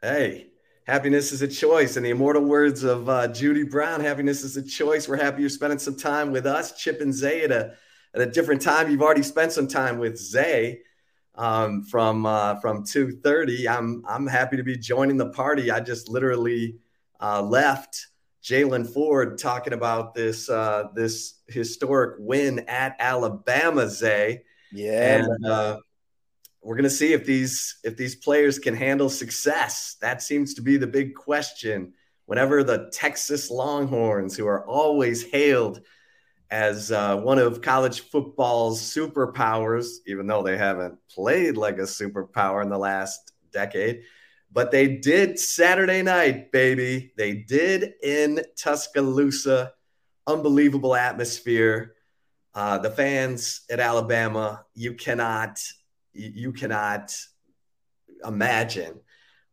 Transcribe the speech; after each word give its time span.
Hey, 0.00 0.46
happiness 0.86 1.32
is 1.32 1.42
a 1.42 1.48
choice. 1.48 1.96
In 1.96 2.04
the 2.04 2.10
immortal 2.10 2.44
words 2.44 2.84
of 2.84 3.08
uh, 3.08 3.26
Judy 3.26 3.64
Brown, 3.64 4.00
happiness 4.00 4.44
is 4.44 4.56
a 4.56 4.62
choice. 4.62 5.08
We're 5.08 5.16
happy 5.16 5.40
you're 5.40 5.50
spending 5.50 5.80
some 5.80 5.96
time 5.96 6.30
with 6.30 6.46
us, 6.46 6.78
Chip 6.78 7.00
and 7.00 7.12
Zay, 7.12 7.42
at 7.42 7.50
a, 7.50 7.74
at 8.14 8.20
a 8.20 8.26
different 8.26 8.62
time. 8.62 8.88
You've 8.88 9.02
already 9.02 9.24
spent 9.24 9.50
some 9.50 9.66
time 9.66 9.98
with 9.98 10.16
Zay 10.16 10.82
um, 11.34 11.82
from 11.82 12.26
uh, 12.26 12.60
from 12.60 12.84
2:30. 12.84 13.66
I'm 13.66 14.04
I'm 14.06 14.28
happy 14.28 14.56
to 14.56 14.62
be 14.62 14.76
joining 14.76 15.16
the 15.16 15.30
party. 15.30 15.68
I 15.72 15.80
just 15.80 16.08
literally 16.08 16.78
uh, 17.18 17.42
left 17.42 18.06
Jaylan 18.44 18.88
Ford 18.88 19.36
talking 19.36 19.72
about 19.72 20.14
this 20.14 20.48
uh, 20.48 20.84
this 20.94 21.40
historic 21.48 22.18
win 22.20 22.60
at 22.68 22.94
Alabama. 23.00 23.88
Zay, 23.88 24.44
yeah, 24.72 25.16
and 25.16 25.44
uh, 25.44 25.78
we're 26.62 26.76
going 26.76 26.84
to 26.84 26.90
see 26.90 27.12
if 27.12 27.24
these 27.24 27.78
if 27.84 27.96
these 27.96 28.16
players 28.16 28.58
can 28.58 28.74
handle 28.74 29.08
success. 29.08 29.96
That 30.00 30.22
seems 30.22 30.54
to 30.54 30.62
be 30.62 30.76
the 30.76 30.86
big 30.86 31.14
question. 31.14 31.92
Whenever 32.26 32.62
the 32.62 32.90
Texas 32.92 33.50
Longhorns, 33.50 34.36
who 34.36 34.46
are 34.46 34.66
always 34.66 35.22
hailed 35.22 35.80
as 36.50 36.92
uh, 36.92 37.16
one 37.16 37.38
of 37.38 37.62
college 37.62 38.00
football's 38.00 38.80
superpowers, 38.80 39.86
even 40.06 40.26
though 40.26 40.42
they 40.42 40.56
haven't 40.56 40.98
played 41.10 41.56
like 41.56 41.78
a 41.78 41.82
superpower 41.82 42.62
in 42.62 42.68
the 42.68 42.78
last 42.78 43.32
decade, 43.52 44.02
but 44.50 44.70
they 44.70 44.96
did 44.96 45.38
Saturday 45.38 46.02
night, 46.02 46.52
baby. 46.52 47.12
They 47.16 47.34
did 47.34 47.92
in 48.02 48.42
Tuscaloosa. 48.56 49.72
Unbelievable 50.26 50.94
atmosphere. 50.94 51.94
Uh, 52.54 52.78
the 52.78 52.90
fans 52.90 53.62
at 53.70 53.80
Alabama, 53.80 54.64
you 54.74 54.94
cannot 54.94 55.60
you 56.18 56.52
cannot 56.52 57.16
imagine 58.24 59.00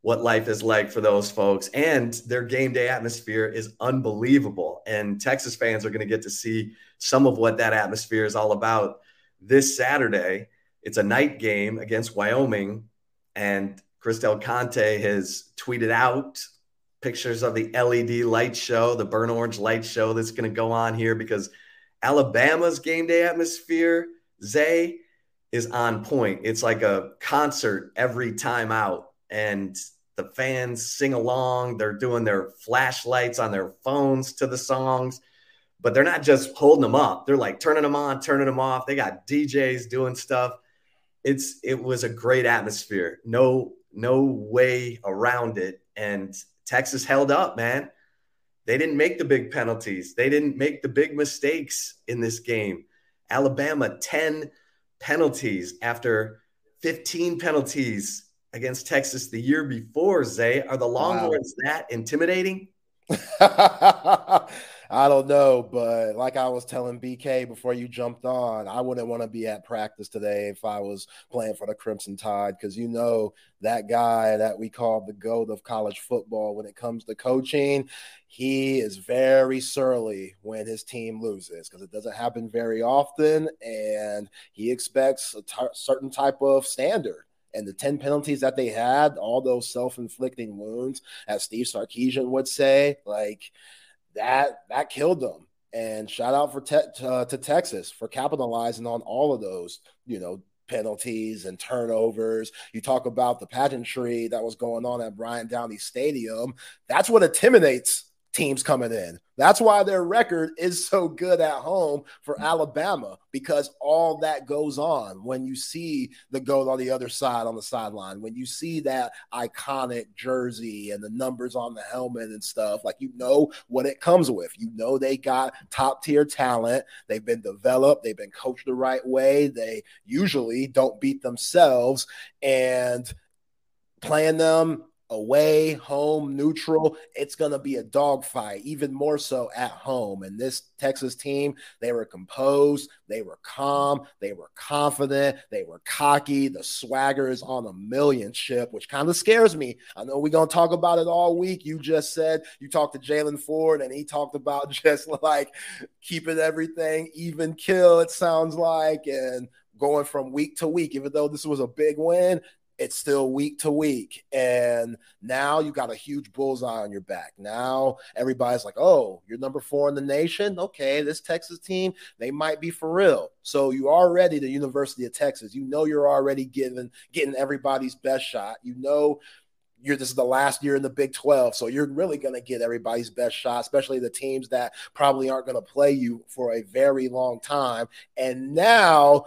what 0.01 0.21
life 0.21 0.47
is 0.47 0.61
like 0.61 0.91
for 0.91 1.01
those 1.01 1.31
folks. 1.31 1.67
And 1.69 2.13
their 2.27 2.43
game 2.43 2.73
day 2.73 2.89
atmosphere 2.89 3.47
is 3.47 3.73
unbelievable. 3.79 4.83
And 4.85 5.19
Texas 5.19 5.55
fans 5.55 5.83
are 5.83 5.89
going 5.89 6.01
to 6.01 6.05
get 6.05 6.21
to 6.23 6.29
see 6.29 6.73
some 6.99 7.25
of 7.25 7.37
what 7.37 7.57
that 7.57 7.73
atmosphere 7.73 8.25
is 8.25 8.35
all 8.35 8.51
about 8.51 8.99
this 9.41 9.75
Saturday. 9.75 10.47
It's 10.83 10.97
a 10.97 11.03
night 11.03 11.39
game 11.39 11.79
against 11.79 12.15
Wyoming. 12.15 12.83
And 13.35 13.81
Chris 13.99 14.19
Del 14.19 14.39
Conte 14.39 15.01
has 15.01 15.51
tweeted 15.57 15.89
out 15.89 16.39
pictures 17.01 17.41
of 17.41 17.55
the 17.55 17.71
LED 17.71 18.25
light 18.25 18.55
show, 18.55 18.93
the 18.93 19.05
burn 19.05 19.31
orange 19.31 19.57
light 19.57 19.83
show 19.83 20.13
that's 20.13 20.31
going 20.31 20.49
to 20.49 20.55
go 20.55 20.71
on 20.71 20.93
here 20.93 21.15
because 21.15 21.49
Alabama's 22.03 22.77
game 22.77 23.07
day 23.07 23.23
atmosphere, 23.23 24.05
Zay, 24.43 24.99
is 25.55 25.67
on 25.67 26.03
point. 26.03 26.41
It's 26.43 26.61
like 26.63 26.81
a 26.81 27.11
concert 27.19 27.93
every 27.95 28.33
time 28.33 28.71
out, 28.71 29.11
and 29.29 29.75
the 30.15 30.25
fans 30.35 30.91
sing 30.91 31.13
along. 31.13 31.77
They're 31.77 31.97
doing 31.97 32.23
their 32.23 32.49
flashlights 32.59 33.39
on 33.39 33.51
their 33.51 33.69
phones 33.83 34.33
to 34.33 34.47
the 34.47 34.57
songs, 34.57 35.21
but 35.81 35.93
they're 35.93 36.03
not 36.03 36.23
just 36.23 36.55
holding 36.55 36.81
them 36.81 36.95
up. 36.95 37.25
They're 37.25 37.37
like 37.37 37.59
turning 37.59 37.83
them 37.83 37.95
on, 37.95 38.21
turning 38.21 38.45
them 38.45 38.59
off. 38.59 38.85
They 38.85 38.95
got 38.95 39.27
DJs 39.27 39.89
doing 39.89 40.15
stuff. 40.15 40.53
It's 41.23 41.59
it 41.63 41.81
was 41.81 42.03
a 42.03 42.09
great 42.09 42.45
atmosphere. 42.45 43.19
No 43.25 43.73
no 43.93 44.23
way 44.23 44.99
around 45.05 45.57
it. 45.57 45.81
And 45.95 46.35
Texas 46.65 47.05
held 47.05 47.31
up, 47.31 47.55
man. 47.55 47.89
They 48.65 48.77
didn't 48.77 48.97
make 48.97 49.17
the 49.17 49.25
big 49.25 49.51
penalties. 49.51 50.15
They 50.15 50.29
didn't 50.29 50.57
make 50.57 50.81
the 50.81 50.89
big 50.89 51.15
mistakes 51.15 51.95
in 52.07 52.19
this 52.19 52.39
game. 52.39 52.85
Alabama 53.29 53.97
10 54.01 54.51
penalties 54.99 55.75
after 55.81 56.41
15 56.81 57.39
penalties 57.39 58.29
against 58.53 58.87
Texas 58.87 59.29
the 59.29 59.41
year 59.41 59.63
before, 59.65 60.23
Zay. 60.23 60.61
Are 60.61 60.77
the 60.77 60.87
Longhorns 60.87 61.55
wow. 61.63 61.71
that 61.71 61.91
intimidating? 61.91 62.69
I 64.89 65.07
don't 65.07 65.27
know, 65.27 65.63
but 65.63 66.15
like 66.15 66.37
I 66.37 66.47
was 66.47 66.65
telling 66.65 66.99
BK 66.99 67.47
before 67.47 67.73
you 67.73 67.87
jumped 67.87 68.25
on, 68.25 68.67
I 68.67 68.81
wouldn't 68.81 69.07
want 69.07 69.21
to 69.23 69.27
be 69.27 69.47
at 69.47 69.65
practice 69.65 70.07
today 70.07 70.49
if 70.49 70.63
I 70.63 70.79
was 70.79 71.07
playing 71.31 71.55
for 71.55 71.67
the 71.67 71.75
Crimson 71.75 72.17
Tide 72.17 72.55
because 72.59 72.77
you 72.77 72.87
know 72.87 73.33
that 73.61 73.89
guy 73.89 74.37
that 74.37 74.57
we 74.57 74.69
call 74.69 75.01
the 75.01 75.13
goat 75.13 75.49
of 75.49 75.63
college 75.63 75.99
football 75.99 76.55
when 76.55 76.65
it 76.65 76.75
comes 76.75 77.03
to 77.05 77.15
coaching, 77.15 77.89
he 78.35 78.79
is 78.79 78.97
very 78.97 79.61
surly 79.61 80.35
when 80.41 80.67
his 80.67 80.83
team 80.83 81.21
loses 81.21 81.69
because 81.69 81.81
it 81.81 81.89
doesn't 81.89 82.17
happen 82.17 82.49
very 82.49 82.81
often, 82.81 83.47
and 83.65 84.29
he 84.51 84.71
expects 84.73 85.33
a 85.35 85.41
t- 85.41 85.69
certain 85.71 86.09
type 86.09 86.41
of 86.41 86.67
standard 86.67 87.23
and 87.53 87.65
the 87.65 87.71
10 87.71 87.97
penalties 87.97 88.41
that 88.41 88.57
they 88.57 88.67
had, 88.67 89.15
all 89.15 89.39
those 89.39 89.71
self 89.71 89.97
inflicting 89.99 90.57
wounds, 90.57 91.01
as 91.29 91.43
Steve 91.43 91.65
Sarkisian 91.65 92.25
would 92.25 92.45
say, 92.45 92.97
like 93.05 93.53
that, 94.15 94.63
that 94.67 94.89
killed 94.89 95.21
them. 95.21 95.47
And 95.71 96.09
shout 96.09 96.33
out 96.33 96.51
for 96.51 96.59
te- 96.59 97.05
uh, 97.05 97.23
to 97.23 97.37
Texas 97.37 97.89
for 97.89 98.09
capitalizing 98.09 98.85
on 98.85 98.99
all 99.03 99.33
of 99.33 99.39
those, 99.39 99.79
you 100.05 100.19
know, 100.19 100.43
penalties 100.67 101.45
and 101.45 101.57
turnovers. 101.57 102.51
You 102.73 102.81
talk 102.81 103.05
about 103.05 103.39
the 103.39 103.47
pageantry 103.47 104.27
that 104.27 104.43
was 104.43 104.55
going 104.55 104.85
on 104.85 105.01
at 105.01 105.15
Bryant-Denny 105.15 105.77
Stadium. 105.77 106.55
That's 106.89 107.09
what 107.09 107.23
intimidates 107.23 108.11
teams 108.35 108.63
coming 108.63 108.91
in. 108.91 109.17
That's 109.37 109.61
why 109.61 109.83
their 109.83 110.03
record 110.03 110.51
is 110.57 110.87
so 110.87 111.07
good 111.07 111.41
at 111.41 111.53
home 111.53 112.03
for 112.21 112.35
mm-hmm. 112.35 112.43
Alabama 112.43 113.17
because 113.31 113.73
all 113.79 114.17
that 114.19 114.45
goes 114.45 114.77
on. 114.77 115.23
When 115.23 115.45
you 115.45 115.55
see 115.55 116.11
the 116.31 116.39
goat 116.39 116.69
on 116.69 116.77
the 116.77 116.91
other 116.91 117.09
side 117.09 117.47
on 117.47 117.55
the 117.55 117.61
sideline, 117.61 118.21
when 118.21 118.35
you 118.35 118.45
see 118.45 118.81
that 118.81 119.13
iconic 119.33 120.05
jersey 120.15 120.91
and 120.91 121.03
the 121.03 121.09
numbers 121.09 121.55
on 121.55 121.73
the 121.73 121.83
helmet 121.83 122.29
and 122.29 122.43
stuff, 122.43 122.83
like 122.83 122.97
you 122.99 123.11
know 123.15 123.51
what 123.67 123.85
it 123.85 124.01
comes 124.01 124.29
with. 124.29 124.51
You 124.57 124.69
know 124.75 124.97
they 124.97 125.17
got 125.17 125.53
top 125.69 126.03
tier 126.03 126.25
talent, 126.25 126.85
they've 127.07 127.25
been 127.25 127.41
developed, 127.41 128.03
they've 128.03 128.17
been 128.17 128.31
coached 128.31 128.65
the 128.65 128.73
right 128.73 129.05
way, 129.05 129.47
they 129.47 129.83
usually 130.05 130.67
don't 130.67 130.99
beat 130.99 131.21
themselves. 131.21 132.07
And 132.41 133.11
playing 134.01 134.37
them 134.37 134.83
away, 135.09 135.73
home, 135.73 136.35
neutral, 136.35 136.97
it's 137.15 137.35
going 137.35 137.51
to 137.51 137.59
be 137.59 137.75
a 137.75 137.83
dogfight, 137.83 138.61
even 138.63 138.93
more 138.93 139.17
so 139.17 139.49
at 139.55 139.71
home. 139.71 140.23
And 140.23 140.39
this 140.39 140.63
Texas 140.77 141.15
team, 141.15 141.55
they 141.79 141.91
were 141.91 142.05
composed, 142.05 142.89
they 143.07 143.21
were 143.21 143.39
calm, 143.43 144.01
they 144.19 144.33
were 144.33 144.49
confident, 144.55 145.37
they 145.51 145.63
were 145.63 145.81
cocky. 145.85 146.47
The 146.47 146.63
swagger 146.63 147.27
is 147.27 147.43
on 147.43 147.67
a 147.67 147.73
million 147.73 148.33
ship, 148.33 148.71
which 148.71 148.89
kind 148.89 149.07
of 149.09 149.15
scares 149.15 149.55
me. 149.55 149.77
I 149.95 150.03
know 150.03 150.17
we're 150.17 150.29
going 150.29 150.49
to 150.49 150.53
talk 150.53 150.71
about 150.71 150.99
it 150.99 151.07
all 151.07 151.37
week. 151.37 151.65
You 151.65 151.79
just 151.79 152.13
said 152.13 152.41
you 152.59 152.69
talked 152.69 152.93
to 152.93 152.99
Jaylan 152.99 153.39
Ford, 153.39 153.81
and 153.81 153.93
he 153.93 154.03
talked 154.03 154.35
about 154.35 154.71
just 154.85 155.07
like 155.21 155.53
keeping 156.01 156.39
everything 156.39 157.09
even 157.13 157.53
kill, 157.53 157.99
it 157.99 158.11
sounds 158.11 158.55
like, 158.55 159.05
and 159.07 159.47
going 159.77 160.05
from 160.05 160.31
week 160.31 160.57
to 160.57 160.67
week, 160.67 160.95
even 160.95 161.11
though 161.11 161.27
this 161.27 161.45
was 161.45 161.59
a 161.59 161.67
big 161.67 161.95
win, 161.97 162.41
it's 162.77 162.95
still 162.95 163.31
week 163.31 163.59
to 163.59 163.71
week. 163.71 164.25
And 164.31 164.97
now 165.21 165.59
you 165.59 165.71
got 165.71 165.91
a 165.91 165.95
huge 165.95 166.31
bullseye 166.33 166.81
on 166.81 166.91
your 166.91 167.01
back. 167.01 167.33
Now 167.37 167.97
everybody's 168.15 168.65
like, 168.65 168.77
oh, 168.77 169.21
you're 169.27 169.37
number 169.37 169.59
four 169.59 169.89
in 169.89 169.95
the 169.95 170.01
nation. 170.01 170.59
Okay, 170.59 171.01
this 171.01 171.21
Texas 171.21 171.59
team, 171.59 171.93
they 172.19 172.31
might 172.31 172.59
be 172.59 172.69
for 172.69 172.91
real. 172.91 173.31
So 173.43 173.71
you 173.71 173.89
already 173.89 174.39
the 174.39 174.49
University 174.49 175.05
of 175.05 175.13
Texas. 175.13 175.55
You 175.55 175.65
know 175.65 175.85
you're 175.85 176.09
already 176.09 176.45
giving 176.45 176.91
getting 177.11 177.35
everybody's 177.35 177.95
best 177.95 178.25
shot. 178.25 178.57
You 178.63 178.75
know 178.77 179.19
you're 179.81 179.95
this 179.95 180.09
is 180.09 180.15
the 180.15 180.23
last 180.23 180.63
year 180.63 180.75
in 180.75 180.81
the 180.81 180.89
Big 180.89 181.13
12, 181.13 181.55
so 181.55 181.67
you're 181.67 181.87
really 181.87 182.17
going 182.17 182.33
to 182.33 182.41
get 182.41 182.61
everybody's 182.61 183.09
best 183.11 183.35
shot, 183.35 183.61
especially 183.61 183.99
the 183.99 184.09
teams 184.09 184.49
that 184.49 184.73
probably 184.93 185.29
aren't 185.29 185.45
going 185.45 185.55
to 185.55 185.61
play 185.61 185.91
you 185.91 186.23
for 186.27 186.53
a 186.53 186.63
very 186.63 187.07
long 187.07 187.39
time. 187.39 187.87
And 188.17 188.53
now 188.55 189.25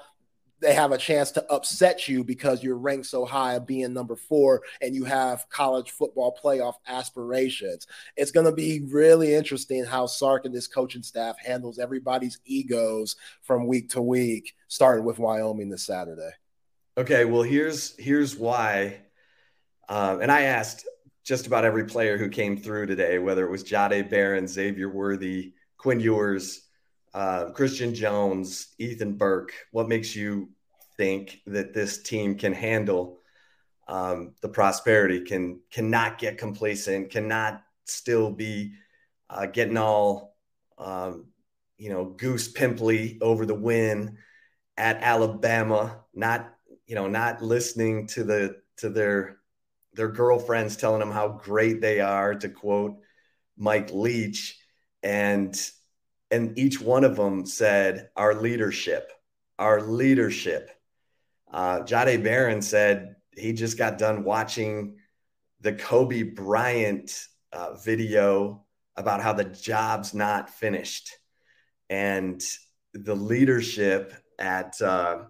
they 0.60 0.74
have 0.74 0.92
a 0.92 0.98
chance 0.98 1.30
to 1.32 1.52
upset 1.52 2.08
you 2.08 2.24
because 2.24 2.62
you're 2.62 2.76
ranked 2.76 3.06
so 3.06 3.24
high 3.24 3.54
of 3.54 3.66
being 3.66 3.92
number 3.92 4.16
four 4.16 4.62
and 4.80 4.94
you 4.94 5.04
have 5.04 5.48
college 5.50 5.90
football 5.90 6.36
playoff 6.42 6.74
aspirations. 6.86 7.86
It's 8.16 8.32
going 8.32 8.46
to 8.46 8.52
be 8.52 8.80
really 8.80 9.34
interesting 9.34 9.84
how 9.84 10.06
Sark 10.06 10.44
and 10.44 10.54
this 10.54 10.66
coaching 10.66 11.02
staff 11.02 11.38
handles 11.38 11.78
everybody's 11.78 12.40
egos 12.44 13.16
from 13.42 13.66
week 13.66 13.90
to 13.90 14.02
week, 14.02 14.54
starting 14.68 15.04
with 15.04 15.18
Wyoming 15.18 15.68
this 15.68 15.86
Saturday. 15.86 16.30
Okay, 16.96 17.24
well 17.24 17.42
here's 17.42 17.96
here's 17.96 18.34
why, 18.34 18.98
um, 19.88 20.20
and 20.20 20.32
I 20.32 20.42
asked 20.42 20.84
just 21.24 21.46
about 21.46 21.64
every 21.64 21.84
player 21.84 22.18
who 22.18 22.28
came 22.28 22.56
through 22.56 22.86
today, 22.86 23.18
whether 23.20 23.46
it 23.46 23.50
was 23.50 23.62
Jahdae 23.62 24.10
Barron, 24.10 24.48
Xavier 24.48 24.88
Worthy, 24.88 25.52
Quinn 25.76 26.00
Ewers 26.00 26.67
uh, 27.14 27.46
Christian 27.50 27.94
Jones, 27.94 28.74
Ethan 28.78 29.14
Burke, 29.14 29.52
what 29.72 29.88
makes 29.88 30.14
you 30.14 30.50
think 30.96 31.40
that 31.46 31.72
this 31.72 32.02
team 32.02 32.34
can 32.36 32.52
handle 32.52 33.20
um, 33.88 34.34
the 34.42 34.48
prosperity, 34.48 35.20
can 35.20 35.60
cannot 35.70 36.18
get 36.18 36.38
complacent, 36.38 37.10
cannot 37.10 37.62
still 37.84 38.30
be 38.30 38.72
uh, 39.30 39.46
getting 39.46 39.78
all 39.78 40.36
um, 40.76 41.26
you 41.78 41.90
know 41.90 42.04
goose 42.04 42.48
pimply 42.48 43.18
over 43.22 43.46
the 43.46 43.54
win 43.54 44.18
at 44.76 45.02
Alabama, 45.02 46.00
not 46.14 46.52
you 46.86 46.94
know 46.94 47.08
not 47.08 47.42
listening 47.42 48.06
to 48.08 48.24
the 48.24 48.56
to 48.76 48.90
their 48.90 49.38
their 49.94 50.08
girlfriends 50.08 50.76
telling 50.76 51.00
them 51.00 51.10
how 51.10 51.28
great 51.28 51.80
they 51.80 52.00
are, 52.00 52.34
to 52.34 52.48
quote 52.48 52.98
Mike 53.56 53.90
Leach, 53.92 54.58
and 55.02 55.58
and 56.30 56.58
each 56.58 56.80
one 56.80 57.04
of 57.04 57.16
them 57.16 57.46
said, 57.46 58.10
"Our 58.16 58.34
leadership, 58.34 59.12
our 59.58 59.80
leadership." 59.80 60.70
Uh, 61.50 61.80
Jahdae 61.80 62.22
Barron 62.22 62.62
said 62.62 63.16
he 63.32 63.52
just 63.52 63.78
got 63.78 63.98
done 63.98 64.24
watching 64.24 64.98
the 65.60 65.72
Kobe 65.72 66.22
Bryant 66.22 67.26
uh, 67.52 67.74
video 67.74 68.64
about 68.96 69.22
how 69.22 69.32
the 69.32 69.44
job's 69.44 70.12
not 70.14 70.50
finished, 70.50 71.10
and 71.88 72.42
the 72.92 73.14
leadership 73.14 74.12
at 74.38 74.80
uh, 74.80 75.24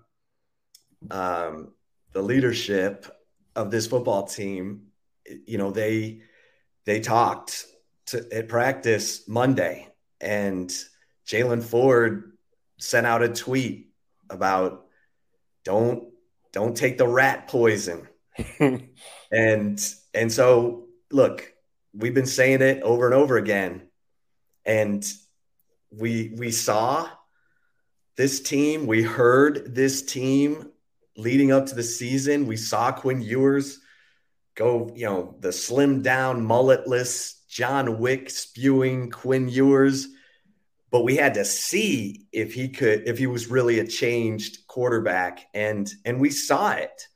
um, 1.11 1.73
the 2.13 2.23
leadership 2.23 3.07
of 3.55 3.71
this 3.71 3.87
football 3.87 4.25
team, 4.27 4.89
you 5.47 5.59
know, 5.59 5.71
they 5.71 6.23
they 6.85 7.01
talked 7.01 7.67
to, 8.07 8.27
at 8.33 8.49
practice 8.49 9.29
Monday, 9.29 9.89
and 10.21 10.71
Jaylan 11.27 11.63
Ford 11.63 12.33
sent 12.79 13.07
out 13.07 13.23
a 13.23 13.29
tweet 13.29 13.91
about 14.31 14.87
don't 15.65 16.09
don't 16.53 16.77
take 16.77 16.99
the 16.99 17.07
rat 17.07 17.49
poison, 17.49 18.09
and 19.31 19.95
and 20.15 20.33
so 20.33 20.87
look, 21.11 21.53
we've 21.93 22.15
been 22.15 22.27
saying 22.27 22.63
it 22.63 22.83
over 22.83 23.07
and 23.07 23.15
over 23.15 23.37
again, 23.37 23.89
and 24.65 25.07
we 25.91 26.35
we 26.37 26.51
saw 26.51 27.09
this 28.17 28.41
team, 28.41 28.87
we 28.87 29.03
heard 29.03 29.75
this 29.75 30.03
team 30.03 30.71
leading 31.17 31.53
up 31.53 31.67
to 31.67 31.75
the 31.75 31.85
season. 31.85 32.47
We 32.47 32.57
saw 32.57 32.91
Quinn 32.91 33.23
Ewers 33.23 33.79
go, 34.57 34.91
you 34.97 35.07
know, 35.07 35.37
the 35.39 35.53
slim 35.53 36.03
down, 36.03 36.45
mulletless 36.45 37.38
John 37.49 37.99
Wick 37.99 38.31
spewing 38.31 39.11
Quinn 39.11 39.49
Ewers. 39.49 40.09
But 40.91 41.05
we 41.05 41.17
had 41.17 41.35
to 41.35 41.45
see 41.45 42.27
if 42.33 42.55
he 42.55 42.69
could, 42.71 43.07
if 43.07 43.19
he 43.19 43.27
was 43.27 43.51
really 43.51 43.79
a 43.79 43.87
changed 43.87 44.67
quarterback, 44.67 45.47
and 45.53 45.91
and 46.05 46.19
we 46.19 46.31
saw 46.31 46.73
it 46.73 47.09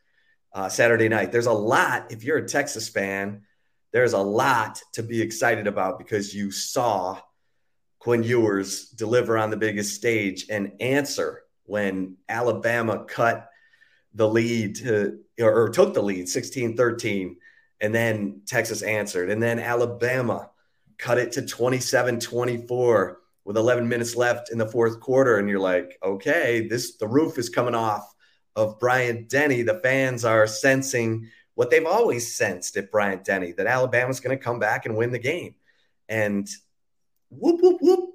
uh, 0.52 0.68
Saturday 0.68 1.08
night. 1.08 1.32
There's 1.32 1.46
a 1.46 1.52
lot. 1.52 2.12
If 2.12 2.22
you're 2.22 2.38
a 2.38 2.48
Texas 2.48 2.88
fan, 2.90 3.42
there's 3.92 4.12
a 4.12 4.18
lot 4.18 4.82
to 4.92 5.02
be 5.02 5.22
excited 5.22 5.66
about 5.66 5.98
because 5.98 6.34
you 6.34 6.50
saw 6.50 7.18
Quinn 7.98 8.22
Ewers 8.22 8.88
deliver 8.88 9.38
on 9.38 9.50
the 9.50 9.56
biggest 9.56 9.94
stage 9.94 10.46
and 10.50 10.72
answer 10.80 11.42
when 11.64 12.16
Alabama 12.28 13.04
cut 13.04 13.48
the 14.14 14.28
lead 14.28 14.76
to, 14.76 15.20
or, 15.40 15.62
or 15.62 15.68
took 15.68 15.94
the 15.94 16.02
lead 16.02 16.28
16 16.28 16.76
13. 16.76 17.36
And 17.82 17.94
then 17.94 18.42
Texas 18.46 18.80
answered. 18.80 19.28
And 19.28 19.42
then 19.42 19.58
Alabama 19.58 20.50
cut 20.96 21.18
it 21.18 21.32
to 21.32 21.42
27 21.42 22.20
24 22.20 23.18
with 23.44 23.56
11 23.56 23.88
minutes 23.88 24.16
left 24.16 24.50
in 24.50 24.56
the 24.56 24.66
fourth 24.66 25.00
quarter. 25.00 25.36
And 25.36 25.48
you're 25.48 25.58
like, 25.58 25.98
okay, 26.02 26.68
this, 26.68 26.96
the 26.96 27.08
roof 27.08 27.36
is 27.38 27.50
coming 27.50 27.74
off 27.74 28.14
of 28.56 28.78
Bryant 28.78 29.28
Denny. 29.28 29.62
The 29.62 29.80
fans 29.80 30.24
are 30.24 30.46
sensing 30.46 31.28
what 31.54 31.70
they've 31.70 31.84
always 31.84 32.34
sensed 32.34 32.76
at 32.76 32.90
Bryant 32.90 33.24
Denny 33.24 33.52
that 33.52 33.66
Alabama's 33.66 34.20
going 34.20 34.36
to 34.36 34.42
come 34.42 34.60
back 34.60 34.86
and 34.86 34.96
win 34.96 35.10
the 35.10 35.18
game. 35.18 35.56
And 36.08 36.48
whoop, 37.28 37.60
whoop, 37.60 37.78
whoop. 37.82 38.10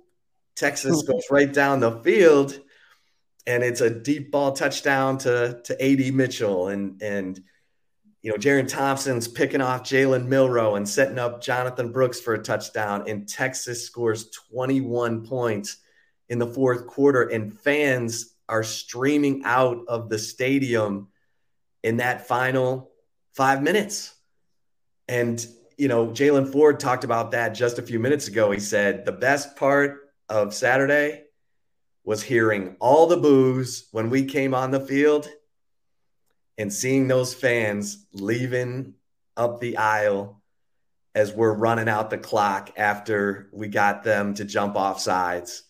Texas 0.55 1.01
hmm. 1.01 1.11
goes 1.11 1.25
right 1.29 1.53
down 1.53 1.81
the 1.81 1.99
field 1.99 2.59
and 3.47 3.63
it's 3.63 3.81
a 3.81 3.89
deep 3.89 4.29
ball 4.29 4.51
touchdown 4.51 5.17
to 5.19 5.61
to 5.63 5.83
AD 5.83 6.13
Mitchell 6.13 6.67
and 6.67 7.01
and 7.01 7.41
you 8.21 8.31
know 8.31 8.37
Jerrin 8.37 8.67
Thompson's 8.67 9.27
picking 9.27 9.61
off 9.61 9.83
Jalen 9.83 10.27
Milroe 10.27 10.75
and 10.75 10.87
setting 10.87 11.19
up 11.19 11.41
Jonathan 11.41 11.91
Brooks 11.91 12.19
for 12.19 12.33
a 12.33 12.41
touchdown 12.41 13.03
and 13.07 13.27
Texas 13.27 13.85
scores 13.85 14.31
21 14.51 15.25
points 15.25 15.77
in 16.29 16.39
the 16.39 16.47
fourth 16.47 16.87
quarter 16.87 17.23
and 17.23 17.57
fans 17.59 18.35
are 18.49 18.63
streaming 18.63 19.43
out 19.45 19.79
of 19.87 20.09
the 20.09 20.17
stadium 20.17 21.09
in 21.83 21.97
that 21.97 22.27
final 22.27 22.91
5 23.33 23.61
minutes. 23.61 24.13
And 25.07 25.45
you 25.77 25.87
know 25.87 26.07
Jaylan 26.07 26.51
Ford 26.51 26.79
talked 26.79 27.03
about 27.03 27.31
that 27.31 27.49
just 27.49 27.79
a 27.79 27.83
few 27.83 27.99
minutes 27.99 28.27
ago. 28.27 28.51
He 28.51 28.59
said 28.59 29.05
the 29.05 29.11
best 29.11 29.55
part 29.55 30.11
of 30.27 30.53
Saturday 30.53 31.23
was 32.03 32.23
hearing 32.23 32.75
all 32.79 33.05
the 33.07 33.17
boos 33.17 33.87
when 33.91 34.09
we 34.09 34.25
came 34.25 34.53
on 34.53 34.71
the 34.71 34.79
field 34.79 35.29
and 36.57 36.73
seeing 36.73 37.07
those 37.07 37.33
fans 37.33 38.05
leaving 38.13 38.93
up 39.35 39.59
the 39.59 39.77
aisle 39.77 40.41
as 41.13 41.31
we're 41.33 41.53
running 41.53 41.89
out 41.89 42.09
the 42.09 42.17
clock 42.17 42.71
after 42.77 43.49
we 43.51 43.67
got 43.67 44.03
them 44.03 44.33
to 44.35 44.45
jump 44.45 44.75
off 44.75 44.99
sides. 44.99 45.63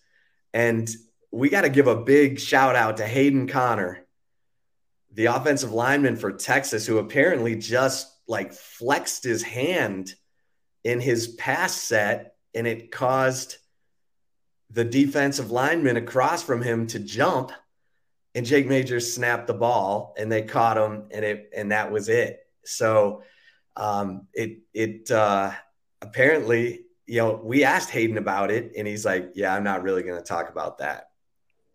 And 0.53 0.89
we 1.31 1.49
got 1.49 1.61
to 1.61 1.69
give 1.69 1.87
a 1.87 1.95
big 1.95 2.39
shout 2.39 2.75
out 2.75 2.97
to 2.97 3.05
Hayden 3.05 3.47
Conner, 3.47 4.05
the 5.13 5.25
offensive 5.25 5.71
lineman 5.71 6.15
for 6.15 6.31
Texas, 6.31 6.85
who 6.85 6.97
apparently 6.97 7.55
just 7.55 8.11
like 8.27 8.53
flexed 8.53 9.23
his 9.23 9.43
hand 9.43 10.13
in 10.83 10.99
his 10.99 11.27
pass 11.27 11.73
set 11.73 12.35
and 12.53 12.65
it 12.67 12.91
caused 12.91 13.57
the 14.69 14.83
defensive 14.83 15.51
lineman 15.51 15.97
across 15.97 16.43
from 16.43 16.61
him 16.61 16.87
to 16.87 16.99
jump 16.99 17.51
and 18.37 18.45
Jake 18.45 18.67
Majors 18.67 19.11
snapped 19.11 19.47
the 19.47 19.55
ball 19.55 20.13
and 20.15 20.31
they 20.31 20.43
caught 20.43 20.77
him 20.77 21.05
and 21.09 21.25
it 21.25 21.49
and 21.55 21.71
that 21.71 21.91
was 21.91 22.07
it. 22.07 22.41
So 22.63 23.23
um, 23.75 24.27
it 24.31 24.59
it 24.75 25.09
uh, 25.09 25.53
apparently 26.03 26.81
you 27.07 27.17
know 27.17 27.41
we 27.43 27.63
asked 27.63 27.89
Hayden 27.89 28.19
about 28.19 28.51
it 28.51 28.73
and 28.77 28.87
he's 28.87 29.03
like, 29.03 29.31
yeah, 29.33 29.55
I'm 29.55 29.63
not 29.63 29.81
really 29.81 30.03
going 30.03 30.21
to 30.21 30.23
talk 30.23 30.51
about 30.51 30.77
that. 30.77 31.09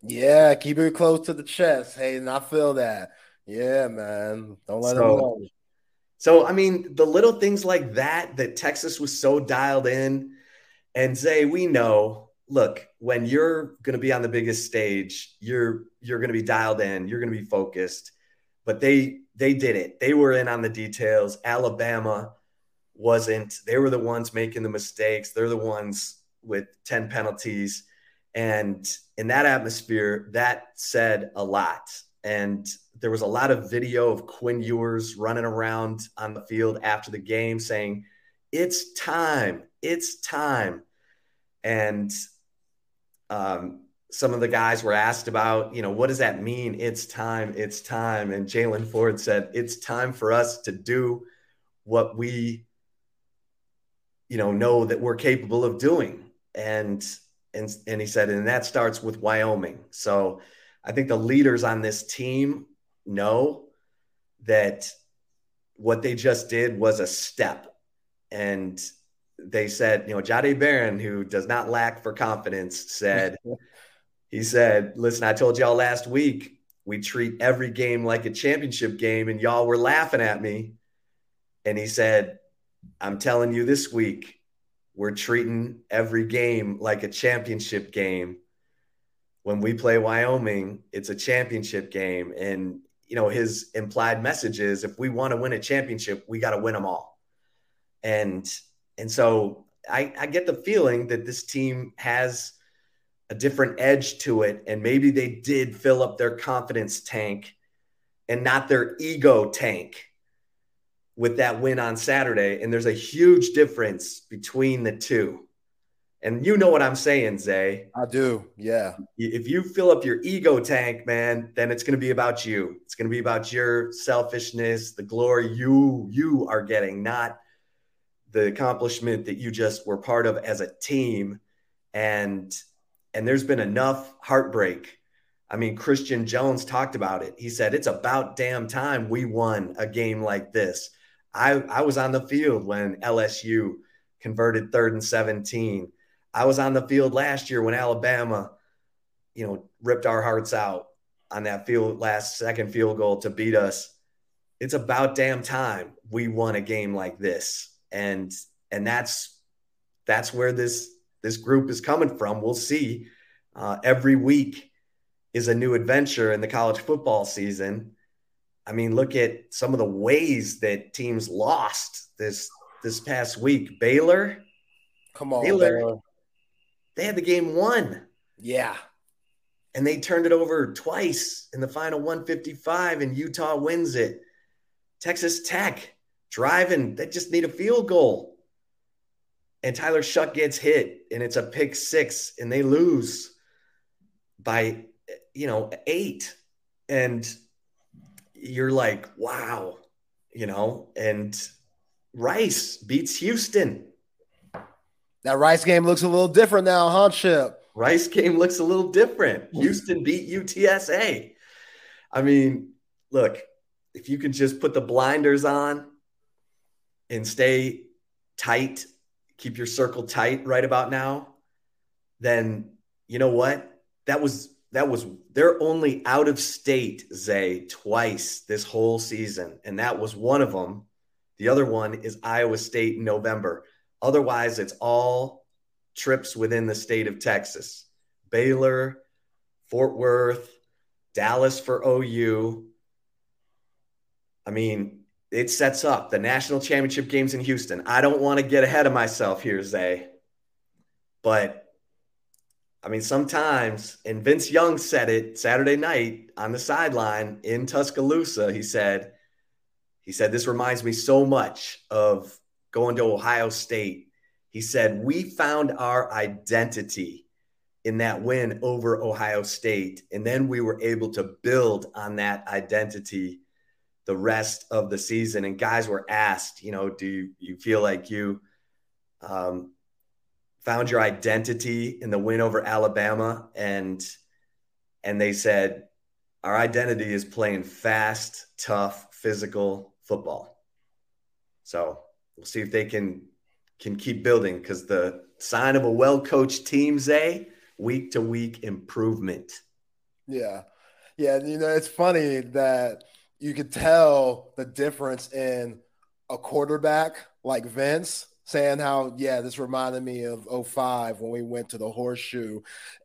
Yeah, 0.03 0.55
keep 0.55 0.77
it 0.79 0.95
close 0.95 1.25
to 1.25 1.33
the 1.33 1.43
chest, 1.43 1.97
Hayden. 1.97 2.29
I 2.29 2.39
feel 2.39 2.75
that. 2.75 3.11
Yeah, 3.45 3.89
man. 3.89 4.55
Don't 4.65 4.81
let 4.81 4.95
so, 4.95 5.03
him 5.03 5.17
know. 5.17 5.47
So 6.17 6.47
I 6.47 6.53
mean, 6.53 6.95
the 6.95 7.05
little 7.05 7.33
things 7.33 7.65
like 7.65 7.95
that 7.95 8.37
that 8.37 8.55
Texas 8.55 9.01
was 9.01 9.19
so 9.19 9.41
dialed 9.41 9.87
in, 9.87 10.31
and 10.95 11.17
say 11.17 11.43
we 11.43 11.67
know 11.67 12.29
look, 12.47 12.87
when 13.03 13.25
you're 13.25 13.75
going 13.83 13.91
to 13.91 13.99
be 13.99 14.13
on 14.13 14.21
the 14.21 14.29
biggest 14.29 14.65
stage, 14.65 15.35
you're 15.41 15.83
you're 15.99 16.19
going 16.19 16.29
to 16.29 16.33
be 16.33 16.41
dialed 16.41 16.79
in, 16.79 17.05
you're 17.05 17.19
going 17.19 17.33
to 17.33 17.37
be 17.37 17.43
focused. 17.43 18.13
But 18.63 18.79
they 18.79 19.19
they 19.35 19.53
did 19.53 19.75
it. 19.75 19.99
They 19.99 20.13
were 20.13 20.31
in 20.31 20.47
on 20.47 20.61
the 20.61 20.69
details. 20.69 21.37
Alabama 21.43 22.31
wasn't. 22.95 23.55
They 23.67 23.77
were 23.77 23.89
the 23.89 23.99
ones 23.99 24.33
making 24.33 24.63
the 24.63 24.69
mistakes. 24.69 25.33
They're 25.33 25.49
the 25.49 25.57
ones 25.57 26.19
with 26.43 26.67
10 26.85 27.09
penalties. 27.09 27.83
And 28.35 28.89
in 29.17 29.27
that 29.27 29.45
atmosphere, 29.45 30.29
that 30.31 30.67
said 30.75 31.31
a 31.35 31.43
lot. 31.43 31.89
And 32.23 32.65
there 33.01 33.11
was 33.11 33.21
a 33.21 33.25
lot 33.25 33.51
of 33.51 33.69
video 33.69 34.13
of 34.13 34.27
Quinn 34.27 34.63
Ewers 34.63 35.17
running 35.17 35.43
around 35.43 36.07
on 36.17 36.33
the 36.33 36.45
field 36.45 36.79
after 36.83 37.11
the 37.11 37.19
game 37.19 37.59
saying, 37.59 38.05
It's 38.53 38.93
time. 38.93 39.63
It's 39.81 40.21
time. 40.21 40.83
And 41.65 42.09
um, 43.33 43.79
some 44.11 44.33
of 44.35 44.41
the 44.41 44.47
guys 44.47 44.83
were 44.83 44.93
asked 44.93 45.27
about, 45.27 45.73
you 45.73 45.81
know, 45.81 45.89
what 45.89 46.07
does 46.07 46.19
that 46.19 46.41
mean? 46.41 46.75
It's 46.79 47.07
time, 47.07 47.55
it's 47.57 47.81
time. 47.81 48.31
And 48.31 48.47
Jaylan 48.47 48.85
Ford 48.85 49.19
said, 49.19 49.49
it's 49.55 49.77
time 49.77 50.13
for 50.13 50.31
us 50.31 50.61
to 50.61 50.71
do 50.71 51.25
what 51.83 52.15
we, 52.15 52.67
you 54.29 54.37
know, 54.37 54.51
know 54.51 54.85
that 54.85 55.01
we're 55.01 55.15
capable 55.15 55.65
of 55.65 55.79
doing. 55.79 56.25
And 56.53 57.03
and 57.55 57.75
and 57.87 57.99
he 57.99 58.05
said, 58.05 58.29
and 58.29 58.47
that 58.47 58.65
starts 58.65 59.01
with 59.01 59.17
Wyoming. 59.17 59.79
So 59.89 60.41
I 60.83 60.91
think 60.91 61.07
the 61.07 61.17
leaders 61.17 61.63
on 61.63 61.81
this 61.81 62.05
team 62.05 62.67
know 63.07 63.65
that 64.45 64.91
what 65.75 66.03
they 66.03 66.13
just 66.13 66.49
did 66.49 66.77
was 66.77 66.99
a 66.99 67.07
step. 67.07 67.75
And 68.31 68.79
they 69.51 69.67
said, 69.67 70.05
you 70.07 70.15
know, 70.15 70.21
Jahdae 70.21 70.57
Barron, 70.57 70.99
who 70.99 71.23
does 71.23 71.47
not 71.47 71.69
lack 71.69 72.03
for 72.03 72.13
confidence, 72.13 72.91
said, 72.91 73.37
he 74.29 74.43
said, 74.43 74.93
listen, 74.95 75.23
I 75.23 75.33
told 75.33 75.57
y'all 75.57 75.75
last 75.75 76.07
week 76.07 76.59
we 76.85 76.99
treat 76.99 77.41
every 77.41 77.71
game 77.71 78.05
like 78.05 78.25
a 78.25 78.29
championship 78.29 78.97
game, 78.97 79.29
and 79.29 79.39
y'all 79.39 79.67
were 79.67 79.77
laughing 79.77 80.21
at 80.21 80.41
me. 80.41 80.73
And 81.65 81.77
he 81.77 81.87
said, 81.87 82.39
I'm 82.99 83.19
telling 83.19 83.53
you 83.53 83.65
this 83.65 83.91
week, 83.91 84.41
we're 84.95 85.11
treating 85.11 85.81
every 85.89 86.25
game 86.25 86.77
like 86.79 87.03
a 87.03 87.07
championship 87.07 87.91
game. 87.91 88.37
When 89.43 89.59
we 89.59 89.73
play 89.73 89.97
Wyoming, 89.97 90.83
it's 90.91 91.09
a 91.09 91.15
championship 91.15 91.91
game. 91.91 92.33
And, 92.37 92.79
you 93.07 93.15
know, 93.15 93.29
his 93.29 93.71
implied 93.73 94.21
message 94.21 94.59
is 94.59 94.83
if 94.83 94.99
we 94.99 95.09
want 95.09 95.31
to 95.31 95.37
win 95.37 95.53
a 95.53 95.59
championship, 95.59 96.25
we 96.27 96.39
got 96.39 96.51
to 96.51 96.59
win 96.59 96.73
them 96.73 96.85
all. 96.85 97.17
And 98.03 98.49
and 98.97 99.11
so 99.11 99.65
I, 99.89 100.13
I 100.17 100.27
get 100.27 100.45
the 100.45 100.53
feeling 100.53 101.07
that 101.07 101.25
this 101.25 101.43
team 101.43 101.93
has 101.97 102.53
a 103.29 103.35
different 103.35 103.79
edge 103.79 104.19
to 104.19 104.43
it. 104.43 104.63
And 104.67 104.81
maybe 104.81 105.11
they 105.11 105.29
did 105.29 105.75
fill 105.75 106.03
up 106.03 106.17
their 106.17 106.37
confidence 106.37 107.01
tank 107.01 107.53
and 108.29 108.43
not 108.43 108.67
their 108.67 108.95
ego 108.99 109.49
tank 109.49 110.05
with 111.15 111.37
that 111.37 111.59
win 111.59 111.79
on 111.79 111.97
Saturday. 111.97 112.61
And 112.61 112.71
there's 112.71 112.85
a 112.85 112.93
huge 112.93 113.51
difference 113.51 114.21
between 114.21 114.83
the 114.83 114.95
two. 114.95 115.47
And 116.21 116.45
you 116.45 116.55
know 116.55 116.69
what 116.69 116.81
I'm 116.81 116.95
saying, 116.95 117.39
Zay. 117.39 117.87
I 117.93 118.05
do. 118.05 118.45
Yeah. 118.55 118.93
If 119.17 119.49
you 119.49 119.61
fill 119.61 119.91
up 119.91 120.05
your 120.05 120.21
ego 120.21 120.59
tank, 120.61 121.05
man, 121.05 121.51
then 121.53 121.69
it's 121.69 121.83
going 121.83 121.93
to 121.93 121.97
be 121.97 122.11
about 122.11 122.45
you. 122.45 122.77
It's 122.85 122.95
going 122.95 123.09
to 123.09 123.11
be 123.11 123.19
about 123.19 123.51
your 123.51 123.91
selfishness, 123.91 124.93
the 124.93 125.03
glory 125.03 125.53
you 125.53 126.07
you 126.09 126.47
are 126.47 126.61
getting, 126.61 127.03
not 127.03 127.39
the 128.33 128.47
accomplishment 128.47 129.25
that 129.25 129.37
you 129.37 129.51
just 129.51 129.87
were 129.87 129.97
part 129.97 130.27
of 130.27 130.37
as 130.37 130.59
a 130.59 130.73
team. 130.81 131.39
And 131.93 132.53
and 133.13 133.27
there's 133.27 133.43
been 133.43 133.59
enough 133.59 134.13
heartbreak. 134.21 134.97
I 135.49 135.55
mean, 135.55 135.75
Christian 135.75 136.25
Jones 136.25 136.65
talked 136.65 136.95
about 136.95 137.23
it. 137.23 137.35
He 137.37 137.49
said 137.49 137.73
it's 137.73 137.87
about 137.87 138.35
damn 138.35 138.67
time 138.67 139.07
we 139.07 139.25
won 139.25 139.75
a 139.77 139.87
game 139.87 140.21
like 140.21 140.51
this. 140.51 140.89
I 141.33 141.53
I 141.53 141.81
was 141.83 141.97
on 141.97 142.11
the 142.11 142.27
field 142.27 142.65
when 142.65 142.97
LSU 142.97 143.75
converted 144.19 144.71
third 144.71 144.93
and 144.93 145.03
17 145.03 145.91
I 146.33 146.45
was 146.45 146.57
on 146.57 146.73
the 146.73 146.87
field 146.87 147.13
last 147.13 147.49
year 147.49 147.61
when 147.61 147.75
Alabama, 147.75 148.51
you 149.35 149.45
know, 149.45 149.69
ripped 149.83 150.05
our 150.05 150.21
hearts 150.21 150.53
out 150.53 150.87
on 151.29 151.43
that 151.43 151.67
field 151.67 151.99
last 151.99 152.37
second 152.37 152.71
field 152.71 152.97
goal 152.97 153.17
to 153.17 153.29
beat 153.29 153.55
us. 153.55 153.93
It's 154.59 154.73
about 154.73 155.15
damn 155.15 155.43
time 155.43 155.93
we 156.09 156.27
won 156.27 156.55
a 156.55 156.61
game 156.61 156.95
like 156.95 157.19
this. 157.19 157.69
And 157.93 158.33
and 158.71 158.85
that's 158.85 159.39
that's 160.05 160.33
where 160.33 160.51
this 160.51 160.89
this 161.21 161.37
group 161.37 161.69
is 161.69 161.79
coming 161.79 162.17
from. 162.17 162.41
We'll 162.41 162.53
see. 162.53 163.07
Uh, 163.55 163.77
every 163.83 164.15
week 164.15 164.71
is 165.33 165.47
a 165.47 165.55
new 165.55 165.75
adventure 165.75 166.33
in 166.33 166.41
the 166.41 166.47
college 166.47 166.79
football 166.79 167.23
season. 167.23 167.91
I 168.65 168.71
mean, 168.71 168.95
look 168.95 169.15
at 169.15 169.53
some 169.53 169.73
of 169.73 169.77
the 169.77 169.85
ways 169.85 170.59
that 170.61 170.93
teams 170.93 171.29
lost 171.29 172.09
this 172.17 172.49
this 172.83 172.99
past 172.99 173.37
week. 173.37 173.79
Baylor, 173.79 174.43
come 175.13 175.33
on, 175.33 175.43
Baylor, 175.43 175.77
Baylor 175.77 175.97
they 176.95 177.05
had 177.05 177.15
the 177.15 177.21
game 177.21 177.55
won. 177.55 178.01
Yeah. 178.37 178.75
And 179.75 179.85
they 179.85 179.99
turned 179.99 180.25
it 180.25 180.31
over 180.31 180.73
twice 180.73 181.47
in 181.53 181.59
the 181.59 181.67
final 181.67 181.99
155, 181.99 183.01
and 183.01 183.17
Utah 183.17 183.55
wins 183.55 183.95
it. 183.95 184.21
Texas 185.01 185.41
Tech 185.41 185.92
driving, 186.33 186.95
they 186.95 187.07
just 187.07 187.31
need 187.31 187.45
a 187.45 187.49
field 187.49 187.87
goal. 187.87 188.35
And 189.61 189.75
Tyler 189.75 190.01
Shough 190.01 190.33
gets 190.33 190.57
hit, 190.57 191.03
and 191.11 191.23
it's 191.23 191.37
a 191.37 191.43
pick 191.43 191.75
six, 191.75 192.33
and 192.39 192.51
they 192.51 192.63
lose 192.63 193.33
by, 194.41 194.85
you 195.33 195.47
know, 195.47 195.69
eight. 195.87 196.35
And 196.89 197.25
you're 198.33 198.71
like, 198.71 199.07
wow, 199.15 199.77
you 200.33 200.47
know, 200.47 200.89
and 200.97 201.39
Rice 202.13 202.77
beats 202.77 203.15
Houston 203.17 203.85
that 205.23 205.37
Rice 205.37 205.63
game 205.63 205.85
looks 205.85 206.03
a 206.03 206.07
little 206.07 206.27
different 206.27 206.65
now, 206.65 206.89
huh, 206.89 207.09
Chip? 207.09 207.59
Rice 207.75 208.07
game 208.07 208.37
looks 208.37 208.59
a 208.59 208.63
little 208.63 208.91
different. 208.91 209.45
Houston 209.53 210.03
beat 210.03 210.29
UTSA. 210.29 211.31
I 212.11 212.21
mean, 212.21 212.73
look, 213.11 213.41
if 213.93 214.09
you 214.09 214.17
can 214.17 214.31
just 214.31 214.59
put 214.59 214.73
the 214.73 214.81
blinders 214.81 215.45
on 215.45 215.87
and 217.09 217.27
stay 217.27 217.81
tight, 218.37 218.85
keep 219.37 219.57
your 219.57 219.67
circle 219.67 220.03
tight 220.03 220.45
right 220.45 220.63
about 220.63 220.89
now, 220.89 221.27
then 222.19 222.71
you 223.07 223.19
know 223.19 223.29
what? 223.29 223.81
That 224.05 224.21
was 224.21 224.49
that 224.71 224.89
was 224.89 225.05
they're 225.33 225.61
only 225.61 226.03
out 226.05 226.27
of 226.27 226.39
state, 226.39 227.05
Zay, 227.13 227.65
twice 227.65 228.41
this 228.41 228.63
whole 228.63 228.97
season, 228.99 229.59
and 229.63 229.79
that 229.79 229.99
was 229.99 230.15
one 230.15 230.41
of 230.41 230.51
them. 230.51 230.85
The 231.37 231.49
other 231.49 231.65
one 231.65 231.95
is 231.95 232.19
Iowa 232.23 232.57
State 232.57 232.97
in 232.97 233.03
November. 233.03 233.65
Otherwise, 234.01 234.59
it's 234.59 234.73
all 234.79 235.45
trips 235.95 236.35
within 236.35 236.65
the 236.65 236.75
state 236.75 237.07
of 237.07 237.19
Texas 237.19 237.85
Baylor, 238.29 238.99
Fort 239.69 239.95
Worth, 239.95 240.49
Dallas 241.13 241.59
for 241.59 241.83
OU. 241.85 242.65
I 244.45 244.51
mean, 244.51 245.02
it 245.33 245.49
sets 245.49 245.83
up 245.83 246.09
the 246.09 246.19
national 246.19 246.59
championship 246.59 247.09
games 247.09 247.33
in 247.33 247.41
Houston. 247.41 247.83
I 247.85 248.01
don't 248.01 248.21
want 248.21 248.39
to 248.39 248.45
get 248.45 248.63
ahead 248.63 248.85
of 248.85 248.93
myself 248.93 249.41
here, 249.41 249.63
Zay, 249.63 250.07
but 251.21 251.63
I 252.83 252.89
mean, 252.89 253.01
sometimes, 253.01 253.97
and 254.05 254.23
Vince 254.23 254.51
Young 254.51 254.77
said 254.77 255.09
it 255.09 255.39
Saturday 255.39 255.77
night 255.77 256.31
on 256.35 256.51
the 256.51 256.59
sideline 256.59 257.39
in 257.43 257.65
Tuscaloosa. 257.65 258.51
He 258.51 258.61
said, 258.61 259.13
he 260.01 260.11
said, 260.11 260.33
this 260.33 260.47
reminds 260.47 260.83
me 260.83 260.91
so 260.91 261.25
much 261.25 261.79
of 261.89 262.37
going 262.71 262.97
to 262.97 263.03
Ohio 263.03 263.47
State. 263.47 264.09
He 264.49 264.59
said, 264.59 265.01
We 265.01 265.23
found 265.23 265.71
our 265.71 266.11
identity 266.11 267.25
in 267.85 267.99
that 267.99 268.21
win 268.21 268.59
over 268.61 269.01
Ohio 269.01 269.43
State. 269.43 270.03
And 270.11 270.25
then 270.25 270.49
we 270.49 270.59
were 270.59 270.81
able 270.81 271.11
to 271.13 271.23
build 271.23 271.87
on 271.95 272.17
that 272.17 272.45
identity 272.49 273.42
the 274.05 274.17
rest 274.17 274.65
of 274.71 274.89
the 274.89 274.97
season. 274.97 275.45
And 275.45 275.57
guys 275.57 275.87
were 275.87 276.05
asked, 276.09 276.63
you 276.63 276.71
know, 276.71 276.89
do 276.89 277.05
you, 277.05 277.29
you 277.39 277.57
feel 277.57 277.81
like 277.81 278.09
you 278.09 278.41
um, 279.21 279.73
found 280.61 280.91
your 280.91 281.01
identity 281.01 281.89
in 282.01 282.09
the 282.09 282.19
win 282.19 282.41
over 282.41 282.65
Alabama? 282.65 283.49
And 283.55 284.03
and 285.05 285.19
they 285.19 285.33
said, 285.33 285.83
our 286.43 286.57
identity 286.57 287.13
is 287.13 287.25
playing 287.25 287.63
fast, 287.63 288.47
tough, 288.57 289.07
physical 289.11 289.93
football. 290.03 290.57
So 291.63 291.99
we'll 292.35 292.45
see 292.45 292.61
if 292.61 292.71
they 292.71 292.85
can 292.85 293.23
can 293.79 293.95
keep 293.95 294.23
building 294.23 294.59
because 294.59 294.85
the 294.85 295.23
sign 295.39 295.75
of 295.75 295.83
a 295.83 295.91
well 295.91 296.21
coached 296.21 296.67
team, 296.67 296.99
Zay, 296.99 297.47
week 297.77 298.11
to 298.11 298.21
week 298.21 298.63
improvement. 298.63 299.51
Yeah. 300.27 300.63
Yeah. 301.17 301.43
You 301.43 301.57
know, 301.57 301.69
it's 301.69 301.87
funny 301.87 302.39
that 302.39 303.03
you 303.43 303.53
could 303.53 303.73
tell 303.73 304.53
the 304.55 304.63
difference 304.63 305.29
in 305.33 305.77
a 306.29 306.37
quarterback 306.37 307.17
like 307.43 307.65
Vince 307.65 308.27
saying 308.45 308.79
how 308.79 309.13
yeah 309.17 309.41
this 309.41 309.59
reminded 309.59 310.01
me 310.01 310.23
of 310.23 310.47
05 310.65 311.19
when 311.19 311.29
we 311.29 311.41
went 311.41 311.67
to 311.67 311.77
the 311.77 311.89
horseshoe 311.89 312.61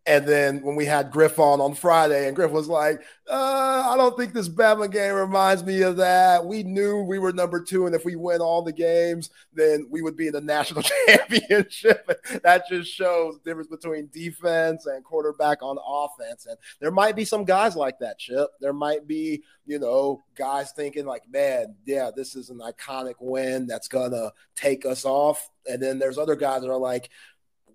and 0.09 0.27
then 0.27 0.63
when 0.63 0.75
we 0.75 0.85
had 0.87 1.11
griff 1.11 1.39
on 1.39 1.61
on 1.61 1.75
friday 1.75 2.27
and 2.27 2.35
griff 2.35 2.51
was 2.51 2.69
like 2.69 3.01
uh, 3.31 3.89
i 3.93 3.97
don't 3.97 4.17
think 4.17 4.33
this 4.33 4.49
bama 4.49 4.91
game 4.91 5.15
reminds 5.15 5.65
me 5.65 5.83
of 5.83 5.97
that. 5.97 6.45
We 6.45 6.63
knew 6.63 7.03
we 7.03 7.19
were 7.19 7.33
number 7.33 7.63
two 7.63 7.87
and 7.87 7.95
if 7.95 8.05
we 8.05 8.17
win 8.17 8.41
all 8.41 8.63
the 8.63 8.73
games 8.73 9.31
then 9.53 9.87
we 9.91 10.03
would 10.03 10.17
be 10.17 10.29
in 10.29 10.33
the 10.33 10.41
national 10.41 10.83
championship. 11.07 12.09
That 12.43 12.69
just 12.69 12.93
shows 12.93 13.35
the 13.35 13.51
difference 13.51 13.69
between 13.69 14.09
defense 14.13 14.87
and 14.87 15.05
quarterback 15.05 15.63
on 15.63 15.79
offense. 15.87 16.47
And 16.47 16.57
there 16.81 16.91
might 16.91 17.17
be 17.17 17.25
some 17.25 17.45
guys 17.45 17.77
like 17.77 17.99
that 17.99 18.19
chip. 18.19 18.49
There 18.61 18.73
might 18.73 19.07
be 19.07 19.43
you 19.67 19.79
know 19.79 20.25
guys 20.35 20.73
thinking 20.73 21.05
like 21.05 21.23
man 21.31 21.75
yeah 21.85 22.11
this 22.15 22.35
is 22.35 22.49
an 22.49 22.61
iconic 22.61 23.17
win 23.21 23.67
that's 23.67 23.89
gonna 23.89 24.33
take 24.57 24.87
us 24.87 25.05
off. 25.05 25.51
And 25.69 25.83
then 25.83 25.99
there's 25.99 26.19
other 26.19 26.37
guys 26.37 26.63
that 26.63 26.71
are 26.71 26.79
like, 26.79 27.11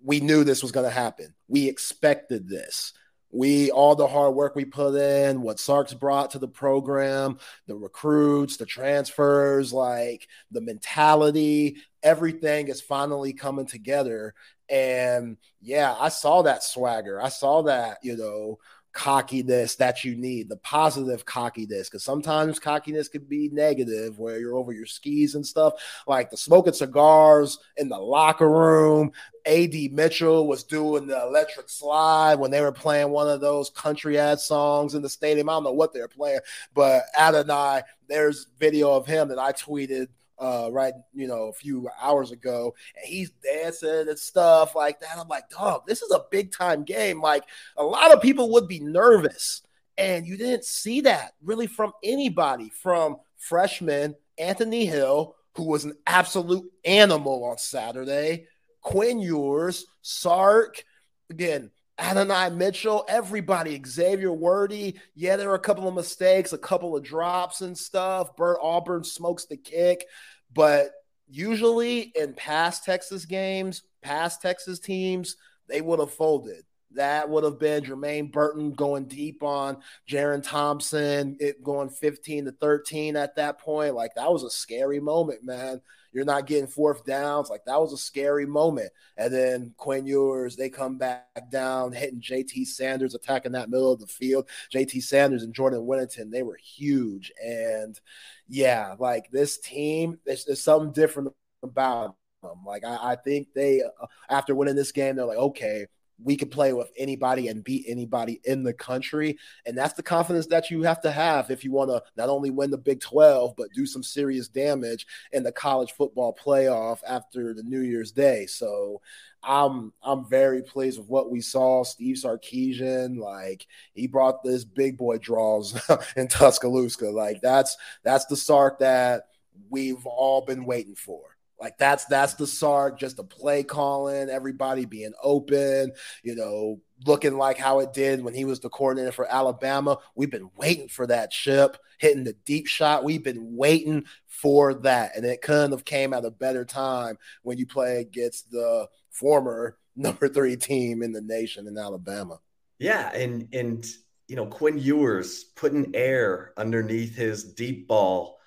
we 0.04 0.20
knew 0.20 0.44
this 0.44 0.62
was 0.62 0.72
going 0.72 0.86
to 0.86 0.94
happen. 0.94 1.34
We 1.48 1.68
expected 1.68 2.48
this. 2.48 2.92
We 3.32 3.72
all 3.72 3.96
the 3.96 4.06
hard 4.06 4.36
work 4.36 4.54
we 4.54 4.64
put 4.64 4.94
in, 4.94 5.42
what 5.42 5.58
Sark's 5.58 5.94
brought 5.94 6.30
to 6.32 6.38
the 6.38 6.46
program, 6.46 7.38
the 7.66 7.74
recruits, 7.74 8.58
the 8.58 8.66
transfers, 8.66 9.72
like 9.72 10.28
the 10.52 10.60
mentality, 10.60 11.78
everything 12.00 12.68
is 12.68 12.80
finally 12.80 13.32
coming 13.32 13.66
together. 13.66 14.34
And 14.68 15.36
yeah, 15.60 15.96
I 15.98 16.10
saw 16.10 16.42
that 16.42 16.62
swagger. 16.62 17.20
I 17.20 17.28
saw 17.28 17.62
that, 17.62 17.98
you 18.04 18.16
know, 18.16 18.58
cockiness 18.94 19.74
that 19.76 20.04
you 20.04 20.14
need, 20.14 20.48
the 20.48 20.56
positive 20.56 21.24
cockiness, 21.26 21.90
because 21.90 22.04
sometimes 22.04 22.58
cockiness 22.58 23.08
could 23.08 23.28
be 23.28 23.50
negative 23.52 24.18
where 24.18 24.38
you're 24.38 24.56
over 24.56 24.72
your 24.72 24.86
skis 24.86 25.34
and 25.34 25.46
stuff, 25.46 25.74
like 26.06 26.30
the 26.30 26.36
smoking 26.36 26.72
cigars 26.72 27.58
in 27.76 27.88
the 27.88 27.98
locker 27.98 28.48
room. 28.48 29.12
AD 29.46 29.74
Mitchell 29.92 30.46
was 30.46 30.62
doing 30.62 31.06
the 31.06 31.20
electric 31.20 31.68
slide 31.68 32.36
when 32.36 32.50
they 32.50 32.62
were 32.62 32.72
playing 32.72 33.10
one 33.10 33.28
of 33.28 33.42
those 33.42 33.68
country 33.68 34.18
ad 34.18 34.40
songs 34.40 34.94
in 34.94 35.02
the 35.02 35.08
stadium. 35.08 35.50
I 35.50 35.54
don't 35.54 35.64
know 35.64 35.72
what 35.72 35.92
they're 35.92 36.08
playing, 36.08 36.40
but 36.72 37.02
Adonai, 37.18 37.82
there's 38.08 38.46
video 38.58 38.92
of 38.92 39.06
him 39.06 39.28
that 39.28 39.38
I 39.38 39.52
tweeted 39.52 40.08
uh, 40.38 40.68
right, 40.72 40.94
you 41.12 41.26
know, 41.26 41.44
a 41.44 41.52
few 41.52 41.88
hours 42.00 42.30
ago, 42.30 42.74
and 42.96 43.04
he's 43.06 43.30
dancing 43.30 44.08
and 44.08 44.18
stuff 44.18 44.74
like 44.74 45.00
that. 45.00 45.16
I'm 45.18 45.28
like, 45.28 45.48
dog, 45.50 45.86
this 45.86 46.02
is 46.02 46.10
a 46.10 46.24
big 46.30 46.52
time 46.52 46.84
game. 46.84 47.20
Like, 47.20 47.44
a 47.76 47.84
lot 47.84 48.12
of 48.12 48.22
people 48.22 48.52
would 48.52 48.68
be 48.68 48.80
nervous, 48.80 49.62
and 49.96 50.26
you 50.26 50.36
didn't 50.36 50.64
see 50.64 51.02
that 51.02 51.34
really 51.42 51.66
from 51.66 51.92
anybody 52.02 52.70
from 52.70 53.16
freshman 53.38 54.14
Anthony 54.38 54.86
Hill, 54.86 55.36
who 55.56 55.64
was 55.64 55.84
an 55.84 55.96
absolute 56.06 56.70
animal 56.84 57.44
on 57.44 57.58
Saturday, 57.58 58.46
Quinn 58.80 59.20
Ewers, 59.20 59.86
Sark, 60.02 60.84
again, 61.30 61.70
Adonai 61.98 62.50
Mitchell, 62.50 63.04
everybody, 63.08 63.80
Xavier 63.86 64.32
Worthy. 64.32 64.96
Yeah, 65.14 65.36
there 65.36 65.50
are 65.50 65.54
a 65.54 65.60
couple 65.60 65.86
of 65.86 65.94
mistakes, 65.94 66.52
a 66.52 66.58
couple 66.58 66.96
of 66.96 67.04
drops 67.04 67.60
and 67.60 67.76
stuff. 67.76 68.36
Bert 68.36 68.58
Auburn 68.60 69.04
smokes 69.04 69.46
the 69.46 69.56
kick, 69.56 70.04
but 70.52 70.90
usually 71.28 72.12
in 72.16 72.34
past 72.34 72.84
Texas 72.84 73.24
games, 73.24 73.82
past 74.02 74.42
Texas 74.42 74.80
teams, 74.80 75.36
they 75.68 75.80
would 75.80 76.00
have 76.00 76.12
folded. 76.12 76.64
That 76.92 77.28
would 77.28 77.44
have 77.44 77.58
been 77.58 77.84
Jermaine 77.84 78.30
Burton 78.30 78.72
going 78.72 79.06
deep 79.06 79.42
on 79.42 79.78
Jerrin 80.08 80.42
Thompson, 80.42 81.36
it 81.40 81.62
going 81.62 81.90
15 81.90 82.46
to 82.46 82.52
13 82.52 83.16
at 83.16 83.36
that 83.36 83.58
point. 83.58 83.94
Like 83.94 84.14
that 84.14 84.32
was 84.32 84.44
a 84.44 84.50
scary 84.50 85.00
moment, 85.00 85.44
man. 85.44 85.80
You're 86.14 86.24
not 86.24 86.46
getting 86.46 86.68
fourth 86.68 87.04
downs. 87.04 87.50
Like 87.50 87.64
that 87.66 87.80
was 87.80 87.92
a 87.92 87.98
scary 87.98 88.46
moment. 88.46 88.90
And 89.16 89.34
then 89.34 89.74
Quinn 89.76 90.06
Ewers, 90.06 90.56
they 90.56 90.70
come 90.70 90.96
back 90.96 91.50
down, 91.50 91.92
hitting 91.92 92.20
JT 92.20 92.66
Sanders, 92.68 93.14
attacking 93.14 93.52
that 93.52 93.68
middle 93.68 93.92
of 93.92 94.00
the 94.00 94.06
field. 94.06 94.48
JT 94.72 95.02
Sanders 95.02 95.42
and 95.42 95.52
Jordan 95.52 95.84
Whittington, 95.84 96.30
they 96.30 96.44
were 96.44 96.56
huge. 96.56 97.32
And 97.44 98.00
yeah, 98.48 98.94
like 98.98 99.30
this 99.30 99.58
team, 99.58 100.18
there's, 100.24 100.44
there's 100.44 100.62
something 100.62 100.92
different 100.92 101.32
about 101.64 102.14
them. 102.42 102.60
Like 102.64 102.84
I, 102.84 103.12
I 103.12 103.16
think 103.16 103.48
they, 103.52 103.82
uh, 103.82 104.06
after 104.30 104.54
winning 104.54 104.76
this 104.76 104.92
game, 104.92 105.16
they're 105.16 105.26
like, 105.26 105.36
okay, 105.36 105.86
we 106.22 106.36
can 106.36 106.48
play 106.48 106.72
with 106.72 106.90
anybody 106.96 107.48
and 107.48 107.64
beat 107.64 107.84
anybody 107.88 108.40
in 108.44 108.62
the 108.62 108.72
country. 108.72 109.36
And 109.66 109.76
that's 109.76 109.94
the 109.94 110.02
confidence 110.02 110.46
that 110.46 110.70
you 110.70 110.82
have 110.82 111.00
to 111.02 111.10
have 111.10 111.50
if 111.50 111.64
you 111.64 111.72
want 111.72 111.90
to 111.90 112.02
not 112.16 112.28
only 112.28 112.50
win 112.50 112.70
the 112.70 112.78
Big 112.78 113.00
12, 113.00 113.54
but 113.56 113.72
do 113.74 113.86
some 113.86 114.02
serious 114.02 114.48
damage 114.48 115.06
in 115.32 115.42
the 115.42 115.52
college 115.52 115.92
football 115.92 116.34
playoff 116.34 116.98
after 117.06 117.52
the 117.52 117.62
New 117.62 117.80
Year's 117.80 118.12
Day. 118.12 118.46
So 118.46 119.00
I'm 119.42 119.92
I'm 120.02 120.28
very 120.28 120.62
pleased 120.62 120.98
with 120.98 121.08
what 121.08 121.30
we 121.30 121.40
saw. 121.40 121.84
Steve 121.84 122.16
Sarkisian, 122.16 123.18
like 123.18 123.66
he 123.92 124.06
brought 124.06 124.42
this 124.42 124.64
big 124.64 124.96
boy 124.96 125.18
draws 125.18 125.78
in 126.16 126.28
Tuscaloosa. 126.28 127.10
Like 127.10 127.40
that's 127.42 127.76
that's 128.02 128.26
the 128.26 128.36
Sark 128.36 128.78
that 128.78 129.24
we've 129.68 130.06
all 130.06 130.42
been 130.42 130.64
waiting 130.64 130.94
for. 130.94 131.33
Like 131.60 131.78
that's 131.78 132.04
that's 132.06 132.34
the 132.34 132.46
Sark, 132.46 132.98
just 132.98 133.16
the 133.16 133.24
play 133.24 133.62
calling, 133.62 134.28
everybody 134.28 134.84
being 134.84 135.12
open, 135.22 135.92
you 136.22 136.34
know, 136.34 136.80
looking 137.06 137.36
like 137.36 137.58
how 137.58 137.80
it 137.80 137.92
did 137.92 138.22
when 138.22 138.34
he 138.34 138.44
was 138.44 138.60
the 138.60 138.68
coordinator 138.68 139.12
for 139.12 139.26
Alabama. 139.26 139.98
We've 140.14 140.30
been 140.30 140.50
waiting 140.56 140.88
for 140.88 141.06
that 141.06 141.32
ship 141.32 141.76
hitting 141.98 142.24
the 142.24 142.36
deep 142.44 142.66
shot. 142.66 143.04
We've 143.04 143.22
been 143.22 143.56
waiting 143.56 144.04
for 144.26 144.74
that, 144.74 145.16
and 145.16 145.24
it 145.24 145.42
couldn't 145.42 145.70
have 145.70 145.84
came 145.84 146.12
at 146.12 146.24
a 146.24 146.30
better 146.30 146.64
time 146.64 147.18
when 147.42 147.58
you 147.58 147.66
play 147.66 148.00
against 148.00 148.50
the 148.50 148.88
former 149.10 149.78
number 149.96 150.28
three 150.28 150.56
team 150.56 151.02
in 151.02 151.12
the 151.12 151.20
nation 151.20 151.66
in 151.66 151.78
Alabama. 151.78 152.40
Yeah, 152.78 153.14
and 153.14 153.48
and 153.52 153.86
you 154.28 154.36
know 154.36 154.46
Quinn 154.46 154.78
Ewers 154.78 155.44
putting 155.44 155.94
air 155.94 156.52
underneath 156.56 157.14
his 157.14 157.44
deep 157.44 157.86
ball 157.86 158.38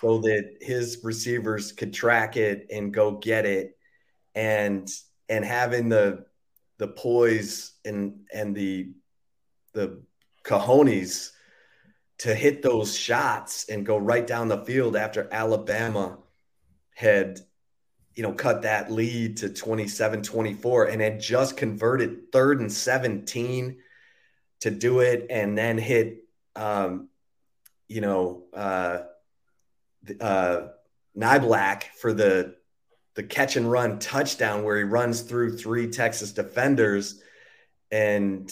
so 0.00 0.18
that 0.18 0.56
his 0.60 1.00
receivers 1.02 1.72
could 1.72 1.92
track 1.92 2.36
it 2.36 2.66
and 2.70 2.92
go 2.92 3.12
get 3.12 3.46
it. 3.46 3.76
And 4.34 4.88
and 5.28 5.44
having 5.44 5.88
the 5.88 6.26
the 6.78 6.88
poise 6.88 7.72
and 7.84 8.20
and 8.32 8.54
the 8.54 8.92
the 9.72 10.02
cojones 10.44 11.32
to 12.18 12.34
hit 12.34 12.62
those 12.62 12.96
shots 12.96 13.68
and 13.68 13.84
go 13.84 13.96
right 13.96 14.26
down 14.26 14.48
the 14.48 14.64
field 14.64 14.96
after 14.96 15.28
Alabama 15.32 16.18
had 16.94 17.40
you 18.14 18.22
know 18.22 18.32
cut 18.32 18.62
that 18.62 18.90
lead 18.90 19.36
to 19.38 19.48
27-24 19.48 20.90
and 20.90 21.02
had 21.02 21.20
just 21.20 21.56
converted 21.56 22.32
third 22.32 22.60
and 22.60 22.72
17 22.72 23.76
to 24.60 24.70
do 24.70 25.00
it 25.00 25.26
and 25.28 25.56
then 25.56 25.76
hit 25.76 26.24
um 26.56 27.08
you 27.88 28.00
know 28.00 28.44
uh 28.54 29.00
uh, 30.20 30.68
Niblack 31.16 31.84
for 32.00 32.12
the 32.12 32.56
the 33.14 33.22
catch 33.22 33.56
and 33.56 33.70
run 33.70 33.98
touchdown 33.98 34.62
where 34.62 34.76
he 34.76 34.82
runs 34.82 35.22
through 35.22 35.56
three 35.56 35.88
Texas 35.88 36.32
defenders, 36.32 37.20
and 37.90 38.50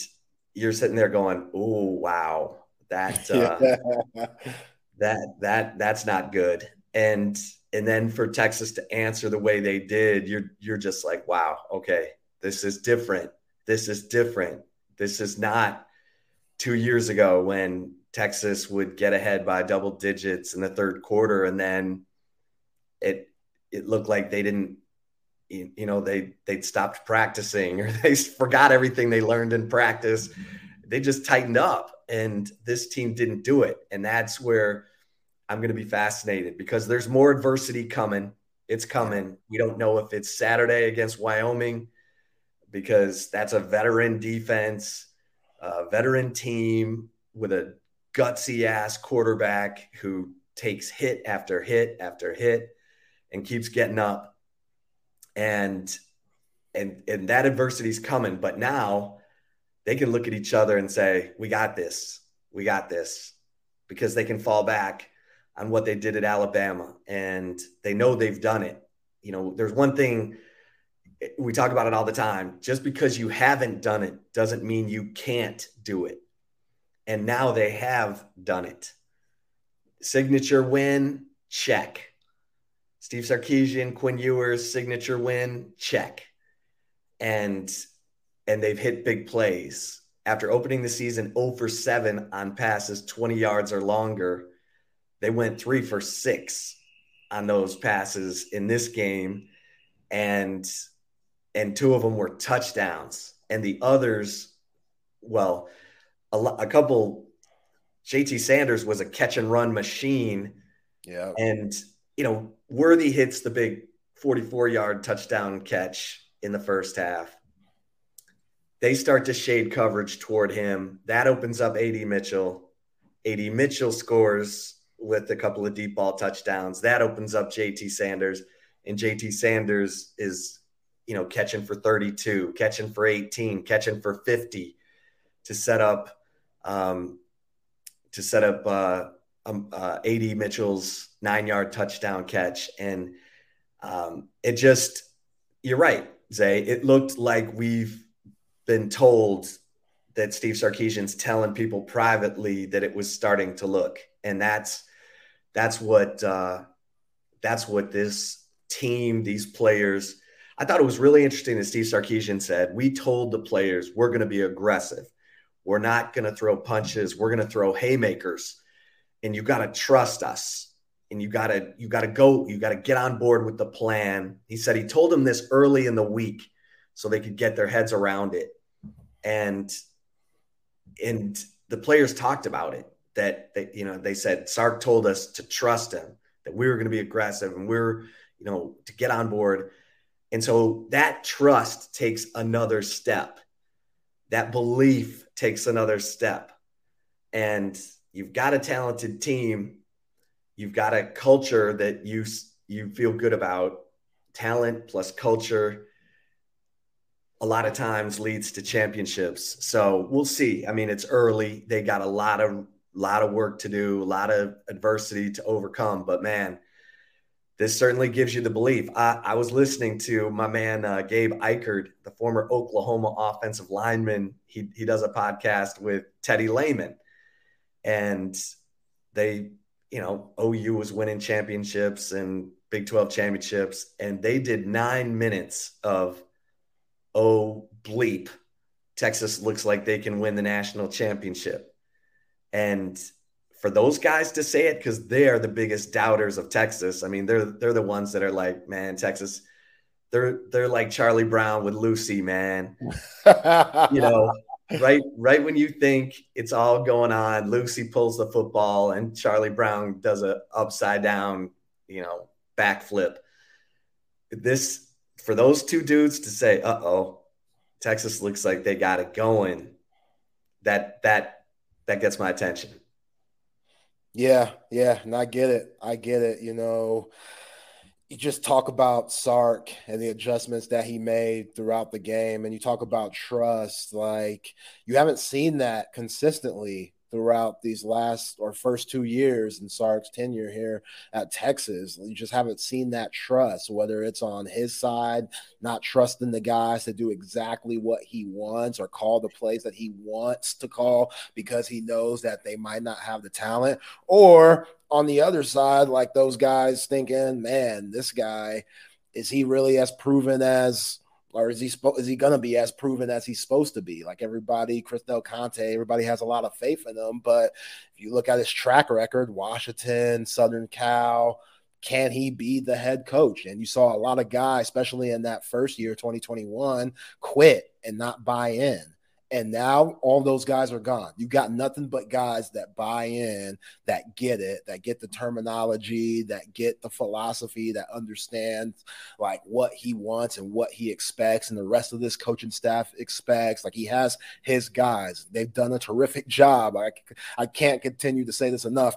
you're 0.54 0.72
sitting 0.72 0.96
there 0.96 1.10
going, 1.10 1.48
"Oh 1.54 1.84
wow, 1.84 2.58
that 2.88 3.30
uh, 3.30 3.58
that 4.98 5.34
that 5.40 5.78
that's 5.78 6.06
not 6.06 6.32
good." 6.32 6.66
And 6.94 7.38
and 7.72 7.86
then 7.86 8.08
for 8.08 8.28
Texas 8.28 8.72
to 8.72 8.94
answer 8.94 9.28
the 9.28 9.38
way 9.38 9.60
they 9.60 9.80
did, 9.80 10.28
you're 10.28 10.52
you're 10.60 10.78
just 10.78 11.04
like, 11.04 11.28
"Wow, 11.28 11.58
okay, 11.72 12.10
this 12.40 12.64
is 12.64 12.78
different. 12.78 13.30
This 13.66 13.88
is 13.88 14.08
different. 14.08 14.62
This 14.96 15.20
is 15.20 15.38
not 15.38 15.86
two 16.58 16.74
years 16.74 17.08
ago 17.08 17.42
when 17.42 17.96
Texas 18.14 18.70
would 18.70 18.96
get 18.96 19.12
ahead 19.12 19.44
by 19.44 19.64
double 19.64 19.90
digits 19.90 20.54
in 20.54 20.60
the 20.60 20.68
third 20.68 21.02
quarter, 21.02 21.44
and 21.44 21.58
then 21.58 22.06
it 23.00 23.28
it 23.72 23.88
looked 23.88 24.08
like 24.08 24.30
they 24.30 24.42
didn't, 24.42 24.78
you 25.48 25.84
know, 25.84 26.00
they 26.00 26.34
they'd 26.46 26.64
stopped 26.64 27.04
practicing 27.04 27.80
or 27.82 27.90
they 27.90 28.14
forgot 28.14 28.72
everything 28.72 29.10
they 29.10 29.20
learned 29.20 29.52
in 29.52 29.68
practice. 29.68 30.30
They 30.86 31.00
just 31.00 31.26
tightened 31.26 31.56
up, 31.56 31.90
and 32.08 32.50
this 32.64 32.88
team 32.88 33.14
didn't 33.14 33.42
do 33.42 33.64
it, 33.64 33.78
and 33.90 34.04
that's 34.04 34.40
where 34.40 34.86
I'm 35.48 35.58
going 35.58 35.68
to 35.68 35.74
be 35.74 35.84
fascinated 35.84 36.56
because 36.56 36.86
there's 36.86 37.08
more 37.08 37.32
adversity 37.32 37.84
coming. 37.84 38.32
It's 38.68 38.84
coming. 38.84 39.36
We 39.50 39.58
don't 39.58 39.76
know 39.76 39.98
if 39.98 40.12
it's 40.12 40.38
Saturday 40.38 40.84
against 40.84 41.20
Wyoming 41.20 41.88
because 42.70 43.28
that's 43.30 43.52
a 43.52 43.60
veteran 43.60 44.20
defense, 44.20 45.06
a 45.60 45.88
veteran 45.90 46.32
team 46.32 47.10
with 47.34 47.52
a 47.52 47.74
gutsy 48.14 48.64
ass 48.64 48.96
quarterback 48.96 49.90
who 50.00 50.30
takes 50.56 50.88
hit 50.88 51.22
after 51.26 51.60
hit 51.60 51.98
after 52.00 52.32
hit 52.32 52.70
and 53.32 53.44
keeps 53.44 53.68
getting 53.68 53.98
up. 53.98 54.36
And 55.36 55.94
and 56.74 57.02
and 57.08 57.28
that 57.28 57.46
adversity 57.46 57.88
is 57.88 57.98
coming 57.98 58.36
but 58.36 58.58
now 58.58 59.18
they 59.84 59.96
can 59.96 60.10
look 60.10 60.26
at 60.26 60.34
each 60.34 60.54
other 60.54 60.78
and 60.78 60.90
say 60.90 61.32
we 61.38 61.48
got 61.48 61.76
this. 61.76 62.20
We 62.52 62.64
got 62.64 62.88
this 62.88 63.32
because 63.88 64.14
they 64.14 64.24
can 64.24 64.38
fall 64.38 64.62
back 64.62 65.10
on 65.56 65.70
what 65.70 65.84
they 65.84 65.94
did 65.94 66.16
at 66.16 66.24
Alabama 66.24 66.94
and 67.06 67.60
they 67.82 67.94
know 67.94 68.14
they've 68.14 68.40
done 68.40 68.62
it. 68.62 68.80
You 69.22 69.32
know 69.32 69.54
there's 69.56 69.72
one 69.72 69.96
thing 69.96 70.36
we 71.38 71.52
talk 71.52 71.72
about 71.72 71.86
it 71.86 71.94
all 71.94 72.04
the 72.04 72.12
time. 72.12 72.58
Just 72.60 72.84
because 72.84 73.18
you 73.18 73.28
haven't 73.28 73.82
done 73.82 74.04
it 74.04 74.14
doesn't 74.32 74.62
mean 74.62 74.88
you 74.88 75.10
can't 75.14 75.66
do 75.82 76.06
it 76.06 76.23
and 77.06 77.26
now 77.26 77.52
they 77.52 77.70
have 77.72 78.24
done 78.42 78.64
it. 78.64 78.92
Signature 80.00 80.62
win, 80.62 81.26
check. 81.48 82.12
Steve 83.00 83.24
Sarkisian, 83.24 83.94
Quinn 83.94 84.18
Ewers, 84.18 84.72
signature 84.72 85.18
win, 85.18 85.72
check. 85.78 86.26
And 87.20 87.74
and 88.46 88.62
they've 88.62 88.78
hit 88.78 89.04
big 89.04 89.26
plays. 89.26 90.00
After 90.26 90.50
opening 90.50 90.82
the 90.82 90.88
season 90.88 91.34
0 91.34 91.52
for 91.52 91.68
7 91.68 92.28
on 92.32 92.54
passes 92.54 93.04
20 93.04 93.34
yards 93.34 93.72
or 93.72 93.82
longer, 93.82 94.48
they 95.20 95.30
went 95.30 95.60
3 95.60 95.82
for 95.82 96.00
6 96.00 96.76
on 97.30 97.46
those 97.46 97.76
passes 97.76 98.48
in 98.52 98.66
this 98.66 98.88
game 98.88 99.48
and 100.10 100.70
and 101.54 101.76
two 101.76 101.94
of 101.94 102.02
them 102.02 102.16
were 102.16 102.30
touchdowns 102.30 103.34
and 103.50 103.62
the 103.62 103.78
others 103.82 104.52
well 105.20 105.68
a, 106.34 106.54
a 106.62 106.66
couple. 106.66 107.26
JT 108.06 108.40
Sanders 108.40 108.84
was 108.84 109.00
a 109.00 109.06
catch 109.06 109.36
and 109.36 109.50
run 109.50 109.72
machine. 109.72 110.54
Yeah. 111.06 111.32
And, 111.38 111.72
you 112.16 112.24
know, 112.24 112.52
Worthy 112.68 113.10
hits 113.10 113.40
the 113.40 113.50
big 113.50 113.82
44 114.16 114.68
yard 114.68 115.02
touchdown 115.02 115.60
catch 115.60 116.22
in 116.42 116.52
the 116.52 116.58
first 116.58 116.96
half. 116.96 117.34
They 118.80 118.94
start 118.94 119.26
to 119.26 119.34
shade 119.34 119.72
coverage 119.72 120.18
toward 120.18 120.52
him. 120.52 121.00
That 121.06 121.26
opens 121.26 121.60
up 121.60 121.76
AD 121.76 122.06
Mitchell. 122.06 122.70
AD 123.26 123.40
Mitchell 123.52 123.92
scores 123.92 124.74
with 124.98 125.30
a 125.30 125.36
couple 125.36 125.66
of 125.66 125.74
deep 125.74 125.94
ball 125.94 126.16
touchdowns. 126.16 126.82
That 126.82 127.00
opens 127.00 127.34
up 127.34 127.50
JT 127.50 127.90
Sanders. 127.90 128.42
And 128.84 128.98
JT 128.98 129.32
Sanders 129.32 130.12
is, 130.18 130.60
you 131.06 131.14
know, 131.14 131.24
catching 131.24 131.64
for 131.64 131.74
32, 131.74 132.52
catching 132.56 132.90
for 132.90 133.06
18, 133.06 133.62
catching 133.62 134.02
for 134.02 134.22
50 134.26 134.76
to 135.44 135.54
set 135.54 135.80
up 135.80 136.23
um, 136.64 137.18
to 138.12 138.22
set 138.22 138.44
up 138.44 138.66
uh, 138.66 139.08
um, 139.46 139.68
uh, 139.72 139.98
AD 140.04 140.36
Mitchell's 140.36 141.08
nine 141.20 141.46
yard 141.46 141.72
touchdown 141.72 142.24
catch. 142.24 142.70
And 142.78 143.14
um, 143.82 144.28
it 144.42 144.52
just, 144.52 145.02
you're 145.62 145.78
right, 145.78 146.10
Zay. 146.32 146.60
It 146.60 146.84
looked 146.84 147.18
like 147.18 147.52
we've 147.52 148.04
been 148.66 148.88
told 148.88 149.46
that 150.14 150.32
Steve 150.32 150.54
Sarkisian's 150.54 151.14
telling 151.14 151.54
people 151.54 151.82
privately 151.82 152.66
that 152.66 152.84
it 152.84 152.94
was 152.94 153.12
starting 153.12 153.56
to 153.56 153.66
look. 153.66 153.98
And 154.22 154.40
that's, 154.40 154.84
that's 155.52 155.80
what, 155.80 156.22
uh, 156.22 156.64
that's 157.42 157.68
what 157.68 157.90
this 157.90 158.44
team, 158.70 159.22
these 159.22 159.46
players, 159.46 160.16
I 160.56 160.64
thought 160.64 160.80
it 160.80 160.84
was 160.84 160.98
really 160.98 161.24
interesting 161.24 161.58
that 161.58 161.64
Steve 161.64 161.84
Sarkisian 161.84 162.40
said, 162.40 162.74
We 162.74 162.92
told 162.92 163.32
the 163.32 163.40
players 163.40 163.90
we're 163.94 164.08
going 164.08 164.20
to 164.20 164.26
be 164.26 164.42
aggressive. 164.42 165.06
We're 165.64 165.78
not 165.78 166.12
going 166.12 166.24
to 166.24 166.36
throw 166.36 166.56
punches. 166.56 167.16
We're 167.16 167.34
going 167.34 167.46
to 167.46 167.50
throw 167.50 167.72
haymakers. 167.72 168.60
And 169.22 169.34
you 169.34 169.42
got 169.42 169.58
to 169.58 169.78
trust 169.80 170.22
us. 170.22 170.70
And 171.10 171.22
you 171.22 171.28
got 171.28 171.48
to 171.48 171.74
you 171.78 171.88
got 171.88 172.00
to 172.00 172.08
go, 172.08 172.46
you 172.48 172.58
got 172.58 172.70
to 172.70 172.76
get 172.76 172.96
on 172.96 173.18
board 173.18 173.44
with 173.44 173.56
the 173.56 173.66
plan. 173.66 174.38
He 174.46 174.56
said 174.56 174.74
he 174.74 174.84
told 174.84 175.12
them 175.12 175.22
this 175.22 175.46
early 175.50 175.86
in 175.86 175.94
the 175.94 176.02
week 176.02 176.42
so 176.94 177.08
they 177.08 177.20
could 177.20 177.36
get 177.36 177.56
their 177.56 177.66
heads 177.66 177.92
around 177.92 178.34
it. 178.34 178.50
And 179.22 179.72
and 181.02 181.42
the 181.68 181.76
players 181.76 182.14
talked 182.14 182.46
about 182.46 182.74
it 182.74 182.90
that 183.14 183.54
they, 183.54 183.70
you 183.74 183.84
know, 183.84 183.96
they 183.96 184.14
said 184.14 184.48
Sark 184.48 184.80
told 184.80 185.06
us 185.06 185.26
to 185.32 185.42
trust 185.46 185.92
him, 185.92 186.16
that 186.44 186.54
we 186.54 186.66
were 186.66 186.74
going 186.74 186.86
to 186.86 186.90
be 186.90 187.00
aggressive 187.00 187.52
and 187.52 187.62
we 187.62 187.76
we're, 187.76 188.02
you 188.38 188.46
know, 188.46 188.76
to 188.86 188.92
get 188.92 189.10
on 189.10 189.28
board. 189.28 189.70
And 190.32 190.42
so 190.42 190.86
that 190.90 191.24
trust 191.24 191.94
takes 191.94 192.26
another 192.34 192.82
step. 192.82 193.38
That 194.30 194.52
belief 194.52 195.23
takes 195.36 195.66
another 195.66 195.98
step. 195.98 196.52
And 197.32 197.78
you've 198.12 198.32
got 198.32 198.54
a 198.54 198.58
talented 198.58 199.20
team. 199.20 199.78
You've 200.56 200.72
got 200.72 200.94
a 200.94 201.04
culture 201.04 201.72
that 201.74 202.06
you 202.06 202.24
you 202.68 202.90
feel 202.90 203.12
good 203.12 203.32
about. 203.32 203.80
Talent 204.32 204.88
plus 204.88 205.12
culture 205.12 205.86
a 207.40 207.46
lot 207.46 207.66
of 207.66 207.74
times 207.74 208.18
leads 208.18 208.52
to 208.52 208.62
championships. 208.62 209.64
So 209.66 210.08
we'll 210.10 210.24
see. 210.24 210.66
I 210.66 210.72
mean, 210.72 210.88
it's 210.88 211.04
early. 211.04 211.64
They 211.66 211.82
got 211.82 212.00
a 212.00 212.06
lot 212.06 212.40
of 212.40 212.66
lot 212.94 213.22
of 213.22 213.32
work 213.32 213.58
to 213.58 213.68
do, 213.68 214.02
a 214.02 214.04
lot 214.04 214.30
of 214.30 214.54
adversity 214.68 215.30
to 215.32 215.44
overcome. 215.44 216.04
But 216.04 216.22
man, 216.22 216.58
this 217.58 217.78
certainly 217.78 218.08
gives 218.08 218.34
you 218.34 218.40
the 218.40 218.50
belief. 218.50 218.88
I, 218.96 219.20
I 219.22 219.34
was 219.34 219.52
listening 219.52 219.98
to 220.00 220.28
my 220.30 220.48
man 220.48 220.84
uh, 220.84 221.02
Gabe 221.02 221.34
Ikard, 221.34 221.88
the 222.02 222.10
former 222.10 222.48
Oklahoma 222.50 223.14
offensive 223.16 223.70
lineman. 223.70 224.34
He 224.46 224.68
he 224.74 224.84
does 224.84 225.02
a 225.02 225.08
podcast 225.08 225.80
with 225.80 226.04
Teddy 226.20 226.48
Lehman, 226.48 226.96
and 227.84 228.36
they, 229.12 229.52
you 229.90 230.00
know, 230.00 230.32
OU 230.40 230.74
was 230.74 230.92
winning 230.92 231.20
championships 231.20 232.10
and 232.10 232.50
Big 232.70 232.86
Twelve 232.86 233.10
championships, 233.10 233.94
and 234.00 234.20
they 234.20 234.40
did 234.40 234.66
nine 234.66 235.16
minutes 235.16 235.78
of 235.84 236.20
oh 237.14 237.68
bleep, 237.82 238.30
Texas 238.96 239.40
looks 239.40 239.64
like 239.64 239.84
they 239.84 239.98
can 239.98 240.18
win 240.18 240.34
the 240.34 240.42
national 240.42 240.88
championship, 240.88 241.72
and 242.52 243.00
for 243.64 243.70
those 243.70 243.96
guys 243.96 244.30
to 244.32 244.42
say 244.42 244.66
it 244.66 244.76
because 244.76 245.06
they 245.06 245.26
are 245.26 245.38
the 245.38 245.48
biggest 245.48 245.90
doubters 245.90 246.36
of 246.36 246.50
Texas. 246.50 247.02
I 247.02 247.08
mean, 247.08 247.24
they're 247.24 247.46
they're 247.46 247.72
the 247.72 247.80
ones 247.80 248.12
that 248.12 248.22
are 248.22 248.30
like, 248.30 248.68
man, 248.68 248.94
Texas, 248.94 249.40
they're 250.10 250.40
they're 250.50 250.68
like 250.68 250.90
Charlie 250.90 251.24
Brown 251.24 251.64
with 251.64 251.72
Lucy, 251.72 252.20
man. 252.20 252.76
you 252.84 254.02
know, 254.02 254.30
right 254.82 255.00
right 255.16 255.42
when 255.42 255.56
you 255.56 255.70
think 255.70 256.14
it's 256.34 256.52
all 256.52 256.82
going 256.82 257.10
on, 257.10 257.50
Lucy 257.50 257.88
pulls 257.88 258.18
the 258.18 258.26
football 258.26 258.92
and 258.92 259.16
Charlie 259.16 259.48
Brown 259.48 259.98
does 260.02 260.22
a 260.22 260.42
upside 260.54 261.02
down, 261.02 261.50
you 261.88 262.02
know, 262.02 262.28
backflip. 262.58 263.16
This 264.30 264.92
for 265.24 265.34
those 265.34 265.62
two 265.62 265.80
dudes 265.80 266.20
to 266.20 266.28
say, 266.28 266.60
"Uh 266.60 266.80
oh, 266.82 267.22
Texas 267.80 268.20
looks 268.20 268.44
like 268.44 268.62
they 268.62 268.74
got 268.74 269.00
it 269.00 269.14
going." 269.14 269.70
That 270.64 271.02
that 271.02 271.46
that 271.86 272.02
gets 272.02 272.18
my 272.18 272.28
attention. 272.28 272.68
Yeah, 274.14 274.52
yeah, 274.70 275.00
and 275.02 275.14
I 275.14 275.24
get 275.24 275.50
it. 275.50 275.76
I 275.82 275.96
get 275.96 276.22
it. 276.22 276.40
You 276.40 276.54
know, 276.54 277.08
you 278.08 278.16
just 278.16 278.44
talk 278.44 278.68
about 278.68 279.12
Sark 279.12 279.72
and 279.86 280.00
the 280.00 280.10
adjustments 280.10 280.68
that 280.68 280.84
he 280.84 280.98
made 280.98 281.54
throughout 281.56 281.90
the 281.90 281.98
game, 281.98 282.44
and 282.44 282.54
you 282.54 282.60
talk 282.60 282.82
about 282.82 283.12
trust. 283.12 283.92
Like 283.94 284.54
you 284.86 284.96
haven't 284.96 285.18
seen 285.18 285.58
that 285.58 285.92
consistently 285.94 286.93
throughout 287.14 287.62
these 287.62 287.84
last 287.84 288.34
or 288.40 288.52
first 288.52 288.90
two 288.90 289.04
years 289.04 289.60
in 289.60 289.68
Sark's 289.68 290.10
tenure 290.10 290.50
here 290.50 290.82
at 291.12 291.30
Texas. 291.30 291.96
You 291.96 292.12
just 292.12 292.32
haven't 292.32 292.58
seen 292.58 292.90
that 292.90 293.12
trust, 293.12 293.70
whether 293.70 294.02
it's 294.02 294.20
on 294.20 294.46
his 294.46 294.74
side, 294.74 295.28
not 295.62 295.80
trusting 295.80 296.32
the 296.32 296.40
guys 296.40 296.82
to 296.84 296.92
do 296.92 297.10
exactly 297.10 297.78
what 297.78 298.02
he 298.02 298.24
wants 298.24 298.80
or 298.80 298.88
call 298.88 299.20
the 299.20 299.28
plays 299.28 299.62
that 299.62 299.74
he 299.74 299.92
wants 300.02 300.54
to 300.54 300.66
call 300.66 301.12
because 301.36 301.68
he 301.68 301.80
knows 301.80 302.20
that 302.22 302.42
they 302.42 302.56
might 302.56 302.82
not 302.82 302.98
have 302.98 303.22
the 303.22 303.30
talent, 303.30 303.78
or 304.08 304.66
on 304.90 305.06
the 305.06 305.20
other 305.20 305.44
side, 305.44 305.88
like 305.88 306.14
those 306.14 306.36
guys 306.36 306.86
thinking, 306.86 307.40
man, 307.40 307.92
this 307.92 308.10
guy 308.10 308.64
is 309.14 309.30
he 309.30 309.44
really 309.44 309.78
as 309.78 309.92
proven 309.92 310.42
as 310.42 310.98
or 311.34 311.50
is 311.50 311.60
he 311.60 311.66
spo- 311.66 311.98
is 311.98 312.06
he 312.06 312.16
gonna 312.16 312.38
be 312.38 312.56
as 312.56 312.70
proven 312.70 313.10
as 313.10 313.26
he's 313.26 313.40
supposed 313.40 313.74
to 313.74 313.82
be? 313.82 314.04
Like 314.04 314.22
everybody, 314.22 314.80
Chris 314.80 315.02
Del 315.02 315.20
Conte, 315.20 315.58
everybody 315.58 316.04
has 316.04 316.20
a 316.20 316.24
lot 316.24 316.44
of 316.44 316.54
faith 316.56 316.86
in 316.86 316.96
him. 316.96 317.18
But 317.18 317.52
if 317.94 318.00
you 318.00 318.14
look 318.14 318.28
at 318.28 318.38
his 318.38 318.50
track 318.50 318.88
record, 318.88 319.28
Washington, 319.30 320.26
Southern 320.26 320.68
Cal, 320.68 321.40
can 321.82 322.12
he 322.12 322.30
be 322.30 322.60
the 322.60 322.76
head 322.76 323.04
coach? 323.04 323.46
And 323.46 323.58
you 323.58 323.66
saw 323.66 323.94
a 323.94 323.98
lot 323.98 324.20
of 324.20 324.28
guys, 324.28 324.62
especially 324.66 325.10
in 325.10 325.22
that 325.22 325.44
first 325.44 325.78
year, 325.78 325.94
2021, 325.94 326.92
quit 327.20 327.64
and 327.84 327.98
not 327.98 328.24
buy 328.24 328.50
in. 328.50 328.93
And 329.34 329.50
now 329.50 329.98
all 330.00 330.20
those 330.20 330.44
guys 330.44 330.70
are 330.70 330.78
gone. 330.78 331.10
You 331.16 331.26
got 331.26 331.50
nothing 331.50 331.88
but 331.88 332.08
guys 332.08 332.52
that 332.52 332.76
buy 332.76 333.06
in, 333.06 333.58
that 333.86 334.14
get 334.14 334.38
it, 334.38 334.60
that 334.68 334.82
get 334.82 335.00
the 335.00 335.08
terminology, 335.08 336.22
that 336.22 336.54
get 336.54 336.80
the 336.82 336.88
philosophy, 336.88 337.72
that 337.72 337.88
understand 337.92 338.74
like 339.18 339.40
what 339.44 339.74
he 339.74 339.92
wants 339.92 340.38
and 340.38 340.52
what 340.52 340.70
he 340.70 340.88
expects, 340.88 341.50
and 341.50 341.58
the 341.58 341.66
rest 341.66 341.92
of 341.92 342.00
this 342.00 342.14
coaching 342.14 342.52
staff 342.52 342.92
expects. 342.96 343.64
Like 343.64 343.74
he 343.74 343.86
has 343.86 344.16
his 344.42 344.68
guys. 344.68 345.26
They've 345.32 345.52
done 345.52 345.72
a 345.72 345.80
terrific 345.80 346.28
job. 346.28 346.76
I, 346.76 346.92
I 347.36 347.46
can't 347.46 347.82
continue 347.82 348.24
to 348.26 348.32
say 348.32 348.50
this 348.50 348.64
enough 348.64 348.94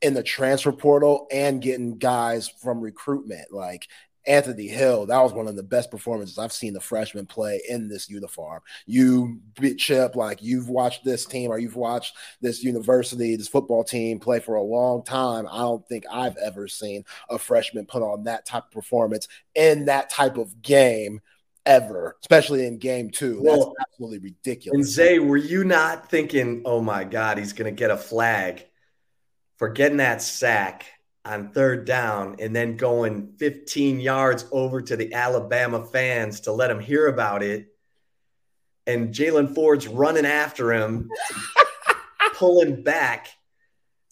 in 0.00 0.14
the 0.14 0.22
transfer 0.22 0.70
portal 0.70 1.26
and 1.32 1.60
getting 1.60 1.98
guys 1.98 2.48
from 2.48 2.80
recruitment. 2.80 3.50
Like 3.50 3.88
Anthony 4.26 4.66
Hill, 4.66 5.06
that 5.06 5.22
was 5.22 5.32
one 5.32 5.48
of 5.48 5.56
the 5.56 5.62
best 5.62 5.90
performances 5.90 6.38
I've 6.38 6.52
seen 6.52 6.72
the 6.72 6.80
freshman 6.80 7.26
play 7.26 7.60
in 7.68 7.88
this 7.88 8.10
uniform. 8.10 8.60
You, 8.86 9.40
Chip, 9.78 10.16
like 10.16 10.42
you've 10.42 10.68
watched 10.68 11.04
this 11.04 11.24
team 11.26 11.50
or 11.50 11.58
you've 11.58 11.76
watched 11.76 12.16
this 12.40 12.62
university, 12.62 13.36
this 13.36 13.48
football 13.48 13.84
team 13.84 14.18
play 14.18 14.40
for 14.40 14.56
a 14.56 14.62
long 14.62 15.04
time. 15.04 15.46
I 15.50 15.58
don't 15.58 15.86
think 15.88 16.04
I've 16.10 16.36
ever 16.38 16.68
seen 16.68 17.04
a 17.30 17.38
freshman 17.38 17.86
put 17.86 18.02
on 18.02 18.24
that 18.24 18.46
type 18.46 18.64
of 18.64 18.70
performance 18.70 19.28
in 19.54 19.86
that 19.86 20.10
type 20.10 20.36
of 20.36 20.62
game 20.62 21.20
ever, 21.64 22.16
especially 22.22 22.66
in 22.66 22.78
game 22.78 23.10
two. 23.10 23.40
Well, 23.42 23.56
That's 23.56 23.90
absolutely 23.90 24.18
ridiculous. 24.18 24.76
And 24.76 24.84
Zay, 24.84 25.18
were 25.18 25.36
you 25.36 25.64
not 25.64 26.10
thinking, 26.10 26.62
oh 26.64 26.80
my 26.80 27.04
God, 27.04 27.38
he's 27.38 27.52
going 27.52 27.72
to 27.72 27.78
get 27.78 27.90
a 27.90 27.96
flag 27.96 28.64
for 29.56 29.68
getting 29.68 29.98
that 29.98 30.22
sack? 30.22 30.86
On 31.26 31.50
third 31.50 31.86
down 31.86 32.36
and 32.38 32.54
then 32.54 32.76
going 32.76 33.32
15 33.38 33.98
yards 33.98 34.46
over 34.52 34.80
to 34.80 34.96
the 34.96 35.12
Alabama 35.12 35.84
fans 35.84 36.38
to 36.42 36.52
let 36.52 36.68
them 36.68 36.78
hear 36.78 37.08
about 37.08 37.42
it. 37.42 37.66
And 38.86 39.12
Jaylan 39.12 39.52
Ford's 39.52 39.88
running 39.88 40.24
after 40.24 40.72
him, 40.72 41.10
pulling 42.34 42.84
back. 42.84 43.26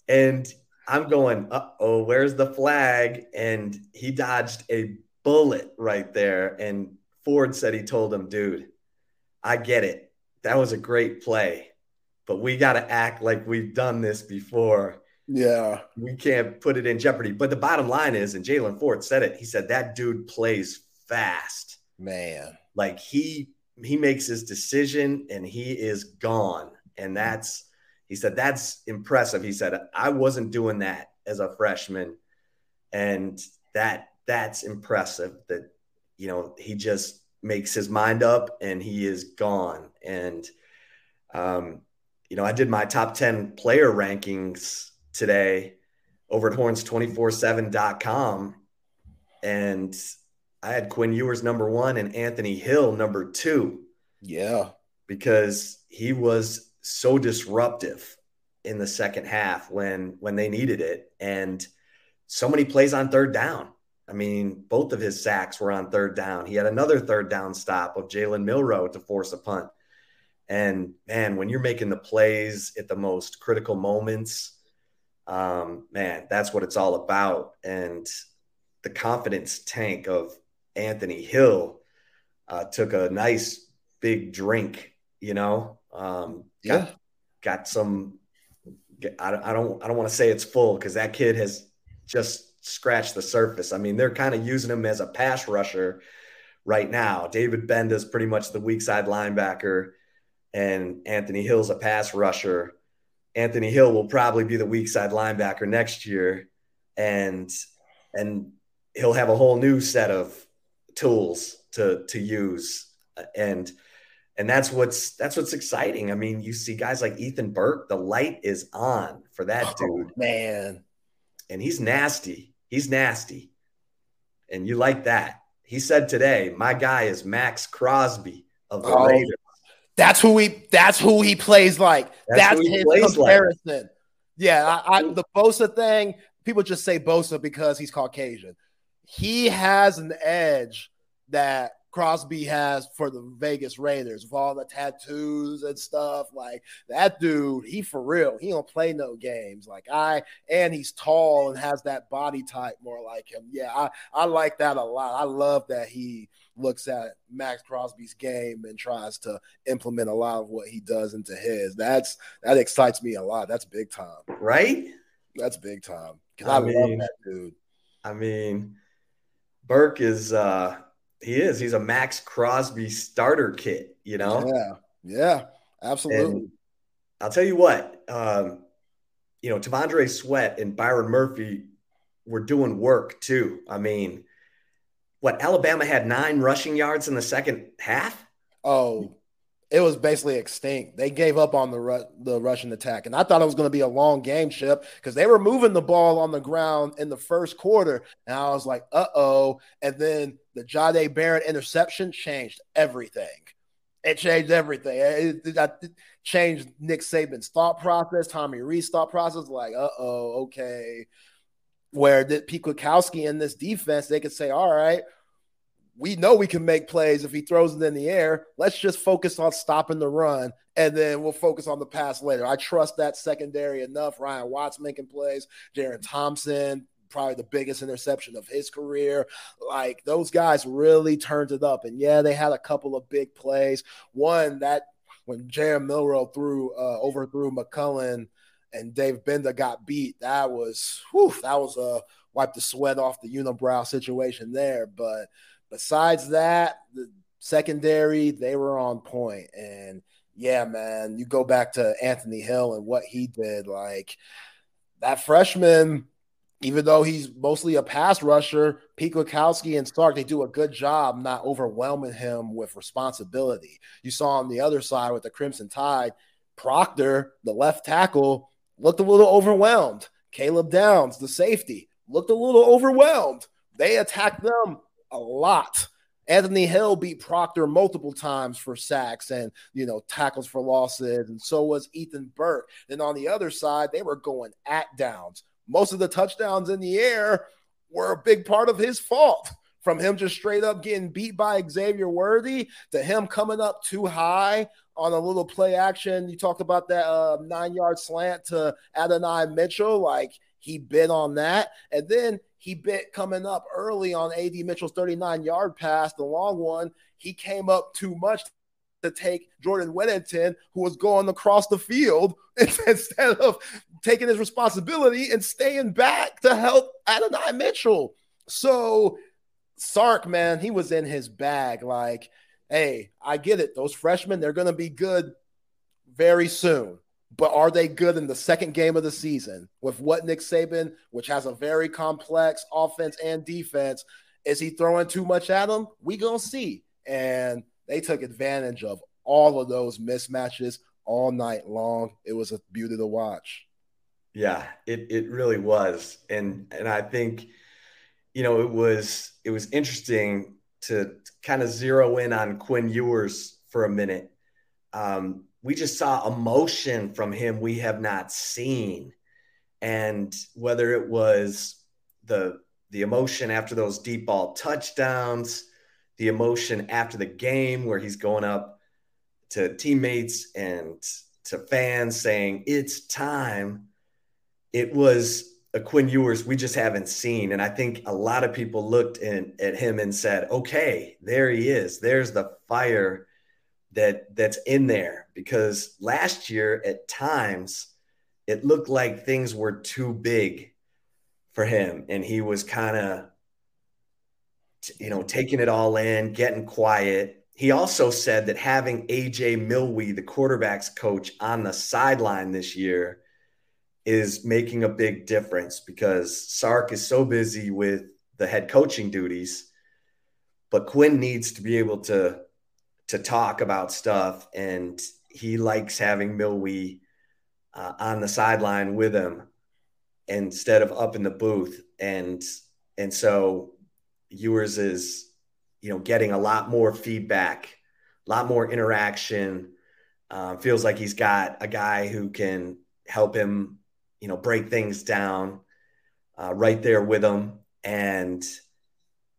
And 0.09 0.45
I'm 0.89 1.07
going, 1.07 1.47
uh 1.51 1.69
oh, 1.79 2.03
where's 2.03 2.35
the 2.35 2.53
flag? 2.53 3.27
And 3.33 3.73
he 3.93 4.11
dodged 4.11 4.63
a 4.69 4.97
bullet 5.23 5.73
right 5.77 6.13
there. 6.13 6.57
And 6.59 6.97
Ford 7.23 7.55
said 7.55 7.73
he 7.73 7.83
told 7.83 8.13
him, 8.13 8.27
dude, 8.27 8.67
I 9.41 9.55
get 9.55 9.85
it. 9.85 10.11
That 10.43 10.57
was 10.57 10.73
a 10.73 10.77
great 10.77 11.23
play, 11.23 11.69
but 12.27 12.41
we 12.41 12.57
got 12.57 12.73
to 12.73 12.91
act 12.91 13.23
like 13.23 13.47
we've 13.47 13.73
done 13.73 14.01
this 14.01 14.21
before 14.21 15.01
yeah. 15.27 15.81
We 15.97 16.15
can't 16.15 16.61
put 16.61 16.77
it 16.77 16.85
in 16.85 16.99
jeopardy. 16.99 17.31
But 17.31 17.49
the 17.49 17.55
bottom 17.55 17.89
line 17.89 18.15
is, 18.15 18.35
and 18.35 18.45
Jaylan 18.45 18.79
Ford 18.79 19.03
said 19.03 19.23
it, 19.23 19.37
he 19.37 19.45
said 19.45 19.67
that 19.69 19.95
dude 19.95 20.27
plays 20.27 20.81
fast. 21.07 21.77
Man. 21.97 22.57
Like 22.75 22.99
he 22.99 23.49
he 23.83 23.97
makes 23.97 24.27
his 24.27 24.43
decision 24.43 25.27
and 25.29 25.45
he 25.45 25.71
is 25.71 26.03
gone. 26.03 26.71
And 26.97 27.15
that's 27.15 27.65
he 28.07 28.15
said 28.15 28.35
that's 28.35 28.83
impressive. 28.87 29.43
He 29.43 29.51
said, 29.51 29.79
I 29.93 30.09
wasn't 30.09 30.51
doing 30.51 30.79
that 30.79 31.11
as 31.25 31.39
a 31.39 31.55
freshman. 31.55 32.17
And 32.93 33.39
that 33.73 34.09
that's 34.27 34.63
impressive 34.63 35.35
that 35.47 35.71
you 36.17 36.27
know 36.27 36.55
he 36.57 36.75
just 36.75 37.21
makes 37.41 37.73
his 37.73 37.89
mind 37.89 38.23
up 38.23 38.57
and 38.61 38.81
he 38.81 39.05
is 39.05 39.23
gone. 39.35 39.89
And 40.03 40.45
um, 41.33 41.81
you 42.29 42.37
know, 42.37 42.45
I 42.45 42.51
did 42.51 42.69
my 42.69 42.85
top 42.85 43.13
10 43.13 43.55
player 43.55 43.91
rankings 43.91 44.91
today 45.15 45.75
over 46.29 46.51
at 46.51 46.57
horns247.com. 46.57 48.55
And 49.43 49.95
I 50.61 50.71
had 50.71 50.89
Quinn 50.89 51.13
Ewers 51.13 51.43
number 51.43 51.69
one 51.69 51.97
and 51.97 52.15
Anthony 52.15 52.55
Hill 52.55 52.93
number 52.93 53.31
two. 53.31 53.83
Yeah. 54.21 54.69
Because 55.07 55.77
he 55.87 56.13
was 56.13 56.71
so 56.81 57.17
disruptive 57.17 58.17
in 58.63 58.79
the 58.79 58.87
second 58.87 59.27
half 59.27 59.69
when 59.69 60.17
when 60.19 60.35
they 60.35 60.49
needed 60.49 60.81
it. 60.81 61.11
And 61.19 61.65
so 62.27 62.49
many 62.49 62.65
plays 62.65 62.93
on 62.93 63.09
third 63.09 63.33
down. 63.33 63.69
I 64.07 64.13
mean, 64.13 64.63
both 64.67 64.93
of 64.93 64.99
his 64.99 65.23
sacks 65.23 65.59
were 65.59 65.71
on 65.71 65.89
third 65.89 66.15
down. 66.15 66.45
He 66.45 66.55
had 66.55 66.65
another 66.65 66.99
third 66.99 67.29
down 67.29 67.53
stop 67.53 67.97
of 67.97 68.07
Jalen 68.07 68.43
Milroe 68.43 68.87
to 68.87 68.99
force 68.99 69.33
a 69.33 69.37
punt. 69.37 69.69
And 70.47 70.93
man, 71.07 71.37
when 71.37 71.49
you're 71.49 71.59
making 71.59 71.89
the 71.89 71.97
plays 71.97 72.73
at 72.77 72.87
the 72.87 72.95
most 72.95 73.39
critical 73.39 73.75
moments, 73.75 74.54
um, 75.27 75.87
man, 75.91 76.27
that's 76.29 76.53
what 76.53 76.63
it's 76.63 76.77
all 76.77 76.95
about. 76.95 77.53
And 77.63 78.07
the 78.83 78.89
confidence 78.89 79.59
tank 79.59 80.07
of 80.07 80.33
Anthony 80.75 81.21
Hill 81.21 81.79
uh, 82.47 82.65
took 82.65 82.93
a 82.93 83.09
nice 83.09 83.65
big 84.01 84.33
drink, 84.33 84.93
you 85.19 85.33
know, 85.33 85.79
um, 85.93 86.43
got, 86.65 86.87
yeah. 86.87 86.87
got 87.41 87.67
some, 87.67 88.19
I, 89.19 89.35
I 89.43 89.53
don't, 89.53 89.83
I 89.83 89.87
don't 89.87 89.97
want 89.97 90.09
to 90.09 90.15
say 90.15 90.29
it's 90.29 90.43
full 90.43 90.75
because 90.75 90.93
that 90.93 91.13
kid 91.13 91.35
has 91.37 91.67
just 92.07 92.65
scratched 92.65 93.15
the 93.15 93.21
surface. 93.21 93.73
I 93.73 93.77
mean, 93.77 93.97
they're 93.97 94.13
kind 94.13 94.35
of 94.35 94.45
using 94.45 94.71
him 94.71 94.85
as 94.85 94.99
a 94.99 95.07
pass 95.07 95.47
rusher 95.47 96.01
right 96.65 96.89
now. 96.89 97.27
David 97.27 97.67
Gbenda's 97.67 98.05
pretty 98.05 98.25
much 98.25 98.51
the 98.51 98.59
weak 98.59 98.81
side 98.81 99.05
linebacker, 99.05 99.91
and 100.53 101.01
Anthony 101.05 101.43
Hill's 101.43 101.69
a 101.69 101.75
pass 101.75 102.13
rusher. 102.13 102.73
Anthony 103.35 103.69
Hill 103.69 103.91
will 103.91 104.07
probably 104.07 104.45
be 104.45 104.57
the 104.57 104.65
weak 104.65 104.87
side 104.87 105.11
linebacker 105.11 105.67
next 105.67 106.05
year, 106.05 106.47
and 106.95 107.49
and 108.13 108.51
he'll 108.93 109.13
have 109.13 109.29
a 109.29 109.35
whole 109.35 109.57
new 109.57 109.81
set 109.81 110.09
of 110.11 110.33
tools 110.95 111.57
to 111.73 112.05
to 112.09 112.19
use, 112.19 112.89
and 113.35 113.69
and 114.37 114.49
that's 114.49 114.71
what's 114.71 115.15
that's 115.15 115.35
what's 115.35 115.53
exciting. 115.53 116.11
I 116.11 116.15
mean, 116.15 116.41
you 116.41 116.53
see 116.53 116.75
guys 116.75 117.01
like 117.01 117.17
Ethan 117.17 117.51
Burke, 117.51 117.89
the 117.89 117.97
light 117.97 118.39
is 118.43 118.69
on 118.73 119.23
for 119.33 119.45
that 119.45 119.75
oh, 119.81 119.97
dude, 119.97 120.17
man, 120.17 120.83
and 121.49 121.61
he's 121.61 121.79
nasty. 121.79 122.53
He's 122.69 122.89
nasty. 122.89 123.51
And 124.49 124.67
you 124.67 124.75
like 124.75 125.05
that. 125.05 125.41
He 125.63 125.79
said 125.79 126.07
today, 126.07 126.53
my 126.55 126.73
guy 126.73 127.03
is 127.03 127.25
Maxx 127.25 127.67
Crosby 127.67 128.45
of 128.69 128.83
the 128.83 128.89
oh, 128.89 129.05
Raiders. 129.05 129.35
That's 129.97 130.19
who 130.19 130.37
he 130.37 130.63
that's 130.71 130.99
who 130.99 131.21
he 131.21 131.35
plays 131.35 131.79
like. 131.79 132.11
That's, 132.27 132.59
that's 132.59 132.67
his 132.67 133.15
comparison. 133.15 133.59
Like. 133.65 133.89
Yeah, 134.37 134.81
I, 134.85 134.97
I, 134.97 135.01
the 135.03 135.23
Bosa 135.35 135.73
thing, 135.73 136.15
people 136.43 136.63
just 136.63 136.83
say 136.83 136.99
Bosa 136.99 137.41
because 137.41 137.77
he's 137.79 137.91
Caucasian. 137.91 138.55
He 139.07 139.47
has 139.47 139.97
an 139.97 140.13
edge 140.21 140.91
that 141.29 141.71
Crosby 141.91 142.43
has 142.43 142.89
for 142.97 143.09
the 143.09 143.21
Vegas 143.37 143.79
Raiders 143.79 144.23
with 144.23 144.33
all 144.33 144.53
the 144.53 144.65
tattoos 144.65 145.63
and 145.63 145.79
stuff. 145.79 146.27
Like 146.33 146.61
that 146.89 147.21
dude, 147.21 147.63
he 147.63 147.81
for 147.81 148.03
real. 148.03 148.37
He 148.37 148.49
don't 148.49 148.67
play 148.67 148.91
no 148.91 149.15
games. 149.15 149.65
Like 149.65 149.85
I 149.89 150.23
and 150.49 150.73
he's 150.73 150.91
tall 150.91 151.51
and 151.51 151.57
has 151.57 151.83
that 151.83 152.09
body 152.09 152.43
type 152.43 152.75
more 152.83 153.01
like 153.01 153.31
him. 153.33 153.43
Yeah, 153.49 153.71
I, 153.73 153.89
I 154.13 154.25
like 154.25 154.57
that 154.57 154.75
a 154.75 154.83
lot. 154.83 155.21
I 155.21 155.23
love 155.23 155.67
that 155.69 155.87
he 155.87 156.27
looks 156.57 156.87
at 156.87 157.15
Maxx 157.31 157.61
Crosby's 157.63 158.13
game 158.13 158.63
and 158.65 158.77
tries 158.77 159.17
to 159.19 159.39
implement 159.65 160.09
a 160.09 160.13
lot 160.13 160.41
of 160.41 160.49
what 160.49 160.67
he 160.67 160.79
does 160.79 161.13
into 161.13 161.35
his. 161.35 161.75
That's 161.75 162.17
that 162.43 162.57
excites 162.57 163.03
me 163.03 163.15
a 163.15 163.23
lot. 163.23 163.47
That's 163.47 163.65
big 163.65 163.91
time. 163.91 164.23
Right? 164.27 164.87
That's 165.35 165.57
big 165.57 165.83
time. 165.83 166.19
I, 166.45 166.57
I 166.57 166.59
mean, 166.61 166.81
love 166.81 166.99
that 166.99 167.13
dude. 167.23 167.53
I 168.03 168.13
mean, 168.13 168.75
Burke 169.65 170.01
is 170.01 170.33
uh 170.33 170.77
he 171.21 171.41
is. 171.41 171.59
He's 171.59 171.73
a 171.73 171.79
Maxx 171.79 172.19
Crosby 172.19 172.89
starter 172.89 173.51
kit, 173.51 173.97
you 174.03 174.17
know? 174.17 174.45
Yeah. 174.45 174.73
Yeah. 175.03 175.45
Absolutely. 175.81 176.25
And 176.25 176.51
I'll 177.21 177.31
tell 177.31 177.43
you 177.43 177.55
what, 177.55 178.03
um, 178.07 178.59
you 179.41 179.49
know, 179.49 179.59
T'Vondre 179.59 180.09
Sweat 180.09 180.59
and 180.59 180.75
Byron 180.75 181.09
Murphy 181.09 181.65
were 182.25 182.41
doing 182.41 182.77
work 182.77 183.19
too. 183.21 183.59
I 183.67 183.77
mean, 183.77 184.23
what 185.25 185.41
Alabama 185.41 185.83
had 185.83 186.05
nine 186.05 186.39
rushing 186.39 186.75
yards 186.75 187.07
in 187.07 187.15
the 187.15 187.21
second 187.21 187.71
half? 187.79 188.23
Oh, 188.63 189.17
it 189.71 189.79
was 189.79 189.95
basically 189.95 190.35
extinct. 190.35 190.97
They 190.97 191.09
gave 191.09 191.35
up 191.35 191.55
on 191.55 191.71
the 191.71 191.79
ru- 191.79 192.05
the 192.21 192.39
Russian 192.39 192.71
attack, 192.71 193.07
and 193.07 193.15
I 193.15 193.23
thought 193.23 193.41
it 193.41 193.45
was 193.45 193.55
going 193.55 193.65
to 193.65 193.71
be 193.71 193.79
a 193.79 193.87
long 193.87 194.21
game, 194.21 194.51
Chip, 194.51 194.85
because 194.97 195.15
they 195.15 195.25
were 195.25 195.39
moving 195.39 195.73
the 195.73 195.81
ball 195.81 196.19
on 196.19 196.31
the 196.31 196.39
ground 196.39 196.99
in 196.99 197.09
the 197.09 197.17
first 197.17 197.57
quarter, 197.57 198.03
and 198.27 198.37
I 198.37 198.49
was 198.51 198.67
like, 198.67 198.85
"Uh 198.91 199.07
oh!" 199.15 199.61
And 199.81 199.97
then 199.97 200.37
the 200.53 200.63
Jahdae 200.63 201.11
Barron 201.11 201.41
interception 201.41 202.11
changed 202.11 202.61
everything. 202.75 203.25
It 204.03 204.19
changed 204.19 204.51
everything. 204.51 204.99
It, 204.99 205.41
it, 205.43 205.57
it 205.81 205.91
changed 206.23 206.69
Nick 206.79 207.01
Saban's 207.01 207.47
thought 207.47 207.79
process, 207.79 208.27
Tommy 208.27 208.61
Rees' 208.61 208.89
thought 208.89 209.09
process. 209.09 209.47
Like, 209.47 209.73
"Uh 209.75 209.89
oh, 209.97 210.43
okay." 210.43 211.07
Where 211.89 212.23
did 212.25 212.45
Pete 212.45 212.61
Kwiatkowski 212.61 213.25
in 213.25 213.39
this 213.39 213.55
defense? 213.55 214.05
They 214.05 214.19
could 214.19 214.33
say, 214.33 214.51
"All 214.51 214.71
right." 214.71 215.01
We 215.97 216.15
know 216.15 216.35
we 216.35 216.47
can 216.47 216.65
make 216.65 216.87
plays 216.87 217.23
if 217.23 217.31
he 217.31 217.41
throws 217.41 217.75
it 217.75 217.81
in 217.81 217.93
the 217.93 218.09
air. 218.09 218.47
Let's 218.57 218.77
just 218.77 218.99
focus 218.99 219.39
on 219.39 219.51
stopping 219.51 219.99
the 219.99 220.09
run, 220.09 220.51
and 220.75 220.95
then 220.95 221.21
we'll 221.23 221.31
focus 221.31 221.67
on 221.67 221.79
the 221.79 221.85
pass 221.85 222.21
later. 222.21 222.45
I 222.45 222.57
trust 222.57 222.97
that 222.97 223.15
secondary 223.15 223.81
enough. 223.81 224.19
Ryan 224.19 224.49
Watts 224.49 224.79
making 224.79 225.07
plays, 225.07 225.47
Jerrin 225.75 226.01
Thompson, 226.01 226.87
probably 227.09 227.35
the 227.35 227.43
biggest 227.43 227.81
interception 227.81 228.35
of 228.35 228.47
his 228.47 228.69
career. 228.69 229.25
Like 229.65 230.03
those 230.05 230.31
guys 230.31 230.65
really 230.65 231.15
turned 231.15 231.51
it 231.51 231.63
up. 231.63 231.85
And 231.85 231.99
yeah, 231.99 232.21
they 232.21 232.33
had 232.33 232.51
a 232.51 232.59
couple 232.59 232.95
of 232.95 233.09
big 233.09 233.33
plays. 233.33 233.83
One 234.11 234.59
that 234.59 234.87
when 235.23 235.47
Jalen 235.47 235.85
Milroe 235.85 236.25
threw 236.25 236.75
uh, 236.75 236.99
overthrew 236.99 237.51
McCullough 237.51 238.27
and 238.73 238.93
Dave 238.93 239.23
Gbenda 239.23 239.55
got 239.55 239.85
beat, 239.85 240.19
that 240.19 240.51
was 240.51 241.01
whew, 241.11 241.33
that 241.41 241.59
was 241.59 241.77
a 241.77 242.01
wipe 242.33 242.53
the 242.53 242.61
sweat 242.61 242.99
off 242.99 243.21
the 243.21 243.33
unibrow 243.33 243.87
situation 243.87 244.51
there. 244.51 244.85
But 244.85 245.27
besides 245.69 246.29
that, 246.29 246.77
the 246.93 247.11
secondary, 247.39 248.31
they 248.31 248.55
were 248.55 248.79
on 248.79 248.99
point. 248.99 249.47
And 249.57 250.01
yeah, 250.35 250.65
man, 250.65 251.17
you 251.17 251.25
go 251.25 251.43
back 251.43 251.73
to 251.73 251.95
Anthony 252.01 252.41
Hill 252.41 252.75
and 252.75 252.85
what 252.85 253.03
he 253.03 253.27
did. 253.27 253.67
Like 253.67 254.17
that 255.01 255.23
freshman, 255.25 256.05
even 256.61 256.85
though 256.85 257.03
he's 257.03 257.29
mostly 257.33 257.75
a 257.75 257.83
pass 257.83 258.23
rusher, 258.23 258.81
Pete 258.95 259.15
and 259.15 259.87
Sark, 259.87 260.15
they 260.15 260.23
do 260.23 260.43
a 260.43 260.47
good 260.47 260.71
job 260.71 261.17
not 261.17 261.45
overwhelming 261.45 262.13
him 262.13 262.55
with 262.55 262.75
responsibility. 262.75 263.79
You 264.03 264.11
saw 264.11 264.39
on 264.39 264.49
the 264.49 264.61
other 264.61 264.81
side 264.81 265.11
with 265.11 265.23
the 265.23 265.29
Crimson 265.29 265.69
Tide, 265.69 266.13
Proctor, 266.55 267.33
the 267.43 267.51
left 267.51 267.85
tackle, 267.85 268.49
looked 268.77 268.99
a 268.99 269.03
little 269.03 269.27
overwhelmed. 269.27 270.07
Caleb 270.31 270.71
Downs, 270.71 271.17
the 271.17 271.27
safety, 271.27 271.89
looked 272.07 272.29
a 272.29 272.35
little 272.35 272.65
overwhelmed. 272.65 273.47
They 273.77 273.97
attacked 273.97 274.41
them 274.41 274.79
a 275.15 275.17
lot. 275.17 275.87
Anthony 276.27 276.65
Hill 276.65 276.95
beat 276.95 277.19
Proctor 277.19 277.67
multiple 277.67 278.11
times 278.11 278.57
for 278.57 278.75
sacks 278.75 279.29
and 279.29 279.51
you 279.73 279.85
know 279.85 280.01
tackles 280.07 280.47
for 280.47 280.61
losses, 280.61 281.29
and 281.29 281.41
so 281.41 281.63
was 281.63 281.89
Ethan 281.93 282.31
Burke. 282.35 282.69
Then 282.89 283.01
on 283.01 283.15
the 283.15 283.27
other 283.27 283.51
side, 283.51 283.89
they 283.93 284.01
were 284.01 284.15
going 284.15 284.51
at 284.65 284.87
downs. 284.97 285.43
Most 285.67 285.93
of 285.93 285.99
the 285.99 286.07
touchdowns 286.07 286.69
in 286.69 286.79
the 286.79 286.97
air 286.97 287.45
were 287.91 288.11
a 288.11 288.21
big 288.23 288.45
part 288.45 288.69
of 288.69 288.77
his 288.77 288.99
fault. 288.99 289.51
From 289.81 289.99
him 289.99 290.17
just 290.17 290.33
straight 290.33 290.63
up 290.63 290.81
getting 290.81 291.09
beat 291.09 291.37
by 291.37 291.61
Xavier 291.69 292.09
Worthy 292.09 292.69
to 292.91 293.03
him 293.03 293.27
coming 293.27 293.61
up 293.61 293.83
too 293.83 294.07
high 294.07 294.67
on 294.97 295.13
a 295.13 295.19
little 295.19 295.45
play 295.45 295.75
action. 295.75 296.27
You 296.27 296.37
talked 296.37 296.59
about 296.59 296.87
that 296.87 297.05
uh, 297.05 297.37
nine 297.43 297.75
yard 297.75 297.99
slant 297.99 298.45
to 298.45 298.75
Adonai 298.95 299.45
Mitchell. 299.53 299.99
Like 299.99 300.31
he 300.65 300.79
bit 300.79 301.11
on 301.11 301.35
that. 301.35 301.73
And 301.91 302.09
then 302.09 302.39
he 302.57 302.73
bit 302.73 303.13
coming 303.13 303.45
up 303.45 303.65
early 303.73 304.15
on 304.15 304.33
AD 304.33 304.55
Mitchell's 304.55 304.93
39 304.93 305.43
yard 305.43 305.75
pass, 305.75 306.11
the 306.13 306.23
long 306.23 306.57
one. 306.57 306.91
He 307.17 307.33
came 307.33 307.69
up 307.69 307.93
too 307.93 308.15
much 308.15 308.41
to 309.03 309.11
take 309.11 309.47
Jordan 309.61 309.93
Whittington, 309.93 310.55
who 310.73 310.81
was 310.81 310.95
going 310.95 311.29
across 311.29 311.67
the 311.67 311.77
field 311.77 312.33
instead 312.57 313.37
of 313.37 313.59
taking 314.01 314.27
his 314.27 314.39
responsibility 314.39 315.29
and 315.29 315.45
staying 315.45 315.91
back 315.91 316.41
to 316.41 316.55
help 316.55 316.91
Adonai 317.07 317.51
Mitchell. 317.53 318.15
So 318.47 319.19
Sark, 319.77 320.27
man, 320.27 320.59
he 320.59 320.71
was 320.71 320.91
in 320.91 321.05
his 321.05 321.29
bag. 321.29 321.83
Like, 321.83 322.31
hey, 322.71 323.11
I 323.21 323.37
get 323.37 323.59
it. 323.59 323.75
Those 323.75 323.93
freshmen, 323.93 324.39
they're 324.39 324.51
going 324.51 324.65
to 324.65 324.73
be 324.73 324.89
good 324.89 325.31
very 326.11 326.47
soon 326.47 326.97
but 327.35 327.53
are 327.53 327.71
they 327.71 327.87
good 327.87 328.17
in 328.17 328.27
the 328.27 328.35
second 328.35 328.73
game 328.73 328.95
of 328.95 329.03
the 329.03 329.11
season 329.11 329.67
with 329.81 329.99
what 329.99 330.25
Nick 330.25 330.39
Saban, 330.39 330.93
which 331.11 331.27
has 331.27 331.45
a 331.45 331.53
very 331.53 331.89
complex 331.89 332.65
offense 332.71 333.17
and 333.23 333.45
defense, 333.45 334.05
is 334.45 334.59
he 334.59 334.69
throwing 334.69 335.07
too 335.07 335.25
much 335.25 335.49
at 335.49 335.67
them? 335.67 335.87
We 336.01 336.17
gonna 336.17 336.39
see. 336.39 336.83
And 337.05 337.63
they 337.87 338.01
took 338.01 338.21
advantage 338.21 338.83
of 338.83 338.99
all 339.23 339.59
of 339.59 339.69
those 339.69 339.97
mismatches 339.97 340.79
all 341.05 341.31
night 341.31 341.67
long. 341.67 342.15
It 342.25 342.33
was 342.33 342.51
a 342.51 342.59
beauty 342.71 342.97
to 342.97 343.05
watch. 343.05 343.65
Yeah, 344.33 344.65
it 344.85 345.07
it 345.09 345.29
really 345.29 345.57
was, 345.57 346.17
and 346.29 346.67
and 346.77 346.89
I 346.89 347.01
think, 347.01 347.47
you 348.33 348.43
know, 348.43 348.61
it 348.61 348.69
was 348.69 349.31
it 349.45 349.51
was 349.51 349.71
interesting 349.71 350.55
to 350.81 351.15
kind 351.41 351.63
of 351.63 351.69
zero 351.69 352.17
in 352.17 352.33
on 352.33 352.57
Quinn 352.57 352.89
Ewers 352.89 353.57
for 353.69 353.85
a 353.85 353.89
minute. 353.89 354.31
Um, 354.93 355.45
we 355.65 355.73
just 355.73 355.97
saw 355.97 356.27
emotion 356.27 357.11
from 357.11 357.31
him 357.31 357.59
we 357.59 357.79
have 357.79 357.99
not 357.99 358.31
seen. 358.31 359.11
And 359.81 360.33
whether 360.53 360.93
it 360.93 361.09
was 361.09 361.83
the 362.23 362.59
the 362.91 363.01
emotion 363.01 363.49
after 363.49 363.73
those 363.73 363.97
deep 363.97 364.27
ball 364.27 364.53
touchdowns, 364.53 365.65
the 366.17 366.27
emotion 366.27 366.91
after 366.91 367.17
the 367.17 367.25
game 367.25 367.85
where 367.85 367.97
he's 367.97 368.15
going 368.15 368.43
up 368.43 368.79
to 369.49 369.75
teammates 369.75 370.51
and 370.55 371.01
to 371.45 371.57
fans 371.57 372.21
saying, 372.21 372.65
It's 372.67 373.07
time. 373.07 373.87
It 374.71 374.93
was 374.93 375.51
a 375.73 375.79
Quinn 375.79 376.09
Ewers 376.09 376.45
we 376.45 376.55
just 376.55 376.75
haven't 376.75 377.09
seen. 377.09 377.53
And 377.53 377.61
I 377.61 377.69
think 377.69 378.03
a 378.05 378.13
lot 378.13 378.43
of 378.43 378.53
people 378.53 378.87
looked 378.87 379.17
in, 379.17 379.53
at 379.59 379.75
him 379.75 379.99
and 379.99 380.13
said, 380.13 380.49
okay, 380.51 381.17
there 381.21 381.49
he 381.49 381.69
is. 381.69 381.99
There's 381.99 382.31
the 382.31 382.51
fire 382.67 383.24
that 383.95 384.35
that's 384.35 384.57
in 384.65 384.87
there. 384.87 385.27
Because 385.33 385.95
last 385.99 386.49
year 386.49 386.81
at 386.85 387.07
times 387.07 387.87
it 388.47 388.63
looked 388.63 388.89
like 388.89 389.25
things 389.25 389.55
were 389.55 389.81
too 389.81 390.13
big 390.13 390.71
for 391.53 391.65
him. 391.65 392.05
And 392.09 392.23
he 392.23 392.41
was 392.41 392.63
kind 392.63 392.95
of 392.95 393.25
you 394.99 395.09
know, 395.09 395.23
taking 395.23 395.59
it 395.59 395.69
all 395.69 395.97
in, 395.97 396.33
getting 396.33 396.65
quiet. 396.65 397.45
He 397.55 397.71
also 397.71 398.11
said 398.11 398.47
that 398.47 398.57
having 398.57 399.07
AJ 399.07 399.65
Milwee, 399.67 400.15
the 400.15 400.21
quarterback's 400.21 400.89
coach, 400.89 401.31
on 401.39 401.63
the 401.63 401.73
sideline 401.73 402.51
this 402.51 402.75
year 402.75 403.21
is 404.05 404.45
making 404.45 404.83
a 404.83 404.89
big 404.89 405.25
difference 405.25 405.79
because 405.79 406.47
Sark 406.47 406.91
is 406.91 407.05
so 407.05 407.25
busy 407.25 407.71
with 407.71 408.03
the 408.37 408.45
head 408.45 408.69
coaching 408.69 409.09
duties, 409.09 409.71
but 410.69 410.87
Quinn 410.87 411.19
needs 411.19 411.53
to 411.53 411.61
be 411.61 411.77
able 411.77 411.99
to 411.99 412.41
to 413.09 413.19
talk 413.19 413.61
about 413.61 413.91
stuff, 413.91 414.47
and 414.53 414.99
he 415.29 415.57
likes 415.57 415.97
having 415.97 416.37
Milwee 416.37 417.01
uh, 417.73 417.93
on 417.99 418.21
the 418.21 418.27
sideline 418.27 418.95
with 418.95 419.13
him 419.13 419.43
instead 420.27 420.81
of 420.81 420.91
up 420.91 421.15
in 421.15 421.23
the 421.23 421.29
booth, 421.29 421.81
and 421.99 422.43
and 422.97 423.13
so 423.13 423.73
Ewers 424.29 424.77
is 424.77 425.29
you 425.81 425.89
know 425.89 425.99
getting 425.99 426.31
a 426.31 426.37
lot 426.37 426.69
more 426.69 426.93
feedback, 426.93 427.77
a 428.27 428.29
lot 428.29 428.47
more 428.47 428.71
interaction. 428.71 429.71
Uh, 430.31 430.57
feels 430.57 430.83
like 430.83 430.97
he's 430.97 431.13
got 431.13 431.57
a 431.61 431.67
guy 431.67 432.07
who 432.07 432.29
can 432.29 432.77
help 433.07 433.35
him 433.35 433.77
you 434.25 434.27
know, 434.27 434.37
break 434.37 434.69
things 434.69 435.03
down 435.03 435.59
uh, 436.35 436.51
right 436.51 436.81
there 436.81 437.03
with 437.03 437.23
him, 437.23 437.59
And, 437.83 438.43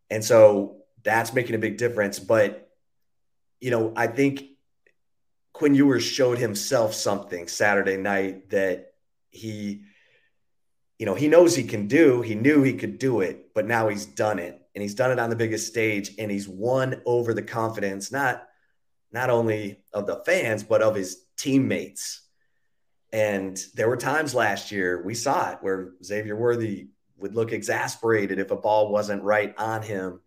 and 0.09 0.23
so 0.23 0.77
that's 1.03 1.33
making 1.33 1.55
a 1.55 1.59
big 1.59 1.75
difference. 1.75 2.19
But, 2.19 2.66
you 3.59 3.71
know, 3.71 3.93
I 3.95 4.07
think 4.07 4.43
Quinn 5.53 5.75
Ewers 5.75 6.03
showed 6.03 6.37
himself 6.37 6.93
something 6.93 7.47
Saturday 7.47 7.97
night 7.97 8.49
that 8.51 8.93
he, 9.31 9.83
you 10.99 11.05
know, 11.05 11.15
he 11.15 11.27
knows 11.27 11.55
he 11.55 11.63
can 11.63 11.87
do. 11.87 12.21
He 12.21 12.35
knew 12.35 12.63
he 12.63 12.73
could 12.73 12.99
do 12.99 13.21
it, 13.21 13.53
but 13.53 13.65
now 13.65 13.87
he's 13.87 14.05
done 14.05 14.39
it. 14.39 14.61
And 14.75 14.81
he's 14.81 14.95
done 14.95 15.11
it 15.11 15.19
on 15.19 15.31
the 15.31 15.35
biggest 15.35 15.67
stage 15.67 16.11
and 16.19 16.29
he's 16.29 16.47
won 16.47 17.01
over 17.05 17.33
the 17.33 17.41
confidence, 17.41 18.11
not 18.11 18.43
not 19.11 19.29
only 19.29 19.79
of 19.93 20.05
the 20.05 20.21
fans, 20.25 20.63
but 20.63 20.81
of 20.81 20.93
his 20.93 21.23
teammates. 21.37 22.21
And 23.11 23.57
there 23.73 23.87
were 23.87 23.97
times 23.97 24.35
last 24.35 24.71
year 24.71 25.01
we 25.03 25.15
saw 25.15 25.51
it 25.51 25.59
where 25.61 25.93
Xavier 26.03 26.35
Worthy 26.35 26.89
would 27.17 27.33
look 27.33 27.51
exasperated 27.51 28.37
if 28.37 28.51
a 28.51 28.55
ball 28.55 28.91
wasn't 28.91 29.23
right 29.23 29.55
on 29.57 29.81
him. 29.81 30.21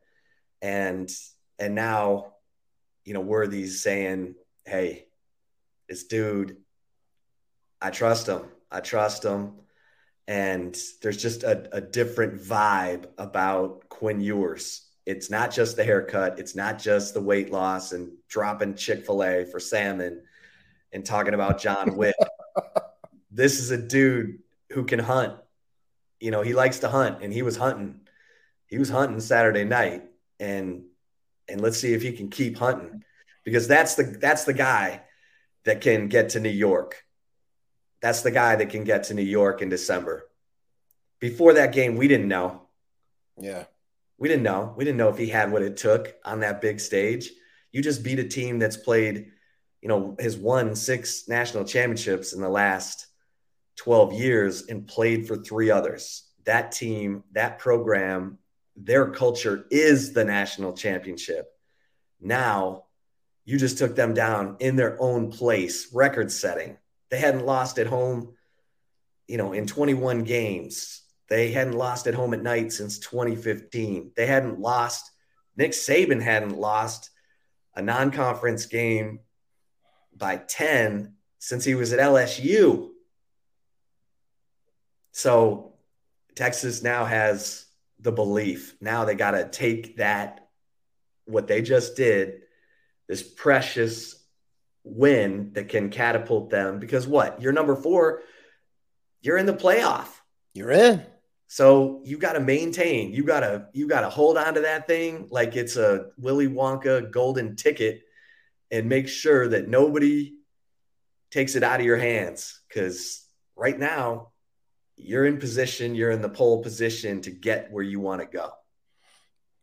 And 0.61 1.09
and 1.59 1.75
now, 1.75 2.30
you 3.11 3.15
know, 3.15 3.23
Worthy's 3.23 3.83
saying, 3.83 4.37
Hey, 4.65 5.07
this 5.89 6.05
dude, 6.05 6.59
I 7.83 7.91
trust 7.91 8.29
him. 8.29 8.43
I 8.71 8.79
trust 8.79 9.25
him. 9.25 9.55
And 10.29 10.79
there's 11.03 11.21
just 11.21 11.43
a, 11.43 11.69
a 11.77 11.81
different 11.81 12.41
vibe 12.41 13.07
about 13.19 13.89
Quinn 13.89 14.21
Ewers. 14.21 14.87
It's 15.07 15.29
not 15.29 15.51
just 15.51 15.75
the 15.75 15.83
haircut, 15.83 16.39
it's 16.39 16.55
not 16.55 16.79
just 16.79 17.13
the 17.13 17.21
weight 17.21 17.51
loss 17.51 17.91
and 17.91 18.13
dropping 18.29 18.77
Chick-fil-A 18.77 19.47
for 19.47 19.59
salmon 19.59 20.23
and 20.93 21.05
talking 21.05 21.35
about 21.35 21.61
John 21.61 21.97
Wick 21.97 22.15
this 23.33 23.59
is 23.59 23.73
a 23.73 23.77
dude 23.77 24.39
who 24.71 24.85
can 24.85 25.01
hunt. 25.01 25.35
You 26.21 26.31
know, 26.31 26.43
he 26.43 26.55
likes 26.55 26.79
to 26.81 26.89
hunt 26.89 27.25
and 27.25 27.33
he 27.33 27.43
was 27.43 27.57
hunting. 27.57 28.03
He 28.69 28.79
was 28.79 28.89
hunting 28.89 29.19
Saturday 29.19 29.65
night 29.65 30.05
and 30.39 30.85
and 31.51 31.61
let's 31.61 31.79
see 31.79 31.93
if 31.93 32.03
he 32.03 32.13
can 32.13 32.29
keep 32.29 32.57
hunting 32.57 33.05
because 33.45 33.69
that's 33.69 33.95
the 33.95 34.05
that's 34.21 34.45
the 34.45 34.53
guy 34.53 35.03
that 35.65 35.81
can 35.81 36.09
get 36.09 36.31
to 36.31 36.41
New 36.41 36.49
York. 36.49 37.05
That's 38.01 38.23
the 38.23 38.31
guy 38.31 38.57
that 38.57 38.71
can 38.71 38.85
get 38.85 39.05
to 39.05 39.15
New 39.15 39.23
York 39.23 39.61
in 39.61 39.69
December. 39.69 40.29
Before 41.21 41.55
that 41.55 41.73
game, 41.73 41.97
we 41.97 42.09
didn't 42.09 42.29
know. 42.29 42.63
Yeah. 43.39 43.65
We 44.19 44.29
didn't 44.29 44.43
know. 44.43 44.75
We 44.77 44.85
didn't 44.85 44.99
know 44.99 45.11
if 45.11 45.19
he 45.19 45.29
had 45.29 45.53
what 45.53 45.63
it 45.63 45.77
took 45.77 46.15
on 46.25 46.41
that 46.41 46.61
big 46.61 46.81
stage. 46.81 47.31
You 47.73 47.83
just 47.83 48.03
beat 48.03 48.19
a 48.19 48.29
team 48.29 48.59
that's 48.59 48.77
played, 48.77 49.33
you 49.81 49.89
know, 49.89 50.17
has 50.19 50.37
won 50.37 50.75
six 50.75 51.29
national 51.29 51.65
championships 51.65 52.33
in 52.33 52.41
the 52.41 52.49
last 52.49 53.07
12 53.77 54.15
years 54.15 54.67
and 54.67 54.87
played 54.87 55.27
for 55.27 55.37
three 55.37 55.71
others. 55.71 56.25
That 56.45 56.73
team, 56.73 57.25
that 57.33 57.59
program, 57.59 58.39
their 58.83 59.11
culture 59.11 59.67
is 59.71 60.13
the 60.13 60.25
national 60.25 60.73
championship. 60.73 61.53
Now, 62.21 62.85
you 63.45 63.59
just 63.59 63.79
took 63.79 63.95
them 63.95 64.15
down 64.15 64.57
in 64.61 64.77
their 64.77 65.01
own 65.01 65.31
place, 65.31 65.93
record 65.93 66.31
setting. 66.33 66.77
They 67.11 67.19
hadn't 67.19 67.47
lost 67.47 67.79
at 67.79 67.87
home, 67.87 68.35
you 69.27 69.37
know, 69.37 69.53
in 69.53 69.67
21 69.67 70.25
games. 70.25 71.03
They 71.29 71.51
hadn't 71.51 71.75
lost 71.75 72.07
at 72.07 72.15
home 72.15 72.35
at 72.35 72.43
night 72.43 72.73
since 72.73 72.99
2015. 72.99 74.13
They 74.17 74.27
hadn't 74.27 74.61
lost, 74.61 75.11
Nick 75.57 75.73
Saban 75.73 76.23
hadn't 76.23 76.57
lost 76.57 77.11
a 77.75 77.83
non 77.83 78.11
conference 78.11 78.67
game 78.67 79.21
by 80.17 80.37
10 80.37 81.15
since 81.39 81.65
he 81.65 81.75
was 81.75 81.93
at 81.93 82.01
LSU. 82.01 82.91
So 85.13 85.75
Texas 86.35 86.83
now 86.83 87.05
has 87.05 87.67
the 88.01 88.13
belief. 88.13 88.75
Now 88.81 89.05
they 89.05 89.15
got 89.15 89.33
to 89.33 89.49
take 89.49 89.99
that, 89.99 90.49
what 91.27 91.47
they 91.47 91.63
just 91.63 91.97
did, 91.97 92.43
this 93.09 93.23
precious 93.23 94.17
win 94.85 95.53
that 95.53 95.69
can 95.69 95.91
catapult 95.91 96.51
them. 96.51 96.79
Because 96.79 97.07
what? 97.07 97.43
You're 97.43 97.53
number 97.53 97.77
four, 97.77 98.23
you're 99.21 99.39
in 99.39 99.47
the 99.47 99.55
playoff. 99.55 100.09
You're 100.55 100.71
in. 100.71 101.05
So 101.47 102.01
you 102.05 102.17
got 102.17 102.35
to 102.35 102.41
maintain. 102.41 103.13
You 103.13 103.25
got 103.25 103.41
to 103.41 103.67
you 103.73 103.89
got 103.89 104.03
to 104.03 104.09
hold 104.09 104.39
on 104.39 104.55
to 104.55 104.61
that 104.61 104.87
thing 104.87 105.27
like 105.31 105.57
it's 105.57 105.77
a 105.77 106.07
Willy 106.17 106.49
Wonka 106.49 107.11
golden 107.11 107.57
ticket, 107.57 108.03
and 108.71 108.89
make 108.89 109.09
sure 109.09 109.49
that 109.49 109.69
nobody 109.69 110.35
takes 111.31 111.57
it 111.57 111.65
out 111.65 111.81
of 111.81 111.87
your 111.87 111.97
hands. 111.97 112.61
Because 112.69 113.27
right 113.57 113.79
now 113.79 114.30
you're 115.03 115.27
in 115.27 115.39
position, 115.39 115.95
you're 115.95 116.11
in 116.11 116.23
the 116.23 116.29
pole 116.29 116.63
position 116.63 117.21
to 117.23 117.31
get 117.31 117.71
where 117.71 117.85
you 117.85 118.01
want 118.01 118.21
to 118.21 118.27
go. 118.27 118.51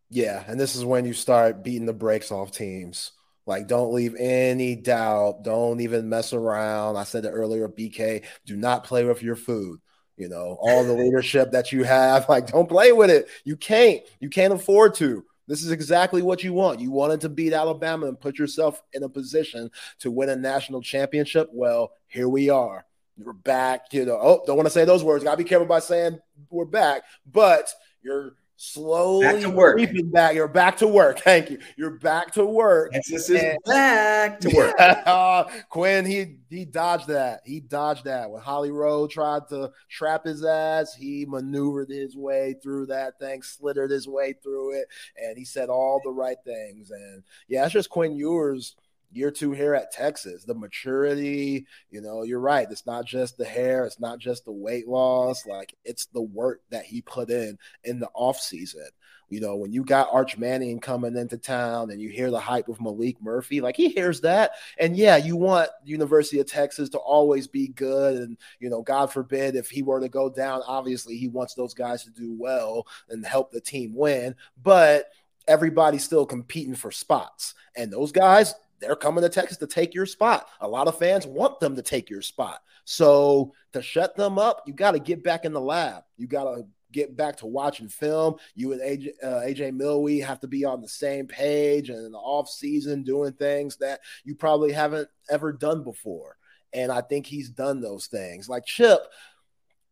Yeah, 0.10 0.44
and 0.48 0.60
this 0.60 0.76
is 0.76 0.86
when 0.86 1.06
you 1.06 1.14
start 1.14 1.64
beating 1.64 1.86
the 1.86 1.94
brakes 1.94 2.32
off 2.32 2.52
teams. 2.52 3.12
Like, 3.46 3.68
don't 3.68 3.94
leave 3.94 4.16
any 4.18 4.76
doubt. 4.76 5.44
Don't 5.44 5.80
even 5.80 6.10
mess 6.10 6.34
around. 6.34 6.98
I 6.98 7.04
said 7.04 7.26
it 7.26 7.30
earlier, 7.30 7.70
BK, 7.70 8.26
do 8.46 8.58
not 8.58 8.84
play 8.84 9.06
with 9.06 9.24
your 9.24 9.36
food. 9.36 9.80
You 10.18 10.30
know, 10.30 10.58
all 10.60 10.84
the 10.84 10.94
leadership 11.04 11.52
that 11.52 11.72
you 11.72 11.84
have, 11.84 12.28
like, 12.30 12.48
don't 12.48 12.70
play 12.70 12.92
with 12.92 13.10
it. 13.10 13.30
You 13.46 13.56
can't. 13.56 14.02
You 14.20 14.30
can't 14.30 14.54
afford 14.54 14.96
to. 14.96 15.24
This 15.48 15.64
is 15.64 15.72
exactly 15.72 16.22
what 16.22 16.44
you 16.44 16.52
want. 16.52 16.82
You 16.82 16.92
wanted 16.92 17.22
to 17.22 17.30
beat 17.30 17.54
Alabama 17.54 18.08
and 18.08 18.20
put 18.20 18.38
yourself 18.38 18.82
in 18.92 19.04
a 19.04 19.10
position 19.10 19.72
to 20.00 20.12
win 20.12 20.30
a 20.30 20.36
national 20.36 20.82
championship. 20.82 21.48
Well, 21.54 21.94
here 22.08 22.28
we 22.28 22.50
are. 22.50 22.86
We're 23.18 23.34
back. 23.34 23.94
You 23.94 24.06
know, 24.06 24.20
oh, 24.22 24.44
don't 24.46 24.58
want 24.58 24.68
to 24.68 24.74
say 24.74 24.86
those 24.86 25.04
words. 25.04 25.24
Gotta 25.24 25.38
be 25.38 25.44
careful 25.44 25.68
by 25.68 25.80
saying 25.80 26.20
we're 26.50 26.66
back, 26.66 27.02
but 27.32 27.74
you're 28.04 28.36
slowly 28.58 29.26
back 29.26 29.42
to 29.42 29.50
work. 29.50 29.80
back. 30.12 30.36
You're 30.36 30.48
back 30.48 30.78
to 30.78 30.88
work. 30.88 31.20
Thank 31.20 31.50
you. 31.50 31.58
You're 31.78 31.98
back 31.98 32.34
to 32.34 32.46
work. 32.46 32.94
This 32.94 33.10
is 33.10 33.30
and, 33.32 33.58
back 33.66 34.40
to 34.42 34.56
work. 34.56 34.76
uh, 34.80 35.46
Quinn, 35.70 36.06
he 36.06 36.38
he 36.50 36.64
dodged 36.64 37.08
that. 37.08 37.42
He 37.44 37.60
dodged 37.60 38.06
that. 38.06 38.30
When 38.30 38.42
Holly 38.42 38.72
Rowe 38.72 39.08
tried 39.08 39.48
to 39.50 39.72
trap 39.90 40.26
his 40.26 40.46
ass, 40.46 40.94
he 40.94 41.26
maneuvered 41.26 41.90
his 41.90 42.16
way 42.16 42.56
through 42.62 42.88
that 42.88 43.18
thing, 43.20 43.42
slithered 43.42 43.90
his 43.90 44.08
way 44.08 44.34
through 44.44 44.80
it, 44.80 44.88
and 45.20 45.38
he 45.38 45.46
said 45.46 45.70
all 45.70 46.02
the 46.04 46.12
right 46.12 46.38
things. 46.46 46.92
And 46.92 47.24
yeah, 47.48 47.66
it's 47.66 47.74
just 47.74 47.90
Quinn 47.90 48.16
Ewers– 48.16 48.76
year 49.18 49.32
two 49.32 49.52
here 49.52 49.74
at 49.74 49.92
Texas. 49.92 50.44
The 50.44 50.54
maturity, 50.54 51.66
you 51.90 52.02
know, 52.02 52.24
you're 52.24 52.40
right. 52.40 52.68
It's 52.70 52.86
not 52.86 53.06
just 53.06 53.38
the 53.38 53.46
hair, 53.46 53.86
it's 53.86 54.00
not 54.00 54.20
just 54.20 54.46
the 54.46 54.52
weight 54.52 54.88
loss. 54.88 55.46
Like 55.46 55.76
it's 55.84 56.06
the 56.08 56.22
work 56.22 56.62
that 56.70 56.86
he 56.86 57.02
put 57.02 57.30
in 57.30 57.58
in 57.84 58.00
the 58.00 58.10
off 58.14 58.40
season. 58.40 58.88
You 59.30 59.42
know, 59.42 59.58
when 59.58 59.74
you 59.74 59.84
got 59.84 60.08
Arch 60.14 60.38
Manning 60.38 60.80
coming 60.80 61.18
into 61.18 61.38
town 61.38 61.92
and 61.92 62.02
you 62.02 62.08
hear 62.08 62.32
the 62.32 62.40
hype 62.40 62.70
of 62.70 62.78
Maalik 62.78 63.18
Murphy, 63.20 63.60
like 63.60 63.76
he 63.76 63.90
hears 63.90 64.22
that. 64.22 64.52
And 64.80 64.96
yeah, 64.96 65.18
you 65.18 65.36
want 65.36 65.70
University 65.84 66.40
of 66.40 66.48
Texas 66.48 66.88
to 66.90 66.98
always 66.98 67.46
be 67.46 67.68
good. 67.68 68.16
And, 68.16 68.38
you 68.62 68.70
know, 68.70 68.82
God 68.82 69.12
forbid 69.12 69.56
if 69.58 69.70
he 69.70 69.84
were 69.84 70.00
to 70.00 70.08
go 70.08 70.30
down, 70.30 70.62
obviously 70.66 71.18
he 71.18 71.28
wants 71.28 71.56
those 71.56 71.74
guys 71.74 72.06
to 72.06 72.10
do 72.10 72.34
well 72.40 72.88
and 73.10 73.26
help 73.26 73.52
the 73.52 73.60
team 73.60 73.94
win. 73.94 74.34
But 74.64 75.08
everybody's 75.46 76.06
still 76.06 76.26
competing 76.26 76.76
for 76.76 76.92
spots. 76.92 77.54
And 77.76 77.92
those 77.92 78.14
guys, 78.14 78.56
they're 78.80 78.96
coming 78.96 79.24
to 79.24 79.30
Texas 79.30 79.58
to 79.58 79.68
take 79.68 79.94
your 79.94 80.06
spot. 80.06 80.48
A 80.62 80.68
lot 80.68 80.88
of 80.88 80.98
fans 80.98 81.26
want 81.26 81.60
them 81.60 81.76
to 81.76 81.82
take 81.82 82.10
your 82.10 82.22
spot. 82.22 82.60
So 82.86 83.54
to 83.74 83.82
shut 83.82 84.16
them 84.16 84.40
up, 84.40 84.64
you 84.66 84.74
got 84.74 84.92
to 84.92 85.00
get 85.00 85.24
back 85.24 85.46
in 85.46 85.54
the 85.54 85.62
lab. 85.62 86.04
You 86.18 86.28
got 86.28 86.44
to 86.44 86.66
get 86.92 87.18
back 87.18 87.38
to 87.38 87.46
watching 87.46 87.90
film. 87.90 88.36
You 88.56 88.74
and 88.74 88.82
AJ, 88.82 89.10
uh, 89.22 89.42
AJ 89.42 89.74
Milwee 89.74 90.24
have 90.24 90.40
to 90.42 90.48
be 90.48 90.66
on 90.66 90.82
the 90.82 90.88
same 90.88 91.28
page 91.28 91.90
and 91.90 92.06
in 92.06 92.12
the 92.12 92.18
off 92.18 92.50
season 92.50 93.04
doing 93.04 93.34
things 93.34 93.78
that 93.78 94.00
you 94.24 94.36
probably 94.36 94.72
haven't 94.72 95.10
ever 95.30 95.52
done 95.52 95.84
before. 95.84 96.38
And 96.74 96.92
I 96.92 97.02
think 97.02 97.26
he's 97.26 97.50
done 97.50 97.82
those 97.82 98.08
things. 98.08 98.48
Like 98.48 98.66
Chip, 98.66 99.00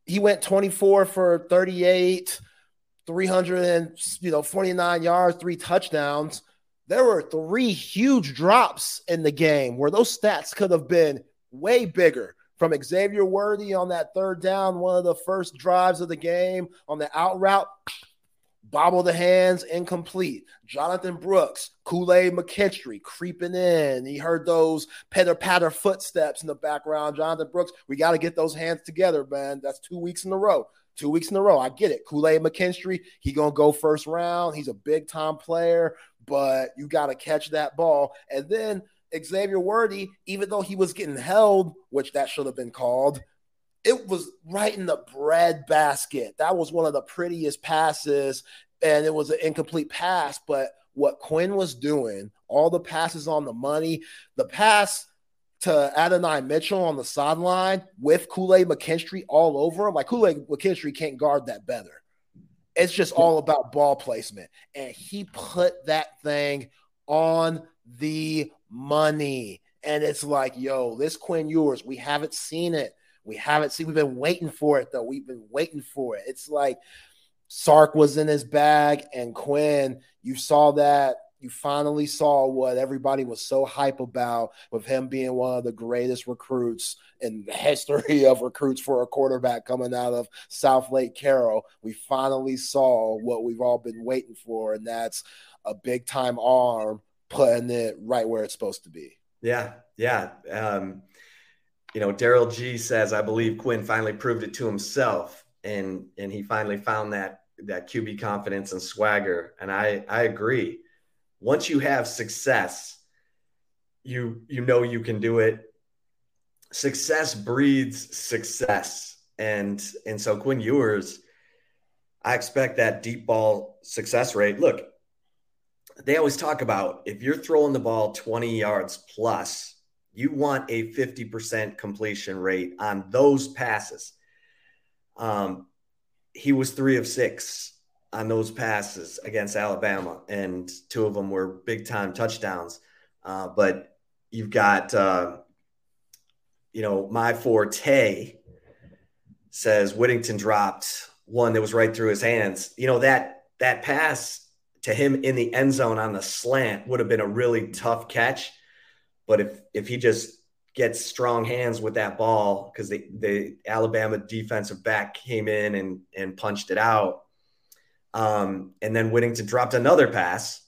he 0.05 0.19
went 0.19 0.41
24 0.41 1.05
for 1.05 1.47
38, 1.49 2.39
300 3.07 3.63
and 3.63 3.91
you 4.19 4.31
know 4.31 4.41
49 4.41 5.03
yards, 5.03 5.38
three 5.38 5.55
touchdowns. 5.55 6.41
There 6.88 7.03
were 7.03 7.21
three 7.23 7.71
huge 7.71 8.36
drops 8.36 9.01
in 9.07 9.23
the 9.23 9.31
game 9.31 9.77
where 9.77 9.91
those 9.91 10.17
stats 10.17 10.55
could 10.55 10.71
have 10.71 10.88
been 10.88 11.23
way 11.51 11.86
bigger 11.86 12.36
from 12.57 12.73
Xavier 12.81 13.25
Worthy 13.25 13.73
on 13.73 13.89
that 13.89 14.13
third 14.13 14.41
down, 14.41 14.79
one 14.79 14.97
of 14.97 15.03
the 15.03 15.15
first 15.15 15.55
drives 15.55 16.01
of 16.01 16.09
the 16.09 16.15
game 16.15 16.67
on 16.88 16.99
the 16.99 17.09
out 17.17 17.39
route. 17.39 17.67
Bobble 18.63 19.03
the 19.03 19.13
hands, 19.13 19.63
incomplete. 19.63 20.45
Jonathan 20.65 21.17
Brooks, 21.17 21.71
Kool 21.83 22.11
Aid 22.11 22.33
McKinstry 22.33 23.01
creeping 23.01 23.53
in. 23.53 24.05
He 24.05 24.17
heard 24.17 24.45
those 24.45 24.88
pitter 25.11 25.36
patter 25.36 25.69
footsteps 25.69 26.41
in 26.41 26.47
the 26.47 26.55
background. 26.55 27.15
Jonathan 27.15 27.49
Brooks, 27.51 27.71
we 27.88 27.95
got 27.95 28.11
to 28.11 28.17
get 28.17 28.36
those 28.36 28.55
hands 28.55 28.81
together, 28.83 29.25
man. 29.29 29.61
That's 29.63 29.79
two 29.79 29.99
weeks 29.99 30.25
in 30.25 30.31
a 30.31 30.38
row. 30.38 30.67
Two 30.95 31.09
weeks 31.09 31.29
in 31.29 31.38
a 31.38 31.41
row. 31.41 31.59
I 31.59 31.69
get 31.69 31.91
it. 31.91 32.05
Kool 32.07 32.27
Aid 32.27 32.41
McKinstry, 32.41 33.01
he 33.19 33.33
gonna 33.33 33.51
go 33.51 33.71
first 33.71 34.07
round. 34.07 34.55
He's 34.55 34.69
a 34.69 34.73
big 34.73 35.07
time 35.07 35.36
player, 35.36 35.95
but 36.28 36.69
you 36.78 36.88
got 36.88 37.07
to 37.07 37.15
catch 37.15 37.51
that 37.51 37.76
ball. 37.76 38.13
And 38.30 38.49
then 38.49 38.82
Xavier 39.23 39.59
Worthy, 39.59 40.09
even 40.26 40.49
though 40.49 40.61
he 40.61 40.76
was 40.76 40.93
getting 40.93 41.17
held, 41.17 41.73
which 41.89 42.13
that 42.13 42.30
should 42.30 42.45
have 42.45 42.55
been 42.55 42.71
called, 42.71 43.21
it 43.84 44.07
was 44.07 44.32
right 44.45 44.76
in 44.76 44.88
the 44.88 45.03
bread 45.13 45.65
basket. 45.67 46.36
That 46.39 46.57
was 46.57 46.71
one 46.71 46.86
of 46.86 46.93
the 46.93 47.01
prettiest 47.01 47.61
passes, 47.61 48.43
and 48.82 49.05
it 49.05 49.13
was 49.13 49.30
an 49.30 49.38
incomplete 49.41 49.89
pass. 49.89 50.39
But 50.47 50.69
what 50.93 51.19
Quinn 51.19 51.55
was 51.55 51.76
doing, 51.76 52.32
all 52.47 52.69
the 52.69 52.80
passes 52.80 53.28
on 53.28 53.45
the 53.45 53.53
money, 53.53 54.01
the 54.36 54.45
pass 54.45 55.05
to 55.61 55.91
Adonai 55.97 56.41
Mitchell 56.41 56.84
on 56.84 56.97
the 56.97 57.03
sideline 57.03 57.84
with 57.99 58.30
Kool 58.30 58.53
Aid 58.53 58.67
McKinstry 58.67 59.23
all 59.30 59.57
over 59.57 59.88
him. 59.88 59.93
Like 59.93 60.07
Kool 60.07 60.28
Aid 60.28 60.47
McKinstry 60.47 60.95
can't 60.95 61.17
guard 61.17 61.45
that 61.45 61.65
better. 61.65 62.01
It's 62.76 62.93
just 62.93 63.13
all 63.13 63.38
about 63.38 63.71
ball 63.71 63.95
placement. 63.95 64.49
And 64.73 64.91
he 64.91 65.26
put 65.32 65.86
that 65.86 66.21
thing 66.21 66.69
on 67.07 67.63
the 67.97 68.51
money. 68.69 69.61
And 69.84 70.03
it's 70.03 70.23
like, 70.23 70.53
yo, 70.57 70.95
this 70.95 71.15
Quinn 71.15 71.47
Ewers, 71.47 71.86
we 71.86 71.95
haven't 71.95 72.34
seen 72.34 72.73
it. 72.73 72.93
We 73.23 73.38
haven't 73.38 73.71
seen, 73.71 73.88
we've 73.88 73.95
been 73.95 74.17
waiting 74.17 74.49
for 74.49 74.80
it 74.80 74.89
though. 74.91 75.03
We've 75.03 75.26
been 75.26 75.45
waiting 75.49 75.82
for 75.82 76.15
it. 76.15 76.23
It's 76.28 76.49
like 76.49 76.78
Sark 77.47 77.95
was 77.95 78.17
in 78.17 78.28
his 78.28 78.43
bag, 78.43 79.03
and 79.13 79.34
Quinn, 79.34 80.01
you 80.23 80.36
saw 80.36 80.71
that. 80.73 81.17
You 81.39 81.49
finally 81.49 82.05
saw 82.05 82.47
what 82.47 82.77
everybody 82.77 83.25
was 83.25 83.41
so 83.41 83.65
hype 83.65 83.99
about 83.99 84.51
with 84.71 84.86
him 84.86 85.07
being 85.07 85.33
one 85.33 85.57
of 85.57 85.63
the 85.63 85.71
greatest 85.71 86.27
recruits 86.27 86.97
in 87.21 87.45
the 87.45 87.53
history 87.53 88.25
of 88.25 88.41
recruits 88.41 88.81
for 88.81 89.01
a 89.01 89.07
quarterback 89.07 89.65
coming 89.65 89.93
out 89.93 90.13
of 90.13 90.27
Southlake 90.49 91.15
Carroll. 91.15 91.65
We 91.81 91.93
finally 91.93 92.57
saw 92.57 93.17
what 93.17 93.43
we've 93.43 93.61
all 93.61 93.77
been 93.77 94.03
waiting 94.03 94.36
for, 94.36 94.73
and 94.73 94.88
that's 94.88 95.23
a 95.65 95.75
big 95.75 96.05
time 96.05 96.39
arm 96.39 97.01
putting 97.29 97.69
it 97.69 97.95
right 97.99 98.27
where 98.27 98.43
it's 98.43 98.53
supposed 98.53 98.83
to 98.83 98.89
be. 98.89 99.17
Yeah, 99.41 99.73
yeah. 99.97 100.31
Um, 100.49 101.03
you 101.93 102.01
know, 102.01 102.11
Daryl 102.11 102.53
G 102.53 102.77
says, 102.77 103.13
I 103.13 103.21
believe 103.21 103.57
Quinn 103.57 103.83
finally 103.83 104.13
proved 104.13 104.43
it 104.43 104.53
to 104.55 104.65
himself, 104.65 105.45
and 105.63 106.05
and 106.17 106.31
he 106.31 106.43
finally 106.43 106.77
found 106.77 107.13
that 107.13 107.41
that 107.59 107.89
QB 107.89 108.19
confidence 108.19 108.71
and 108.71 108.81
swagger. 108.81 109.53
And 109.59 109.71
I 109.71 110.03
I 110.09 110.23
agree. 110.23 110.79
Once 111.46 111.70
you 111.70 111.78
have 111.78 112.08
success, 112.08 112.98
you 114.04 114.41
you 114.48 114.66
know 114.66 114.82
you 114.82 115.00
can 115.00 115.20
do 115.20 115.38
it. 115.38 115.72
Success 116.74 117.36
breeds 117.36 118.18
success, 118.18 119.16
and 119.38 119.80
and 120.08 120.20
so 120.20 120.38
Quinn 120.38 120.60
Ewers, 120.60 121.20
I 122.24 122.34
expect 122.34 122.78
that 122.78 123.04
deep 123.04 123.28
ball 123.28 123.78
success 123.84 124.34
rate. 124.34 124.60
Look, 124.60 124.88
they 126.04 126.18
always 126.18 126.36
talk 126.36 126.64
about 126.64 127.04
if 127.06 127.22
you're 127.22 127.38
throwing 127.38 127.74
the 127.74 127.80
ball 127.80 128.14
20 128.14 128.60
yards 128.60 128.98
plus, 129.14 129.76
you 130.14 130.32
want 130.32 130.72
a 130.72 130.91
50% 130.93 131.78
completion 131.78 132.39
rate 132.39 132.74
on 132.80 133.06
those 133.12 133.50
passes. 133.50 134.14
Um, 135.16 135.68
he 136.34 136.54
was 136.54 136.72
three 136.72 136.98
of 136.98 137.06
six 137.06 137.74
on 138.14 138.28
those 138.28 138.51
passes 138.51 139.20
against 139.24 139.56
Alabama, 139.56 140.22
and 140.30 140.72
two 140.89 141.06
of 141.06 141.14
them 141.14 141.30
were 141.30 141.47
big 141.47 141.86
time 141.86 142.14
touchdowns. 142.14 142.80
Uh, 143.24 143.47
but 143.47 143.97
you've 144.32 144.49
got, 144.49 144.93
uh, 144.93 145.38
you 146.72 146.82
know, 146.82 147.08
my 147.10 147.34
forte 147.34 148.36
says 149.49 149.93
Whittington 149.93 150.38
dropped 150.38 151.10
one 151.26 151.53
that 151.53 151.62
was 151.62 151.74
right 151.74 151.95
through 151.95 152.10
his 152.10 152.22
hands. 152.22 152.74
You 152.78 152.88
know 152.88 152.99
that 152.99 153.43
that 153.60 153.84
pass 153.84 154.47
to 154.84 154.93
him 154.93 155.24
in 155.24 155.36
the 155.36 155.53
end 155.53 155.74
zone 155.74 155.97
on 155.97 156.14
the 156.14 156.22
slant 156.22 156.88
would 156.88 156.99
have 156.99 157.10
been 157.10 157.22
a 157.22 157.28
really 157.28 157.70
tough 157.70 158.08
catch. 158.08 158.51
But 159.28 159.41
if 159.41 159.60
if 159.74 159.88
he 159.88 159.97
just 159.97 160.38
gets 160.76 161.03
strong 161.03 161.45
hands 161.45 161.80
with 161.80 161.93
that 161.93 162.18
ball, 162.18 162.72
because 162.72 162.89
the, 162.89 163.06
the 163.18 163.58
Alabama 163.66 164.18
defensive 164.18 164.84
back 164.84 165.16
came 165.16 165.47
in 165.47 165.76
and 165.76 166.01
and 166.16 166.38
punched 166.38 166.70
it 166.70 166.78
out. 166.78 167.22
Um, 168.16 168.72
and 168.82 168.95
then 168.95 169.11
Whittington 169.11 169.45
dropped 169.45 169.74
another 169.74 170.07
pass, 170.07 170.61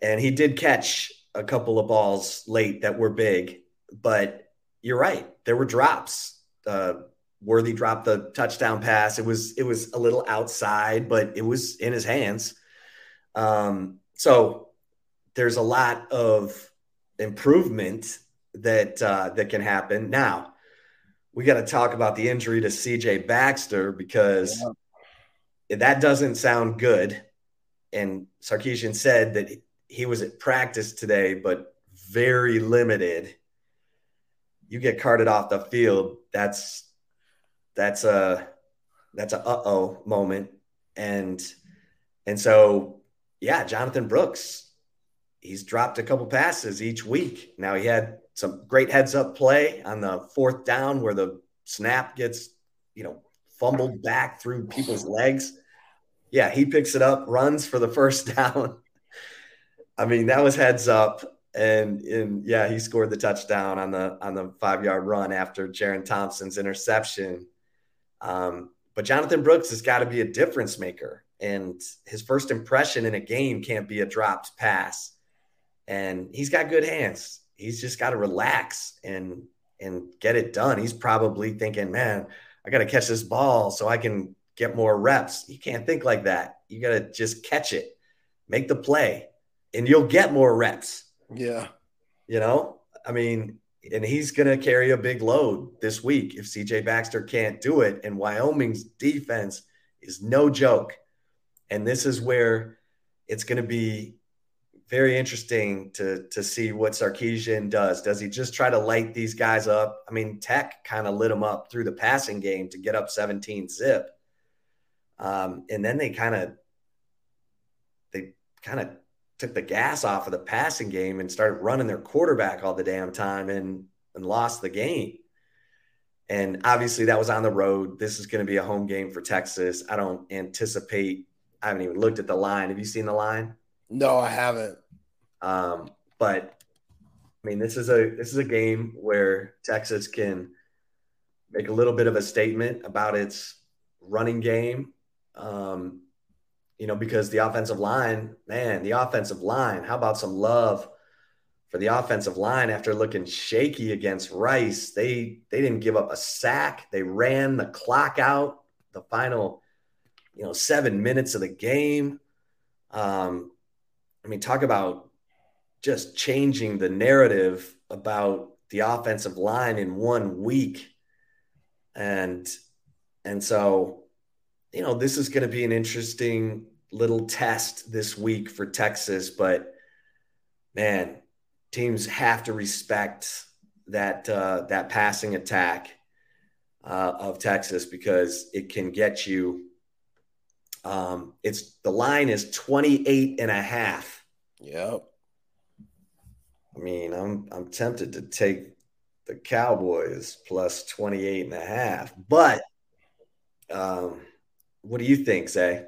and 0.00 0.20
he 0.20 0.30
did 0.30 0.56
catch 0.56 1.12
a 1.34 1.42
couple 1.42 1.80
of 1.80 1.88
balls 1.88 2.44
late 2.46 2.82
that 2.82 2.96
were 2.96 3.10
big. 3.10 3.62
But 3.92 4.48
you're 4.80 4.98
right, 4.98 5.28
there 5.44 5.56
were 5.56 5.64
drops. 5.64 6.40
Uh, 6.64 6.94
Worthy 7.42 7.72
dropped 7.72 8.04
the 8.04 8.30
touchdown 8.34 8.80
pass. 8.80 9.18
It 9.18 9.24
was 9.24 9.58
it 9.58 9.64
was 9.64 9.92
a 9.92 9.98
little 9.98 10.24
outside, 10.28 11.08
but 11.08 11.36
it 11.36 11.42
was 11.42 11.76
in 11.76 11.92
his 11.92 12.04
hands. 12.04 12.54
Um, 13.34 13.98
so 14.14 14.68
there's 15.34 15.56
a 15.56 15.62
lot 15.62 16.10
of 16.12 16.70
improvement 17.18 18.18
that 18.54 19.02
uh, 19.02 19.30
that 19.30 19.50
can 19.50 19.60
happen. 19.60 20.08
Now 20.08 20.54
we 21.34 21.44
got 21.44 21.54
to 21.54 21.66
talk 21.66 21.94
about 21.94 22.14
the 22.14 22.28
injury 22.28 22.60
to 22.60 22.68
CJ 22.68 23.26
Baxter 23.26 23.90
because 23.90 24.58
yeah. 24.60 24.70
That 25.70 26.00
doesn't 26.00 26.36
sound 26.36 26.78
good. 26.78 27.22
And 27.92 28.26
Sarkisian 28.42 28.94
said 28.94 29.34
that 29.34 29.50
he 29.88 30.06
was 30.06 30.22
at 30.22 30.38
practice 30.40 30.92
today, 30.92 31.34
but 31.34 31.74
very 32.10 32.58
limited. 32.58 33.34
You 34.68 34.80
get 34.80 35.00
carted 35.00 35.28
off 35.28 35.50
the 35.50 35.60
field. 35.60 36.16
That's 36.32 36.84
that's 37.76 38.04
a 38.04 38.48
that's 39.14 39.32
a 39.32 39.46
uh 39.46 39.62
oh 39.64 40.02
moment, 40.06 40.50
and 40.96 41.40
and 42.26 42.38
so 42.38 43.02
yeah, 43.40 43.64
Jonathan 43.64 44.08
Brooks, 44.08 44.70
he's 45.40 45.64
dropped 45.64 45.98
a 45.98 46.02
couple 46.02 46.26
passes 46.26 46.82
each 46.82 47.04
week. 47.04 47.54
Now 47.58 47.74
he 47.74 47.86
had 47.86 48.18
some 48.32 48.64
great 48.66 48.90
heads 48.90 49.14
up 49.14 49.36
play 49.36 49.82
on 49.82 50.00
the 50.00 50.20
fourth 50.34 50.64
down 50.64 51.02
where 51.02 51.14
the 51.14 51.40
snap 51.64 52.16
gets, 52.16 52.48
you 52.94 53.04
know, 53.04 53.22
fumbled 53.64 54.02
back 54.02 54.40
through 54.40 54.66
people's 54.66 55.04
legs. 55.04 55.52
Yeah, 56.30 56.50
he 56.50 56.66
picks 56.66 56.94
it 56.94 57.02
up, 57.02 57.24
runs 57.28 57.66
for 57.66 57.78
the 57.78 57.88
first 57.88 58.34
down. 58.36 58.76
I 59.96 60.04
mean, 60.04 60.26
that 60.26 60.42
was 60.42 60.54
heads 60.54 60.88
up. 60.88 61.24
And, 61.54 62.00
and 62.02 62.44
yeah, 62.46 62.68
he 62.68 62.78
scored 62.80 63.10
the 63.10 63.16
touchdown 63.16 63.78
on 63.78 63.92
the 63.92 64.18
on 64.20 64.34
the 64.34 64.52
five 64.60 64.84
yard 64.84 65.06
run 65.06 65.32
after 65.32 65.68
Jerrin 65.68 66.04
Thompson's 66.04 66.58
interception. 66.58 67.46
Um, 68.20 68.70
but 68.96 69.04
Jonathan 69.04 69.44
Brooks 69.44 69.70
has 69.70 69.80
got 69.80 70.00
to 70.00 70.06
be 70.06 70.20
a 70.20 70.24
difference 70.24 70.78
maker 70.78 71.24
and 71.40 71.80
his 72.06 72.22
first 72.22 72.50
impression 72.50 73.06
in 73.06 73.14
a 73.14 73.20
game 73.20 73.62
can't 73.62 73.88
be 73.88 74.00
a 74.00 74.06
dropped 74.06 74.56
pass. 74.56 75.12
And 75.86 76.30
he's 76.32 76.48
got 76.48 76.70
good 76.70 76.84
hands. 76.84 77.40
He's 77.56 77.80
just 77.80 77.98
got 77.98 78.10
to 78.10 78.16
relax 78.16 78.98
and 79.04 79.44
and 79.80 80.08
get 80.20 80.36
it 80.36 80.52
done. 80.52 80.78
He's 80.78 80.92
probably 80.92 81.52
thinking, 81.52 81.90
man, 81.90 82.26
I 82.66 82.70
got 82.70 82.78
to 82.78 82.86
catch 82.86 83.08
this 83.08 83.22
ball 83.22 83.70
so 83.70 83.88
I 83.88 83.98
can 83.98 84.34
get 84.56 84.76
more 84.76 84.98
reps. 84.98 85.44
You 85.48 85.58
can't 85.58 85.86
think 85.86 86.04
like 86.04 86.24
that. 86.24 86.60
You 86.68 86.80
got 86.80 86.90
to 86.90 87.10
just 87.12 87.44
catch 87.44 87.72
it, 87.72 87.96
make 88.48 88.68
the 88.68 88.76
play, 88.76 89.28
and 89.74 89.88
you'll 89.88 90.06
get 90.06 90.32
more 90.32 90.54
reps. 90.56 91.04
Yeah. 91.34 91.68
You 92.26 92.40
know, 92.40 92.80
I 93.04 93.12
mean, 93.12 93.58
and 93.92 94.04
he's 94.04 94.30
going 94.30 94.46
to 94.46 94.62
carry 94.62 94.90
a 94.90 94.96
big 94.96 95.20
load 95.20 95.80
this 95.80 96.02
week 96.02 96.34
if 96.36 96.46
CJ 96.46 96.84
Baxter 96.84 97.22
can't 97.22 97.60
do 97.60 97.82
it. 97.82 98.00
And 98.04 98.16
Wyoming's 98.16 98.84
defense 98.84 99.62
is 100.00 100.22
no 100.22 100.48
joke. 100.48 100.94
And 101.68 101.86
this 101.86 102.06
is 102.06 102.20
where 102.20 102.78
it's 103.28 103.44
going 103.44 103.60
to 103.60 103.68
be 103.68 104.16
very 104.88 105.16
interesting 105.16 105.90
to 105.92 106.28
to 106.30 106.42
see 106.42 106.72
what 106.72 106.92
Sarkisian 106.92 107.70
does. 107.70 108.02
Does 108.02 108.20
he 108.20 108.28
just 108.28 108.54
try 108.54 108.70
to 108.70 108.78
light 108.78 109.14
these 109.14 109.34
guys 109.34 109.66
up? 109.66 110.04
I 110.08 110.12
mean, 110.12 110.40
Tech 110.40 110.84
kind 110.84 111.06
of 111.06 111.14
lit 111.14 111.30
them 111.30 111.42
up 111.42 111.70
through 111.70 111.84
the 111.84 111.92
passing 111.92 112.40
game 112.40 112.68
to 112.70 112.78
get 112.78 112.94
up 112.94 113.08
17 113.08 113.68
zip. 113.68 114.08
Um, 115.18 115.64
and 115.70 115.84
then 115.84 115.96
they 115.96 116.10
kind 116.10 116.34
of 116.34 116.52
they 118.12 118.34
kind 118.62 118.80
of 118.80 118.90
took 119.38 119.54
the 119.54 119.62
gas 119.62 120.04
off 120.04 120.26
of 120.26 120.32
the 120.32 120.38
passing 120.38 120.90
game 120.90 121.20
and 121.20 121.30
started 121.30 121.62
running 121.62 121.86
their 121.86 121.98
quarterback 121.98 122.62
all 122.62 122.74
the 122.74 122.84
damn 122.84 123.12
time 123.12 123.48
and 123.48 123.84
and 124.14 124.24
lost 124.24 124.60
the 124.62 124.68
game. 124.68 125.18
And 126.28 126.62
obviously 126.64 127.06
that 127.06 127.18
was 127.18 127.30
on 127.30 127.42
the 127.42 127.50
road. 127.50 127.98
This 127.98 128.18
is 128.18 128.26
going 128.26 128.44
to 128.44 128.50
be 128.50 128.56
a 128.56 128.62
home 128.62 128.86
game 128.86 129.10
for 129.10 129.20
Texas. 129.20 129.82
I 129.88 129.96
don't 129.96 130.30
anticipate. 130.32 131.26
I 131.62 131.68
haven't 131.68 131.82
even 131.82 131.98
looked 131.98 132.18
at 132.18 132.26
the 132.26 132.34
line. 132.34 132.68
Have 132.68 132.78
you 132.78 132.84
seen 132.84 133.06
the 133.06 133.12
line? 133.12 133.54
No, 133.90 134.18
I 134.18 134.28
haven't. 134.28 134.78
Um, 135.42 135.90
but 136.18 136.58
I 137.44 137.46
mean, 137.46 137.58
this 137.58 137.76
is 137.76 137.90
a 137.90 138.10
this 138.10 138.32
is 138.32 138.38
a 138.38 138.44
game 138.44 138.94
where 138.96 139.54
Texas 139.64 140.08
can 140.08 140.52
make 141.50 141.68
a 141.68 141.72
little 141.72 141.92
bit 141.92 142.06
of 142.06 142.16
a 142.16 142.22
statement 142.22 142.82
about 142.84 143.16
its 143.16 143.56
running 144.00 144.40
game. 144.40 144.92
Um, 145.34 146.00
you 146.78 146.86
know, 146.86 146.96
because 146.96 147.30
the 147.30 147.38
offensive 147.38 147.78
line, 147.78 148.34
man, 148.48 148.82
the 148.82 148.92
offensive 148.92 149.40
line. 149.40 149.84
How 149.84 149.96
about 149.96 150.18
some 150.18 150.32
love 150.32 150.88
for 151.68 151.78
the 151.78 151.86
offensive 151.86 152.36
line 152.36 152.70
after 152.70 152.94
looking 152.94 153.24
shaky 153.24 153.92
against 153.92 154.30
Rice? 154.30 154.90
They 154.90 155.40
they 155.50 155.60
didn't 155.60 155.80
give 155.80 155.96
up 155.96 156.10
a 156.10 156.16
sack. 156.16 156.90
They 156.90 157.02
ran 157.02 157.56
the 157.56 157.66
clock 157.66 158.18
out 158.18 158.62
the 158.92 159.02
final, 159.02 159.62
you 160.34 160.44
know, 160.44 160.52
seven 160.52 161.02
minutes 161.02 161.34
of 161.34 161.42
the 161.42 161.48
game. 161.48 162.20
Um, 162.90 163.50
I 164.24 164.28
mean, 164.28 164.40
talk 164.40 164.62
about 164.62 165.10
just 165.82 166.16
changing 166.16 166.78
the 166.78 166.88
narrative 166.88 167.74
about 167.90 168.52
the 168.70 168.80
offensive 168.80 169.36
line 169.36 169.78
in 169.78 169.96
one 169.96 170.42
week. 170.42 170.88
And 171.94 172.48
and 173.24 173.42
so, 173.42 174.04
you 174.72 174.82
know, 174.82 174.94
this 174.94 175.16
is 175.16 175.28
going 175.28 175.42
to 175.42 175.48
be 175.48 175.64
an 175.64 175.72
interesting 175.72 176.66
little 176.90 177.26
test 177.26 177.92
this 177.92 178.16
week 178.16 178.50
for 178.50 178.66
Texas, 178.66 179.30
but 179.30 179.74
man, 180.74 181.18
teams 181.72 182.06
have 182.06 182.44
to 182.44 182.52
respect 182.52 183.44
that 183.88 184.28
uh, 184.28 184.62
that 184.68 184.88
passing 184.88 185.34
attack 185.34 185.90
uh, 186.84 187.12
of 187.18 187.38
Texas 187.38 187.84
because 187.84 188.48
it 188.52 188.68
can 188.68 188.90
get 188.90 189.26
you 189.26 189.63
um, 190.84 191.34
it's 191.42 191.76
the 191.82 191.90
line 191.90 192.28
is 192.28 192.50
28 192.50 193.40
and 193.40 193.50
a 193.50 193.62
half. 193.62 194.24
Yep. 194.60 195.04
I 196.76 196.78
mean, 196.80 197.12
I'm 197.12 197.48
I'm 197.52 197.70
tempted 197.70 198.12
to 198.14 198.22
take 198.22 198.74
the 199.26 199.34
Cowboys 199.34 200.36
plus 200.46 200.84
28 200.84 201.46
and 201.46 201.54
a 201.54 201.60
half, 201.64 202.12
but 202.28 202.62
um, 203.70 204.20
what 204.82 204.98
do 204.98 205.04
you 205.04 205.16
think, 205.16 205.48
Zay? 205.48 205.86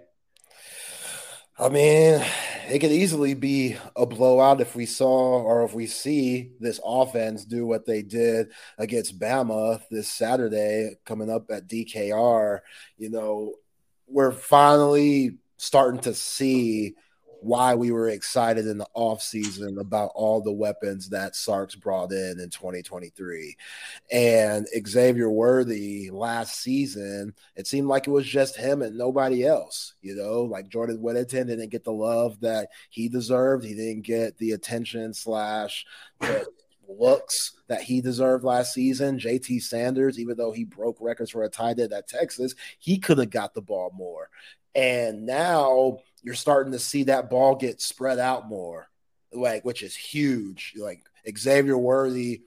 I 1.58 1.68
mean, 1.70 2.22
it 2.68 2.80
could 2.80 2.92
easily 2.92 3.34
be 3.34 3.76
a 3.94 4.04
blowout 4.04 4.60
if 4.60 4.76
we 4.76 4.84
saw 4.84 5.40
or 5.42 5.64
if 5.64 5.72
we 5.72 5.86
see 5.86 6.52
this 6.60 6.80
offense 6.84 7.44
do 7.44 7.66
what 7.66 7.86
they 7.86 8.02
did 8.02 8.48
against 8.76 9.18
Bama 9.18 9.80
this 9.90 10.08
Saturday 10.08 10.96
coming 11.06 11.30
up 11.30 11.50
at 11.50 11.66
DKR. 11.66 12.60
You 12.98 13.10
know, 13.10 13.54
we're 14.06 14.32
finally 14.32 15.38
starting 15.56 16.00
to 16.00 16.14
see 16.14 16.94
why 17.40 17.74
we 17.74 17.92
were 17.92 18.08
excited 18.08 18.66
in 18.66 18.78
the 18.78 18.88
offseason 18.96 19.80
about 19.80 20.10
all 20.14 20.40
the 20.40 20.52
weapons 20.52 21.08
that 21.10 21.36
Sark's 21.36 21.76
brought 21.76 22.10
in 22.10 22.40
in 22.40 22.50
2023. 22.50 23.56
And 24.10 24.66
Xavier 24.86 25.30
Worthy 25.30 26.10
last 26.10 26.60
season, 26.60 27.34
it 27.54 27.66
seemed 27.66 27.88
like 27.88 28.08
it 28.08 28.10
was 28.10 28.26
just 28.26 28.56
him 28.56 28.82
and 28.82 28.96
nobody 28.96 29.46
else. 29.46 29.94
You 30.02 30.16
know, 30.16 30.42
like 30.42 30.68
Jordan 30.68 31.00
Whittington 31.00 31.46
didn't 31.46 31.70
get 31.70 31.84
the 31.84 31.92
love 31.92 32.40
that 32.40 32.68
he 32.90 33.08
deserved. 33.08 33.64
He 33.64 33.74
didn't 33.74 34.02
get 34.02 34.36
the 34.38 34.52
attention 34.52 35.14
slash 35.14 35.86
looks 36.88 37.52
that 37.68 37.82
he 37.82 38.00
deserved 38.00 38.44
last 38.44 38.74
season. 38.74 39.18
JT 39.18 39.62
Sanders, 39.62 40.18
even 40.18 40.36
though 40.36 40.52
he 40.52 40.64
broke 40.64 40.98
records 41.00 41.30
for 41.30 41.44
a 41.44 41.48
tight 41.48 41.78
end 41.78 41.92
at 41.92 42.08
Texas, 42.08 42.54
he 42.78 42.98
could 42.98 43.18
have 43.18 43.30
got 43.30 43.54
the 43.54 43.62
ball 43.62 43.90
more. 43.94 44.28
And 44.74 45.24
now 45.26 46.00
you're 46.22 46.34
starting 46.34 46.72
to 46.72 46.78
see 46.78 47.04
that 47.04 47.30
ball 47.30 47.54
get 47.54 47.80
spread 47.80 48.18
out 48.18 48.48
more, 48.48 48.88
like 49.32 49.64
which 49.64 49.82
is 49.82 49.96
huge. 49.96 50.74
Like 50.76 51.02
Xavier 51.36 51.78
Worthy 51.78 52.42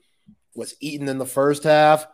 was 0.54 0.74
eaten 0.80 1.08
in 1.08 1.18
the 1.18 1.26
first 1.26 1.64
half. 1.64 2.06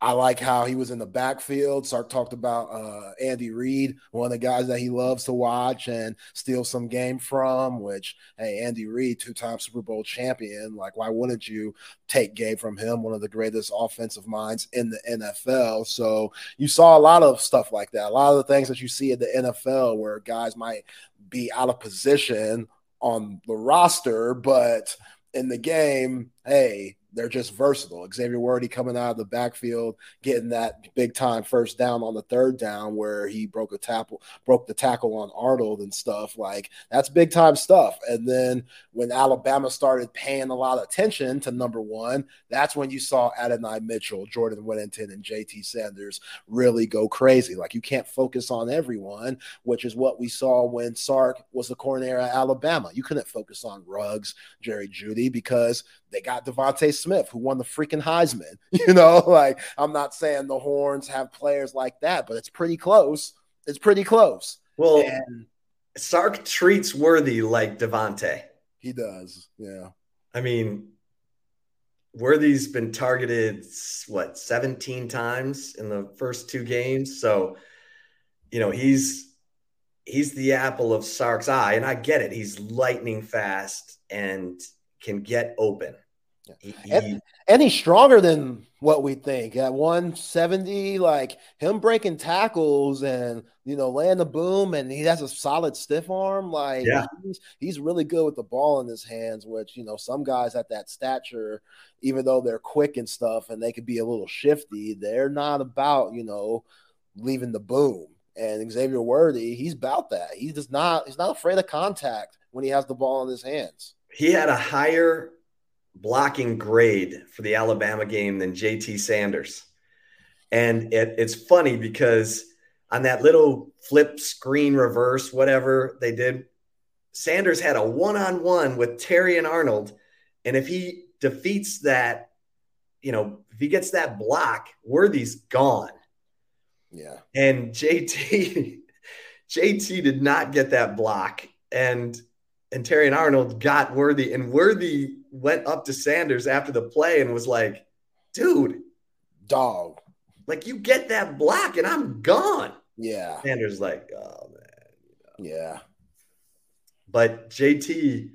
I 0.00 0.12
like 0.12 0.38
how 0.38 0.66
he 0.66 0.74
was 0.74 0.90
in 0.90 0.98
the 0.98 1.06
backfield. 1.06 1.86
Sark 1.86 2.10
talked 2.10 2.34
about 2.34 2.66
uh, 2.66 3.12
Andy 3.20 3.50
Reid, 3.50 3.96
one 4.10 4.26
of 4.26 4.30
the 4.30 4.38
guys 4.38 4.66
that 4.66 4.78
he 4.78 4.90
loves 4.90 5.24
to 5.24 5.32
watch 5.32 5.88
and 5.88 6.16
steal 6.34 6.64
some 6.64 6.86
game 6.88 7.18
from. 7.18 7.80
Which, 7.80 8.16
hey, 8.38 8.58
Andy 8.58 8.86
Reid, 8.86 9.18
two-time 9.18 9.58
Super 9.58 9.80
Bowl 9.80 10.02
champion. 10.02 10.76
Like, 10.76 10.96
why 10.96 11.08
wouldn't 11.08 11.48
you 11.48 11.74
take 12.08 12.34
game 12.34 12.58
from 12.58 12.76
him? 12.76 13.02
One 13.02 13.14
of 13.14 13.22
the 13.22 13.28
greatest 13.28 13.72
offensive 13.74 14.26
minds 14.26 14.68
in 14.72 14.90
the 14.90 15.00
NFL. 15.10 15.86
So 15.86 16.32
you 16.58 16.68
saw 16.68 16.96
a 16.96 17.00
lot 17.00 17.22
of 17.22 17.40
stuff 17.40 17.72
like 17.72 17.90
that. 17.92 18.08
A 18.08 18.12
lot 18.12 18.32
of 18.32 18.36
the 18.36 18.52
things 18.52 18.68
that 18.68 18.82
you 18.82 18.88
see 18.88 19.12
in 19.12 19.18
the 19.18 19.52
NFL 19.54 19.96
where 19.96 20.20
guys 20.20 20.56
might 20.56 20.84
be 21.30 21.50
out 21.52 21.70
of 21.70 21.80
position 21.80 22.68
on 23.00 23.40
the 23.46 23.54
roster, 23.54 24.34
but 24.34 24.94
in 25.32 25.48
the 25.48 25.58
game, 25.58 26.30
hey, 26.44 26.96
they're 27.16 27.28
just 27.28 27.54
versatile. 27.54 28.06
Xavier 28.12 28.38
Worthy 28.38 28.68
coming 28.68 28.96
out 28.96 29.12
of 29.12 29.16
the 29.16 29.24
backfield, 29.24 29.96
getting 30.22 30.50
that 30.50 30.94
big 30.94 31.14
time 31.14 31.42
first 31.42 31.78
down 31.78 32.02
on 32.02 32.14
the 32.14 32.22
third 32.22 32.58
down 32.58 32.94
where 32.94 33.26
he 33.26 33.46
broke 33.46 33.72
a 33.72 33.78
tackle, 33.78 34.22
broke 34.44 34.66
the 34.66 34.74
tackle 34.74 35.16
on 35.16 35.30
Arnold 35.34 35.80
and 35.80 35.92
stuff. 35.92 36.36
Like 36.36 36.70
that's 36.90 37.08
big 37.08 37.30
time 37.30 37.56
stuff. 37.56 37.98
And 38.06 38.28
then 38.28 38.64
when 38.92 39.10
Alabama 39.10 39.70
started 39.70 40.12
paying 40.12 40.50
a 40.50 40.54
lot 40.54 40.76
of 40.76 40.84
attention 40.84 41.40
to 41.40 41.50
number 41.50 41.80
one, 41.80 42.26
that's 42.50 42.76
when 42.76 42.90
you 42.90 43.00
saw 43.00 43.30
Adonai 43.38 43.80
Mitchell, 43.80 44.26
Jordan 44.26 44.64
Whittington, 44.64 45.10
and 45.10 45.24
JT 45.24 45.64
Sanders 45.64 46.20
really 46.46 46.86
go 46.86 47.08
crazy. 47.08 47.54
Like 47.54 47.74
you 47.74 47.80
can't 47.80 48.06
focus 48.06 48.50
on 48.50 48.70
everyone, 48.70 49.38
which 49.62 49.86
is 49.86 49.96
what 49.96 50.20
we 50.20 50.28
saw 50.28 50.64
when 50.64 50.94
Sark 50.94 51.42
was 51.52 51.68
the 51.68 51.76
coordinator 51.76 52.18
at 52.18 52.34
Alabama. 52.34 52.90
You 52.92 53.02
couldn't 53.02 53.26
focus 53.26 53.64
on 53.64 53.82
Ruggs, 53.86 54.34
Jerry 54.60 54.88
Jeudy, 54.88 55.32
because 55.32 55.84
they 56.10 56.20
got 56.20 56.46
DeVonta 56.46 56.94
Smith, 57.06 57.28
who 57.30 57.38
won 57.38 57.58
the 57.58 57.64
freaking 57.64 58.02
Heisman. 58.02 58.56
You 58.86 58.94
know, 58.94 59.22
like 59.26 59.60
I'm 59.78 59.92
not 59.92 60.14
saying 60.14 60.46
the 60.46 60.58
Horns 60.58 61.08
have 61.08 61.32
players 61.32 61.74
like 61.74 61.98
that, 62.00 62.26
but 62.26 62.36
it's 62.36 62.50
pretty 62.50 62.76
close. 62.76 63.32
It's 63.66 63.78
pretty 63.78 64.04
close. 64.04 64.58
Well, 64.76 65.02
and 65.04 65.46
Sark 65.96 66.44
treats 66.44 66.94
Worthy 66.94 67.42
like 67.42 67.78
DeVonta. 67.78 68.42
He 68.78 68.92
does. 68.92 69.48
Yeah. 69.58 69.88
I 70.34 70.40
mean, 70.40 70.88
Worthy's 72.12 72.68
been 72.68 72.92
targeted 72.92 73.64
what 74.08 74.38
17 74.38 75.08
times 75.08 75.74
in 75.76 75.88
the 75.88 76.12
first 76.16 76.50
two 76.50 76.64
games. 76.64 77.20
So, 77.20 77.56
you 78.50 78.60
know, 78.60 78.70
he's 78.70 79.34
he's 80.04 80.32
the 80.32 80.52
apple 80.52 80.92
of 80.92 81.04
Sark's 81.04 81.48
eye, 81.48 81.74
and 81.74 81.84
I 81.84 81.94
get 81.94 82.22
it. 82.22 82.32
He's 82.32 82.60
lightning 82.60 83.22
fast 83.22 83.98
and 84.10 84.60
can 85.00 85.22
get 85.22 85.54
open. 85.58 85.94
He, 86.60 86.74
and, 86.90 87.20
and, 87.48 87.62
he's 87.62 87.74
stronger 87.74 88.20
than 88.20 88.66
what 88.80 89.02
we 89.02 89.14
think. 89.14 89.56
At 89.56 89.72
170, 89.74 90.98
like 90.98 91.38
him 91.58 91.80
breaking 91.80 92.18
tackles 92.18 93.02
and 93.02 93.42
you 93.64 93.76
know 93.76 93.90
laying 93.90 94.18
the 94.18 94.26
boom, 94.26 94.74
and 94.74 94.90
he 94.90 95.00
has 95.02 95.22
a 95.22 95.28
solid 95.28 95.76
stiff 95.76 96.10
arm. 96.10 96.50
Like 96.50 96.86
yeah. 96.86 97.06
he's, 97.22 97.40
he's 97.58 97.80
really 97.80 98.04
good 98.04 98.24
with 98.24 98.36
the 98.36 98.42
ball 98.42 98.80
in 98.80 98.86
his 98.86 99.04
hands. 99.04 99.46
Which 99.46 99.76
you 99.76 99.84
know 99.84 99.96
some 99.96 100.24
guys 100.24 100.54
at 100.54 100.68
that 100.70 100.90
stature, 100.90 101.62
even 102.00 102.24
though 102.24 102.40
they're 102.40 102.58
quick 102.58 102.96
and 102.96 103.08
stuff, 103.08 103.50
and 103.50 103.62
they 103.62 103.72
could 103.72 103.86
be 103.86 103.98
a 103.98 104.04
little 104.04 104.28
shifty, 104.28 104.94
they're 104.94 105.30
not 105.30 105.60
about 105.60 106.14
you 106.14 106.24
know 106.24 106.64
leaving 107.16 107.52
the 107.52 107.60
boom. 107.60 108.06
And 108.36 108.70
Xavier 108.70 109.00
Worthy, 109.00 109.54
he's 109.54 109.72
about 109.72 110.10
that. 110.10 110.34
He 110.36 110.52
does 110.52 110.70
not. 110.70 111.06
He's 111.06 111.18
not 111.18 111.36
afraid 111.36 111.58
of 111.58 111.66
contact 111.66 112.38
when 112.50 112.64
he 112.64 112.70
has 112.70 112.86
the 112.86 112.94
ball 112.94 113.24
in 113.24 113.30
his 113.30 113.42
hands 113.42 113.94
he 114.16 114.32
had 114.32 114.48
a 114.48 114.56
higher 114.56 115.30
blocking 116.00 116.58
grade 116.58 117.22
for 117.32 117.42
the 117.42 117.54
Alabama 117.54 118.04
game 118.04 118.38
than 118.38 118.52
JT 118.52 118.98
Sanders. 118.98 119.64
And 120.52 120.92
it, 120.92 121.14
it's 121.18 121.34
funny 121.34 121.76
because 121.76 122.44
on 122.90 123.02
that 123.02 123.22
little 123.22 123.72
flip 123.80 124.20
screen 124.20 124.74
reverse, 124.74 125.32
whatever 125.32 125.98
they 126.00 126.14
did, 126.14 126.46
Sanders 127.12 127.60
had 127.60 127.76
a 127.76 127.82
one 127.82 128.16
on 128.16 128.42
one 128.42 128.76
with 128.76 129.00
Terrion 129.00 129.48
Arnold. 129.48 129.92
And 130.44 130.56
if 130.56 130.68
he 130.68 131.06
defeats 131.20 131.80
that, 131.80 132.30
you 133.02 133.12
know, 133.12 133.40
if 133.52 133.58
he 133.58 133.68
gets 133.68 133.92
that 133.92 134.18
block, 134.18 134.68
Worthy's 134.84 135.36
gone. 135.36 135.90
Yeah. 136.90 137.18
And 137.34 137.70
JT, 137.70 138.80
JT 139.50 140.02
did 140.04 140.22
not 140.22 140.52
get 140.52 140.70
that 140.70 140.96
block. 140.96 141.48
And 141.72 142.20
and 142.76 142.84
Terrion 142.84 143.16
Arnold 143.16 143.58
got 143.58 143.94
Worthy, 143.94 144.34
and 144.34 144.52
Worthy 144.52 145.16
went 145.30 145.66
up 145.66 145.86
to 145.86 145.94
Sanders 145.94 146.46
after 146.46 146.72
the 146.72 146.82
play 146.82 147.22
and 147.22 147.32
was 147.32 147.46
like, 147.46 147.86
dude, 148.34 148.82
dog. 149.46 149.98
Like 150.46 150.66
you 150.66 150.76
get 150.76 151.08
that 151.08 151.38
block 151.38 151.78
and 151.78 151.86
I'm 151.86 152.20
gone. 152.20 152.72
Yeah. 152.98 153.40
Sanders 153.40 153.80
like, 153.80 154.10
oh 154.14 154.50
man. 154.50 155.46
Yeah. 155.50 155.78
But 157.08 157.48
JT, 157.48 158.30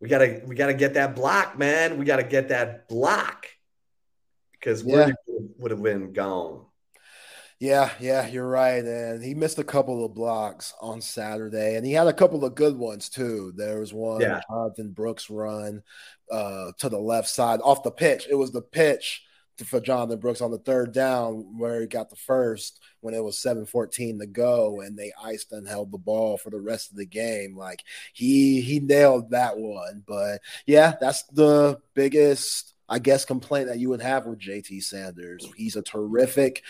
we 0.00 0.08
gotta 0.08 0.42
we 0.44 0.56
gotta 0.56 0.74
get 0.74 0.94
that 0.94 1.14
block, 1.14 1.56
man. 1.56 1.98
We 1.98 2.06
gotta 2.06 2.24
get 2.24 2.48
that 2.48 2.88
block 2.88 3.46
because 4.54 4.82
yeah. 4.82 5.12
would 5.56 5.70
have 5.70 5.82
been 5.82 6.12
gone. 6.12 6.64
Yeah, 7.60 7.90
yeah, 8.00 8.26
you're 8.26 8.48
right. 8.48 8.82
And 8.82 9.22
he 9.22 9.34
missed 9.34 9.58
a 9.58 9.64
couple 9.64 10.02
of 10.02 10.14
blocks 10.14 10.72
on 10.80 11.02
Saturday, 11.02 11.76
and 11.76 11.84
he 11.84 11.92
had 11.92 12.06
a 12.06 12.12
couple 12.12 12.42
of 12.42 12.54
good 12.54 12.76
ones 12.76 13.10
too. 13.10 13.52
There 13.54 13.80
was 13.80 13.92
one 13.92 14.22
yeah. 14.22 14.40
Jonathan 14.48 14.92
Brooks 14.92 15.28
run 15.28 15.82
uh, 16.32 16.72
to 16.78 16.88
the 16.88 16.98
left 16.98 17.28
side 17.28 17.60
off 17.62 17.82
the 17.82 17.90
pitch. 17.90 18.26
It 18.30 18.34
was 18.34 18.50
the 18.50 18.62
pitch 18.62 19.22
for 19.66 19.78
Jonathan 19.78 20.18
Brooks 20.18 20.40
on 20.40 20.50
the 20.50 20.58
third 20.58 20.92
down 20.92 21.58
where 21.58 21.82
he 21.82 21.86
got 21.86 22.08
the 22.08 22.16
first 22.16 22.80
when 23.00 23.12
it 23.12 23.22
was 23.22 23.36
7-14 23.36 24.20
to 24.20 24.26
go 24.26 24.80
and 24.80 24.96
they 24.96 25.12
iced 25.22 25.52
and 25.52 25.68
held 25.68 25.92
the 25.92 25.98
ball 25.98 26.38
for 26.38 26.48
the 26.48 26.60
rest 26.60 26.90
of 26.90 26.96
the 26.96 27.04
game. 27.04 27.58
Like 27.58 27.84
he 28.14 28.62
he 28.62 28.80
nailed 28.80 29.30
that 29.30 29.58
one. 29.58 30.02
But 30.06 30.40
yeah, 30.64 30.94
that's 30.98 31.24
the 31.24 31.78
biggest 31.92 32.74
I 32.88 32.98
guess 32.98 33.24
complaint 33.24 33.68
that 33.68 33.78
you 33.78 33.90
would 33.90 34.00
have 34.00 34.26
with 34.26 34.40
JT 34.40 34.82
Sanders. 34.82 35.46
He's 35.56 35.76
a 35.76 35.82
terrific 35.82 36.62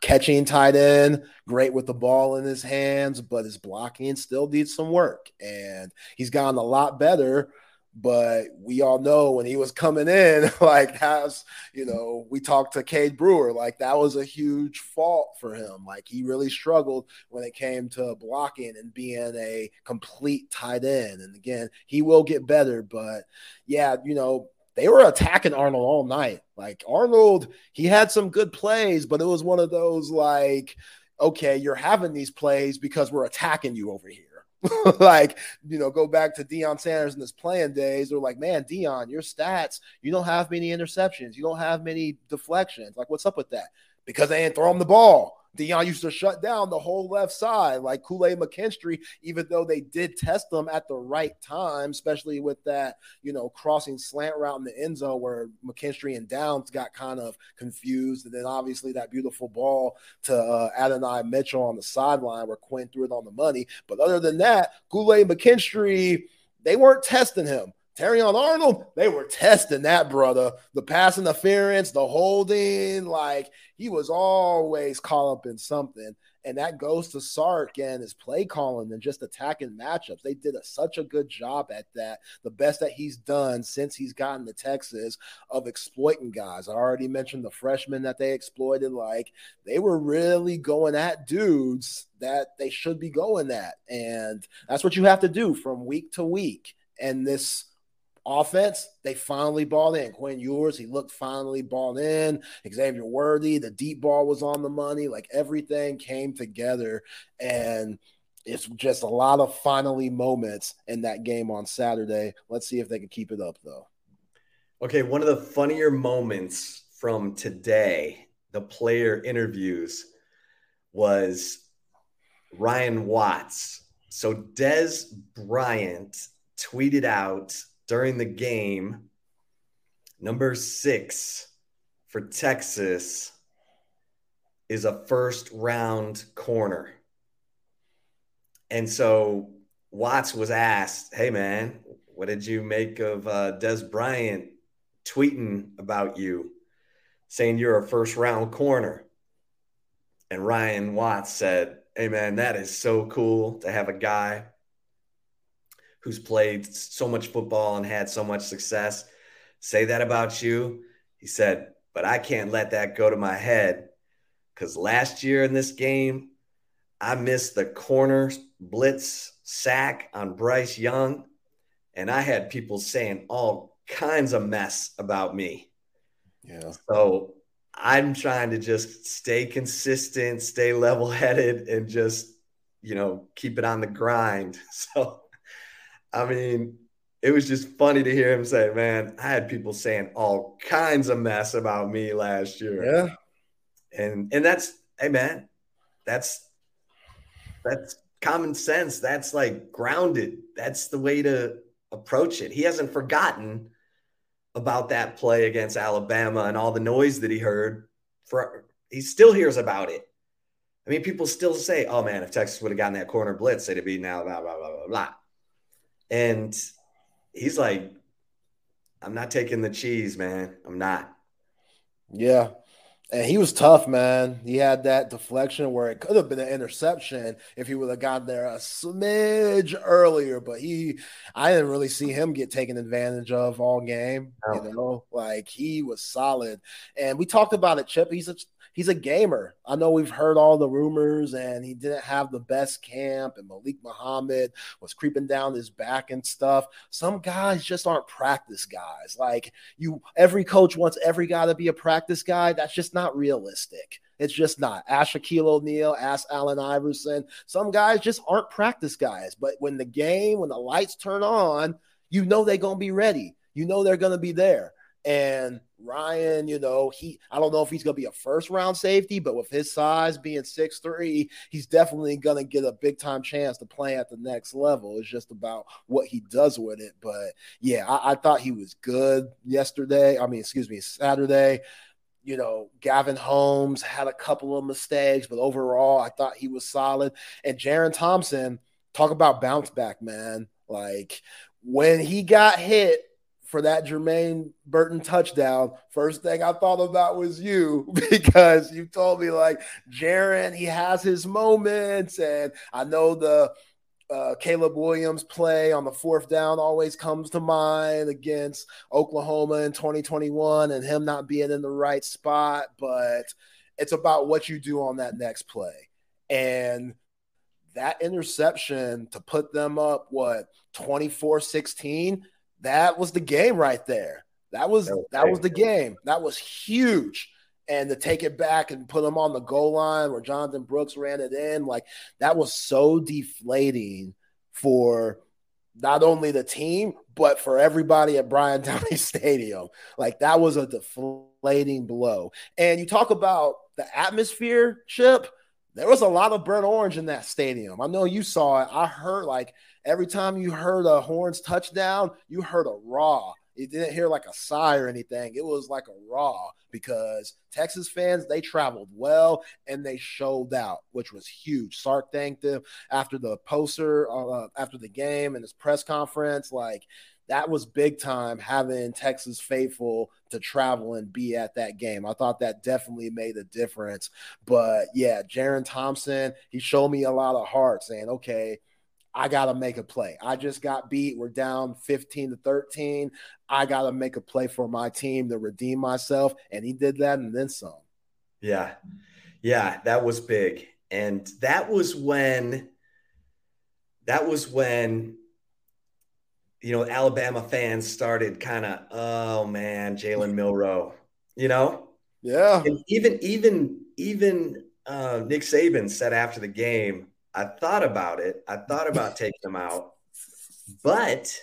catching 0.00 0.44
tight 0.44 0.76
end, 0.76 1.22
great 1.46 1.72
with 1.72 1.86
the 1.86 1.94
ball 1.94 2.36
in 2.36 2.44
his 2.44 2.62
hands, 2.62 3.20
but 3.20 3.44
his 3.44 3.58
blocking 3.58 4.16
still 4.16 4.48
needs 4.48 4.74
some 4.74 4.90
work. 4.90 5.30
And 5.40 5.92
he's 6.16 6.30
gotten 6.30 6.56
a 6.56 6.62
lot 6.62 6.98
better. 6.98 7.52
But 7.92 8.44
we 8.56 8.82
all 8.82 9.00
know 9.00 9.32
when 9.32 9.46
he 9.46 9.56
was 9.56 9.72
coming 9.72 10.06
in, 10.06 10.48
like 10.60 10.94
has 10.96 11.44
you 11.74 11.84
know, 11.84 12.26
we 12.30 12.38
talked 12.38 12.74
to 12.74 12.84
Cade 12.84 13.16
Brewer, 13.16 13.52
like 13.52 13.78
that 13.78 13.98
was 13.98 14.14
a 14.14 14.24
huge 14.24 14.78
fault 14.78 15.36
for 15.40 15.54
him. 15.54 15.84
Like 15.84 16.06
he 16.06 16.22
really 16.22 16.50
struggled 16.50 17.06
when 17.30 17.42
it 17.42 17.52
came 17.52 17.88
to 17.90 18.14
blocking 18.14 18.74
and 18.76 18.94
being 18.94 19.34
a 19.36 19.70
complete 19.84 20.50
tight 20.52 20.84
end. 20.84 21.20
And 21.20 21.34
again, 21.34 21.68
he 21.86 22.00
will 22.00 22.22
get 22.22 22.46
better, 22.46 22.82
but 22.82 23.24
yeah, 23.66 23.96
you 24.04 24.14
know, 24.14 24.48
they 24.76 24.88
were 24.88 25.06
attacking 25.06 25.54
Arnold 25.54 25.82
all 25.82 26.04
night. 26.04 26.40
Like 26.56 26.84
Arnold, 26.88 27.48
he 27.72 27.84
had 27.84 28.10
some 28.10 28.30
good 28.30 28.52
plays, 28.52 29.06
but 29.06 29.20
it 29.20 29.26
was 29.26 29.42
one 29.42 29.58
of 29.58 29.70
those 29.70 30.10
like, 30.10 30.76
okay, 31.20 31.56
you're 31.56 31.74
having 31.74 32.12
these 32.12 32.30
plays 32.30 32.78
because 32.78 33.12
we're 33.12 33.26
attacking 33.26 33.76
you 33.76 33.90
over 33.90 34.08
here. 34.08 34.24
like, 35.00 35.38
you 35.66 35.78
know, 35.78 35.90
go 35.90 36.06
back 36.06 36.34
to 36.34 36.44
Deion 36.44 36.78
Sanders 36.78 37.14
in 37.14 37.20
his 37.20 37.32
playing 37.32 37.72
days. 37.72 38.10
They're 38.10 38.18
like, 38.18 38.38
man, 38.38 38.64
Deion, 38.64 39.10
your 39.10 39.22
stats, 39.22 39.80
you 40.02 40.12
don't 40.12 40.24
have 40.24 40.50
many 40.50 40.70
interceptions, 40.70 41.34
you 41.34 41.42
don't 41.42 41.58
have 41.58 41.82
many 41.82 42.18
deflections. 42.28 42.96
Like, 42.96 43.10
what's 43.10 43.26
up 43.26 43.36
with 43.36 43.50
that? 43.50 43.68
Because 44.04 44.28
they 44.28 44.44
ain't 44.44 44.54
throwing 44.54 44.78
the 44.78 44.84
ball. 44.84 45.39
Deion 45.56 45.86
used 45.86 46.02
to 46.02 46.10
shut 46.10 46.42
down 46.42 46.70
the 46.70 46.78
whole 46.78 47.08
left 47.08 47.32
side, 47.32 47.78
like 47.78 48.02
Kool 48.02 48.26
Aid 48.26 48.38
McKinstry, 48.38 49.00
even 49.22 49.46
though 49.50 49.64
they 49.64 49.80
did 49.80 50.16
test 50.16 50.48
them 50.50 50.68
at 50.72 50.86
the 50.86 50.96
right 50.96 51.32
time, 51.42 51.90
especially 51.90 52.40
with 52.40 52.62
that, 52.64 52.96
you 53.22 53.32
know, 53.32 53.48
crossing 53.48 53.98
slant 53.98 54.36
route 54.36 54.58
in 54.58 54.64
the 54.64 54.78
end 54.78 54.98
zone 54.98 55.20
where 55.20 55.48
McKinstry 55.64 56.16
and 56.16 56.28
Downs 56.28 56.70
got 56.70 56.94
kind 56.94 57.18
of 57.18 57.36
confused. 57.56 58.26
And 58.26 58.34
then 58.34 58.46
obviously 58.46 58.92
that 58.92 59.10
beautiful 59.10 59.48
ball 59.48 59.96
to 60.24 60.36
uh, 60.36 60.70
Adonai 60.78 61.22
Mitchell 61.24 61.62
on 61.62 61.76
the 61.76 61.82
sideline 61.82 62.46
where 62.46 62.56
Quinn 62.56 62.88
threw 62.88 63.04
it 63.04 63.12
on 63.12 63.24
the 63.24 63.30
money. 63.32 63.66
But 63.86 64.00
other 64.00 64.20
than 64.20 64.38
that, 64.38 64.70
Kool 64.88 65.12
Aid 65.12 65.28
McKinstry, 65.28 66.24
they 66.62 66.76
weren't 66.76 67.02
testing 67.02 67.46
him. 67.46 67.72
Terrion 67.98 68.34
Arnold, 68.34 68.86
they 68.96 69.08
were 69.08 69.24
testing 69.24 69.82
that 69.82 70.08
brother. 70.08 70.52
The 70.74 70.82
pass 70.82 71.18
interference, 71.18 71.90
the 71.90 72.06
holding, 72.06 73.04
like 73.04 73.50
he 73.76 73.88
was 73.88 74.08
always 74.08 75.00
caught 75.00 75.32
up 75.32 75.46
in 75.46 75.58
something. 75.58 76.14
And 76.44 76.56
that 76.56 76.78
goes 76.78 77.08
to 77.08 77.20
Sark 77.20 77.78
and 77.78 78.00
his 78.00 78.14
play 78.14 78.46
calling 78.46 78.92
and 78.92 79.02
just 79.02 79.22
attacking 79.22 79.76
matchups. 79.78 80.22
They 80.22 80.32
did 80.32 80.54
a, 80.54 80.64
such 80.64 80.96
a 80.96 81.04
good 81.04 81.28
job 81.28 81.70
at 81.70 81.84
that. 81.94 82.20
The 82.42 82.50
best 82.50 82.80
that 82.80 82.92
he's 82.92 83.18
done 83.18 83.62
since 83.62 83.94
he's 83.94 84.14
gotten 84.14 84.46
to 84.46 84.54
Texas 84.54 85.18
of 85.50 85.66
exploiting 85.66 86.30
guys. 86.30 86.68
I 86.68 86.72
already 86.72 87.08
mentioned 87.08 87.44
the 87.44 87.50
freshmen 87.50 88.02
that 88.02 88.16
they 88.16 88.32
exploited. 88.32 88.92
Like 88.92 89.32
they 89.66 89.78
were 89.78 89.98
really 89.98 90.56
going 90.56 90.94
at 90.94 91.26
dudes 91.26 92.06
that 92.20 92.56
they 92.58 92.70
should 92.70 92.98
be 92.98 93.10
going 93.10 93.50
at. 93.50 93.74
And 93.90 94.46
that's 94.66 94.84
what 94.84 94.96
you 94.96 95.04
have 95.04 95.20
to 95.20 95.28
do 95.28 95.54
from 95.54 95.84
week 95.84 96.12
to 96.12 96.24
week. 96.24 96.74
And 96.98 97.26
this 97.26 97.64
Offense, 98.26 98.86
they 99.02 99.14
finally 99.14 99.64
balled 99.64 99.96
in. 99.96 100.12
Quinn 100.12 100.38
Ewers, 100.38 100.76
he 100.76 100.86
looked 100.86 101.10
finally 101.10 101.62
balled 101.62 101.98
in. 101.98 102.42
Xavier 102.70 103.04
Worthy, 103.04 103.58
the 103.58 103.70
deep 103.70 104.00
ball 104.02 104.26
was 104.26 104.42
on 104.42 104.62
the 104.62 104.68
money. 104.68 105.08
Like 105.08 105.26
everything 105.32 105.98
came 105.98 106.34
together. 106.34 107.02
And 107.40 107.98
it's 108.44 108.66
just 108.76 109.02
a 109.02 109.08
lot 109.08 109.40
of 109.40 109.54
finally 109.60 110.10
moments 110.10 110.74
in 110.86 111.02
that 111.02 111.24
game 111.24 111.50
on 111.50 111.66
Saturday. 111.66 112.34
Let's 112.48 112.68
see 112.68 112.80
if 112.80 112.88
they 112.88 112.98
can 112.98 113.08
keep 113.08 113.32
it 113.32 113.40
up, 113.40 113.58
though. 113.64 113.86
Okay, 114.82 115.02
one 115.02 115.20
of 115.20 115.28
the 115.28 115.36
funnier 115.36 115.90
moments 115.90 116.84
from 116.98 117.34
today, 117.34 118.26
the 118.52 118.60
player 118.60 119.22
interviews, 119.22 120.06
was 120.92 121.58
Ryan 122.52 123.06
Watts. 123.06 123.82
So 124.08 124.34
Dez 124.34 125.04
Bryant 125.34 126.16
tweeted 126.58 127.04
out 127.04 127.56
during 127.90 128.18
the 128.18 128.24
game. 128.24 129.10
Number 130.20 130.54
six 130.54 131.48
for 132.06 132.20
Texas 132.20 133.32
is 134.68 134.84
a 134.84 135.04
first 135.08 135.50
round 135.52 136.24
corner. 136.36 136.92
And 138.70 138.88
so 138.88 139.50
Watts 139.90 140.36
was 140.36 140.52
asked, 140.52 141.12
Hey, 141.12 141.30
man, 141.30 141.80
what 142.06 142.28
did 142.28 142.46
you 142.46 142.62
make 142.62 143.00
of 143.00 143.26
uh, 143.26 143.58
Dez 143.58 143.90
Bryant 143.90 144.50
tweeting 145.04 145.70
about 145.80 146.16
you, 146.16 146.52
saying 147.26 147.58
you're 147.58 147.78
a 147.78 147.88
first 147.88 148.16
round 148.16 148.52
corner? 148.52 149.04
And 150.30 150.46
Ryan 150.46 150.94
Watts 150.94 151.32
said, 151.32 151.78
Hey, 151.96 152.06
man, 152.06 152.36
that 152.36 152.54
is 152.54 152.78
so 152.78 153.06
cool 153.06 153.58
to 153.62 153.72
have 153.72 153.88
a 153.88 153.92
guy 153.92 154.44
who's 156.00 156.18
played 156.18 156.66
so 156.74 157.06
much 157.08 157.28
football 157.28 157.76
and 157.76 157.86
had 157.86 158.08
so 158.08 158.24
much 158.24 158.42
success 158.42 159.04
say 159.60 159.86
that 159.86 160.00
about 160.00 160.42
you. 160.42 160.80
He 161.18 161.26
said, 161.26 161.68
but 161.94 162.04
I 162.04 162.18
can't 162.18 162.50
let 162.50 162.70
that 162.70 162.96
go 162.96 163.10
to 163.10 163.16
my 163.16 163.34
head 163.34 163.90
because 164.54 164.76
last 164.76 165.22
year 165.22 165.44
in 165.44 165.52
this 165.52 165.72
game, 165.72 166.30
I 167.00 167.14
missed 167.14 167.54
the 167.54 167.64
corner 167.64 168.30
blitz 168.58 169.32
sack 169.42 170.10
on 170.12 170.34
Bryce 170.34 170.78
Young, 170.78 171.24
and 171.94 172.10
I 172.10 172.20
had 172.20 172.50
people 172.50 172.78
saying 172.78 173.26
all 173.28 173.78
kinds 173.86 174.32
of 174.32 174.46
mess 174.46 174.92
about 174.98 175.34
me. 175.34 175.70
Yeah. 176.42 176.72
So 176.90 177.34
I'm 177.74 178.12
trying 178.14 178.50
to 178.50 178.58
just 178.58 179.06
stay 179.06 179.46
consistent, 179.46 180.42
stay 180.42 180.72
level 180.72 181.10
headed, 181.10 181.68
and 181.68 181.88
just, 181.88 182.26
you 182.82 182.94
know, 182.94 183.28
keep 183.34 183.58
it 183.58 183.64
on 183.64 183.80
the 183.80 183.86
grind. 183.86 184.58
So 184.72 185.22
I 186.12 186.24
mean, 186.24 186.78
it 187.22 187.32
was 187.32 187.46
just 187.46 187.68
funny 187.76 188.02
to 188.02 188.12
hear 188.12 188.32
him 188.32 188.44
say, 188.44 188.70
"Man, 188.74 189.16
I 189.18 189.28
had 189.28 189.48
people 189.48 189.72
saying 189.72 190.10
all 190.14 190.58
kinds 190.60 191.08
of 191.08 191.18
mess 191.18 191.54
about 191.54 191.90
me 191.90 192.12
last 192.14 192.60
year." 192.60 192.84
Yeah, 192.84 193.14
and 193.96 194.32
and 194.32 194.44
that's 194.44 194.72
hey 194.98 195.08
man, 195.08 195.48
that's 196.06 196.48
that's 197.64 197.96
common 198.20 198.54
sense. 198.54 199.00
That's 199.00 199.34
like 199.34 199.70
grounded. 199.70 200.38
That's 200.56 200.88
the 200.88 200.98
way 200.98 201.22
to 201.22 201.58
approach 201.92 202.40
it. 202.40 202.52
He 202.52 202.62
hasn't 202.62 202.92
forgotten 202.92 203.70
about 204.54 204.88
that 204.88 205.16
play 205.16 205.46
against 205.46 205.76
Alabama 205.76 206.44
and 206.44 206.56
all 206.56 206.72
the 206.72 206.80
noise 206.80 207.20
that 207.20 207.30
he 207.30 207.38
heard. 207.38 207.88
For 208.26 208.64
he 208.90 209.00
still 209.00 209.32
hears 209.32 209.56
about 209.56 209.90
it. 209.90 210.06
I 210.86 210.90
mean, 210.90 211.02
people 211.02 211.26
still 211.26 211.54
say, 211.54 211.84
"Oh 211.84 212.02
man, 212.02 212.22
if 212.22 212.30
Texas 212.30 212.62
would 212.62 212.72
have 212.72 212.78
gotten 212.78 212.94
that 212.94 213.08
corner 213.08 213.34
blitz, 213.34 213.68
it'd 213.68 213.84
be 213.84 213.98
now 213.98 214.24
blah 214.24 214.40
blah 214.40 214.56
blah 214.56 214.70
blah 214.70 214.86
blah." 214.88 215.08
And 216.10 216.54
he's 217.32 217.58
like, 217.58 217.92
I'm 219.02 219.14
not 219.14 219.30
taking 219.30 219.62
the 219.62 219.70
cheese, 219.70 220.18
man. 220.18 220.56
I'm 220.66 220.78
not. 220.78 221.10
Yeah. 222.12 222.50
And 223.12 223.26
he 223.26 223.38
was 223.38 223.52
tough, 223.52 223.88
man. 223.88 224.40
He 224.44 224.56
had 224.56 224.84
that 224.84 225.10
deflection 225.10 225.72
where 225.72 225.90
it 225.90 226.00
could 226.00 226.14
have 226.14 226.28
been 226.28 226.38
an 226.38 226.48
interception 226.48 227.36
if 227.56 227.66
he 227.66 227.74
would 227.74 227.90
have 227.90 227.98
gotten 227.98 228.26
there 228.26 228.46
a 228.46 228.56
smidge 228.56 229.74
earlier. 229.84 230.40
But 230.40 230.60
he, 230.60 231.00
I 231.34 231.50
didn't 231.50 231.70
really 231.70 231.88
see 231.88 232.12
him 232.12 232.34
get 232.34 232.52
taken 232.52 232.76
advantage 232.76 233.32
of 233.32 233.60
all 233.60 233.80
game. 233.80 234.34
You 234.54 234.62
know, 234.62 235.04
like 235.10 235.48
he 235.48 235.82
was 235.82 236.02
solid. 236.02 236.60
And 236.96 237.18
we 237.18 237.26
talked 237.26 237.52
about 237.52 237.78
it, 237.78 237.88
Chip. 237.88 238.12
He's 238.12 238.28
a 238.28 238.36
he's 238.80 238.88
a 238.88 238.94
gamer. 238.94 239.54
I 239.66 239.76
know 239.76 239.90
we've 239.90 240.08
heard 240.08 240.38
all 240.38 240.56
the 240.56 240.66
rumors, 240.66 241.34
and 241.34 241.62
he 241.62 241.74
didn't 241.74 242.02
have 242.02 242.32
the 242.32 242.40
best 242.40 242.80
camp, 242.80 243.34
and 243.36 243.46
Malik 243.46 243.76
Muhammad 243.84 244.52
was 244.80 244.94
creeping 244.94 245.26
down 245.26 245.52
his 245.52 245.68
back 245.68 246.10
and 246.10 246.24
stuff. 246.24 246.64
Some 246.88 247.18
guys 247.18 247.62
just 247.62 247.86
aren't 247.86 248.06
practice 248.06 248.64
guys. 248.64 249.18
Like 249.18 249.52
you, 249.76 250.00
every 250.16 250.44
coach 250.44 250.78
wants 250.78 250.96
every 251.04 251.26
guy 251.26 251.44
to 251.44 251.54
be 251.54 251.68
a 251.68 251.74
practice 251.74 252.22
guy. 252.22 252.54
That's 252.54 252.72
just 252.72 252.94
not 252.94 253.14
realistic. 253.14 254.00
It's 254.18 254.32
just 254.32 254.58
not. 254.58 254.82
Ask 254.88 255.12
Shaquille 255.12 255.44
O'Neal, 255.44 255.94
ask 256.00 256.26
Allen 256.32 256.58
Iverson. 256.58 257.26
Some 257.44 257.70
guys 257.70 258.00
just 258.00 258.22
aren't 258.26 258.48
practice 258.48 258.96
guys. 258.96 259.34
But 259.34 259.56
when 259.58 259.76
the 259.76 259.84
game, 259.84 260.38
when 260.38 260.48
the 260.48 260.56
lights 260.56 260.96
turn 260.96 261.22
on, 261.22 261.74
you 262.08 262.24
know 262.24 262.44
they're 262.44 262.56
gonna 262.56 262.78
be 262.78 262.92
ready. 262.92 263.36
You 263.52 263.66
know 263.66 263.84
they're 263.84 263.98
gonna 263.98 264.16
be 264.16 264.32
there. 264.32 264.72
And 265.04 265.60
Ryan, 265.84 266.48
you 266.48 266.58
know, 266.58 266.90
he 266.90 267.18
I 267.30 267.38
don't 267.38 267.52
know 267.52 267.62
if 267.62 267.70
he's 267.70 267.82
gonna 267.82 267.94
be 267.94 268.06
a 268.06 268.12
first 268.12 268.50
round 268.50 268.76
safety, 268.76 269.18
but 269.18 269.34
with 269.34 269.50
his 269.50 269.72
size 269.72 270.18
being 270.18 270.44
six 270.44 270.78
three, 270.78 271.30
he's 271.50 271.66
definitely 271.66 272.16
gonna 272.16 272.44
get 272.44 272.64
a 272.64 272.72
big 272.72 272.98
time 272.98 273.22
chance 273.22 273.58
to 273.58 273.66
play 273.66 273.96
at 273.96 274.08
the 274.08 274.16
next 274.16 274.54
level. 274.54 274.98
It's 274.98 275.08
just 275.08 275.30
about 275.30 275.66
what 275.86 276.06
he 276.06 276.20
does 276.30 276.58
with 276.58 276.80
it. 276.80 276.92
But 277.00 277.32
yeah, 277.60 277.86
I, 277.86 278.12
I 278.12 278.14
thought 278.14 278.40
he 278.40 278.52
was 278.52 278.74
good 278.74 279.28
yesterday. 279.44 280.18
I 280.18 280.26
mean, 280.26 280.40
excuse 280.40 280.68
me, 280.68 280.80
Saturday. 280.80 281.60
You 282.22 282.36
know, 282.36 282.70
Gavin 282.80 283.16
Holmes 283.16 283.80
had 283.80 284.06
a 284.06 284.12
couple 284.12 284.56
of 284.56 284.64
mistakes, 284.64 285.26
but 285.26 285.38
overall, 285.38 286.00
I 286.00 286.10
thought 286.10 286.36
he 286.36 286.48
was 286.48 286.68
solid. 286.68 287.12
And 287.44 287.58
Jerrin 287.58 287.94
Thompson, 287.94 288.58
talk 288.92 289.10
about 289.10 289.40
bounce 289.40 289.70
back, 289.70 290.02
man. 290.02 290.48
Like 290.68 291.22
when 291.62 292.00
he 292.00 292.22
got 292.22 292.58
hit 292.58 293.02
for 293.50 293.62
that 293.62 293.84
Jermaine 293.84 294.52
Burton 294.64 295.00
touchdown, 295.00 295.72
first 295.90 296.22
thing 296.22 296.40
I 296.40 296.52
thought 296.52 296.80
about 296.80 297.16
was 297.16 297.40
you 297.40 297.92
because 298.10 298.72
you 298.72 298.86
told 298.86 299.20
me 299.20 299.30
like 299.30 299.60
Jerrin, 299.90 300.54
he 300.54 300.66
has 300.66 301.02
his 301.02 301.26
moments, 301.26 302.18
and 302.20 302.52
I 302.72 302.84
know 302.84 303.16
the 303.16 303.52
uh, 304.08 304.34
Caleb 304.40 304.76
Williams 304.76 305.24
play 305.24 305.72
on 305.72 305.84
the 305.84 305.92
fourth 305.92 306.28
down 306.28 306.58
always 306.58 306.96
comes 306.96 307.30
to 307.30 307.40
mind 307.40 308.08
against 308.08 308.68
Oklahoma 308.92 309.62
in 309.62 309.72
2021 309.72 310.70
and 310.70 310.84
him 310.84 311.04
not 311.04 311.28
being 311.28 311.50
in 311.50 311.62
the 311.62 311.70
right 311.70 312.04
spot, 312.04 312.66
but 312.78 313.24
it's 313.78 313.92
about 313.92 314.28
what 314.28 314.48
you 314.48 314.60
do 314.60 314.82
on 314.82 314.96
that 314.96 315.16
next 315.16 315.42
play. 315.42 315.88
And 316.28 316.94
that 317.74 318.02
interception 318.02 319.08
to 319.12 319.20
put 319.20 319.52
them 319.52 319.78
up, 319.78 320.06
what, 320.10 320.46
24 320.74 321.40
16 321.40 322.24
that 322.62 322.98
was 322.98 323.12
the 323.12 323.20
game 323.20 323.56
right 323.56 323.84
there. 323.86 324.24
That 324.52 324.68
was 324.68 324.86
that 324.86 324.96
was, 324.96 325.06
that 325.12 325.30
was 325.30 325.40
the 325.40 325.50
game. 325.50 325.96
That 326.04 326.22
was 326.22 326.36
huge. 326.36 327.30
And 327.68 327.88
to 327.88 327.96
take 327.96 328.24
it 328.24 328.36
back 328.36 328.72
and 328.72 328.88
put 328.88 329.02
them 329.02 329.16
on 329.16 329.32
the 329.32 329.40
goal 329.40 329.72
line 329.72 330.10
where 330.10 330.20
Jonathan 330.20 330.64
Brooks 330.64 330.96
ran 330.96 331.20
it 331.20 331.32
in, 331.32 331.66
like 331.66 331.84
that 332.18 332.36
was 332.36 332.52
so 332.52 332.98
deflating 332.98 334.14
for 334.52 335.20
not 335.76 336.02
only 336.02 336.32
the 336.32 336.42
team, 336.42 336.94
but 337.14 337.38
for 337.38 337.58
everybody 337.58 338.18
at 338.18 338.28
Bryant 338.28 338.64
Denny 338.66 338.96
Stadium. 338.96 339.68
Like 339.96 340.18
that 340.18 340.40
was 340.40 340.56
a 340.56 340.66
deflating 340.66 341.86
blow. 341.86 342.32
And 342.58 342.80
you 342.80 342.86
talk 342.86 343.10
about 343.10 343.54
the 343.76 343.86
atmosphere, 343.96 344.82
Chip. 344.86 345.28
There 345.76 345.88
was 345.88 346.00
a 346.00 346.08
lot 346.08 346.32
of 346.32 346.44
burnt 346.44 346.64
orange 346.64 346.98
in 346.98 347.06
that 347.06 347.24
stadium. 347.24 347.80
I 347.80 347.86
know 347.86 348.04
you 348.04 348.24
saw 348.24 348.62
it. 348.62 348.68
I 348.72 348.86
heard 348.86 349.24
like 349.24 349.54
every 349.84 350.06
time 350.06 350.36
you 350.36 350.50
heard 350.50 350.86
a 350.86 351.00
horns 351.00 351.40
touchdown, 351.40 352.10
you 352.28 352.42
heard 352.42 352.66
a 352.66 352.78
raw. 352.84 353.32
You 353.54 353.66
didn't 353.66 353.92
hear 353.92 354.08
like 354.08 354.24
a 354.24 354.32
sigh 354.32 354.76
or 354.76 354.88
anything. 354.88 355.34
It 355.34 355.44
was 355.44 355.68
like 355.68 355.88
a 355.88 356.10
raw 356.10 356.50
because 356.70 357.34
Texas 357.52 357.88
fans 357.88 358.26
they 358.26 358.40
traveled 358.40 358.88
well 358.94 359.42
and 359.66 359.84
they 359.84 359.98
showed 359.98 360.54
out, 360.54 360.78
which 360.92 361.12
was 361.12 361.26
huge. 361.26 361.76
Sark 361.76 362.10
thanked 362.12 362.42
them 362.42 362.62
after 362.90 363.18
the 363.18 363.36
poster, 363.44 364.10
uh, 364.10 364.48
after 364.56 364.78
the 364.78 364.88
game 364.88 365.34
and 365.34 365.42
his 365.42 365.52
press 365.52 365.82
conference. 365.82 366.52
Like 366.52 366.84
that 367.30 367.48
was 367.48 367.64
big 367.64 368.00
time 368.00 368.38
having 368.38 368.92
Texas 368.92 369.40
faithful 369.40 370.10
to 370.30 370.40
travel 370.40 370.94
and 370.94 371.12
be 371.12 371.36
at 371.36 371.54
that 371.54 371.76
game. 371.76 372.04
I 372.04 372.12
thought 372.12 372.40
that 372.40 372.62
definitely 372.62 373.10
made 373.10 373.36
a 373.36 373.44
difference. 373.44 374.10
But 374.46 374.86
yeah, 374.94 375.22
Jerrin 375.22 375.64
Thompson, 375.64 376.32
he 376.48 376.58
showed 376.58 376.88
me 376.88 377.04
a 377.04 377.12
lot 377.12 377.36
of 377.36 377.46
heart 377.46 377.84
saying, 377.84 378.08
okay, 378.08 378.58
I 379.14 379.28
got 379.28 379.46
to 379.46 379.54
make 379.54 379.76
a 379.76 379.82
play. 379.82 380.16
I 380.22 380.36
just 380.36 380.62
got 380.62 380.88
beat. 380.88 381.18
We're 381.18 381.28
down 381.28 381.74
15 381.74 382.30
to 382.30 382.36
13. 382.36 383.10
I 383.48 383.66
got 383.66 383.82
to 383.82 383.92
make 383.92 384.16
a 384.16 384.20
play 384.20 384.46
for 384.46 384.68
my 384.68 384.88
team 384.88 385.28
to 385.30 385.38
redeem 385.38 385.80
myself. 385.80 386.34
And 386.52 386.64
he 386.64 386.72
did 386.72 386.98
that 386.98 387.18
and 387.18 387.34
then 387.34 387.48
some. 387.48 387.74
Yeah. 388.40 388.74
Yeah. 389.42 389.80
That 389.84 390.04
was 390.04 390.20
big. 390.20 390.66
And 390.90 391.28
that 391.40 391.68
was 391.68 391.94
when, 391.94 392.68
that 394.06 394.28
was 394.28 394.48
when, 394.48 395.16
you 396.62 396.72
know, 396.72 396.86
Alabama 396.86 397.42
fans 397.42 397.90
started 397.90 398.38
kind 398.38 398.64
of, 398.64 398.80
oh 398.90 399.46
man, 399.46 399.96
Jalen 399.96 400.34
Milroe, 400.34 400.94
you 401.36 401.48
know? 401.48 401.88
Yeah. 402.22 402.62
And 402.64 402.78
even, 402.88 403.18
even, 403.22 403.80
even 403.96 404.64
uh, 404.86 405.22
Nick 405.26 405.42
Saban 405.42 405.88
said 405.88 406.12
after 406.12 406.38
the 406.38 406.48
game, 406.48 407.06
I 407.34 407.44
thought 407.44 407.84
about 407.84 408.20
it. 408.20 408.42
I 408.48 408.56
thought 408.56 408.88
about 408.88 409.16
taking 409.16 409.40
him 409.44 409.56
out, 409.56 409.92
but 410.82 411.36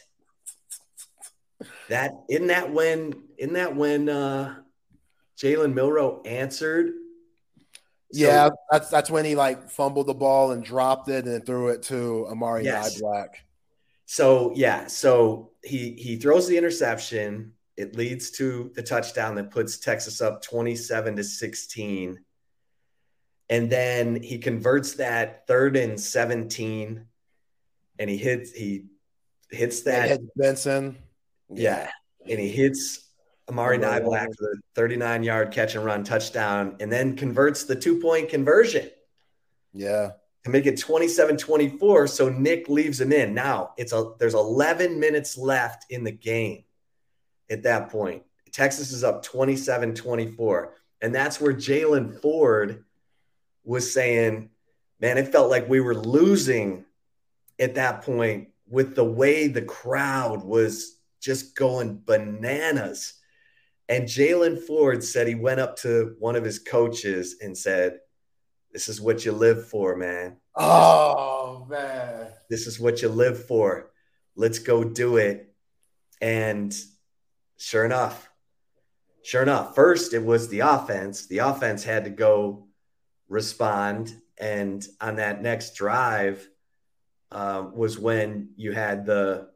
that 1.89 2.11
in 2.29 2.47
that 2.47 2.71
when 2.71 3.13
in 3.37 3.53
that 3.53 3.75
when 3.75 4.09
uh 4.09 4.55
Jalen 5.37 5.73
Milroe 5.73 6.21
answered. 6.25 6.93
So, 8.11 8.21
yeah, 8.21 8.49
that's 8.71 8.89
that's 8.89 9.09
when 9.09 9.25
he 9.25 9.35
like 9.35 9.69
fumbled 9.69 10.07
the 10.07 10.13
ball 10.13 10.51
and 10.51 10.63
dropped 10.63 11.09
it 11.09 11.25
and 11.25 11.45
threw 11.45 11.69
it 11.69 11.83
to 11.83 12.27
Amari 12.29 12.63
yes. 12.63 12.99
Black. 13.01 13.45
So 14.05 14.53
yeah, 14.55 14.87
so 14.87 15.51
he 15.63 15.91
he 15.93 16.15
throws 16.15 16.47
the 16.47 16.57
interception. 16.57 17.53
It 17.75 17.95
leads 17.95 18.31
to 18.31 18.71
the 18.75 18.81
touchdown 18.81 19.35
that 19.35 19.51
puts 19.51 19.77
Texas 19.77 20.21
up 20.21 20.41
27 20.41 21.17
to 21.17 21.23
16. 21.23 22.19
And 23.49 23.69
then 23.69 24.21
he 24.21 24.39
converts 24.39 24.95
that 24.95 25.47
third 25.47 25.77
and 25.77 25.99
17 25.99 27.05
and 27.99 28.09
he 28.09 28.17
hits 28.17 28.51
he 28.51 28.85
hits 29.49 29.81
that 29.83 30.19
Benson. 30.35 30.97
Yeah. 31.49 31.89
And 32.29 32.39
he 32.39 32.49
hits 32.49 33.07
Amari 33.49 33.77
Niblack 33.77 34.35
for 34.35 34.41
the 34.41 34.59
39 34.75 35.23
yard 35.23 35.51
catch 35.51 35.75
and 35.75 35.85
run 35.85 36.03
touchdown 36.03 36.75
and 36.79 36.91
then 36.91 37.15
converts 37.15 37.63
the 37.63 37.75
two 37.75 37.99
point 37.99 38.29
conversion. 38.29 38.89
Yeah. 39.73 40.11
To 40.43 40.49
make 40.49 40.65
it 40.65 40.79
27 40.79 41.37
24. 41.37 42.07
So 42.07 42.29
Nick 42.29 42.67
leaves 42.67 42.99
him 42.99 43.13
in. 43.13 43.33
Now 43.33 43.73
it's 43.77 43.93
a 43.93 44.11
there's 44.19 44.33
11 44.33 44.99
minutes 44.99 45.37
left 45.37 45.85
in 45.89 46.03
the 46.03 46.11
game 46.11 46.63
at 47.49 47.63
that 47.63 47.89
point. 47.89 48.23
Texas 48.51 48.91
is 48.91 49.03
up 49.03 49.23
27 49.23 49.95
24. 49.95 50.73
And 51.01 51.13
that's 51.13 51.39
where 51.39 51.53
Jaylan 51.53 52.19
Ford 52.21 52.83
was 53.67 53.93
saying, 53.93 54.49
man, 54.99 55.17
it 55.17 55.27
felt 55.27 55.49
like 55.49 55.67
we 55.67 55.81
were 55.81 55.93
losing 55.93 56.85
at 57.59 57.75
that 57.75 58.01
point 58.01 58.47
with 58.67 58.95
the 58.95 59.03
way 59.03 59.47
the 59.47 59.61
crowd 59.61 60.43
was 60.43 60.97
just 61.21 61.53
going 61.55 62.01
bananas. 62.05 63.13
And 63.89 64.05
Jaylan 64.05 64.61
Ford 64.61 65.03
said 65.03 65.27
he 65.27 65.35
went 65.35 65.59
up 65.59 65.75
to 65.79 66.15
one 66.19 66.35
of 66.37 66.45
his 66.45 66.59
coaches 66.59 67.35
and 67.41 67.57
said, 67.57 67.99
This 68.71 68.87
is 68.87 69.01
what 69.01 69.25
you 69.25 69.33
live 69.33 69.67
for, 69.67 69.97
man. 69.97 70.37
Oh, 70.55 71.67
man. 71.69 72.27
This 72.49 72.67
is 72.67 72.79
what 72.79 73.01
you 73.01 73.09
live 73.09 73.45
for. 73.47 73.91
Let's 74.35 74.59
go 74.59 74.83
do 74.83 75.17
it. 75.17 75.53
And 76.21 76.75
sure 77.57 77.85
enough, 77.85 78.29
sure 79.23 79.43
enough, 79.43 79.75
first 79.75 80.13
it 80.13 80.23
was 80.23 80.47
the 80.47 80.61
offense. 80.61 81.27
The 81.27 81.39
offense 81.39 81.83
had 81.83 82.05
to 82.05 82.09
go 82.09 82.66
respond. 83.29 84.15
And 84.37 84.85
on 85.01 85.17
that 85.17 85.41
next 85.41 85.75
drive 85.75 86.47
uh, 87.31 87.65
was 87.73 87.97
when 87.97 88.49
you 88.55 88.71
had 88.71 89.05
the 89.05 89.49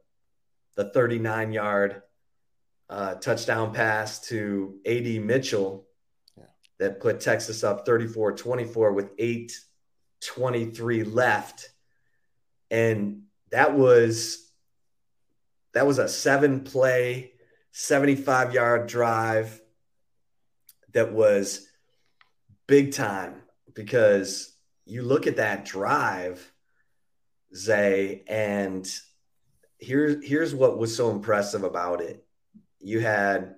the 0.74 0.90
39 0.90 1.52
yard 1.52 2.02
uh, 2.88 3.14
touchdown 3.16 3.72
pass 3.72 4.20
to 4.20 4.78
AD 4.86 5.06
Mitchell 5.22 5.86
yeah. 6.36 6.44
that 6.78 7.00
put 7.00 7.20
Texas 7.20 7.62
up 7.62 7.84
34 7.86 8.32
24 8.32 8.92
with 8.92 9.10
8 9.18 9.52
23 10.22 11.04
left. 11.04 11.70
And 12.70 13.22
that 13.50 13.74
was 13.74 14.50
that 15.74 15.86
was 15.86 15.98
a 15.98 16.08
seven 16.08 16.64
play 16.64 17.32
75 17.72 18.54
yard 18.54 18.86
drive 18.86 19.60
that 20.92 21.12
was 21.12 21.66
big 22.66 22.92
time 22.92 23.41
because 23.74 24.54
you 24.84 25.02
look 25.02 25.26
at 25.26 25.36
that 25.36 25.64
drive, 25.64 26.52
Zay, 27.54 28.24
and 28.26 28.88
here, 29.78 30.20
here's 30.22 30.54
what 30.54 30.78
was 30.78 30.94
so 30.94 31.10
impressive 31.10 31.64
about 31.64 32.00
it. 32.00 32.24
You 32.80 33.00
had 33.00 33.56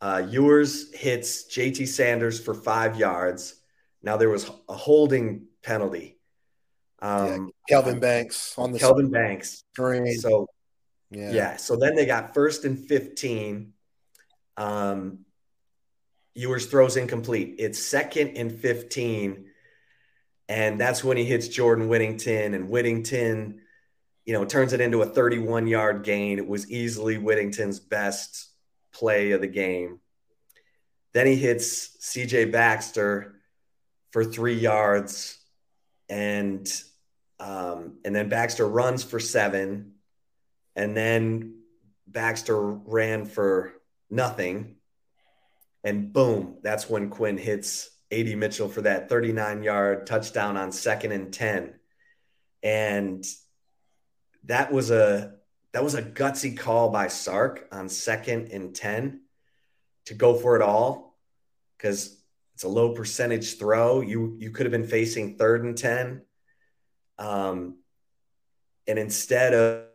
uh, 0.00 0.22
Ewers 0.28 0.92
hits 0.94 1.44
JT 1.54 1.88
Sanders 1.88 2.40
for 2.40 2.54
five 2.54 2.96
yards. 2.96 3.56
Now 4.02 4.16
there 4.16 4.30
was 4.30 4.50
a 4.68 4.74
holding 4.74 5.46
penalty. 5.62 6.18
Um, 7.00 7.50
yeah, 7.68 7.76
Kelvin 7.76 8.00
Banks 8.00 8.54
on 8.58 8.72
the 8.72 8.78
Kelvin 8.78 9.10
Banks. 9.10 9.64
Screen. 9.72 10.18
So 10.18 10.48
yeah. 11.10 11.32
yeah. 11.32 11.56
So 11.56 11.76
then 11.76 11.94
they 11.94 12.06
got 12.06 12.34
first 12.34 12.64
and 12.64 12.78
15. 12.78 13.72
Um, 14.56 15.24
Ewers 16.34 16.66
throws 16.66 16.96
incomplete. 16.96 17.56
It's 17.58 17.82
second 17.82 18.36
and 18.36 18.52
15. 18.52 19.46
And 20.48 20.80
that's 20.80 21.04
when 21.04 21.16
he 21.16 21.24
hits 21.24 21.48
Jordan 21.48 21.88
Whittington. 21.88 22.54
And 22.54 22.68
Whittington, 22.68 23.60
you 24.24 24.32
know, 24.32 24.44
turns 24.44 24.72
it 24.72 24.80
into 24.80 25.02
a 25.02 25.06
31 25.06 25.66
yard 25.66 26.04
gain. 26.04 26.38
It 26.38 26.46
was 26.46 26.70
easily 26.70 27.18
Whittington's 27.18 27.80
best 27.80 28.48
play 28.92 29.32
of 29.32 29.40
the 29.40 29.46
game. 29.46 30.00
Then 31.12 31.26
he 31.26 31.36
hits 31.36 31.96
CJ 31.98 32.52
Baxter 32.52 33.36
for 34.12 34.24
three 34.24 34.58
yards. 34.58 35.38
And 36.08 36.70
um, 37.38 37.98
and 38.04 38.14
then 38.14 38.28
Baxter 38.28 38.68
runs 38.68 39.02
for 39.02 39.18
seven. 39.18 39.92
And 40.76 40.96
then 40.96 41.60
Baxter 42.06 42.60
ran 42.60 43.24
for 43.24 43.72
nothing. 44.10 44.76
And 45.84 46.12
boom, 46.12 46.58
that's 46.62 46.88
when 46.88 47.10
Quinn 47.10 47.38
hits 47.38 47.90
AD 48.12 48.36
Mitchell 48.36 48.68
for 48.68 48.82
that 48.82 49.08
39 49.08 49.62
yard 49.62 50.06
touchdown 50.06 50.56
on 50.56 50.72
second 50.72 51.12
and 51.12 51.32
10. 51.32 51.74
And 52.62 53.24
that 54.44 54.72
was 54.72 54.90
a 54.90 55.34
that 55.72 55.84
was 55.84 55.94
a 55.94 56.02
gutsy 56.02 56.56
call 56.56 56.90
by 56.90 57.08
Sark 57.08 57.68
on 57.70 57.88
second 57.88 58.50
and 58.50 58.74
10 58.74 59.20
to 60.06 60.14
go 60.14 60.34
for 60.34 60.56
it 60.56 60.62
all 60.62 61.16
because 61.76 62.20
it's 62.54 62.64
a 62.64 62.68
low 62.68 62.92
percentage 62.92 63.58
throw. 63.58 64.00
You 64.00 64.36
you 64.38 64.50
could 64.50 64.66
have 64.66 64.72
been 64.72 64.86
facing 64.86 65.36
third 65.36 65.64
and 65.64 65.78
10. 65.78 66.22
Um, 67.18 67.78
and 68.86 68.98
instead 68.98 69.54
of 69.54 69.89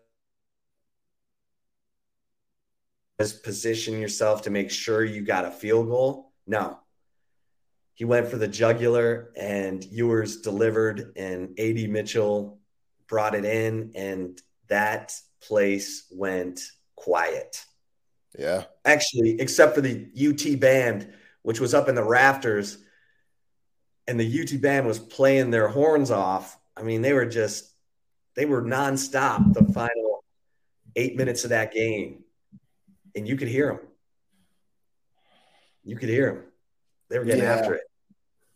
just 3.20 3.44
position 3.44 4.00
yourself 4.00 4.44
to 4.44 4.50
make 4.50 4.70
sure 4.70 5.04
you 5.04 5.22
got 5.22 5.46
a 5.46 5.52
field 5.52 5.88
goal, 5.88 6.32
no. 6.46 6.80
He 7.94 8.04
went 8.04 8.28
for 8.28 8.38
the 8.38 8.48
jugular 8.48 9.32
and 9.38 9.84
Ewers 9.86 10.42
delivered 10.42 11.14
and 11.16 11.58
AD 11.58 11.90
Mitchell 11.90 12.60
brought 13.08 13.36
it 13.36 13.46
in 13.46 13.92
and 13.96 14.42
that 14.68 15.14
place 15.42 16.06
went 16.12 16.62
quiet. 16.98 17.64
Yeah. 18.38 18.66
Actually, 18.84 19.40
except 19.40 19.76
for 19.76 19.82
the 19.82 20.10
UT 20.14 20.60
band, 20.60 21.14
which 21.44 21.62
was 21.62 21.74
up 21.74 21.88
in 21.88 21.96
the 21.96 22.04
rafters, 22.04 22.78
and 24.08 24.20
the 24.20 24.42
UT 24.42 24.62
band 24.62 24.86
was 24.86 25.00
playing 25.00 25.52
their 25.52 25.70
horns 25.70 26.12
off. 26.12 26.58
I 26.76 26.84
mean, 26.84 27.02
they 27.02 27.14
were 27.14 27.26
just, 27.26 27.74
they 28.36 28.46
were 28.46 28.62
nonstop 28.62 29.54
the 29.54 29.72
final 29.72 30.26
eight 30.98 31.16
minutes 31.16 31.46
of 31.46 31.52
that 31.52 31.72
game. 31.72 32.25
And 33.16 33.28
you 33.28 33.36
could 33.36 33.48
hear 33.48 33.68
them. 33.68 33.80
You 35.84 35.96
could 35.96 36.10
hear 36.10 36.34
them. 36.34 36.44
They 37.10 37.20
were 37.20 37.26
getting 37.26 37.44
yeah. 37.44 37.54
after 37.54 37.76
it. 37.76 37.84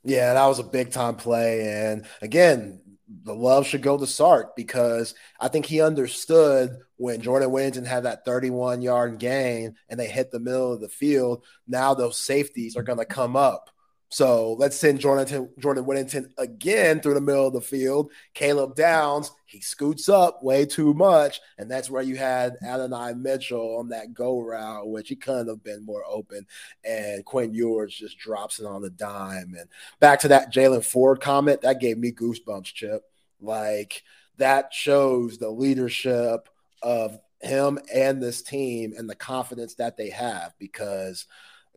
Yeah, 0.03 0.33
that 0.33 0.47
was 0.47 0.59
a 0.59 0.63
big 0.63 0.91
time 0.91 1.15
play. 1.15 1.69
And 1.69 2.05
again, 2.21 2.81
the 3.23 3.33
love 3.33 3.65
should 3.65 3.81
go 3.81 3.97
to 3.97 4.07
Sark 4.07 4.55
because 4.55 5.15
I 5.39 5.47
think 5.47 5.65
he 5.65 5.81
understood 5.81 6.77
when 6.97 7.21
Jordan 7.21 7.51
Whittington 7.51 7.85
had 7.85 8.03
that 8.03 8.25
31 8.25 8.81
yard 8.81 9.19
gain 9.19 9.75
and 9.89 9.99
they 9.99 10.07
hit 10.07 10.31
the 10.31 10.39
middle 10.39 10.73
of 10.73 10.81
the 10.81 10.89
field. 10.89 11.43
Now 11.67 11.93
those 11.93 12.17
safeties 12.17 12.75
are 12.77 12.83
going 12.83 12.99
to 12.99 13.05
come 13.05 13.35
up. 13.35 13.69
So 14.11 14.53
let's 14.53 14.75
send 14.75 14.99
Jordan, 14.99 15.49
Jordan 15.59 15.85
Whittington 15.85 16.33
again 16.39 16.99
through 16.99 17.13
the 17.13 17.21
middle 17.21 17.45
of 17.45 17.53
the 17.53 17.61
field. 17.61 18.11
Caleb 18.33 18.75
Downs, 18.75 19.31
he 19.45 19.61
scoots 19.61 20.09
up 20.09 20.43
way 20.43 20.65
too 20.65 20.95
much. 20.95 21.39
And 21.59 21.69
that's 21.69 21.91
where 21.91 22.01
you 22.01 22.15
had 22.15 22.57
Adonai 22.63 23.13
Mitchell 23.13 23.77
on 23.77 23.89
that 23.89 24.15
go 24.15 24.39
route, 24.39 24.89
which 24.89 25.09
he 25.09 25.15
couldn't 25.15 25.47
have 25.47 25.63
been 25.63 25.85
more 25.85 26.03
open. 26.09 26.47
And 26.83 27.23
Quinn 27.23 27.53
Ewers 27.53 27.95
just 27.95 28.17
drops 28.17 28.59
it 28.59 28.65
on 28.65 28.81
the 28.81 28.89
dime. 28.89 29.55
And 29.57 29.69
back 29.99 30.19
to 30.21 30.27
that 30.29 30.51
Jaylan 30.51 30.83
Ford 30.83 31.21
comment, 31.21 31.61
that 31.61 31.79
gave 31.79 31.99
me 31.99 32.11
goosebumps, 32.11 32.73
Chip. 32.73 33.03
Like 33.39 34.03
that 34.37 34.73
shows 34.73 35.37
the 35.37 35.49
leadership 35.49 36.49
of 36.81 37.19
him 37.41 37.77
and 37.93 38.21
this 38.21 38.41
team 38.41 38.93
and 38.97 39.07
the 39.07 39.15
confidence 39.15 39.75
that 39.75 39.97
they 39.97 40.09
have 40.09 40.53
because, 40.57 41.25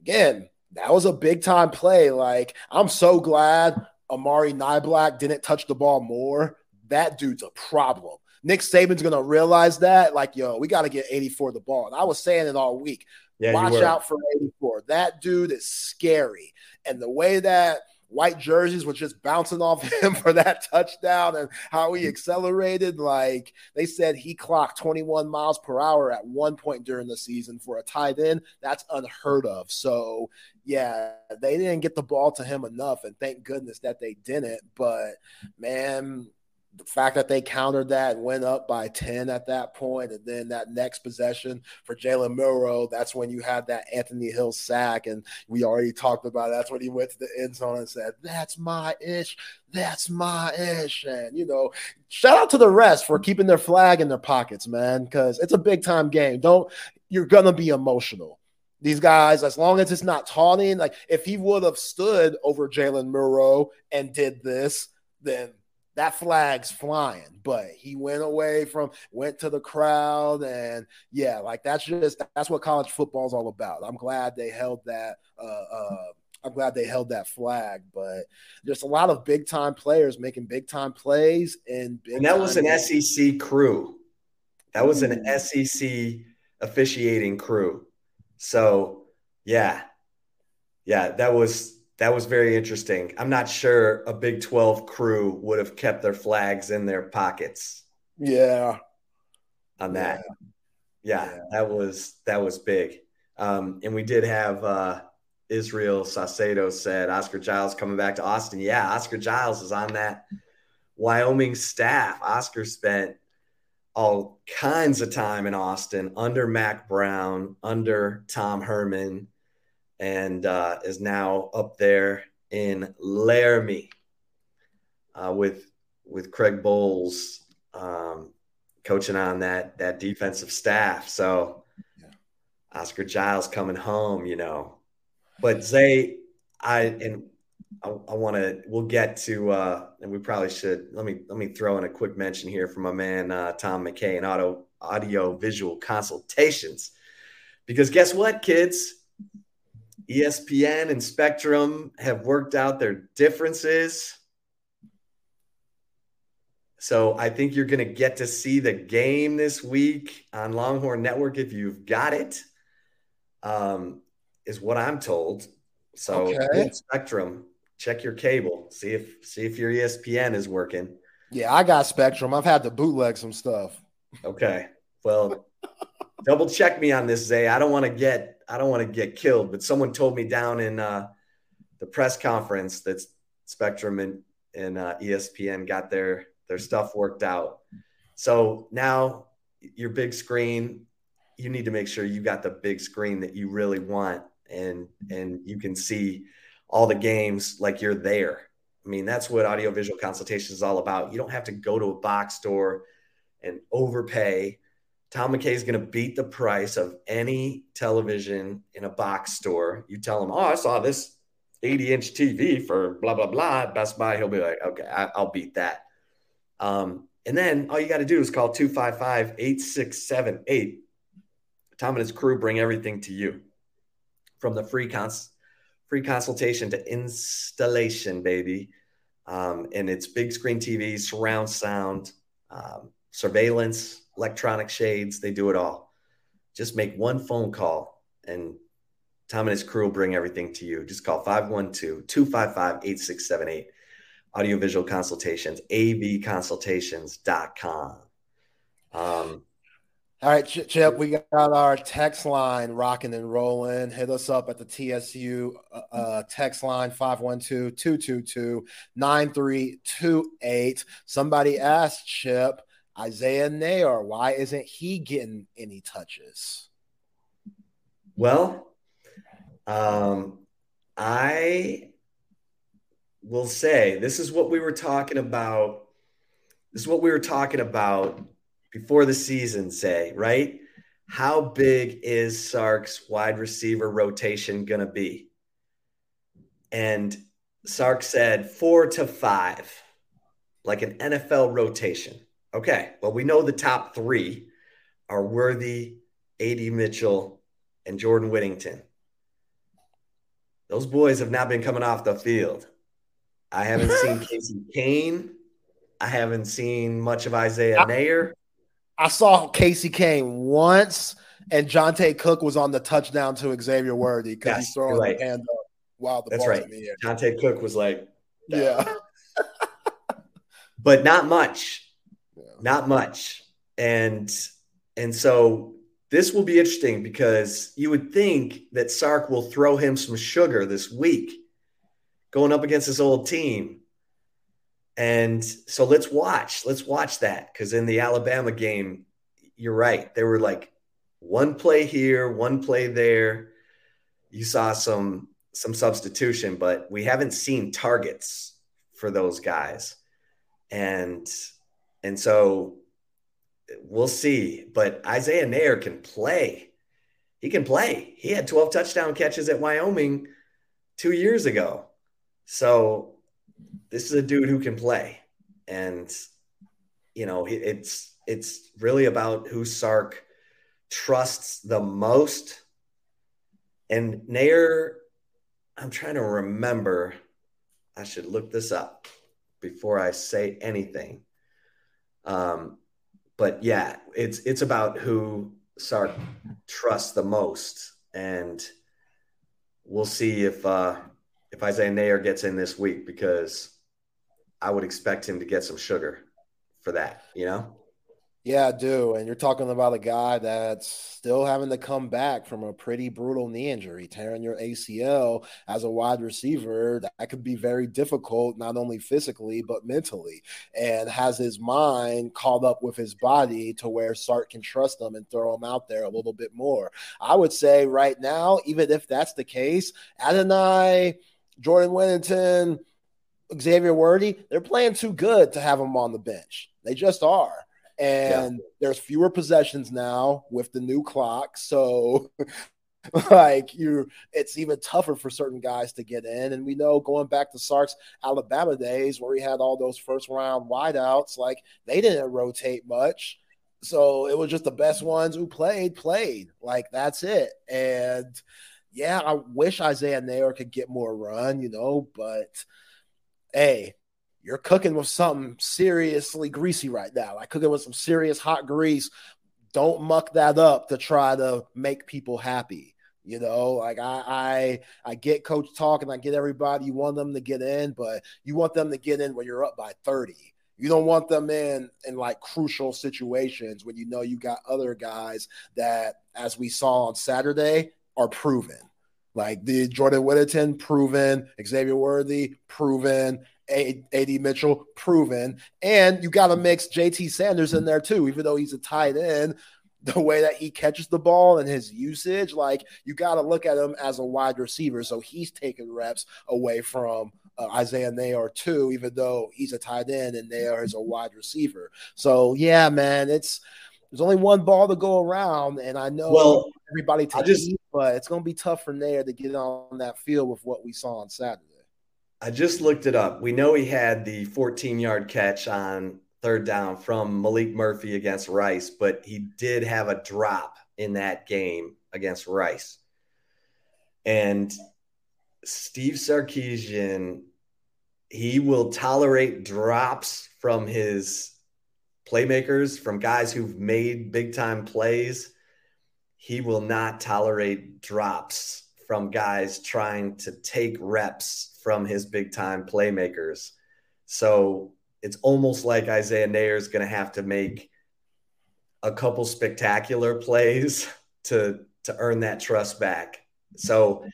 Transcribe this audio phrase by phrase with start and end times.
[0.00, 2.10] again, that was a big time play.
[2.10, 6.56] Like, I'm so glad Amari Niblack didn't touch the ball more.
[6.88, 8.16] That dude's a problem.
[8.42, 10.14] Nick Saban's gonna realize that.
[10.14, 11.86] Like, yo, we got to get 84 the ball.
[11.86, 13.06] And I was saying it all week.
[13.38, 14.84] Yeah, Watch out for 84.
[14.88, 16.52] That dude is scary.
[16.84, 17.78] And the way that
[18.12, 22.98] white jerseys was just bouncing off him for that touchdown and how he accelerated.
[22.98, 27.58] Like they said, he clocked 21 miles per hour at one point during the season
[27.58, 28.42] for a tight end.
[28.60, 29.70] That's unheard of.
[29.70, 30.30] So,
[30.64, 33.04] yeah, they didn't get the ball to him enough.
[33.04, 34.60] And thank goodness that they didn't.
[34.76, 35.14] But,
[35.58, 36.28] man,
[36.74, 40.48] the fact that they countered that went up by 10 at that point, and then
[40.48, 45.06] that next possession for Jalen Milroe, that's when you had that Anthony Hill sack.
[45.06, 46.52] And we already talked about it.
[46.52, 49.36] that's when he went to the end zone and said, That's my ish.
[49.70, 51.04] That's my ish.
[51.04, 51.72] And, you know,
[52.08, 55.52] shout out to the rest for keeping their flag in their pockets, man, because it's
[55.52, 56.40] a big time game.
[56.40, 56.72] Don't,
[57.10, 58.38] you're going to be emotional
[58.80, 62.68] these guys, as long as it's not taunting, like if he would have stood over
[62.68, 64.88] Jalen Milroe and did this,
[65.22, 65.52] then
[65.96, 67.40] that flag's flying.
[67.42, 72.50] But he went away from, went to the crowd, and yeah, like that's just that's
[72.50, 73.82] what college football is all about.
[73.84, 75.16] I'm glad they held that.
[75.38, 75.96] Uh, uh,
[76.44, 78.24] I'm glad they held that flag, but
[78.64, 82.56] there's a lot of big time players making big time plays, and, and that was
[82.56, 83.16] an games.
[83.16, 83.96] SEC crew.
[84.74, 85.90] That was an SEC
[86.60, 87.86] officiating crew.
[88.38, 89.04] So
[89.44, 89.82] yeah,
[90.84, 93.14] yeah, that was that was very interesting.
[93.16, 97.84] I'm not sure a Big 12 crew would have kept their flags in their pockets.
[98.18, 98.78] Yeah.
[99.78, 100.24] On that.
[101.04, 101.42] Yeah, yeah, yeah.
[101.52, 102.98] that was that was big.
[103.38, 105.02] Um, and we did have uh,
[105.48, 108.58] Israel Sacedo said Oscar Giles coming back to Austin.
[108.58, 110.24] Yeah, Oscar Giles is on that
[110.96, 112.20] Wyoming staff.
[112.20, 113.14] Oscar spent
[113.94, 119.28] all kinds of time in Austin under Mack Brown, under Tom Herman,
[120.02, 123.88] and uh, is now up there in Laramie
[125.14, 125.70] uh, with
[126.04, 127.40] with Craig Bowles
[127.72, 128.30] um,
[128.82, 131.08] coaching on that that defensive staff.
[131.08, 131.62] So
[132.00, 132.08] yeah.
[132.72, 134.74] Oscar Giles coming home, you know.
[135.40, 136.16] But Zay,
[136.60, 137.22] I and
[137.84, 138.60] I, I want to.
[138.66, 140.88] We'll get to, uh, and we probably should.
[140.92, 143.84] Let me let me throw in a quick mention here from my man uh, Tom
[143.84, 146.90] McKay and auto audio visual consultations,
[147.66, 148.94] because guess what, kids?
[150.08, 154.16] ESPN and Spectrum have worked out their differences.
[156.78, 161.02] So I think you're going to get to see the game this week on Longhorn
[161.02, 162.42] Network if you've got it.
[163.42, 164.02] Um,
[164.46, 165.46] is what I'm told.
[165.94, 166.70] So okay.
[166.72, 167.44] Spectrum,
[167.78, 170.96] check your cable, see if see if your ESPN is working.
[171.30, 172.34] Yeah, I got Spectrum.
[172.34, 173.80] I've had to bootleg some stuff.
[174.24, 174.66] Okay.
[175.04, 175.46] Well,
[176.24, 177.48] double check me on this, Zay.
[177.48, 180.24] I don't want to get I don't want to get killed, but someone told me
[180.24, 181.08] down in uh,
[181.80, 183.02] the press conference that
[183.46, 184.20] Spectrum and,
[184.54, 187.60] and uh, ESPN got their their stuff worked out.
[188.14, 189.26] So now
[189.74, 190.86] your big screen,
[191.38, 194.88] you need to make sure you got the big screen that you really want, and
[195.10, 196.24] and you can see
[196.68, 198.48] all the games like you're there.
[198.84, 201.12] I mean, that's what audiovisual consultation is all about.
[201.12, 202.84] You don't have to go to a box store
[203.42, 204.58] and overpay
[205.12, 209.84] Tom McKay is going to beat the price of any television in a box store.
[209.86, 211.14] You tell him, oh, I saw this
[211.62, 214.16] 80 inch TV for blah, blah, blah, Best Buy.
[214.16, 215.82] He'll be like, okay, I, will beat that.
[216.60, 220.80] Um, and then all you got to do is call 255 8678.
[221.76, 223.42] Tom and his crew bring everything to you
[224.38, 225.30] from the free, cons-
[225.88, 228.70] free consultation to installation, baby.
[229.26, 232.12] Um, and it's big screen TV, surround sound,
[232.50, 235.94] um, surveillance electronic shades, they do it all.
[236.54, 238.54] Just make one phone call and
[239.28, 240.84] Tom and his crew will bring everything to you.
[240.84, 243.68] Just call 512 255 8678.
[244.34, 247.98] Audiovisual consultations, avconsultations.com.
[248.92, 249.42] Um,
[250.22, 253.90] all right, Chip, we got our text line rocking and rolling.
[253.90, 260.84] Hit us up at the TSU uh, uh text line 512 222 9328.
[261.06, 262.60] Somebody asked Chip,
[262.98, 266.68] Isaiah Neyor, why isn't he getting any touches?
[268.16, 268.68] Well,
[269.66, 270.40] um,
[270.96, 271.90] I
[273.22, 275.86] will say this is what we were talking about.
[276.72, 278.20] This is what we were talking about
[278.72, 280.60] before the season, say, right?
[281.08, 285.28] How big is Sark's wide receiver rotation going to be?
[286.70, 287.16] And
[287.66, 289.70] Sark said four to five,
[290.64, 292.18] like an NFL rotation.
[292.54, 292.90] Okay.
[293.00, 294.48] Well, we know the top three
[295.08, 295.96] are Worthy,
[296.40, 297.40] AD Mitchell,
[297.86, 298.82] and Jordan Whittington.
[300.68, 302.66] Those boys have not been coming off the field.
[303.50, 305.30] I haven't seen Casey Cain.
[306.00, 308.32] I haven't seen much of Isaiah I, Neyor.
[308.98, 311.14] I saw Casey Cain once,
[311.50, 315.18] and Johntay Cook was on the touchdown to Xavier Worthy because yes, he's throwing right.
[315.18, 315.66] the hand up
[315.98, 316.62] while the That's right.
[316.62, 316.96] in the air.
[317.04, 318.08] Johntay Cook was like,
[318.48, 318.94] yeah.
[320.78, 321.91] but not much
[322.62, 323.42] not much.
[323.76, 324.30] And
[324.96, 325.74] and so
[326.10, 330.66] this will be interesting because you would think that Sark will throw him some sugar
[330.66, 331.32] this week
[332.30, 333.80] going up against his old team.
[334.96, 336.66] And so let's watch.
[336.66, 339.06] Let's watch that because in the Alabama game,
[339.56, 340.14] you're right.
[340.14, 340.70] There were like
[341.20, 343.52] one play here, one play there.
[344.30, 348.54] You saw some some substitution, but we haven't seen targets
[348.94, 349.96] for those guys.
[350.70, 351.26] And
[352.02, 352.76] and so
[353.84, 354.64] we'll see.
[354.72, 356.70] But Isaiah Neyor can play.
[357.40, 358.14] He can play.
[358.16, 360.28] He had 12 touchdown catches at Wyoming
[360.96, 361.86] two years ago.
[362.46, 363.16] So
[363.90, 365.18] this is a dude who can play.
[365.66, 366.12] And,
[367.14, 370.22] you know, it's it's really about who Sark
[370.90, 372.60] trusts the most.
[373.90, 374.94] And Neyor,
[375.76, 377.14] I'm trying to remember.
[377.96, 379.06] I should look this up
[379.60, 381.22] before I say anything.
[382.24, 382.78] Um,
[383.36, 386.12] but yeah, it's it's about who Sark
[386.68, 388.64] trusts the most, and
[389.84, 390.96] we'll see if uh,
[391.50, 393.70] if Isaiah Neyor gets in this week because
[394.60, 396.24] I would expect him to get some sugar
[396.80, 397.24] for that.
[397.34, 397.81] You know.
[398.44, 399.14] Yeah, I do.
[399.14, 403.08] And you're talking about a guy that's still having to come back from a pretty
[403.08, 407.00] brutal knee injury, tearing your ACL as a wide receiver.
[407.00, 410.42] That could be very difficult, not only physically, but mentally.
[410.76, 415.14] And has his mind caught up with his body to where Sark can trust him
[415.14, 416.90] and throw him out there a little bit more.
[417.20, 421.18] I would say right now, even if that's the case, Adonai,
[421.60, 422.80] Jordan Whittington,
[423.56, 426.70] Xavier Worthy, they're playing too good to have them on the bench.
[426.82, 427.54] They just are
[428.02, 428.64] and yeah.
[428.80, 431.56] there's fewer possessions now with the new clock.
[431.56, 432.32] So
[433.30, 437.26] like you it's even tougher for certain guys to get in and we know going
[437.26, 442.00] back to sark's alabama days where he had all those first round wideouts like they
[442.00, 443.40] didn't rotate much
[443.82, 448.40] so it was just the best ones who played played like that's it and
[448.92, 452.64] yeah i wish isaiah neyor could get more run you know but
[453.52, 453.94] hey
[454.42, 459.10] you're cooking with something seriously greasy right now like cooking with some serious hot grease
[459.72, 462.92] don't muck that up to try to make people happy
[463.24, 466.86] you know, like I, I I get coach talk and I get everybody.
[466.86, 469.64] You want them to get in, but you want them to get in when you're
[469.64, 470.34] up by 30.
[470.76, 474.94] You don't want them in in like crucial situations when you know you got other
[474.94, 478.78] guys that, as we saw on Saturday, are proven.
[479.34, 481.48] Like the Jordan Whittington, proven.
[481.64, 483.44] Xavier Worthy, proven.
[483.72, 485.58] AD Mitchell, proven.
[485.82, 489.16] And you got to mix JT Sanders in there too, even though he's a tight
[489.16, 489.56] end
[490.02, 493.66] the way that he catches the ball and his usage, like you got to look
[493.66, 495.02] at him as a wide receiver.
[495.02, 500.10] So he's taking reps away from uh, Isaiah Neyor too, even though he's a tight
[500.10, 501.90] end and Neyor is a wide receiver.
[502.14, 503.60] So yeah, man, it's
[504.10, 508.14] there's only one ball to go around, and I know well, everybody just, eat, but
[508.14, 510.92] it's going to be tough for Neyor to get on that field with what we
[510.92, 511.71] saw on Saturday.
[512.44, 513.40] I just looked it up.
[513.40, 518.48] We know he had the 14 yard catch on third down from Maalik Murphy against
[518.48, 522.98] Rice, but he did have a drop in that game against Rice.
[524.24, 524.72] And
[525.64, 527.42] Steve Sarkisian,
[528.28, 531.52] he will tolerate drops from his
[532.28, 535.52] playmakers, from guys who've made big time plays.
[536.38, 542.84] He will not tolerate drops from guys trying to take reps from his big time
[542.84, 543.70] playmakers.
[544.26, 547.90] So it's almost like Isaiah Neyor is going to have to make
[549.02, 551.08] a couple spectacular plays
[551.44, 553.40] to to earn that trust back.
[553.76, 554.24] So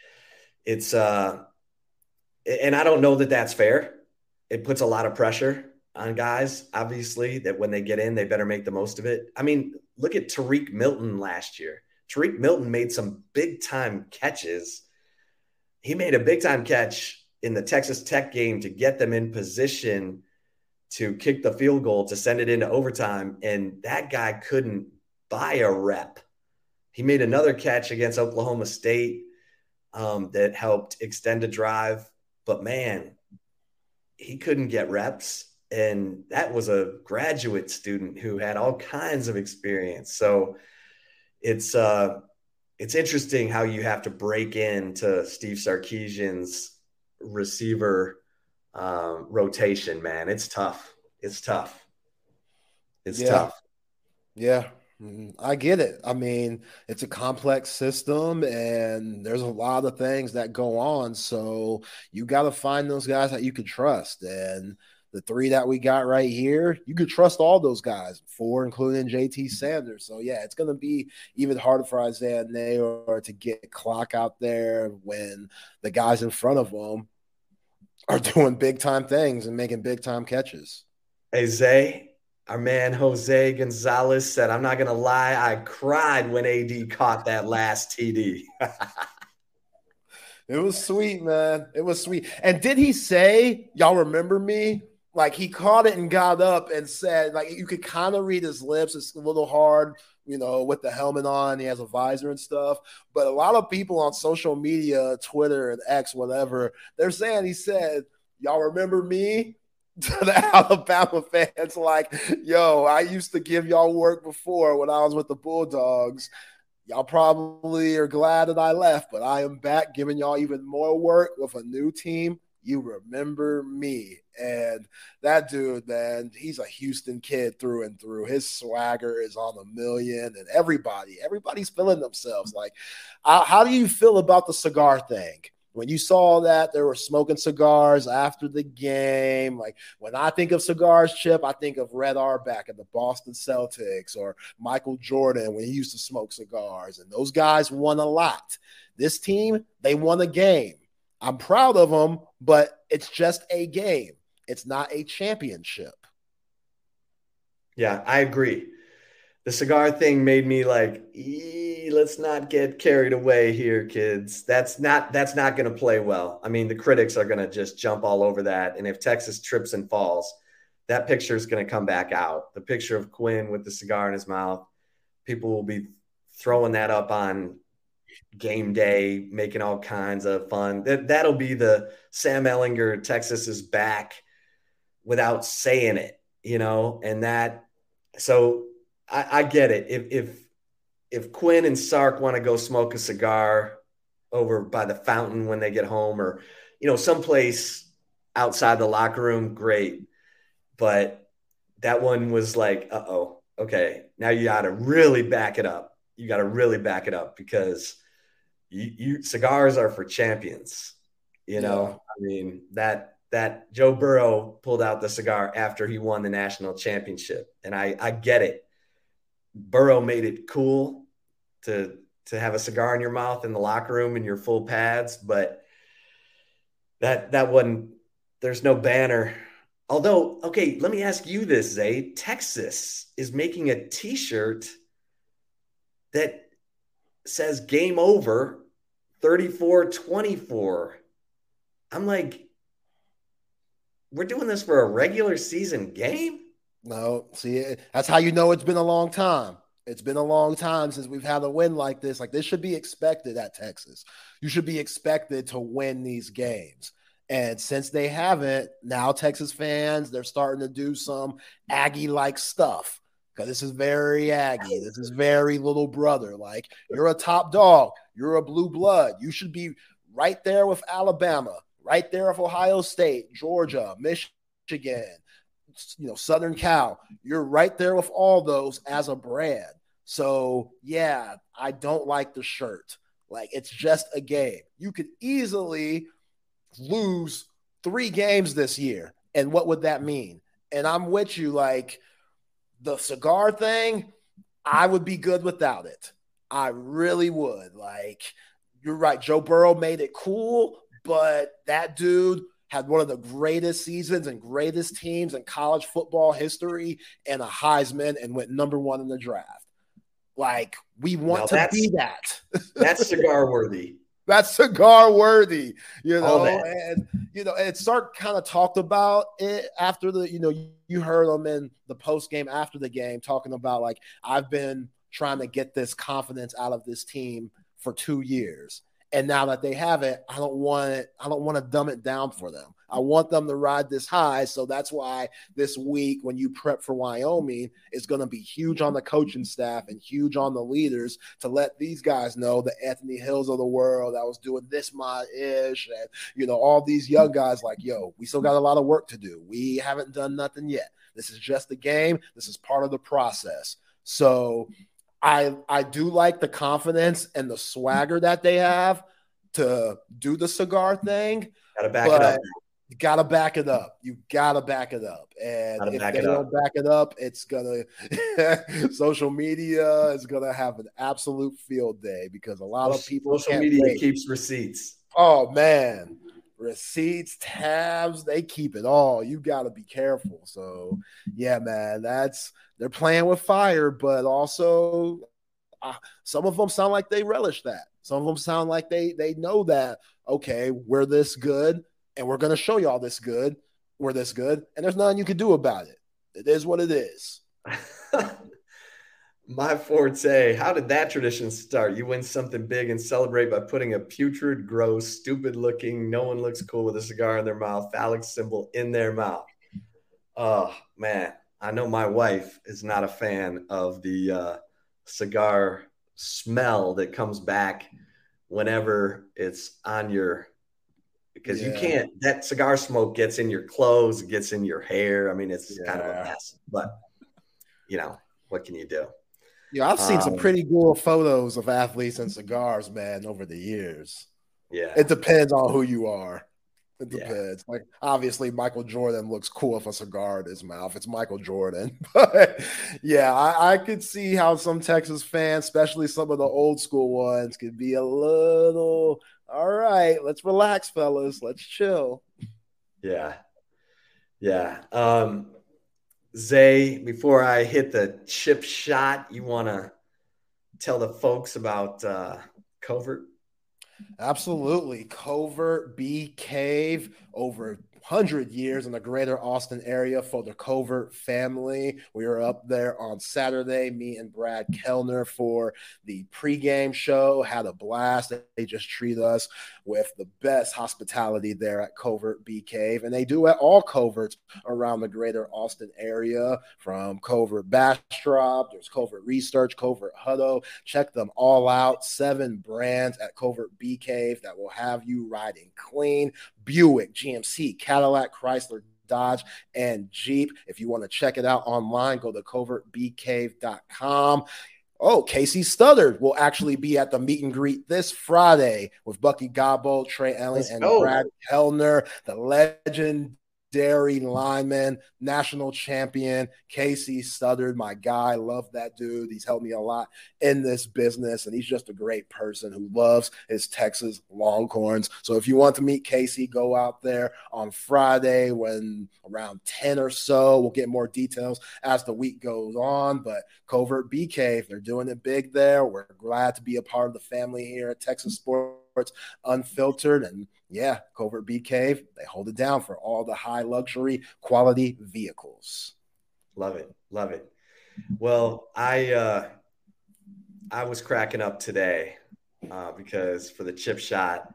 [0.64, 1.44] it's uh
[2.46, 3.94] and I don't know that that's fair.
[4.48, 8.24] It puts a lot of pressure on guys, obviously, that when they get in, they
[8.24, 9.26] better make the most of it.
[9.36, 11.82] I mean, look at Tarique Milton last year.
[12.08, 14.82] Tarique Milton made some big time catches.
[15.82, 19.32] He made a big time catch in the Texas Tech game to get them in
[19.32, 20.22] position
[20.90, 23.38] to kick the field goal to send it into overtime.
[23.42, 24.88] And that guy couldn't
[25.28, 26.20] buy a rep.
[26.92, 29.24] He made another catch against Oklahoma State
[29.92, 32.08] um, that helped extend a drive.
[32.46, 33.12] But man,
[34.16, 35.44] he couldn't get reps.
[35.70, 40.14] And that was a graduate student who had all kinds of experience.
[40.14, 40.56] So
[41.40, 42.20] it's uh
[42.78, 46.77] it's interesting how you have to break into Steve Sarkisian's
[47.20, 48.20] receiver
[48.74, 50.28] um, rotation, man.
[50.28, 50.94] It's tough.
[51.20, 51.84] It's tough.
[53.04, 53.28] It's yeah.
[53.30, 53.60] tough.
[54.34, 54.68] Yeah.
[55.00, 55.30] Mm-hmm.
[55.38, 56.00] I get it.
[56.04, 61.14] I mean, it's a complex system and there's a lot of things that go on.
[61.14, 64.22] So you got to find those guys that you can trust.
[64.22, 64.76] And
[65.12, 69.08] the three that we got right here, you could trust all those guys, four including
[69.08, 70.04] JT Sanders.
[70.04, 74.38] So yeah, it's going to be even harder for Isaiah Neyor to get clock out
[74.38, 75.48] there when
[75.82, 77.08] the guys in front of him
[78.08, 80.84] are doing big time things and making big time catches.
[81.32, 82.10] Hey, Zay,
[82.46, 87.24] our man Jose Gonzalez said, I'm not going to lie, I cried when AD caught
[87.26, 88.42] that last TD.
[90.48, 91.66] it was sweet, man.
[91.74, 92.26] It was sweet.
[92.42, 94.82] And did he say, Y'all remember me?
[95.18, 98.44] Like he caught it and got up and said, like you could kind of read
[98.44, 98.94] his lips.
[98.94, 99.96] It's a little hard
[100.28, 101.58] you know, with the helmet on.
[101.58, 102.78] He has a visor and stuff.
[103.14, 107.54] But a lot of people on social media, Twitter and X, whatever, they're saying he
[107.54, 108.04] said,
[108.38, 109.56] Y'all remember me?
[110.00, 112.14] to the Alabama fans, like,
[112.44, 116.30] yo, I used to give y'all work before when I was with the Bulldogs.
[116.86, 120.96] Y'all probably are glad that I left, but I am back giving y'all even more
[120.96, 124.18] work with a new team you remember me.
[124.40, 124.86] And
[125.22, 128.26] that dude, man, he's a Houston kid through and through.
[128.26, 132.52] His swagger is on a million, and everybody, everybody's feeling themselves.
[132.54, 132.72] Like,
[133.24, 135.40] uh, how do you feel about the cigar thing?
[135.72, 140.50] When you saw that they were smoking cigars after the game, like when I think
[140.50, 145.54] of cigars, Chip, I think of Red Auerbach at the Boston Celtics or Michael Jordan
[145.54, 148.58] when he used to smoke cigars, and those guys won a lot.
[148.96, 150.74] This team, they won a game.
[151.20, 154.12] I'm proud of them, but it's just a game.
[154.48, 155.94] It's not a championship.
[157.76, 158.66] Yeah, I agree.
[159.44, 161.04] The cigar thing made me like,
[161.92, 164.42] let's not get carried away here, kids.
[164.42, 166.40] That's not that's not going to play well.
[166.42, 169.40] I mean, the critics are going to just jump all over that, and if Texas
[169.40, 170.32] trips and falls,
[170.88, 172.52] that picture is going to come back out.
[172.54, 174.66] The picture of Quinn with the cigar in his mouth,
[175.24, 175.86] people will be
[176.38, 177.58] throwing that up on
[178.36, 180.82] game day, making all kinds of fun.
[180.82, 184.14] That that'll be the Sam Ehlinger Texas is back
[185.08, 187.64] without saying it, you know, and that
[188.18, 188.66] so
[189.10, 189.86] I, I get it.
[189.88, 190.38] If if
[191.10, 193.78] if Quinn and Sark want to go smoke a cigar
[194.30, 196.42] over by the fountain when they get home, or
[196.78, 197.90] you know, someplace
[198.36, 200.02] outside the locker room, great.
[200.76, 201.26] But
[201.80, 205.96] that one was like, uh oh, okay, now you got to really back it up.
[206.16, 207.96] You got to really back it up because
[208.68, 210.92] you, you cigars are for champions.
[211.46, 211.94] You know, yeah.
[211.94, 216.74] I mean that that Joe Burrow pulled out the cigar after he won the national
[216.74, 218.64] championship, and I I get it.
[219.54, 221.06] Burrow made it cool
[221.62, 224.66] to to have a cigar in your mouth in the locker room in your full
[224.66, 225.62] pads, but
[227.00, 227.90] that that wasn't.
[228.40, 229.34] There's no banner.
[229.90, 232.12] Although, okay, let me ask you this, Zay.
[232.12, 234.68] Texas is making a T-shirt
[236.12, 236.50] that
[237.26, 238.64] says "Game Over,"
[239.22, 240.92] 34-24.
[241.90, 242.47] I'm like,
[244.10, 246.40] we're doing this for a regular season game.
[246.84, 249.56] No, see, eh, that's how you know it's been a long time.
[249.86, 252.20] It's been a long time since we've had a win like this.
[252.20, 254.04] Like this should be expected at Texas.
[254.40, 256.92] You should be expected to win these games.
[257.30, 261.36] And since they haven't, now Texas fans, they're starting to do some
[261.70, 263.00] Aggie like stuff.
[263.34, 264.80] Because this is very Aggie.
[264.80, 266.36] This is very little brother.
[266.36, 267.92] Like you're a top dog.
[268.14, 269.14] You're a blue blood.
[269.20, 269.70] You should be
[270.12, 271.56] right there with Alabama,
[271.88, 275.16] right there of Ohio State, Georgia, Michigan,
[275.96, 277.00] you know, Southern Cal.
[277.22, 279.72] You're right there with all those as a brand.
[280.04, 282.98] So yeah, I don't like the shirt.
[283.30, 284.60] Like it's just a game.
[284.78, 286.06] You could easily
[286.78, 287.46] lose
[287.82, 289.14] three games this year.
[289.34, 290.40] And what would that mean?
[290.72, 291.50] And I'm with you.
[291.50, 292.00] Like
[292.80, 294.12] the cigar thing,
[294.64, 296.12] I would be good without it.
[296.50, 297.74] I really would.
[297.74, 298.22] Like,
[298.82, 299.20] you're right.
[299.20, 304.40] Joe Burrow made it cool, but that dude had one of the greatest seasons and
[304.40, 309.18] greatest teams in college football history and a Heisman and went number one in the
[309.18, 309.64] draft.
[310.36, 312.40] Like, we want now to be that.
[312.76, 313.96] that's cigar worthy.
[314.26, 316.44] That's cigar worthy, you know.
[316.44, 320.52] And you know, and Sark kind of talked about it after the, you know,
[320.86, 324.90] you heard him in the post game after the game talking about like I've been
[325.10, 328.82] trying to get this confidence out of this team for two years.
[329.12, 331.88] And now that they have it, I don't want it, I don't want to dumb
[331.88, 332.74] it down for them.
[332.90, 334.44] I want them to ride this high.
[334.46, 338.80] So that's why this week, when you prep for Wyoming, is going to be huge
[338.80, 342.74] on the coaching staff and huge on the leaders to let these guys know the
[342.84, 345.88] Anthony Hills of the world that was doing this my ish.
[345.88, 348.86] And, you know, all these young guys like, yo, we still got a lot of
[348.86, 349.42] work to do.
[349.46, 350.90] We haven't done nothing yet.
[351.14, 352.20] This is just the game.
[352.34, 353.76] This is part of the process.
[354.04, 354.70] So
[355.22, 359.02] I I do like the confidence and the swagger that they have
[359.54, 361.48] to do the cigar thing.
[361.76, 362.40] Gotta back it up.
[362.88, 363.98] You gotta back it up.
[364.00, 365.32] You gotta back it up.
[365.42, 367.82] And if they don't back it up, it's gonna
[368.92, 373.60] social media is gonna have an absolute field day because a lot of people social
[373.60, 374.00] media wait.
[374.00, 374.96] keeps receipts.
[375.16, 376.16] Oh man,
[376.58, 379.22] receipts, tabs, they keep it all.
[379.22, 380.40] You gotta be careful.
[380.44, 380.98] So
[381.34, 385.20] yeah, man, that's they're playing with fire, but also
[385.82, 385.94] uh,
[386.24, 387.84] some of them sound like they relish that.
[388.02, 389.98] Some of them sound like they they know that
[390.28, 391.82] okay, we're this good
[392.16, 393.56] and we're going to show you all this good.
[393.98, 395.96] We're this good, and there's nothing you can do about it.
[396.34, 397.40] It is what it is.
[399.50, 400.54] My forte.
[400.54, 401.96] How did that tradition start?
[401.96, 406.38] You win something big and celebrate by putting a putrid, gross, stupid looking, no one
[406.38, 409.46] looks cool with a cigar in their mouth, phallic symbol in their mouth.
[410.36, 411.32] Oh, man.
[411.62, 414.56] I know my wife is not a fan of the uh,
[415.06, 415.84] cigar
[416.14, 417.86] smell that comes back
[418.48, 420.48] whenever it's on your
[421.32, 421.68] because yeah.
[421.68, 425.34] you can't that cigar smoke gets in your clothes it gets in your hair i
[425.34, 425.92] mean it's yeah.
[425.92, 426.98] kind of a mess but
[427.88, 428.18] you know
[428.48, 429.06] what can you do
[429.72, 433.56] yeah i've seen um, some pretty cool photos of athletes and cigars man over the
[433.56, 434.26] years
[434.70, 436.46] yeah it depends on who you are
[437.00, 437.64] it depends.
[437.66, 437.72] Yeah.
[437.72, 440.96] Like obviously, Michael Jordan looks cool with a cigar in his mouth.
[440.96, 442.60] It's Michael Jordan, but
[443.02, 447.10] yeah, I, I, could see how some Texas fans, especially some of the old school
[447.10, 449.20] ones, could be a little.
[449.48, 451.40] All right, let's relax, fellas.
[451.40, 452.22] Let's chill.
[453.00, 453.34] Yeah,
[454.40, 454.82] yeah.
[454.90, 455.52] Um,
[456.36, 459.92] Zay, before I hit the chip shot, you want to
[460.78, 462.38] tell the folks about uh,
[462.80, 463.22] Covert?
[464.18, 465.04] Absolutely.
[465.04, 471.98] Covert Bee Cave over 100 years in the greater Austin area for the Covert family.
[472.14, 475.74] We were up there on Saturday, me and Brad Kellner for
[476.06, 477.42] the pregame show.
[477.42, 478.32] Had a blast.
[478.56, 479.46] They just treat us
[479.84, 483.04] with the best hospitality there at Covert Bee Cave.
[483.04, 488.88] And they do at all coverts around the greater Austin area from Covert Bastrop, there's
[488.88, 490.64] Covert Research, Covert Hutto.
[490.86, 492.06] Check them all out.
[492.06, 496.32] Seven brands at Covert Bee Cave that will have you riding clean.
[496.68, 499.42] Buick, GMC, Cadillac, Chrysler, Dodge,
[499.74, 500.50] and Jeep.
[500.66, 504.44] If you want to check it out online, go to covertbeecave.com.
[505.00, 509.48] Oh, Casey Studdard will actually be at the meet and greet this Friday with Bucky
[509.48, 511.00] Gobbo, Trey Allen, Let's and go.
[511.00, 513.36] Brad Kellner, the legend
[513.72, 518.34] dairy lineman, national champion, Casey Studdard, my guy.
[518.34, 519.30] Love that dude.
[519.30, 520.08] He's helped me a lot
[520.40, 525.10] in this business, and he's just a great person who loves his Texas Longhorns.
[525.22, 529.98] So if you want to meet Casey, go out there on Friday when around 10
[529.98, 530.60] or so.
[530.60, 533.20] We'll get more details as the week goes on.
[533.20, 535.84] But Covert Bee Cave, they're doing it big there.
[535.84, 538.87] We're glad to be a part of the family here at Texas Sports
[539.44, 540.24] Unfiltered.
[540.24, 544.96] And yeah, Covert Bee Cave, they hold it down for all the high luxury quality
[545.00, 545.94] vehicles.
[546.56, 546.92] Love it.
[547.10, 547.50] Love it.
[548.18, 549.48] Well, I uh
[550.70, 552.16] I was cracking up today
[552.70, 554.52] uh, because for the chip shot,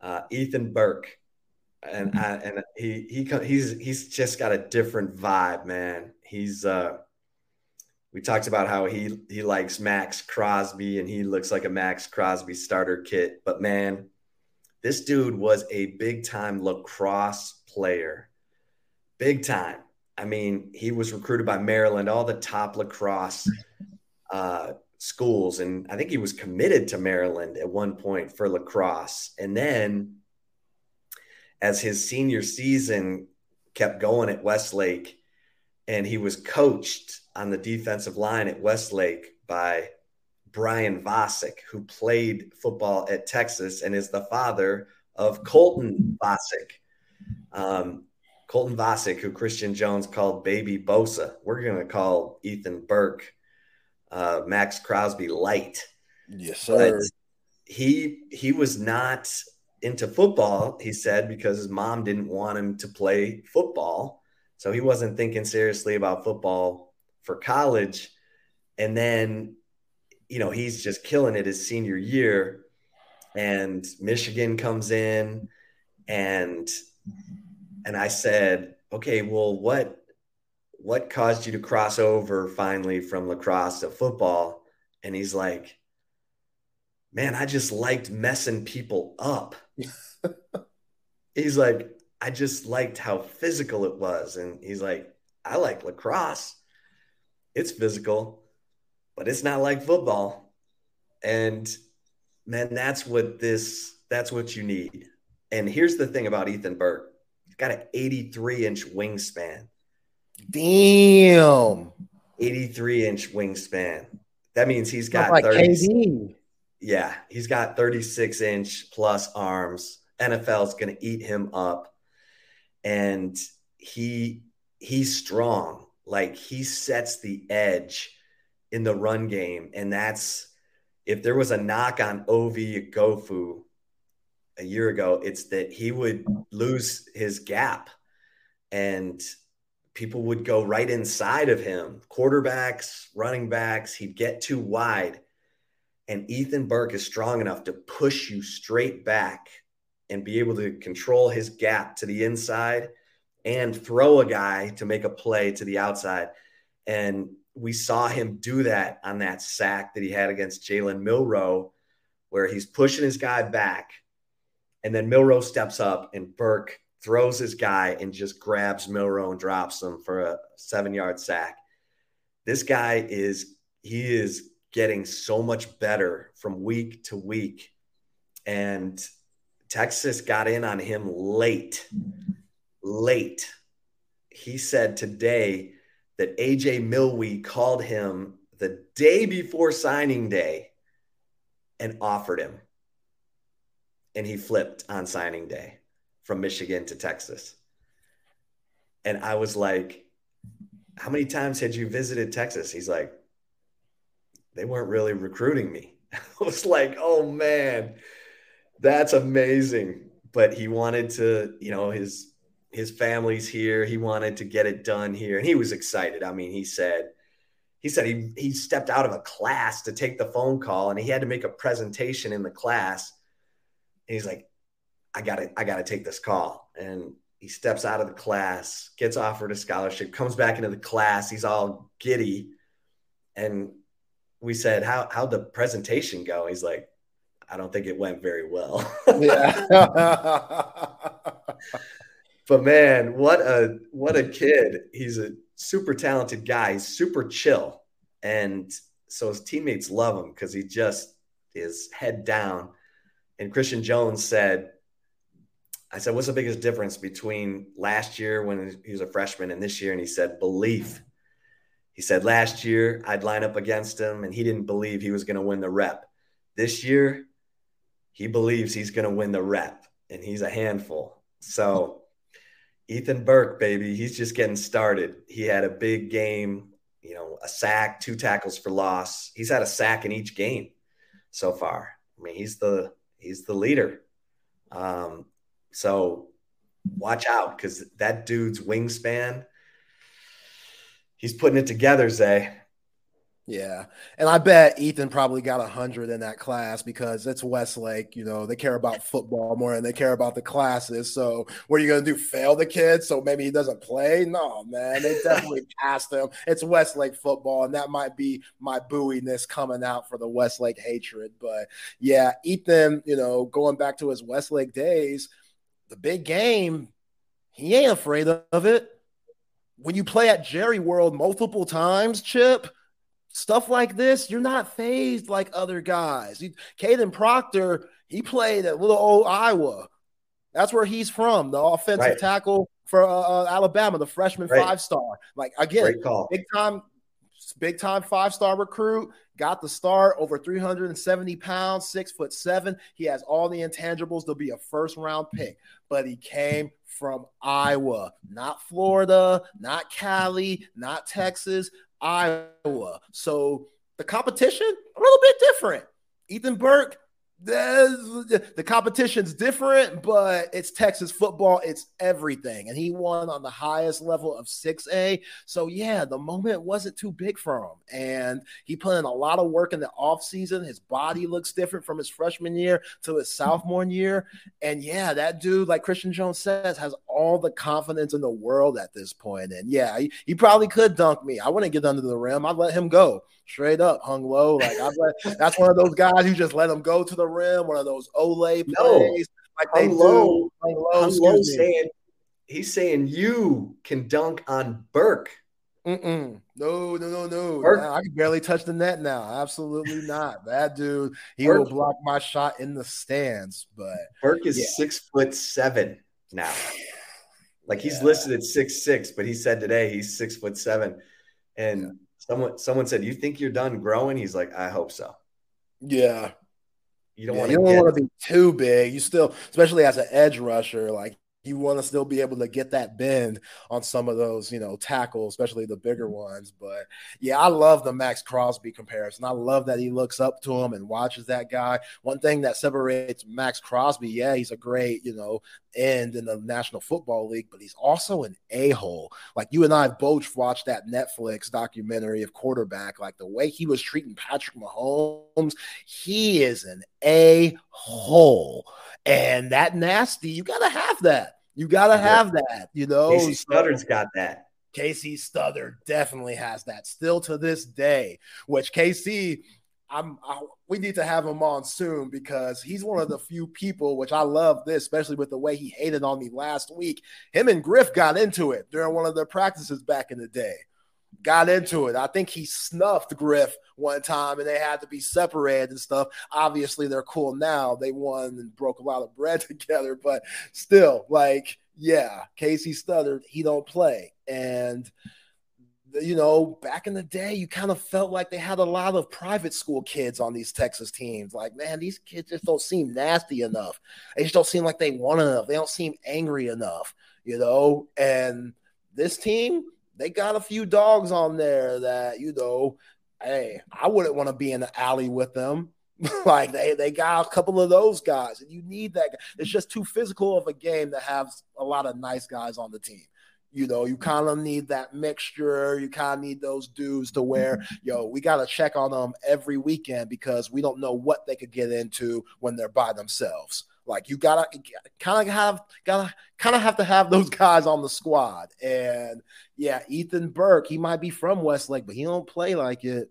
[0.00, 1.18] uh, Ethan Burke,
[1.82, 6.12] and I, and he he he's he's just got a different vibe, man.
[6.22, 6.98] He's uh,
[8.16, 12.06] we talked about how he he likes Maxx Crosby and he looks like a Maxx
[12.06, 14.06] Crosby starter kit, but man,
[14.82, 18.30] this dude was a big time lacrosse player.
[19.18, 19.80] Big time.
[20.16, 23.50] I mean, he was recruited by Maryland, all the top lacrosse
[24.32, 25.60] uh, schools.
[25.60, 29.32] And I think he was committed to Maryland at one point for lacrosse.
[29.38, 30.20] And then
[31.60, 33.26] as his senior season
[33.74, 35.20] kept going at Westlake,
[35.86, 39.90] and he was coached on the defensive line at Westlake by
[40.50, 46.72] Brian Vasek, who played football at Texas and is the father of Colton Vasek.
[47.52, 48.04] Um,
[48.48, 51.34] Colton Vasek, who Christian Jones called Baby Bosa.
[51.44, 53.32] We're going to call Ethan Burke
[54.10, 55.84] uh, Maxx Crosby light.
[56.28, 56.92] Yes, sir.
[56.92, 57.10] But
[57.64, 59.30] he he was not
[59.82, 60.78] into football.
[60.80, 64.22] He said because his mom didn't want him to play football,
[64.56, 66.85] so he wasn't thinking seriously about football
[67.26, 68.10] for college.
[68.78, 69.56] And then
[70.28, 72.64] you know, he's just killing it his senior year.
[73.34, 75.48] And Michigan comes in
[76.08, 76.68] and
[77.84, 80.02] and I said, okay, well, what
[80.72, 84.64] what caused you to cross over finally from lacrosse to football?
[85.02, 85.76] And he's like,
[87.12, 89.54] man, I just liked messing people up.
[91.34, 91.90] he's like,
[92.20, 94.36] I just liked how physical it was.
[94.36, 96.56] And he's like, I like lacrosse.
[97.56, 98.44] It's physical
[99.16, 100.52] but it's not like football.
[101.24, 101.68] And
[102.46, 105.06] man, that's what this that's what you need.
[105.50, 107.12] And here's the thing about Ethan Burke.
[107.46, 109.68] He's got an 83 inch wingspan.
[110.50, 111.92] Damn.
[112.38, 114.06] 83 inch wingspan.
[114.54, 116.36] That means he's got like 30.
[116.80, 119.98] Yeah, he's got 36 inch plus arms.
[120.20, 121.94] NFL's going to eat him up.
[122.84, 123.36] And
[123.78, 124.42] he
[124.78, 125.85] he's strong.
[126.06, 128.16] Like he sets the edge
[128.70, 129.70] in the run game.
[129.74, 130.48] And that's
[131.04, 133.62] if there was a knock on Ovie Oghoufo
[134.58, 137.90] a year ago, it's that he would lose his gap
[138.72, 139.20] and
[139.94, 142.00] people would go right inside of him.
[142.10, 145.20] Quarterbacks, running backs, he'd get too wide.
[146.08, 149.48] And Ethan Burke is strong enough to push you straight back
[150.08, 152.90] and be able to control his gap to the inside
[153.46, 156.30] and throw a guy to make a play to the outside.
[156.86, 161.72] And we saw him do that on that sack that he had against Jalen Milroe,
[162.28, 163.92] where he's pushing his guy back.
[164.82, 169.38] And then Milroe steps up and Burke throws his guy and just grabs Milroe and
[169.38, 171.56] drops him for a seven yard sack.
[172.44, 177.72] This guy is, he is getting so much better from week to week.
[178.44, 179.00] And
[179.68, 181.88] Texas got in on him late,
[182.86, 183.52] late.
[184.30, 185.72] He said today
[186.18, 190.70] that AJ Milwee called him the day before signing day
[191.78, 192.54] and offered him.
[194.14, 195.78] And he flipped on signing day
[196.22, 197.54] from Michigan to Texas.
[199.04, 200.06] And I was like,
[200.96, 202.72] How many times had you visited Texas?
[202.72, 203.12] He's like,
[204.54, 205.94] They weren't really recruiting me.
[206.14, 207.96] I was like, Oh man,
[208.80, 210.10] that's amazing.
[210.32, 212.32] But he wanted to, you know, his
[212.76, 213.86] his family's here.
[213.86, 216.22] He wanted to get it done here, and he was excited.
[216.22, 217.08] I mean, he said
[217.80, 221.00] he said he he stepped out of a class to take the phone call, and
[221.00, 223.14] he had to make a presentation in the class.
[224.06, 224.46] And he's like,
[225.14, 228.12] "I got to I got to take this call." And he steps out of the
[228.12, 231.30] class, gets offered a scholarship, comes back into the class.
[231.30, 232.50] He's all giddy,
[233.34, 233.70] and
[234.40, 236.90] we said, "How how'd the presentation go?" He's like,
[237.48, 238.84] "I don't think it went very well."
[239.18, 239.66] yeah.
[242.48, 244.82] but man, what a what a kid!
[244.92, 246.74] He's a super talented guy.
[246.74, 247.82] He's super chill,
[248.22, 248.72] and
[249.08, 251.14] so his teammates love him because he just
[251.54, 252.70] is head down.
[253.38, 254.70] And Christian Jones said,
[255.92, 259.62] "I said, what's the biggest difference between last year when he was a freshman and
[259.62, 261.02] this year?" And he said, "Belief."
[261.96, 265.24] He said last year I'd line up against him and he didn't believe he was
[265.24, 266.04] going to win the rep.
[266.54, 267.24] This year,
[268.12, 271.22] he believes he's going to win the rep and he's a handful.
[271.40, 272.02] So,
[272.88, 275.16] Ethan Burke, baby, he's just getting started.
[275.26, 276.68] He had a big game,
[277.02, 279.32] you know, a sack, two tackles for loss.
[279.34, 280.70] He's had a sack in each game
[281.30, 281.98] so far.
[282.18, 284.02] I mean, he's the he's the leader.
[284.70, 285.26] Um,
[285.72, 286.28] so
[286.96, 289.44] watch out because that dude's wingspan
[291.16, 292.52] he's putting it together, Zay.
[293.48, 293.84] Yeah.
[294.18, 298.24] And I bet Ethan probably got a hundred in that class because it's Westlake, you
[298.24, 301.14] know, they care about football more and they care about the classes.
[301.14, 302.16] So what are you gonna do?
[302.16, 304.24] Fail the kid so maybe he doesn't play?
[304.24, 305.00] No, man.
[305.00, 306.28] They definitely passed him.
[306.48, 311.30] It's Westlake football, and that might be my booiness coming out for the Westlake hatred.
[311.40, 311.68] But
[312.00, 315.28] yeah, Ethan, you know, going back to his Westlake days,
[315.88, 316.88] the big game,
[317.52, 318.90] he ain't afraid of it
[319.78, 322.68] when you play at Jerry World multiple times, Chip,
[323.36, 326.42] stuff like this, you're not phased like other guys.
[326.80, 329.88] Kadyn Proctor, he played at little old Iowa.
[330.54, 332.18] That's where he's from, the offensive right.
[332.18, 334.64] tackle for uh, uh Alabama, the freshman right.
[334.64, 335.18] five star.
[335.36, 336.00] Like again,
[336.30, 336.82] big time,
[337.58, 339.10] big time five star recruit.
[339.36, 342.74] Got the start over 370 pounds, six foot seven.
[342.94, 345.58] He has all the intangibles to be a first round pick,
[345.90, 351.70] but he came from Iowa, not Florida, not Cali, not Texas,
[352.00, 353.00] Iowa.
[353.12, 353.68] So
[353.98, 355.84] the competition a little bit different.
[356.28, 356.98] Ethan Burke
[357.42, 361.60] the, competition's different, but it's Texas football.
[361.64, 362.68] It's everything.
[362.68, 365.20] And he won on the highest level of 6A.
[365.44, 367.76] So, yeah, the moment wasn't too big for him.
[367.92, 370.64] And he put in a lot of work in the offseason.
[370.64, 374.26] His body looks different from his freshman year to his sophomore year.
[374.62, 378.78] And yeah, that dude, like Christian Jones says, has all the confidence in the world
[378.78, 379.52] at this point.
[379.52, 381.38] And yeah, he, he probably could dunk me.
[381.38, 382.46] I wouldn't get under the rim.
[382.46, 384.56] I'd let him go straight up, hung low.
[384.56, 387.66] Like let, that's one of those guys who just let him go to the rim,
[387.66, 388.74] one of those Olay plays.
[388.78, 389.24] No,
[389.58, 391.88] like they low, hung low, hung low saying
[392.46, 395.30] he's saying you can dunk on Burke.
[395.86, 396.40] Mm-mm.
[396.56, 397.60] No, no, no, no.
[397.60, 397.80] Burke.
[397.80, 399.22] I can barely touch the net now.
[399.22, 400.44] Absolutely not.
[400.44, 401.58] That dude, he Burke.
[401.58, 403.68] will block my shot in the stands.
[403.76, 404.64] But Burke is yeah.
[404.76, 406.00] six foot seven
[406.32, 406.52] now.
[407.68, 408.04] Like he's yeah.
[408.04, 411.00] listed at six six, but he said today he's six foot seven.
[411.56, 415.14] And Someone someone said, "You think you're done growing?" He's like, "I hope so."
[415.80, 416.32] Yeah.
[417.16, 417.52] You don't yeah, want to.
[417.52, 418.92] You don't want to be too big.
[418.92, 421.16] You still, especially as an edge rusher, like
[421.46, 423.40] you want to still be able to get that bend
[423.70, 426.14] on some of those, you know, tackles, especially the bigger mm-hmm.
[426.14, 426.52] ones.
[426.58, 426.86] But
[427.20, 429.24] yeah, I love the Maxx Crosby comparison.
[429.24, 431.78] I love that he looks up to him and watches that guy.
[432.02, 435.42] One thing that separates Maxx Crosby, yeah, he's a great, you know,
[435.76, 439.12] end in the National Football League, but he's also an a hole.
[439.34, 443.66] Like you and I both watched that Netflix documentary of quarterback, like the way he
[443.66, 445.54] was treating Patrick Mahomes,
[445.84, 448.64] he is an a hole.
[449.04, 451.35] And that nasty, you got to have that.
[451.56, 453.10] You got to have that, you know.
[453.10, 454.46] Casey Studdard's got that.
[454.72, 459.42] Casey Studdard definitely has that still to this day, which Casey,
[459.88, 463.46] I'm I, we need to have him on soon because he's one of the few
[463.46, 467.02] people which I love this, especially with the way he hated on me last week.
[467.32, 470.56] Him and Griff got into it during one of their practices back in the day
[471.22, 471.96] got into it.
[471.96, 476.08] I think he snuffed Griff one time and they had to be separated and stuff.
[476.30, 477.74] Obviously, they're cool now.
[477.74, 480.22] They won and broke a lot of bread together, but
[480.52, 484.12] still, like, yeah, Casey Studdard, he don't play.
[484.28, 484.90] And
[486.00, 488.94] you know, back in the day, you kind of felt like they had a lot
[488.94, 491.32] of private school kids on these Texas teams.
[491.32, 493.80] Like, man, these kids just don't seem nasty enough.
[494.16, 495.46] They just don't seem like they want enough.
[495.46, 497.88] They don't seem angry enough, you know.
[497.96, 498.52] And
[498.94, 499.64] this team,
[499.96, 502.76] they got a few dogs on there that, you know,
[503.22, 505.70] hey, I wouldn't want to be in the alley with them.
[506.26, 509.16] like they, they got a couple of those guys, and you need that.
[509.38, 511.28] It's just too physical of a game to have
[511.58, 513.04] a lot of nice guys on the team.
[513.50, 515.78] You know, you kind of need that mixture.
[515.80, 519.14] You kind of need those dudes to where, yo, we got to check on them
[519.26, 523.64] every weekend because we don't know what they could get into when they're by themselves.
[523.86, 524.46] Like you gotta
[524.98, 528.48] kind of have gotta kind of have to have those guys on the squad.
[528.60, 529.22] And
[529.56, 533.10] yeah, Ethan Burke, he might be from Westlake, but he don't play like it.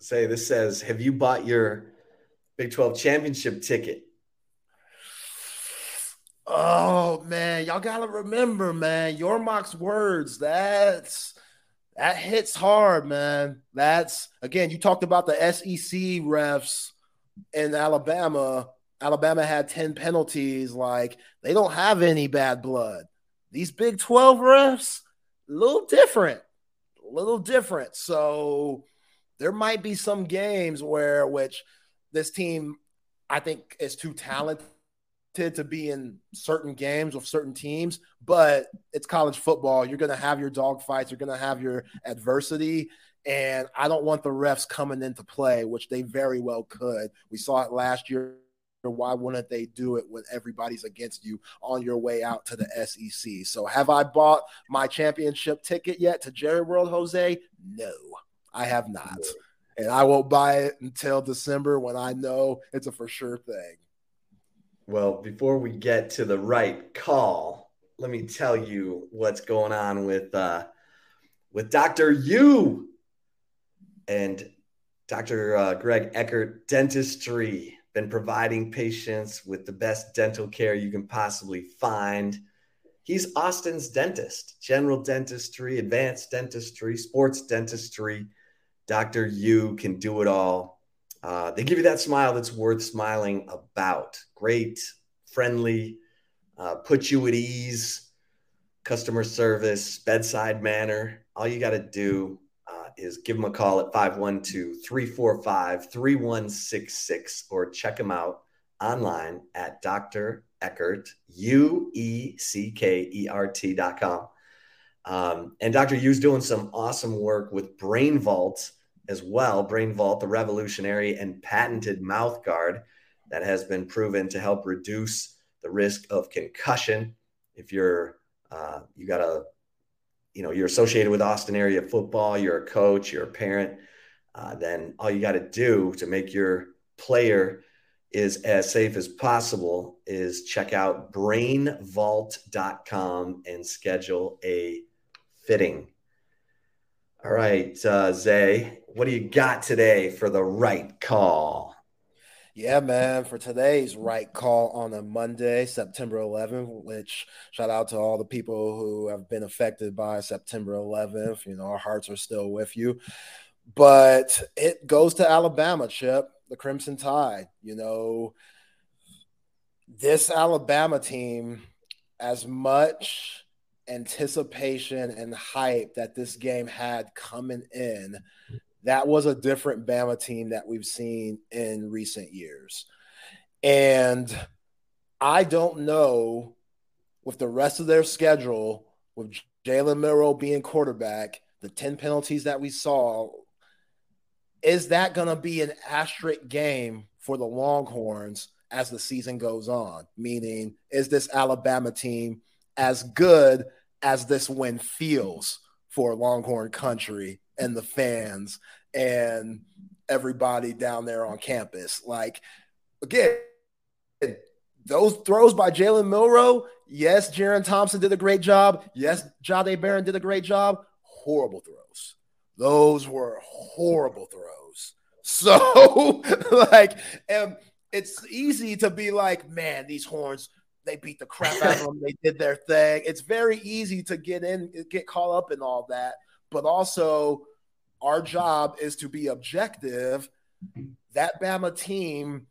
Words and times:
Say 0.00 0.26
this 0.26 0.46
says, 0.46 0.82
have 0.82 1.00
you 1.00 1.12
bought 1.12 1.46
your 1.46 1.92
Big 2.56 2.70
12 2.70 2.98
championship 2.98 3.62
ticket? 3.62 4.04
Oh 6.46 7.22
man, 7.22 7.64
y'all 7.64 7.80
gotta 7.80 8.08
remember, 8.08 8.72
man, 8.72 9.16
Yormark's 9.16 9.74
words. 9.74 10.38
That's 10.38 11.34
that 11.96 12.16
hits 12.16 12.56
hard, 12.56 13.06
man. 13.06 13.62
That's 13.72 14.28
again, 14.42 14.70
you 14.70 14.78
talked 14.78 15.04
about 15.04 15.26
the 15.26 15.52
SEC 15.52 16.00
refs 16.22 16.90
in 17.52 17.74
Alabama. 17.74 18.68
Alabama 19.00 19.44
had 19.44 19.68
10 19.68 19.94
penalties. 19.94 20.72
Like 20.72 21.18
they 21.42 21.52
don't 21.52 21.72
have 21.72 22.02
any 22.02 22.26
bad 22.26 22.62
blood. 22.62 23.04
These 23.52 23.72
Big 23.72 23.98
12 23.98 24.38
refs, 24.38 25.00
a 25.48 25.52
little 25.52 25.86
different, 25.86 26.40
a 27.04 27.14
little 27.14 27.38
different. 27.38 27.96
So 27.96 28.84
there 29.38 29.52
might 29.52 29.82
be 29.82 29.94
some 29.94 30.24
games 30.24 30.82
where 30.82 31.26
which 31.26 31.62
this 32.12 32.30
team 32.30 32.76
I 33.28 33.40
think 33.40 33.76
is 33.80 33.96
too 33.96 34.12
talented 34.12 34.64
to 35.34 35.64
be 35.64 35.90
in 35.90 36.18
certain 36.34 36.74
games 36.74 37.14
with 37.14 37.26
certain 37.26 37.54
teams, 37.54 38.00
but 38.24 38.66
it's 38.92 39.06
college 39.06 39.38
football. 39.38 39.86
You're 39.86 39.98
going 39.98 40.10
to 40.10 40.16
have 40.16 40.40
your 40.40 40.50
dog 40.50 40.82
fights, 40.82 41.10
you're 41.10 41.18
going 41.18 41.32
to 41.32 41.36
have 41.36 41.62
your 41.62 41.84
adversity. 42.04 42.90
And 43.26 43.68
I 43.76 43.86
don't 43.88 44.04
want 44.04 44.22
the 44.22 44.30
refs 44.30 44.68
coming 44.68 45.02
into 45.02 45.22
play, 45.22 45.64
which 45.64 45.88
they 45.88 46.02
very 46.02 46.40
well 46.40 46.64
could. 46.64 47.10
We 47.30 47.36
saw 47.38 47.62
it 47.62 47.72
last 47.72 48.10
year. 48.10 48.36
Why 48.88 49.12
wouldn't 49.12 49.50
they 49.50 49.66
do 49.66 49.96
it 49.96 50.04
when 50.08 50.22
everybody's 50.32 50.84
against 50.84 51.24
you 51.24 51.40
on 51.60 51.82
your 51.82 51.98
way 51.98 52.22
out 52.22 52.46
to 52.46 52.56
the 52.56 52.66
SEC? 52.86 53.44
So, 53.44 53.66
have 53.66 53.90
I 53.90 54.04
bought 54.04 54.42
my 54.68 54.86
championship 54.86 55.62
ticket 55.62 56.00
yet 56.00 56.22
to 56.22 56.30
Jerry 56.30 56.62
World, 56.62 56.88
Jose? 56.88 57.38
No, 57.74 57.92
I 58.54 58.64
have 58.64 58.88
not. 58.88 59.18
And 59.76 59.88
I 59.88 60.04
won't 60.04 60.30
buy 60.30 60.58
it 60.58 60.76
until 60.80 61.22
December 61.22 61.78
when 61.78 61.96
I 61.96 62.12
know 62.12 62.60
it's 62.72 62.86
a 62.86 62.92
for 62.92 63.08
sure 63.08 63.38
thing. 63.38 63.76
Well, 64.86 65.22
before 65.22 65.58
we 65.58 65.70
get 65.70 66.10
to 66.10 66.24
the 66.24 66.38
right 66.38 66.92
call, 66.94 67.70
let 67.98 68.10
me 68.10 68.22
tell 68.22 68.56
you 68.56 69.08
what's 69.10 69.40
going 69.40 69.72
on 69.72 70.06
with 70.06 70.34
uh, 70.34 70.66
with 71.52 71.70
Dr. 71.70 72.10
U 72.10 72.88
and 74.08 74.50
Dr. 75.06 75.56
Uh, 75.56 75.74
Greg 75.74 76.12
Ueckert 76.12 76.66
Dentistry. 76.66 77.76
Been 77.92 78.08
providing 78.08 78.70
patients 78.70 79.44
with 79.44 79.66
the 79.66 79.72
best 79.72 80.14
dental 80.14 80.48
care 80.48 80.74
you 80.74 80.90
can 80.90 81.06
possibly 81.06 81.62
find. 81.80 82.38
He's 83.02 83.34
Austin's 83.34 83.88
dentist, 83.88 84.62
general 84.62 85.02
dentistry, 85.02 85.78
advanced 85.78 86.30
dentistry, 86.30 86.96
sports 86.96 87.42
dentistry. 87.46 88.26
Dr. 88.86 89.26
U 89.26 89.76
can 89.76 89.98
do 89.98 90.22
it 90.22 90.28
all 90.28 90.80
uh, 91.22 91.50
they 91.50 91.64
give 91.64 91.78
you 91.78 91.84
that 91.84 92.00
smile 92.00 92.32
that's 92.34 92.52
worth 92.52 92.82
smiling 92.82 93.46
about. 93.48 94.18
Great, 94.34 94.80
friendly, 95.26 95.98
uh, 96.56 96.76
put 96.76 97.10
you 97.10 97.26
at 97.26 97.34
ease, 97.34 98.10
customer 98.84 99.24
service, 99.24 99.98
bedside 99.98 100.62
manner. 100.62 101.26
All 101.36 101.46
you 101.46 101.60
got 101.60 101.70
to 101.70 101.78
do 101.78 102.38
is 102.96 103.18
give 103.18 103.36
them 103.36 103.44
a 103.44 103.50
call 103.50 103.80
at 103.80 103.92
512 103.92 104.84
345 104.84 105.90
3166 105.90 107.44
or 107.50 107.70
check 107.70 107.96
them 107.96 108.10
out 108.10 108.42
online 108.80 109.42
at 109.54 109.82
Dr. 109.82 110.44
Eckert, 110.62 111.08
U 111.28 111.90
E 111.94 112.36
C 112.38 112.70
K 112.70 113.08
E 113.12 113.28
R 113.28 113.48
T.com. 113.48 114.28
Um, 115.04 115.56
and 115.60 115.72
Dr. 115.72 115.96
U's 115.96 116.20
doing 116.20 116.40
some 116.40 116.70
awesome 116.72 117.18
work 117.18 117.52
with 117.52 117.78
Brain 117.78 118.18
Vault 118.18 118.72
as 119.08 119.22
well, 119.22 119.62
Brain 119.62 119.94
Vault, 119.94 120.20
the 120.20 120.28
revolutionary 120.28 121.16
and 121.16 121.42
patented 121.42 122.02
mouth 122.02 122.44
guard 122.44 122.82
that 123.30 123.42
has 123.42 123.64
been 123.64 123.86
proven 123.86 124.28
to 124.28 124.40
help 124.40 124.66
reduce 124.66 125.36
the 125.62 125.70
risk 125.70 126.04
of 126.10 126.30
concussion. 126.30 127.14
If 127.54 127.72
you're, 127.72 128.18
uh, 128.50 128.80
you 128.96 129.06
got 129.06 129.20
a, 129.20 129.44
you 130.34 130.42
know, 130.42 130.50
you're 130.50 130.66
associated 130.66 131.10
with 131.10 131.22
Austin 131.22 131.56
area 131.56 131.82
football, 131.82 132.38
you're 132.38 132.64
a 132.64 132.66
coach, 132.66 133.12
you're 133.12 133.24
a 133.24 133.32
parent, 133.32 133.78
uh, 134.34 134.54
then 134.54 134.94
all 134.98 135.10
you 135.10 135.20
got 135.20 135.32
to 135.32 135.50
do 135.50 135.92
to 135.94 136.06
make 136.06 136.32
your 136.32 136.68
player 136.96 137.62
is 138.12 138.42
as 138.42 138.70
safe 138.70 138.94
as 138.96 139.08
possible 139.08 139.98
is 140.06 140.44
check 140.44 140.72
out 140.72 141.12
brainvault.com 141.12 143.42
and 143.46 143.66
schedule 143.66 144.38
a 144.44 144.82
fitting. 145.46 145.88
All 147.24 147.32
right, 147.32 147.76
uh, 147.84 148.12
Zay, 148.12 148.78
what 148.88 149.04
do 149.04 149.10
you 149.12 149.28
got 149.28 149.62
today 149.62 150.10
for 150.10 150.30
the 150.30 150.42
right 150.42 150.98
call? 151.00 151.69
Yeah, 152.54 152.80
man, 152.80 153.24
for 153.24 153.38
today's 153.38 153.96
right 153.96 154.30
call 154.32 154.70
on 154.70 154.92
a 154.92 155.02
Monday, 155.02 155.66
September 155.66 156.18
11th, 156.18 156.82
which 156.82 157.28
shout 157.52 157.70
out 157.70 157.88
to 157.88 157.96
all 157.96 158.18
the 158.18 158.24
people 158.24 158.76
who 158.76 159.08
have 159.08 159.28
been 159.28 159.44
affected 159.44 159.94
by 159.94 160.18
September 160.20 160.72
11th. 160.72 161.46
You 161.46 161.54
know, 161.54 161.66
our 161.66 161.78
hearts 161.78 162.10
are 162.10 162.16
still 162.16 162.50
with 162.50 162.76
you. 162.76 162.98
But 163.76 164.42
it 164.56 164.84
goes 164.84 165.14
to 165.14 165.30
Alabama, 165.30 165.86
Chip, 165.86 166.28
the 166.48 166.56
Crimson 166.56 166.96
Tide. 166.96 167.46
You 167.62 167.76
know, 167.76 168.34
this 169.86 170.28
Alabama 170.28 170.98
team, 170.98 171.62
as 172.18 172.48
much 172.48 173.44
anticipation 173.86 175.10
and 175.12 175.32
hype 175.34 175.94
that 175.94 176.16
this 176.16 176.34
game 176.34 176.66
had 176.66 177.14
coming 177.14 177.62
in, 177.72 178.18
that 178.84 179.06
was 179.06 179.26
a 179.26 179.34
different 179.34 179.86
Bama 179.86 180.18
team 180.18 180.50
that 180.50 180.66
we've 180.66 180.86
seen 180.86 181.38
in 181.50 181.90
recent 181.90 182.32
years. 182.32 182.86
And 183.62 184.34
I 185.20 185.44
don't 185.44 185.80
know 185.80 186.56
with 187.24 187.38
the 187.38 187.48
rest 187.48 187.80
of 187.80 187.86
their 187.86 188.04
schedule, 188.04 188.86
with 189.14 189.32
Jalen 189.66 189.98
Milroe 189.98 190.34
being 190.34 190.62
quarterback, 190.62 191.40
the 191.60 191.68
10 191.68 191.96
penalties 191.96 192.44
that 192.44 192.60
we 192.60 192.70
saw, 192.70 193.28
is 194.62 194.88
that 194.88 195.14
going 195.14 195.28
to 195.28 195.36
be 195.36 195.60
an 195.60 195.72
asterisk 195.88 196.40
game 196.48 197.06
for 197.18 197.36
the 197.36 197.44
Longhorns 197.44 198.48
as 198.70 198.88
the 198.88 198.98
season 198.98 199.36
goes 199.36 199.68
on? 199.68 200.06
Meaning, 200.16 200.74
is 200.90 201.08
this 201.08 201.28
Alabama 201.32 201.90
team 201.90 202.40
as 202.76 203.02
good 203.02 203.64
as 204.02 204.24
this 204.24 204.48
win 204.48 204.78
feels 204.78 205.60
for 205.90 206.14
Longhorn 206.14 206.70
country 206.70 207.40
and 207.60 207.76
the 207.76 207.82
fans 207.82 208.58
and 208.94 209.60
everybody 210.08 210.72
down 210.72 211.04
there 211.04 211.24
on 211.24 211.38
campus. 211.38 212.02
Like, 212.04 212.40
again, 213.02 213.36
those 214.84 215.16
throws 215.24 215.54
by 215.54 215.70
Jalen 215.70 216.08
Milroe, 216.08 216.66
yes, 216.88 217.30
Jerrin 217.34 217.64
Thompson 217.64 218.00
did 218.00 218.12
a 218.12 218.16
great 218.16 218.40
job. 218.40 218.84
Yes, 218.94 219.22
Jahdae 219.44 219.80
Barron 219.80 220.04
did 220.04 220.16
a 220.16 220.20
great 220.20 220.44
job. 220.44 220.84
Horrible 221.02 221.60
throws. 221.60 222.16
Those 222.56 223.06
were 223.06 223.40
horrible 223.42 224.26
throws. 224.26 224.46
So, 225.22 226.22
like, 226.72 226.98
and 227.28 227.56
it's 227.92 228.26
easy 228.26 228.76
to 228.78 228.90
be 228.90 229.12
like, 229.12 229.48
man, 229.48 229.86
these 229.86 230.04
horns– 230.04 230.48
they 230.84 230.96
beat 230.96 231.18
the 231.18 231.26
crap 231.26 231.62
out 231.62 231.76
of 231.76 231.82
them. 231.86 232.00
They 232.02 232.14
did 232.22 232.38
their 232.38 232.56
thing. 232.56 233.02
It's 233.06 233.20
very 233.20 233.58
easy 233.58 234.02
to 234.04 234.16
get 234.16 234.44
in, 234.44 234.72
get 234.90 235.06
caught 235.06 235.36
up 235.36 235.52
in 235.52 235.60
all 235.60 235.86
that. 235.90 236.14
But 236.50 236.64
also, 236.64 237.42
our 238.02 238.22
job 238.22 238.76
is 238.80 238.96
to 238.96 239.08
be 239.08 239.26
objective. 239.28 240.28
That 241.14 241.40
Bama 241.40 241.76
team, 241.76 242.46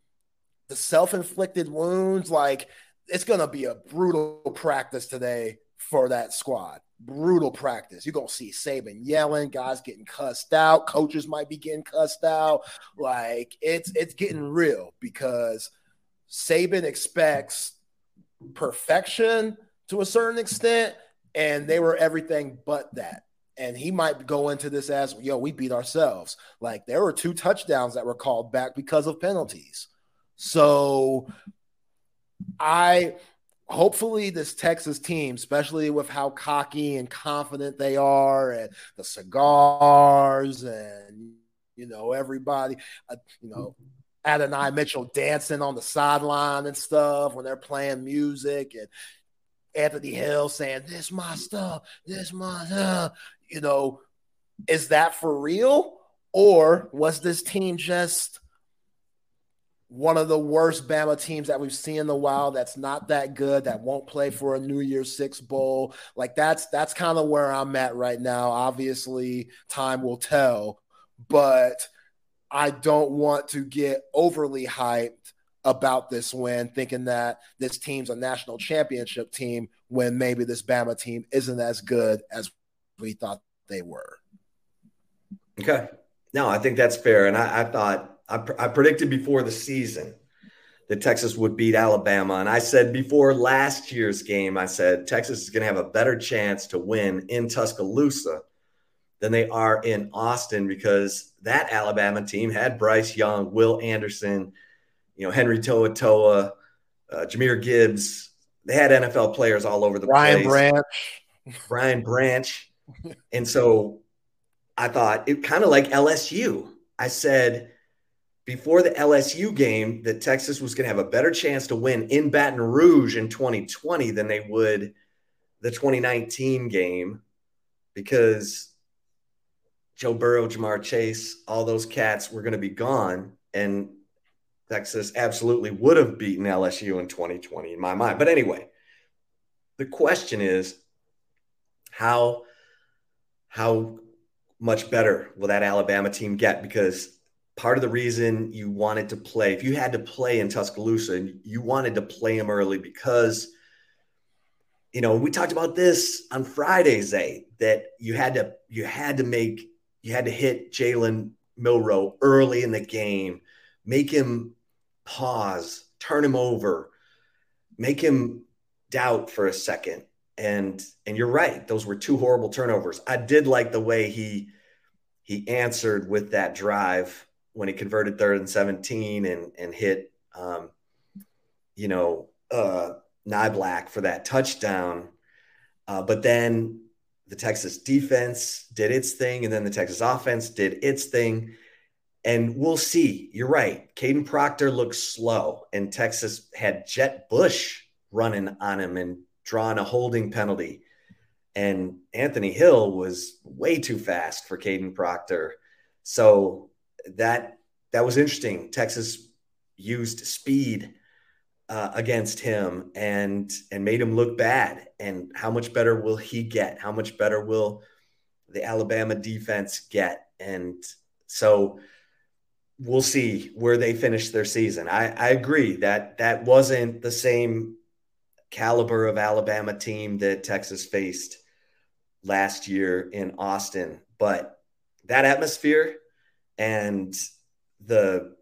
the 0.68 0.76
self 0.76 1.14
inflicted 1.14 1.68
wounds, 1.68 2.30
like 2.30 2.68
it's 3.08 3.24
going 3.24 3.40
to 3.40 3.46
be 3.46 3.64
a 3.64 3.74
brutal 3.74 4.52
practice 4.54 5.06
today 5.06 5.58
for 5.76 6.08
that 6.10 6.32
squad. 6.32 6.80
Brutal 7.00 7.50
practice. 7.50 8.04
You're 8.04 8.12
going 8.12 8.28
to 8.28 8.32
see 8.32 8.50
Saban 8.52 8.98
yelling, 9.02 9.48
guys 9.48 9.80
getting 9.80 10.04
cussed 10.04 10.52
out, 10.52 10.86
coaches 10.86 11.26
might 11.26 11.48
be 11.48 11.56
getting 11.56 11.82
cussed 11.82 12.24
out. 12.24 12.62
Like 12.96 13.56
it's 13.60 13.90
it's 13.94 14.14
getting 14.14 14.42
real 14.42 14.94
because 15.00 15.70
Saban 16.30 16.84
expects 16.84 17.72
perfection 18.54 19.56
to 19.88 20.00
a 20.00 20.06
certain 20.06 20.38
extent, 20.38 20.94
and 21.34 21.66
they 21.66 21.80
were 21.80 21.96
everything 21.96 22.58
but 22.64 22.94
that. 22.94 23.24
And 23.60 23.76
he 23.76 23.90
might 23.90 24.26
go 24.26 24.48
into 24.48 24.70
this 24.70 24.88
as, 24.88 25.14
yo, 25.20 25.36
we 25.36 25.52
beat 25.52 25.70
ourselves. 25.70 26.38
Like 26.60 26.86
there 26.86 27.02
were 27.02 27.12
two 27.12 27.34
touchdowns 27.34 27.94
that 27.94 28.06
were 28.06 28.14
called 28.14 28.50
back 28.50 28.74
because 28.74 29.06
of 29.06 29.20
penalties. 29.20 29.88
So 30.36 31.28
I 32.58 33.16
hopefully 33.68 34.30
this 34.30 34.54
Texas 34.54 34.98
team, 34.98 35.34
especially 35.34 35.90
with 35.90 36.08
how 36.08 36.30
cocky 36.30 36.96
and 36.96 37.08
confident 37.08 37.78
they 37.78 37.98
are, 37.98 38.50
and 38.50 38.70
the 38.96 39.04
cigars, 39.04 40.62
and 40.62 41.34
you 41.76 41.86
know 41.86 42.12
everybody, 42.12 42.76
uh, 43.08 43.16
you 43.40 43.50
know. 43.50 43.76
Adonai 44.22 44.70
Mitchell 44.70 45.10
dancing 45.14 45.62
on 45.62 45.74
the 45.74 45.80
sideline 45.80 46.66
and 46.66 46.76
stuff 46.76 47.34
when 47.34 47.42
they're 47.42 47.56
playing 47.56 48.04
music 48.04 48.74
and 48.74 48.86
Anthony 49.74 50.10
Hill 50.10 50.48
saying, 50.48 50.82
This 50.86 51.12
my 51.12 51.34
stuff, 51.34 51.82
this 52.06 52.32
my 52.32 52.64
stuff. 52.66 53.12
You 53.48 53.60
know, 53.60 54.00
is 54.68 54.88
that 54.88 55.14
for 55.14 55.38
real? 55.38 55.96
Or 56.32 56.88
was 56.92 57.20
this 57.20 57.42
team 57.42 57.76
just 57.76 58.40
one 59.90 60.16
of 60.16 60.28
the 60.28 60.38
worst 60.38 60.86
Bama 60.86 61.20
teams 61.20 61.48
that 61.48 61.60
we've 61.60 61.74
seen 61.74 61.96
in 61.96 62.08
a 62.08 62.16
while 62.16 62.52
that's 62.52 62.76
not 62.76 63.08
that 63.08 63.34
good, 63.34 63.64
that 63.64 63.80
won't 63.80 64.06
play 64.06 64.30
for 64.30 64.54
a 64.54 64.60
New 64.60 64.78
Year's 64.78 65.16
Six 65.16 65.40
bowl. 65.40 65.94
Like 66.14 66.36
that's 66.36 66.66
that's 66.66 66.94
kind 66.94 67.18
of 67.18 67.28
where 67.28 67.52
I'm 67.52 67.74
at 67.74 67.96
right 67.96 68.20
now. 68.20 68.50
Obviously, 68.50 69.48
time 69.68 70.02
will 70.02 70.16
tell, 70.16 70.80
but 71.28 71.88
I 72.50 72.70
don't 72.70 73.10
want 73.10 73.48
to 73.48 73.64
get 73.64 74.02
overly 74.14 74.66
hyped 74.66 75.32
about 75.64 76.10
this 76.10 76.32
win, 76.32 76.68
thinking 76.68 77.04
that 77.04 77.40
this 77.58 77.78
team's 77.78 78.10
a 78.10 78.16
national 78.16 78.58
championship 78.58 79.30
team 79.32 79.68
when 79.88 80.16
maybe 80.18 80.44
this 80.44 80.62
Bama 80.62 80.98
team 80.98 81.24
isn't 81.32 81.60
as 81.60 81.80
good 81.80 82.22
as 82.32 82.50
we 82.98 83.12
thought 83.12 83.42
they 83.68 83.82
were. 83.82 84.18
Okay. 85.60 85.88
No, 86.32 86.48
I 86.48 86.58
think 86.58 86.76
that's 86.76 86.96
fair. 86.96 87.26
And 87.26 87.36
I, 87.36 87.60
I 87.60 87.64
thought 87.64 88.18
I, 88.28 88.38
pr- 88.38 88.60
I 88.60 88.68
predicted 88.68 89.10
before 89.10 89.42
the 89.42 89.50
season 89.50 90.14
that 90.88 91.02
Texas 91.02 91.36
would 91.36 91.56
beat 91.56 91.74
Alabama. 91.74 92.34
And 92.34 92.48
I 92.48 92.58
said 92.58 92.92
before 92.92 93.34
last 93.34 93.92
year's 93.92 94.22
game, 94.22 94.56
I 94.56 94.66
said 94.66 95.06
Texas 95.06 95.42
is 95.42 95.50
going 95.50 95.60
to 95.60 95.66
have 95.66 95.76
a 95.76 95.88
better 95.88 96.18
chance 96.18 96.66
to 96.68 96.78
win 96.78 97.26
in 97.28 97.48
Tuscaloosa 97.48 98.40
than 99.20 99.32
they 99.32 99.48
are 99.48 99.80
in 99.82 100.10
Austin 100.12 100.66
because 100.66 101.32
that 101.42 101.72
Alabama 101.72 102.26
team 102.26 102.50
had 102.50 102.78
Bryce 102.78 103.16
Young, 103.16 103.52
Will 103.52 103.78
Anderson, 103.82 104.52
you 105.20 105.26
know, 105.26 105.32
Henry 105.32 105.58
Toa 105.58 105.90
uh, 105.90 106.50
Jahmyr 107.12 107.62
Gibbs. 107.62 108.30
They 108.64 108.72
had 108.72 108.90
NFL 108.90 109.34
players 109.34 109.66
all 109.66 109.84
over 109.84 109.98
the 109.98 110.06
place. 110.06 110.14
Brian 110.14 110.42
place. 110.42 110.70
Branch. 110.70 110.86
Brian 111.68 112.02
Branch. 112.02 112.72
and 113.32 113.46
so 113.46 114.00
I 114.78 114.88
thought 114.88 115.28
it 115.28 115.44
kind 115.44 115.62
of 115.62 115.68
like 115.68 115.90
LSU. 115.90 116.68
I 116.98 117.08
said 117.08 117.72
before 118.46 118.82
the 118.82 118.92
LSU 118.92 119.54
game 119.54 120.02
that 120.04 120.22
Texas 120.22 120.58
was 120.58 120.74
going 120.74 120.88
to 120.88 120.96
have 120.96 121.04
a 121.04 121.08
better 121.08 121.30
chance 121.30 121.66
to 121.66 121.76
win 121.76 122.08
in 122.08 122.30
Baton 122.30 122.58
Rouge 122.58 123.16
in 123.16 123.28
2020 123.28 124.12
than 124.12 124.26
they 124.26 124.40
would 124.48 124.94
the 125.60 125.70
2019 125.70 126.68
game 126.68 127.20
because 127.92 128.72
Joe 129.96 130.14
Burrow, 130.14 130.48
Ja'Marr 130.48 130.82
Chase, 130.82 131.42
all 131.46 131.66
those 131.66 131.84
cats 131.84 132.32
were 132.32 132.40
going 132.40 132.52
to 132.52 132.58
be 132.58 132.70
gone. 132.70 133.32
And 133.52 133.90
Texas 134.70 135.12
absolutely 135.16 135.70
would 135.70 135.96
have 135.96 136.18
beaten 136.18 136.44
LSU 136.44 137.00
in 137.00 137.08
2020 137.08 137.72
in 137.72 137.80
my 137.80 137.94
mind. 137.94 138.18
But 138.18 138.28
anyway, 138.28 138.68
the 139.78 139.86
question 139.86 140.40
is 140.40 140.76
how 141.90 142.44
how 143.48 143.98
much 144.60 144.90
better 144.90 145.32
will 145.36 145.48
that 145.48 145.64
Alabama 145.64 146.10
team 146.10 146.36
get? 146.36 146.62
Because 146.62 147.18
part 147.56 147.78
of 147.78 147.82
the 147.82 147.88
reason 147.88 148.52
you 148.52 148.70
wanted 148.70 149.08
to 149.08 149.16
play, 149.16 149.54
if 149.54 149.64
you 149.64 149.74
had 149.74 149.92
to 149.92 149.98
play 149.98 150.38
in 150.38 150.48
Tuscaloosa, 150.48 151.14
and 151.14 151.40
you 151.42 151.60
wanted 151.60 151.96
to 151.96 152.02
play 152.02 152.38
them 152.38 152.48
early 152.48 152.78
because, 152.78 153.48
you 154.92 155.00
know, 155.00 155.16
we 155.16 155.30
talked 155.30 155.52
about 155.52 155.74
this 155.74 156.28
on 156.30 156.44
Friday, 156.44 157.00
Zay, 157.00 157.46
that 157.58 157.86
you 157.98 158.14
had 158.14 158.34
to 158.34 158.52
you 158.68 158.84
had 158.84 159.16
to 159.16 159.24
make 159.24 159.68
you 160.02 160.12
had 160.12 160.26
to 160.26 160.30
hit 160.30 160.72
Jalen 160.72 161.32
Milroe 161.56 162.16
early 162.22 162.62
in 162.62 162.70
the 162.70 162.80
game, 162.80 163.40
make 163.84 164.10
him 164.10 164.54
pause, 165.10 165.84
turn 165.98 166.24
him 166.24 166.36
over, 166.36 166.90
make 167.76 168.00
him 168.00 168.44
doubt 168.90 169.28
for 169.28 169.46
a 169.46 169.52
second. 169.52 170.04
And 170.38 170.82
and 171.04 171.16
you're 171.16 171.26
right, 171.26 171.66
those 171.66 171.84
were 171.84 171.96
two 171.96 172.16
horrible 172.16 172.48
turnovers. 172.48 173.00
I 173.06 173.16
did 173.16 173.46
like 173.46 173.72
the 173.72 173.80
way 173.80 174.08
he 174.08 174.50
he 175.22 175.46
answered 175.48 176.08
with 176.08 176.30
that 176.30 176.54
drive 176.54 177.26
when 177.52 177.68
he 177.68 177.74
converted 177.74 178.18
third 178.18 178.38
and 178.38 178.48
17 178.48 179.26
and, 179.26 179.52
and 179.58 179.74
hit, 179.74 180.12
um, 180.34 180.70
you 181.74 181.88
know, 181.88 182.28
uh, 182.50 182.94
Niblack 183.28 183.88
for 183.88 184.00
that 184.02 184.24
touchdown. 184.24 185.08
Uh, 185.86 186.02
but 186.02 186.22
then 186.22 186.80
the 187.26 187.36
Texas 187.36 187.78
defense 187.78 188.66
did 188.72 188.90
its 188.90 189.12
thing, 189.12 189.44
and 189.44 189.52
then 189.52 189.64
the 189.64 189.70
Texas 189.70 190.00
offense 190.00 190.48
did 190.48 190.82
its 190.82 191.06
thing. 191.06 191.54
And 192.24 192.56
we'll 192.56 192.76
see. 192.76 193.30
You're 193.32 193.48
right. 193.48 193.94
Kadyn 193.96 194.26
Proctor 194.26 194.70
looks 194.70 194.98
slow, 194.98 195.62
and 195.72 195.92
Texas 195.92 196.48
had 196.54 196.86
Jett 196.86 197.30
Bush 197.30 197.82
running 198.12 198.56
on 198.60 198.80
him 198.80 198.96
and 198.96 199.18
drawing 199.44 199.78
a 199.78 199.84
holding 199.84 200.30
penalty. 200.30 200.82
And 201.54 201.98
Anthony 202.12 202.52
Hill 202.52 202.92
was 202.92 203.38
way 203.44 203.78
too 203.78 203.98
fast 203.98 204.46
for 204.46 204.58
Kadyn 204.58 204.94
Proctor. 204.94 205.54
So 206.02 206.70
that 207.16 207.58
that 207.92 208.04
was 208.04 208.16
interesting. 208.16 208.70
Texas 208.70 209.28
used 209.76 210.26
speed 210.26 210.94
uh, 211.68 211.90
against 211.94 212.40
him 212.40 212.90
and 212.94 213.50
and 213.72 213.84
made 213.84 214.00
him 214.00 214.14
look 214.14 214.36
bad. 214.36 214.88
And 214.98 215.32
how 215.34 215.50
much 215.50 215.72
better 215.72 216.00
will 216.00 216.16
he 216.16 216.42
get? 216.42 216.80
How 216.80 216.92
much 216.92 217.16
better 217.16 217.44
will 217.44 217.82
the 218.48 218.64
Alabama 218.64 219.14
defense 219.14 219.80
get? 219.80 220.26
And 220.38 220.84
so 221.26 221.80
we'll 222.80 223.02
see 223.02 223.50
where 223.54 223.76
they 223.76 223.92
finish 223.92 224.30
their 224.30 224.44
season. 224.44 224.88
I, 224.88 225.12
I 225.12 225.28
agree 225.28 225.76
that 225.76 226.18
that 226.18 226.44
wasn't 226.44 227.02
the 227.02 227.12
same 227.12 227.76
caliber 228.50 229.06
of 229.06 229.18
Alabama 229.18 229.78
team 229.78 230.18
that 230.18 230.42
Texas 230.44 230.86
faced 230.86 231.36
last 232.24 232.68
year 232.68 233.00
in 233.00 233.34
Austin, 233.38 234.00
but 234.18 234.58
that 235.04 235.24
atmosphere 235.24 235.96
and 236.58 237.14
the 237.84 238.34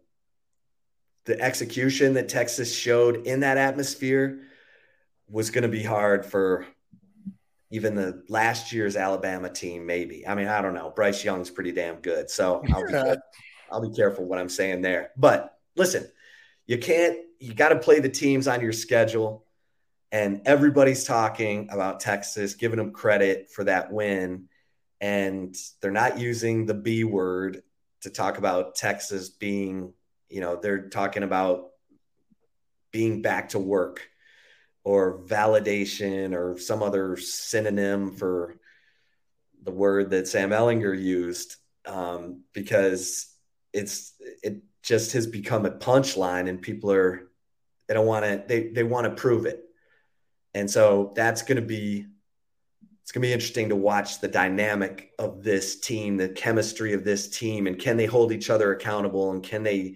the 1.25 1.39
execution 1.39 2.15
that 2.15 2.29
Texas 2.29 2.75
showed 2.75 3.27
in 3.27 3.41
that 3.41 3.57
atmosphere 3.57 4.39
was 5.29 5.51
going 5.51 5.61
to 5.61 5.69
be 5.69 5.83
hard 5.83 6.25
for 6.25 6.65
even 7.69 7.93
the 7.93 8.23
last 8.29 8.73
year's 8.73 8.95
Alabama 8.95 9.49
team. 9.49 9.85
Maybe 9.85 10.27
I 10.27 10.33
mean 10.33 10.47
I 10.47 10.61
don't 10.61 10.73
know. 10.73 10.91
Bryce 10.95 11.23
Young's 11.23 11.49
pretty 11.49 11.71
damn 11.71 11.97
good, 11.97 12.29
so 12.29 12.63
I'll 12.73 12.87
be, 12.87 13.19
I'll 13.71 13.87
be 13.87 13.95
careful 13.95 14.25
what 14.25 14.39
I'm 14.39 14.49
saying 14.49 14.81
there. 14.81 15.11
But 15.17 15.57
listen, 15.75 16.07
you 16.65 16.77
can't. 16.77 17.17
You 17.39 17.53
got 17.53 17.69
to 17.69 17.79
play 17.79 17.99
the 17.99 18.09
teams 18.09 18.47
on 18.47 18.61
your 18.61 18.73
schedule, 18.73 19.45
and 20.11 20.41
everybody's 20.45 21.05
talking 21.05 21.69
about 21.71 22.01
Texas, 22.01 22.55
giving 22.55 22.77
them 22.77 22.91
credit 22.91 23.49
for 23.49 23.63
that 23.63 23.91
win, 23.91 24.49
and 24.99 25.55
they're 25.81 25.91
not 25.91 26.19
using 26.19 26.65
the 26.65 26.73
B 26.73 27.03
word 27.03 27.63
to 28.01 28.09
talk 28.09 28.37
about 28.37 28.75
Texas 28.75 29.29
being, 29.29 29.93
you 30.29 30.41
know, 30.41 30.55
they're 30.55 30.89
talking 30.89 31.23
about 31.23 31.69
being 32.91 33.21
back 33.21 33.49
to 33.49 33.59
work 33.59 34.09
or 34.83 35.19
validation 35.19 36.33
or 36.33 36.57
some 36.57 36.81
other 36.81 37.17
synonym 37.17 38.15
for 38.15 38.55
the 39.63 39.71
word 39.71 40.09
that 40.11 40.27
Sam 40.27 40.49
Ehlinger 40.49 40.99
used 40.99 41.55
um, 41.85 42.43
because 42.53 43.33
it's 43.73 44.13
it 44.43 44.61
just 44.83 45.13
has 45.13 45.27
become 45.27 45.65
a 45.65 45.71
punchline 45.71 46.49
and 46.49 46.61
people 46.61 46.91
are 46.91 47.29
they 47.87 47.93
don't 47.93 48.05
want 48.05 48.25
to 48.25 48.43
they 48.47 48.69
they 48.69 48.83
want 48.83 49.05
to 49.05 49.21
prove 49.21 49.45
it. 49.45 49.63
And 50.53 50.69
so 50.69 51.13
that's 51.15 51.41
going 51.41 51.57
to 51.57 51.61
be 51.61 52.05
it's 53.01 53.11
going 53.11 53.23
to 53.23 53.27
be 53.27 53.33
interesting 53.33 53.69
to 53.69 53.75
watch 53.75 54.19
the 54.19 54.27
dynamic 54.27 55.11
of 55.17 55.43
this 55.43 55.79
team, 55.79 56.17
the 56.17 56.29
chemistry 56.29 56.93
of 56.93 57.03
this 57.03 57.27
team, 57.27 57.65
and 57.65 57.79
can 57.79 57.97
they 57.97 58.05
hold 58.05 58.31
each 58.31 58.51
other 58.51 58.71
accountable 58.71 59.31
and 59.31 59.43
can 59.43 59.63
they 59.63 59.95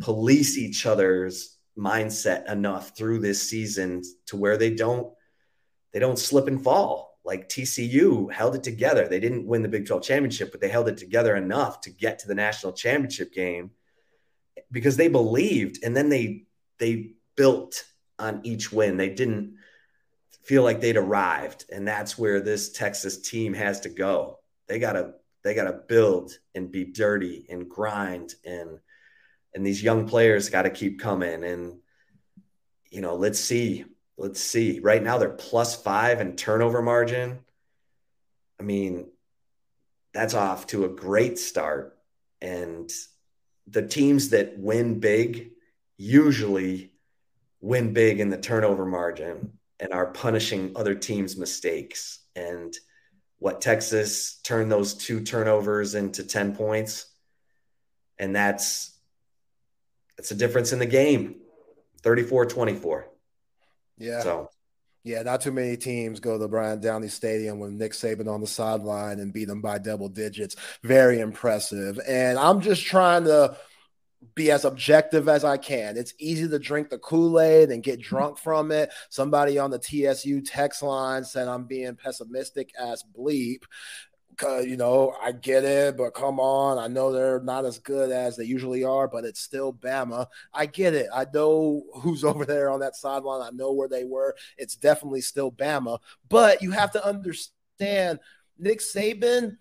police 0.00 0.56
each 0.56 0.86
other's 0.86 1.58
mindset 1.78 2.50
enough 2.50 2.96
through 2.96 3.20
this 3.20 3.48
season 3.48 4.02
to 4.26 4.36
where 4.36 4.56
they 4.56 4.74
don't 4.74 5.12
they 5.92 5.98
don't 5.98 6.18
slip 6.18 6.48
and 6.48 6.62
fall 6.62 7.07
like 7.28 7.50
TCU 7.50 8.32
held 8.32 8.54
it 8.54 8.62
together. 8.62 9.06
They 9.06 9.20
didn't 9.20 9.46
win 9.46 9.62
the 9.62 9.68
Big 9.68 9.86
12 9.86 10.02
championship, 10.02 10.50
but 10.50 10.62
they 10.62 10.70
held 10.70 10.88
it 10.88 10.96
together 10.96 11.36
enough 11.36 11.82
to 11.82 11.90
get 11.90 12.18
to 12.20 12.26
the 12.26 12.34
national 12.34 12.72
championship 12.72 13.34
game 13.34 13.72
because 14.72 14.96
they 14.96 15.08
believed 15.08 15.84
and 15.84 15.94
then 15.94 16.08
they 16.08 16.46
they 16.78 17.12
built 17.36 17.84
on 18.18 18.40
each 18.44 18.72
win. 18.72 18.96
They 18.96 19.10
didn't 19.10 19.56
feel 20.42 20.62
like 20.62 20.80
they'd 20.80 20.96
arrived. 20.96 21.66
And 21.70 21.86
that's 21.86 22.16
where 22.16 22.40
this 22.40 22.72
Texas 22.72 23.20
team 23.20 23.52
has 23.52 23.80
to 23.80 23.90
go. 23.90 24.38
they 24.66 24.78
gotta 24.78 25.12
they 25.44 25.54
gotta 25.54 25.80
build 25.86 26.32
and 26.54 26.72
be 26.72 26.84
dirty 26.84 27.46
and 27.50 27.68
grind 27.68 28.34
and 28.46 28.78
and 29.54 29.66
these 29.66 29.82
young 29.82 30.08
players 30.08 30.48
got 30.48 30.62
to 30.62 30.70
keep 30.70 30.98
coming 30.98 31.44
and 31.44 31.78
you 32.90 33.02
know 33.02 33.16
let's 33.16 33.38
see 33.38 33.84
let's 34.18 34.40
see 34.40 34.80
right 34.80 35.02
now 35.02 35.16
they're 35.16 35.30
plus 35.30 35.80
five 35.80 36.20
in 36.20 36.36
turnover 36.36 36.82
margin 36.82 37.38
i 38.60 38.62
mean 38.62 39.06
that's 40.12 40.34
off 40.34 40.66
to 40.66 40.84
a 40.84 40.88
great 40.88 41.38
start 41.38 41.96
and 42.42 42.90
the 43.66 43.86
teams 43.86 44.30
that 44.30 44.58
win 44.58 45.00
big 45.00 45.50
usually 45.96 46.92
win 47.60 47.92
big 47.92 48.20
in 48.20 48.30
the 48.30 48.38
turnover 48.38 48.86
margin 48.86 49.58
and 49.80 49.92
are 49.92 50.06
punishing 50.06 50.72
other 50.76 50.94
teams' 50.94 51.36
mistakes. 51.36 52.20
And 52.34 52.74
what 53.38 53.60
Texas 53.60 54.40
turned 54.42 54.72
those 54.72 54.94
two 54.94 55.22
turnovers 55.22 55.94
into 55.94 56.24
10 56.24 56.56
points. 56.56 57.06
And 58.18 58.34
that's 58.34 58.94
that's 60.16 60.32
a 60.32 60.34
difference 60.34 60.72
in 60.72 60.80
the 60.80 60.86
game. 60.86 61.36
34-24. 62.02 63.04
Yeah. 63.98 64.22
So 64.22 64.50
yeah, 65.04 65.22
not 65.22 65.40
too 65.40 65.52
many 65.52 65.76
teams 65.76 66.20
go 66.20 66.38
to 66.38 66.48
Bryant-Denny 66.48 67.08
Stadium 67.08 67.58
with 67.60 67.70
Nick 67.72 67.92
Saban 67.92 68.28
on 68.28 68.40
the 68.40 68.46
sideline 68.46 69.20
and 69.20 69.32
beat 69.32 69.46
them 69.46 69.62
by 69.62 69.78
double 69.78 70.08
digits. 70.08 70.56
Very 70.82 71.20
impressive. 71.20 71.98
And 72.06 72.38
I'm 72.38 72.60
just 72.60 72.84
trying 72.84 73.24
to 73.24 73.56
be 74.34 74.50
as 74.50 74.64
objective 74.64 75.28
as 75.28 75.44
I 75.44 75.56
can. 75.56 75.96
It's 75.96 76.12
easy 76.18 76.48
to 76.48 76.58
drink 76.58 76.90
the 76.90 76.98
Kool 76.98 77.40
Aid 77.40 77.70
and 77.70 77.82
get 77.82 78.00
drunk 78.00 78.38
from 78.38 78.72
it. 78.72 78.90
Somebody 79.08 79.58
on 79.58 79.70
the 79.70 79.78
TSU 79.78 80.42
text 80.42 80.82
line 80.82 81.24
said 81.24 81.48
I'm 81.48 81.64
being 81.64 81.94
pessimistic 81.94 82.72
as 82.78 83.04
bleep. 83.16 83.62
You 84.42 84.76
know, 84.76 85.14
I 85.22 85.32
get 85.32 85.64
it, 85.64 85.96
but 85.96 86.14
come 86.14 86.38
on. 86.38 86.78
I 86.78 86.86
know 86.86 87.12
they're 87.12 87.40
not 87.40 87.64
as 87.64 87.78
good 87.78 88.10
as 88.10 88.36
they 88.36 88.44
usually 88.44 88.84
are, 88.84 89.08
but 89.08 89.24
it's 89.24 89.40
still 89.40 89.72
Bama. 89.72 90.26
I 90.52 90.66
get 90.66 90.94
it. 90.94 91.08
I 91.14 91.26
know 91.32 91.84
who's 91.94 92.24
over 92.24 92.44
there 92.44 92.70
on 92.70 92.80
that 92.80 92.96
sideline. 92.96 93.42
I 93.42 93.50
know 93.50 93.72
where 93.72 93.88
they 93.88 94.04
were. 94.04 94.36
It's 94.56 94.76
definitely 94.76 95.20
still 95.20 95.50
Bama. 95.50 95.98
But 96.28 96.62
you 96.62 96.70
have 96.70 96.92
to 96.92 97.04
understand 97.04 98.20
Nick 98.58 98.80
Saban 98.80 99.56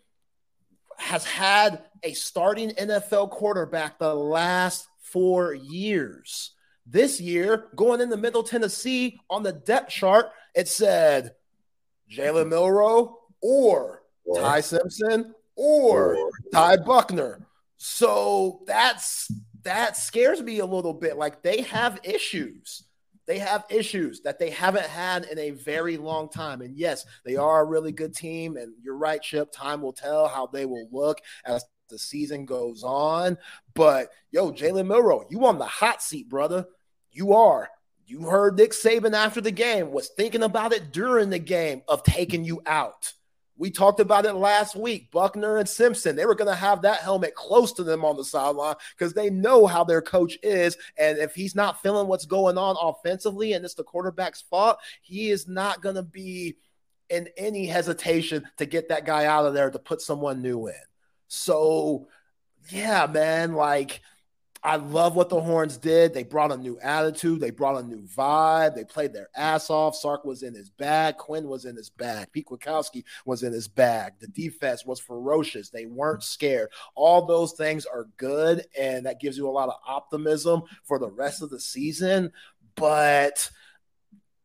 has 0.98 1.24
had 1.26 1.84
a 2.04 2.14
starting 2.14 2.72
NFL 2.72 3.30
quarterback 3.30 3.99
the 3.99 4.14
last 4.14 4.88
four 4.99 5.54
years. 5.54 6.52
This 6.86 7.20
year, 7.20 7.66
going 7.76 8.02
into 8.02 8.18
Middle 8.18 8.44
Tennessee 8.44 9.20
on 9.30 9.44
the 9.44 9.52
depth 9.54 9.91
chart, 9.91 10.28
it 10.56 10.68
said 10.68 11.34
Jalen 12.10 12.48
Milroe 12.49 13.20
or 13.41 13.97
or, 14.28 14.41
Ty 14.41 14.62
Simpson 14.62 15.34
or, 15.56 16.16
or 16.16 16.30
Ty 16.54 16.78
Buchner. 16.78 17.40
So 17.78 18.62
that's 18.66 19.32
that 19.64 19.98
scares 19.98 20.41
me 20.41 20.60
a 20.60 20.66
little 20.66 20.94
bit. 20.94 21.18
Like 21.18 21.41
they 21.41 21.62
have 21.62 21.99
issues. 22.04 22.84
They 23.26 23.40
have 23.40 23.66
issues 23.70 24.22
that 24.22 24.40
they 24.40 24.49
haven't 24.49 24.86
had 24.86 25.26
in 25.26 25.38
a 25.38 25.52
very 25.52 25.98
long 25.98 26.30
time. 26.30 26.62
And 26.62 26.78
yes, 26.78 27.06
they 27.26 27.36
are 27.36 27.62
a 27.62 27.66
really 27.66 27.91
good 27.91 28.16
team. 28.16 28.56
And 28.56 28.74
you're 28.82 28.95
right, 28.95 29.22
Chip. 29.22 29.52
Time 29.52 29.82
will 29.82 29.91
tell 29.91 30.30
how 30.30 30.48
they 30.48 30.66
will 30.66 30.88
look 30.91 31.20
as 31.45 31.66
the 31.90 31.99
season 31.99 32.45
goes 32.45 32.84
on. 32.84 33.38
But 33.74 34.10
yo, 34.32 34.52
Jalen 34.52 34.88
Milroe, 34.88 35.26
you 35.30 35.45
on 35.45 35.58
the 35.58 35.66
hot 35.66 36.02
seat, 36.02 36.30
brother. 36.30 36.66
You 37.12 37.34
are. 37.34 37.70
You 38.06 38.22
heard 38.22 38.56
Nick 38.56 38.72
Saban 38.72 39.14
after 39.14 39.41
the 39.41 39.52
game 39.52 39.91
was 39.91 40.08
thinking 40.08 40.44
about 40.44 40.72
it 40.72 40.94
during 40.94 41.30
the 41.30 41.40
game 41.40 41.82
of 41.90 42.04
taking 42.04 42.45
you 42.45 42.62
out. 42.66 43.12
We 43.57 43.71
talked 43.71 43.99
about 43.99 44.25
it 44.25 44.34
last 44.34 44.75
week. 44.75 45.11
Buchner 45.11 45.57
and 45.57 45.67
Simpson, 45.67 46.15
they 46.15 46.25
were 46.25 46.35
going 46.35 46.49
to 46.49 46.55
have 46.55 46.84
that 46.84 46.99
helmet 46.99 47.35
close 47.35 47.73
to 47.73 47.84
them 47.84 48.05
on 48.05 48.15
the 48.15 48.23
sideline 48.23 48.75
because 48.97 49.13
they 49.13 49.29
know 49.29 49.65
how 49.65 49.84
their 49.84 50.01
coach 50.01 50.38
is. 50.43 50.77
And 50.97 51.17
if 51.17 51.34
he's 51.34 51.55
not 51.55 51.81
feeling 51.81 52.07
what's 52.07 52.25
going 52.25 52.57
on 52.57 52.75
offensively 52.79 53.53
and 53.53 53.65
it's 53.65 53.73
the 53.73 53.84
quarterback's 53.84 54.41
fault, 54.41 54.77
he 55.01 55.29
is 55.31 55.47
not 55.47 55.81
going 55.81 55.95
to 55.95 56.03
be 56.03 56.57
in 57.09 57.29
any 57.38 57.65
hesitation 57.65 58.45
to 58.57 58.65
get 58.65 58.89
that 58.89 59.05
guy 59.05 59.25
out 59.25 59.45
of 59.45 59.53
there 59.53 59.71
to 59.71 59.79
put 59.79 60.01
someone 60.01 60.41
new 60.41 60.67
in. 60.67 60.75
So, 61.27 62.07
yeah, 62.69 63.07
man, 63.07 63.53
like– 63.53 64.01
I 64.68 64.76
love 64.76 65.15
what 65.15 65.30
the 65.30 65.39
Horns 65.39 65.77
did. 65.77 66.14
They 66.14 66.23
brought 66.23 66.52
a 66.52 66.57
new 66.57 66.77
attitude. 66.81 67.39
They 67.39 67.52
brought 67.52 67.81
a 67.81 67.88
new 67.88 68.02
vibe. 68.02 68.76
They 68.76 68.84
played 68.84 69.14
their 69.14 69.30
ass 69.34 69.69
off. 69.69 69.95
Sark 69.95 70.26
was 70.26 70.44
in 70.44 70.53
his 70.53 70.69
bag. 70.69 71.15
Quinn 71.15 71.48
was 71.48 71.64
in 71.64 71.77
his 71.77 71.89
bag. 71.89 72.34
Pete 72.34 72.48
Kwiatkowski 72.48 73.06
was 73.26 73.44
in 73.44 73.53
his 73.53 73.69
bag. 73.69 74.15
The 74.19 74.27
defense 74.27 74.85
was 74.85 74.99
ferocious. 74.99 75.69
They 75.69 75.85
weren't 75.85 76.22
scared. 76.22 76.68
All 76.95 77.26
those 77.26 77.53
things 77.53 77.85
are 77.85 78.10
good, 78.18 78.65
and 78.77 79.06
that 79.06 79.22
gives 79.22 79.38
you 79.38 79.48
a 79.48 79.52
lot 79.52 79.69
of 79.69 79.76
optimism 79.88 80.64
for 80.84 80.99
the 80.99 81.10
rest 81.10 81.41
of 81.41 81.49
the 81.49 81.61
season. 81.61 82.34
But 82.76 83.49